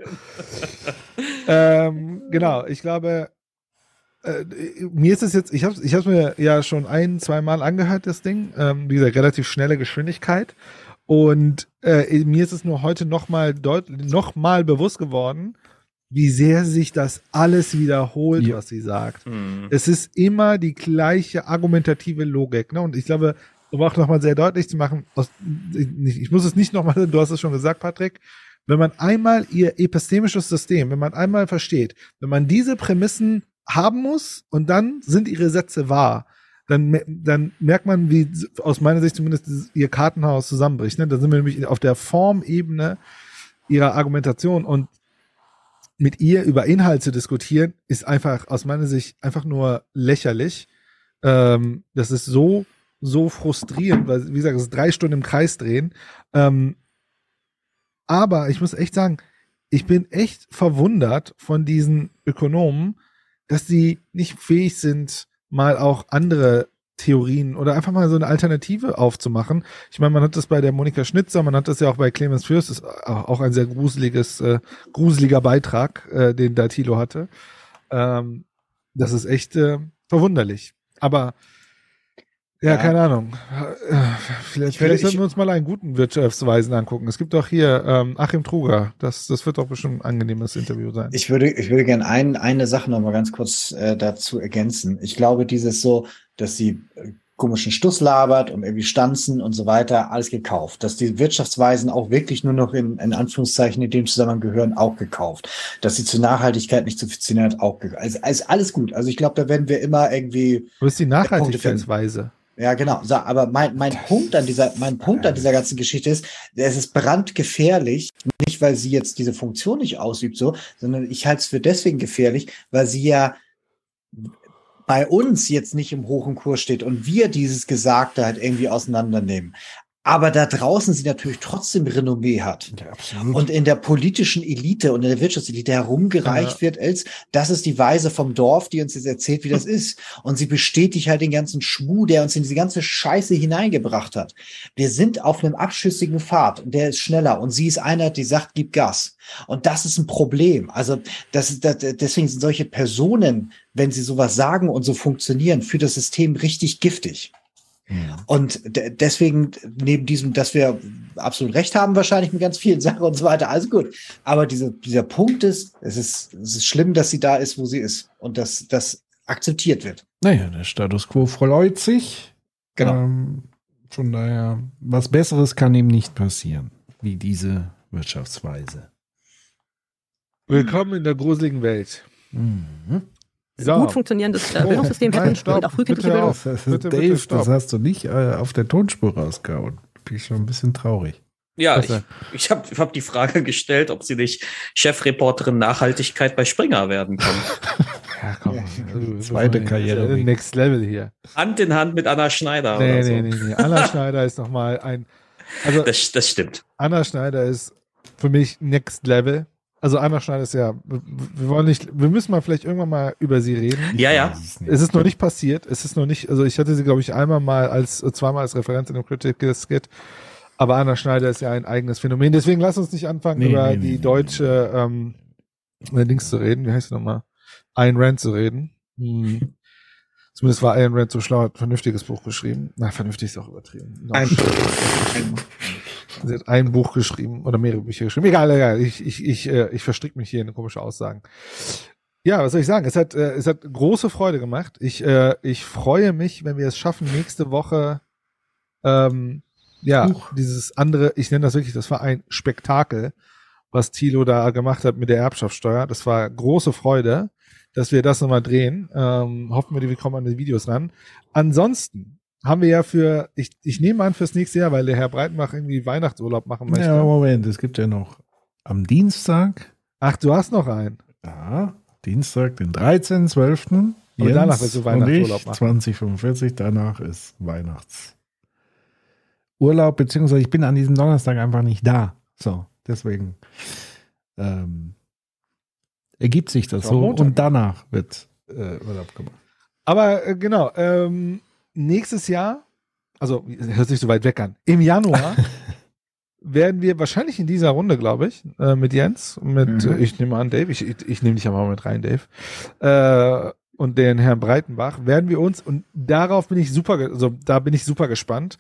[1.47, 3.31] Ähm, genau, ich glaube,
[4.23, 4.45] äh,
[4.93, 8.07] mir ist es jetzt, ich habe ich es mir ja schon ein, zwei Mal angehört,
[8.07, 8.53] das Ding.
[8.57, 10.55] Ähm, wie gesagt, relativ schnelle Geschwindigkeit.
[11.07, 15.57] Und äh, mir ist es nur heute nochmal deutlich, nochmal bewusst geworden,
[16.11, 18.57] wie sehr sich das alles wiederholt, ja.
[18.57, 19.27] was sie sagt.
[19.27, 19.67] Mhm.
[19.71, 22.73] Es ist immer die gleiche argumentative Logik.
[22.73, 22.81] Ne?
[22.81, 23.35] Und ich glaube,
[23.71, 25.31] um auch nochmal sehr deutlich zu machen, aus,
[25.75, 28.21] ich, ich muss es nicht nochmal, du hast es schon gesagt, Patrick,
[28.67, 34.03] wenn man einmal ihr epistemisches System, wenn man einmal versteht, wenn man diese Prämissen haben
[34.03, 36.27] muss und dann sind ihre Sätze wahr,
[36.69, 38.31] dann, dann merkt man, wie
[38.63, 41.01] aus meiner Sicht zumindest ihr Kartenhaus zusammenbricht.
[41.01, 41.09] Ne?
[41.09, 42.97] Da sind wir nämlich auf der Formebene
[43.69, 44.89] ihrer Argumentation und
[45.99, 50.69] mit ihr über Inhalt zu diskutieren, ist einfach aus meiner Sicht einfach nur lächerlich.
[51.23, 52.65] Ähm, das ist so,
[53.01, 55.95] so frustrierend, weil, wie gesagt, es ist drei Stunden im Kreis drehen.
[56.33, 56.77] Ähm,
[58.07, 59.19] aber ich muss echt sagen,
[59.71, 62.99] ich bin echt verwundert von diesen Ökonomen,
[63.47, 68.99] dass sie nicht fähig sind, mal auch andere Theorien oder einfach mal so eine Alternative
[68.99, 69.65] aufzumachen.
[69.91, 72.11] Ich meine, man hat das bei der Monika Schnitzer, man hat das ja auch bei
[72.11, 74.61] Clemens Fürst, ist auch ein sehr gruseliges, äh,
[74.93, 77.29] gruseliger Beitrag, äh, den da Thilo hatte.
[77.91, 78.45] Ähm,
[78.95, 80.75] das ist echt äh, verwunderlich.
[81.01, 81.35] Aber
[82.63, 82.77] ja, Ja.
[82.77, 83.33] keine Ahnung.
[83.89, 83.95] Äh,
[84.43, 87.09] Vielleicht, vielleicht sollten wir uns mal einen guten Wirtschaftsweisen angucken.
[87.09, 88.93] Es gibt doch hier ähm, Achim Truger.
[88.99, 91.11] Das, das wird doch bestimmt ein angenehmes Interview sein.
[91.13, 94.99] Ich würde, ich würde gerne ein, eine Sache noch mal ganz kurz äh, dazu ergänzen.
[95.03, 96.07] Ich glaube, dieses so,
[96.37, 100.85] dass sie äh, komischen Stuss labert und irgendwie stanzen und so weiter, alles gekauft.
[100.85, 104.97] Dass die Wirtschaftsweisen auch wirklich nur noch in, in Anführungszeichen in dem Zusammenhang gehören, auch
[104.97, 105.49] gekauft.
[105.81, 108.03] Dass sie zur Nachhaltigkeit nicht zu viel hat, auch gekauft.
[108.03, 108.93] Also, also alles gut.
[108.93, 111.07] Also ich glaube, da werden wir immer irgendwie Wo ist die.
[111.07, 112.31] Nachhaltigkeitsweise?
[112.61, 113.01] Ja, genau.
[113.03, 116.77] So, aber mein, mein Punkt an dieser, mein Punkt an dieser ganzen Geschichte ist, es
[116.77, 118.11] ist brandgefährlich,
[118.47, 121.97] nicht weil sie jetzt diese Funktion nicht ausübt, so, sondern ich halte es für deswegen
[121.97, 123.35] gefährlich, weil sie ja
[124.87, 129.57] bei uns jetzt nicht im hohen Kurs steht und wir dieses Gesagte halt irgendwie auseinandernehmen.
[130.03, 132.73] Aber da draußen sie natürlich trotzdem Renommee hat.
[133.35, 136.61] und in der politischen Elite und in der Wirtschaftselite herumgereicht Ja.
[136.63, 139.99] wird, als das ist die Weise vom Dorf, die uns jetzt erzählt, wie das ist.
[140.23, 144.35] Und sie bestätigt halt den ganzen Schmuh, der uns in diese ganze Scheiße hineingebracht hat.
[144.75, 148.25] Wir sind auf einem abschüssigen Pfad und der ist schneller und sie ist einer, die
[148.25, 149.17] sagt, gib Gas.
[149.49, 150.71] Und das ist ein Problem.
[150.71, 150.99] Also
[151.33, 155.77] das ist, das, deswegen sind solche Personen, wenn sie sowas sagen und so funktionieren, für
[155.79, 157.33] das System richtig giftig.
[158.27, 159.51] Und de- deswegen,
[159.83, 160.81] neben diesem, dass wir
[161.17, 163.95] absolut recht haben, wahrscheinlich mit ganz vielen Sachen und so weiter, alles gut.
[164.25, 167.67] Aber diese, dieser Punkt ist, es ist, es ist schlimm, dass sie da ist, wo
[167.67, 168.11] sie ist.
[168.19, 170.07] Und dass das akzeptiert wird.
[170.23, 172.33] Naja, der Status quo freut sich.
[172.77, 173.05] Genau.
[173.05, 173.43] Ähm,
[173.89, 176.71] von daher, was Besseres kann ihm nicht passieren,
[177.03, 178.91] wie diese Wirtschaftsweise.
[180.47, 182.05] Willkommen in der gruseligen Welt.
[182.33, 183.03] Mhm.
[183.65, 185.57] Gut funktionierendes äh, Bildungssystem Nein, hätten stopp.
[185.57, 186.31] und auch frühkindliche Bitte Bildung.
[186.31, 186.43] auf.
[186.45, 189.79] Das, Bitte, Dave, bitte, das hast du nicht äh, auf der Tonspur rausgehauen.
[190.05, 191.23] Bin ich schon ein bisschen traurig.
[191.57, 196.37] Ja, Was ich, ich habe ich hab die Frage gestellt, ob sie nicht Chefreporterin Nachhaltigkeit
[196.37, 197.35] bei Springer werden kann.
[198.23, 198.63] Ja, komm.
[199.23, 200.15] Zweite Karriere.
[200.19, 201.11] Next Level hier.
[201.37, 203.13] Hand in Hand mit Anna Schneider Nee, oder so.
[203.13, 203.55] nee, nee, nee.
[203.55, 205.07] Anna Schneider ist nochmal ein.
[205.65, 206.63] Also, Das, das stimmt.
[206.77, 207.73] Anna Schneider ist
[208.19, 209.47] für mich Next Level.
[209.83, 213.41] Also Anna Schneider ist ja, wir wollen nicht, wir müssen mal vielleicht irgendwann mal über
[213.41, 213.81] sie reden.
[213.97, 214.33] Ja, ja.
[214.67, 215.65] Es ist noch nicht passiert.
[215.67, 218.43] Es ist noch nicht, also ich hatte sie, glaube ich, einmal mal als, äh, zweimal
[218.43, 219.89] als Referent in dem Critical Skit.
[220.59, 222.33] Aber Anna Schneider ist ja ein eigenes Phänomen.
[222.33, 225.15] Deswegen lass uns nicht anfangen, Nee, über nee, die nee, deutsche, ähm,
[225.95, 226.67] äh, Dings zu reden.
[226.67, 227.23] Wie heißt sie nochmal?
[227.75, 228.73] Ayn Rand zu reden.
[228.99, 229.55] Hm.
[230.35, 232.75] Zumindest war Ayn Rand so schlau, hat ein vernünftiges Buch geschrieben.
[232.77, 233.95] Na, vernünftig ist auch übertrieben.
[234.03, 234.29] Noch Ein-
[236.25, 238.27] Sie hat ein Buch geschrieben oder mehrere Bücher geschrieben.
[238.27, 238.81] Egal, egal.
[238.81, 241.23] Ich, ich, ich, äh, ich verstricke mich hier in komische Aussagen.
[242.25, 242.87] Ja, was soll ich sagen?
[242.87, 244.77] Es hat, äh, es hat große Freude gemacht.
[244.81, 248.01] Ich, äh, ich freue mich, wenn wir es schaffen, nächste Woche
[248.85, 249.43] ähm,
[249.83, 253.13] ja, dieses andere, ich nenne das wirklich, das war ein Spektakel,
[253.71, 255.87] was Thilo da gemacht hat mit der Erbschaftssteuer.
[255.87, 257.31] Das war große Freude,
[257.73, 258.91] dass wir das nochmal drehen.
[258.95, 260.93] Ähm, hoffen wir, wir kommen an die Videos ran.
[261.33, 265.09] Ansonsten haben wir ja für, ich, ich nehme an fürs nächste Jahr, weil der Herr
[265.09, 266.87] Breitenbach irgendwie Weihnachtsurlaub machen möchte.
[266.87, 268.21] Ja, Moment, es gibt ja noch
[268.65, 269.75] am Dienstag.
[270.01, 270.99] Ach, du hast noch einen.
[271.25, 273.95] Ja, Dienstag, den 13.12.
[274.19, 275.55] Aber Jens danach willst du und Weihnachtsurlaub machen.
[275.55, 282.17] 2045, danach ist Weihnachtsurlaub, beziehungsweise ich bin an diesem Donnerstag einfach nicht da.
[282.37, 283.37] So, deswegen
[284.39, 284.95] ähm,
[286.19, 287.27] ergibt sich das so Montag.
[287.27, 289.35] und danach wird äh, Urlaub gemacht.
[289.85, 291.41] Aber äh, genau, ähm,
[291.75, 292.65] nächstes Jahr,
[293.19, 295.37] also hört sich so weit weg an, im Januar
[296.43, 299.93] werden wir wahrscheinlich in dieser Runde, glaube ich, äh, mit Jens, mit, Mhm.
[299.93, 302.23] äh, ich nehme an, Dave, ich, ich, ich nehme dich aber mal mit rein, Dave,
[302.81, 307.59] äh, und den Herrn Breitenbach, werden wir uns, und darauf bin ich super, also da
[307.59, 308.57] bin ich super gespannt,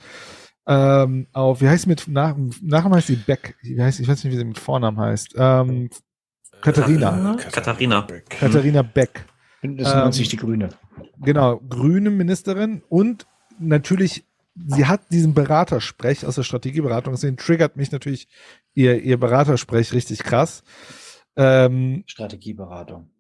[0.66, 4.22] ähm, auf, wie heißt sie mit, nach, Nachnamen heißt sie Beck, wie heißt, ich weiß
[4.24, 5.88] nicht, wie sie mit Vornamen heißt, ähm,
[6.60, 7.36] Katharina.
[7.50, 8.06] Katharina.
[8.28, 9.24] Katharina Beck.
[9.62, 10.68] Bündnis Ähm, 90 die Grüne.
[11.22, 13.26] Genau, grüne Ministerin und
[13.58, 14.24] natürlich,
[14.54, 18.28] sie hat diesen Beratersprech aus der Strategieberatung, deswegen triggert mich natürlich
[18.74, 20.62] ihr, ihr Beratersprech richtig krass.
[21.36, 23.10] Ähm, Strategieberatung.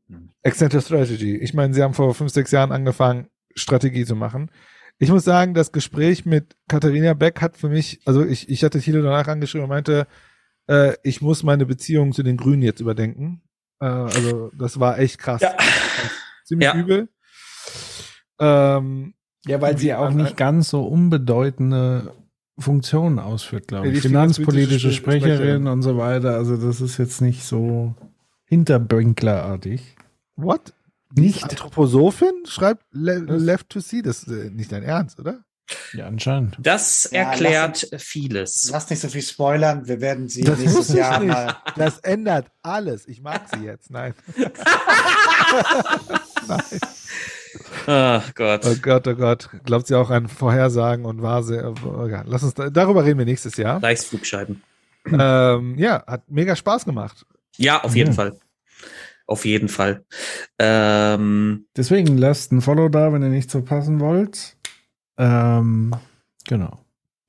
[0.42, 1.36] Accenture Strategy.
[1.36, 4.50] Ich meine, sie haben vor fünf, sechs Jahren angefangen, Strategie zu machen.
[4.98, 8.80] Ich muss sagen, das Gespräch mit Katharina Beck hat für mich, also ich, ich hatte
[8.80, 10.06] Thilo danach angeschrieben und meinte,
[10.66, 13.42] äh, ich muss meine Beziehung zu den Grünen jetzt überdenken.
[13.80, 15.40] Äh, also das war echt krass.
[15.42, 15.56] Ja.
[16.44, 16.74] Ziemlich Ja.
[16.74, 17.08] übel.
[18.40, 19.14] Ähm,
[19.46, 22.12] Ja, weil sie auch nicht ganz so unbedeutende
[22.58, 24.00] Funktionen ausführt, glaube ich.
[24.02, 25.66] Finanzpolitische Sprecherin Sprecherin.
[25.66, 26.34] und so weiter.
[26.34, 27.94] Also das ist jetzt nicht so
[28.46, 29.96] Hinterbrinklerartig.
[30.36, 30.72] What?
[31.14, 31.42] Nicht.
[31.44, 34.02] Anthroposophin schreibt Le Left to See.
[34.02, 35.40] Das ist äh, nicht dein Ernst, oder?
[35.92, 36.56] Ja, anscheinend.
[36.60, 38.70] Das Ja, erklärt vieles.
[38.72, 39.86] Lass nicht so viel spoilern.
[39.86, 41.28] Wir werden sie Das nächstes Jahr nicht.
[41.32, 41.56] mal.
[41.76, 43.06] Das ändert alles.
[43.08, 43.90] Ich mag sie jetzt.
[43.90, 44.14] Nein.
[46.46, 46.60] Nein.
[47.86, 48.62] Ach Gott.
[48.64, 49.48] Oh Gott, oh Gott.
[49.64, 51.72] Glaubt sie auch an Vorhersagen und Vase?
[51.84, 52.22] Oh, ja.
[52.26, 53.82] Lass uns, da- darüber reden wir nächstes Jahr.
[53.82, 54.62] Reichsflugscheiben.
[55.06, 57.24] Ähm, ja, hat mega Spaß gemacht.
[57.56, 58.14] Ja, auf jeden Mhm.
[58.14, 58.38] Fall.
[59.26, 60.04] Auf jeden Fall.
[60.58, 64.56] Ähm, Deswegen lasst ein Follow da, wenn ihr nichts verpassen wollt.
[65.18, 65.94] Ähm,
[66.46, 66.78] genau.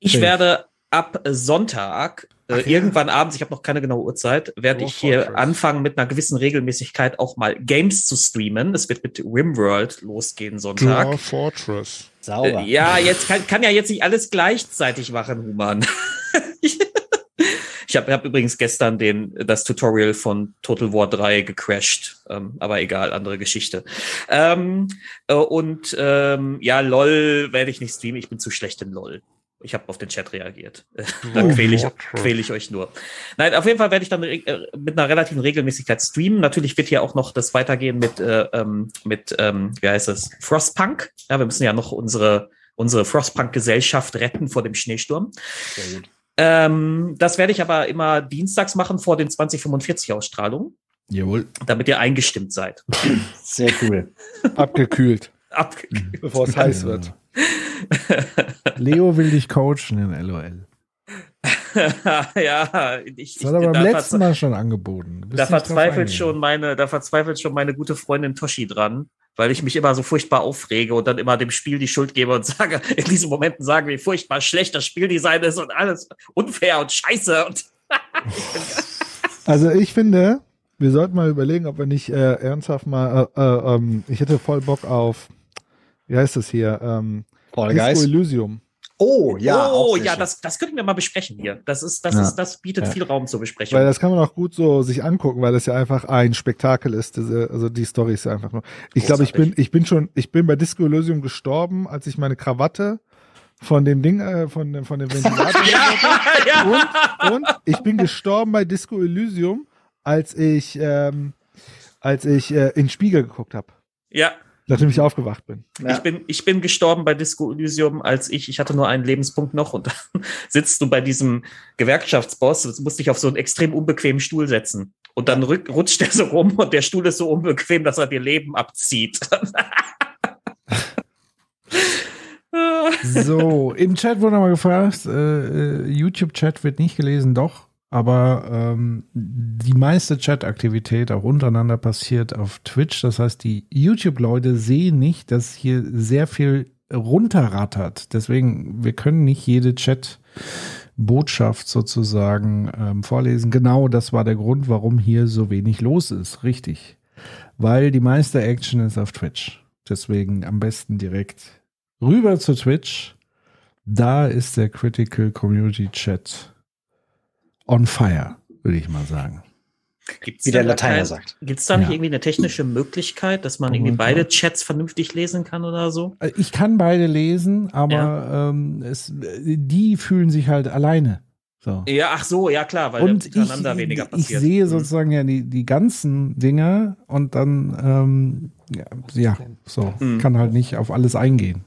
[0.00, 0.22] ich Safe.
[0.22, 2.28] werde ab Sonntag,
[2.58, 5.38] äh, irgendwann abends, ich habe noch keine genaue Uhrzeit, werde Dwarf ich hier Fortress.
[5.38, 8.74] anfangen mit einer gewissen Regelmäßigkeit auch mal Games zu streamen.
[8.74, 11.18] Es wird mit Rimworld losgehen Sonntag.
[11.18, 12.10] Fortress.
[12.20, 12.60] Sauber.
[12.60, 15.84] Äh, ja, jetzt kann, kann ja jetzt nicht alles gleichzeitig machen, Human.
[17.88, 22.80] ich habe hab übrigens gestern den, das Tutorial von Total War 3 gecrashed, ähm, aber
[22.80, 23.84] egal, andere Geschichte.
[24.28, 24.88] Ähm,
[25.26, 29.22] äh, und ähm, ja, LOL werde ich nicht streamen, ich bin zu schlecht in LOL.
[29.62, 30.84] Ich habe auf den Chat reagiert.
[31.34, 32.92] da quäle ich, quäl ich euch nur.
[33.36, 36.40] Nein, auf jeden Fall werde ich dann äh, mit einer relativen Regelmäßigkeit streamen.
[36.40, 40.30] Natürlich wird hier auch noch das weitergehen mit, äh, ähm, mit ähm, wie heißt es,
[40.40, 41.12] Frostpunk.
[41.30, 45.32] Ja, wir müssen ja noch unsere, unsere Frostpunk-Gesellschaft retten vor dem Schneesturm.
[45.74, 46.10] Sehr gut.
[46.36, 50.76] Ähm, das werde ich aber immer dienstags machen vor den 2045-Ausstrahlungen,
[51.08, 51.46] Jawohl.
[51.66, 52.84] damit ihr eingestimmt seid.
[53.42, 54.12] Sehr cool.
[54.56, 56.20] Abgekühlt, Abgekühlt.
[56.20, 57.12] bevor es heiß wird.
[58.76, 60.66] Leo will dich coachen in LOL.
[62.36, 65.22] ja, ich, Das hat er beim letzten Mal schon angeboten.
[65.30, 69.74] Da verzweifelt schon meine, da verzweifelt schon meine gute Freundin Toshi dran, weil ich mich
[69.76, 73.04] immer so furchtbar aufrege und dann immer dem Spiel die Schuld gebe und sage, in
[73.04, 77.64] diesen Momenten sagen, wie furchtbar schlecht das Spieldesign ist und alles unfair und scheiße und
[79.44, 80.40] Also ich finde,
[80.78, 84.38] wir sollten mal überlegen, ob wir nicht äh, ernsthaft mal, äh, äh, ähm, ich hätte
[84.38, 85.28] voll Bock auf,
[86.06, 86.80] wie heißt das hier?
[86.82, 87.24] Ähm,
[87.54, 88.04] Fall Disco Guys.
[88.04, 88.60] Elysium.
[88.98, 89.72] Oh, ja.
[89.72, 91.60] oh ja, das, das könnten wir mal besprechen hier.
[91.64, 92.22] Das ist, das Ja.
[92.22, 92.90] ist, das bietet Ja.
[92.92, 93.76] viel Raum zur Besprechung.
[93.76, 96.94] Weil das kann man auch gut so sich angucken, weil das ja einfach ein Spektakel
[96.94, 97.16] ist.
[97.16, 98.62] Diese, also die Story ist ja einfach nur.
[98.94, 102.16] Ich glaube, ich bin, ich bin schon, ich bin bei Disco Elysium gestorben, als ich
[102.16, 103.00] meine Krawatte
[103.60, 105.62] von dem Ding, äh, von, dem- von dem Ventilator.
[106.46, 106.62] ja,
[107.26, 109.66] und, und ich bin gestorben bei Disco Elysium,
[110.04, 111.32] als ich, ähm,
[112.00, 113.68] als ich äh, in den Spiegel geguckt habe,
[114.10, 114.30] ja.
[114.72, 115.64] Nachdem ich aufgewacht bin.
[115.78, 116.00] Ich Ja.
[116.00, 119.74] bin, ich bin gestorben bei Disco Elysium, als ich, ich hatte nur einen Lebenspunkt noch
[119.74, 121.44] und dann sitzt du bei diesem
[121.76, 124.94] Gewerkschaftsboss, das musste ich auf so einen extrem unbequemen Stuhl setzen.
[125.14, 128.06] Und dann rück, rutscht der so rum und der Stuhl ist so unbequem, dass er
[128.06, 129.20] dir Leben abzieht.
[133.02, 139.04] So, im Chat wurde mal gefragt, äh, äh, YouTube-Chat wird nicht gelesen, doch, aber ähm,
[139.12, 143.02] die meiste Chat-Aktivität auch untereinander passiert auf Twitch.
[143.02, 148.14] Das heißt, die YouTube-Leute sehen nicht, dass hier sehr viel runterrattert.
[148.14, 153.50] Deswegen, wir können nicht jede Chat-Botschaft sozusagen ähm, vorlesen.
[153.50, 156.44] Genau das war der Grund, warum hier so wenig los ist.
[156.44, 156.96] Richtig.
[157.58, 159.62] Weil die meiste Action ist auf Twitch.
[159.86, 161.60] Deswegen am besten direkt
[162.00, 163.16] rüber zu Twitch.
[163.84, 166.51] Da ist der Critical Community Chat
[167.72, 169.42] on fire, würde ich mal sagen.
[170.20, 171.36] Gibt's Wie der Lateiner kein- sagt.
[171.42, 171.92] Gibt's da nicht Ja.
[171.94, 174.26] irgendwie eine technische Möglichkeit, dass man irgendwie Oh, beide ja.
[174.28, 176.16] Chats vernünftig lesen kann oder so?
[176.20, 181.22] Äh, Ich kann beide lesen, aber ähm, es, die fühlen sich halt alleine.
[181.60, 181.84] So.
[181.86, 184.40] Ja, ach so, ja klar, weil Und ich, untereinander weniger ich passiert.
[184.40, 184.68] sehe Hm.
[184.68, 188.84] sozusagen ja die, die ganzen Dinge und dann, ähm, ja,
[189.14, 190.18] ja, so, Hm.
[190.18, 191.64] kann halt nicht auf alles eingehen.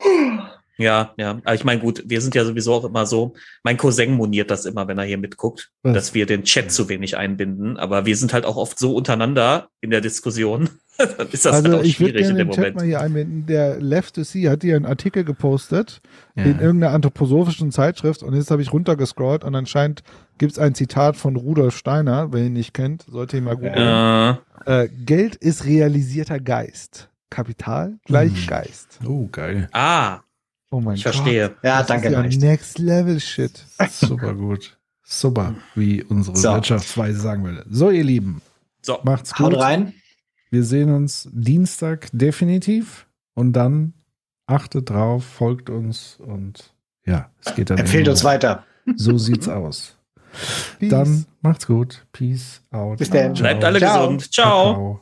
[0.78, 1.38] Ja, ja.
[1.44, 3.34] Aber ich meine, gut, wir sind ja sowieso auch immer so.
[3.62, 5.94] Mein Cousin moniert das immer, wenn er hier mitguckt, Was?
[5.94, 7.76] dass wir den Chat zu wenig einbinden.
[7.78, 10.68] Aber wir sind halt auch oft so untereinander in der Diskussion.
[10.98, 12.76] Dann ist das halt also auch ich würde schwierig in dem den Chat Moment.
[12.76, 13.46] mal hier einbinden.
[13.46, 16.00] Der Left to See hat hier einen Artikel gepostet
[16.34, 16.44] Ja.
[16.44, 20.02] in irgendeiner anthroposophischen Zeitschrift und jetzt habe ich runtergescrollt und anscheinend
[20.38, 24.36] gibt es ein Zitat von Rudolf Steiner, wer ihn nicht kennt, sollte ihn mal googeln.
[24.66, 27.08] Äh, Äh, Geld ist realisierter Geist.
[27.30, 28.46] Kapital gleich Hm.
[28.46, 28.98] Geist.
[29.06, 29.68] Oh, geil.
[29.72, 30.20] ah,
[30.70, 31.14] Oh mein ich Gott.
[31.14, 31.54] verstehe.
[31.62, 32.08] Ja, Das danke.
[32.08, 32.22] ist ja.
[32.48, 33.64] Next Level Shit.
[33.90, 34.76] Super gut.
[35.04, 36.52] Super, wie unsere So.
[36.52, 37.64] Wirtschaftsweise sagen würde.
[37.70, 38.42] So, ihr Lieben,
[38.82, 39.46] So, macht's gut.
[39.54, 39.94] haut rein.
[40.50, 43.92] Wir sehen uns Dienstag definitiv und dann
[44.46, 46.72] achtet drauf, folgt uns und
[47.04, 47.78] ja, es geht dann.
[47.78, 48.64] Empfehlt uns weiter.
[48.96, 49.96] So sieht's aus.
[50.78, 50.90] Peace.
[50.90, 52.04] Dann macht's gut.
[52.12, 52.98] Peace out.
[52.98, 53.32] Bis dann.
[53.32, 54.00] Bleibt alle Ciao.
[54.06, 54.32] gesund.
[54.32, 54.72] Ciao.
[54.74, 55.00] Ciao.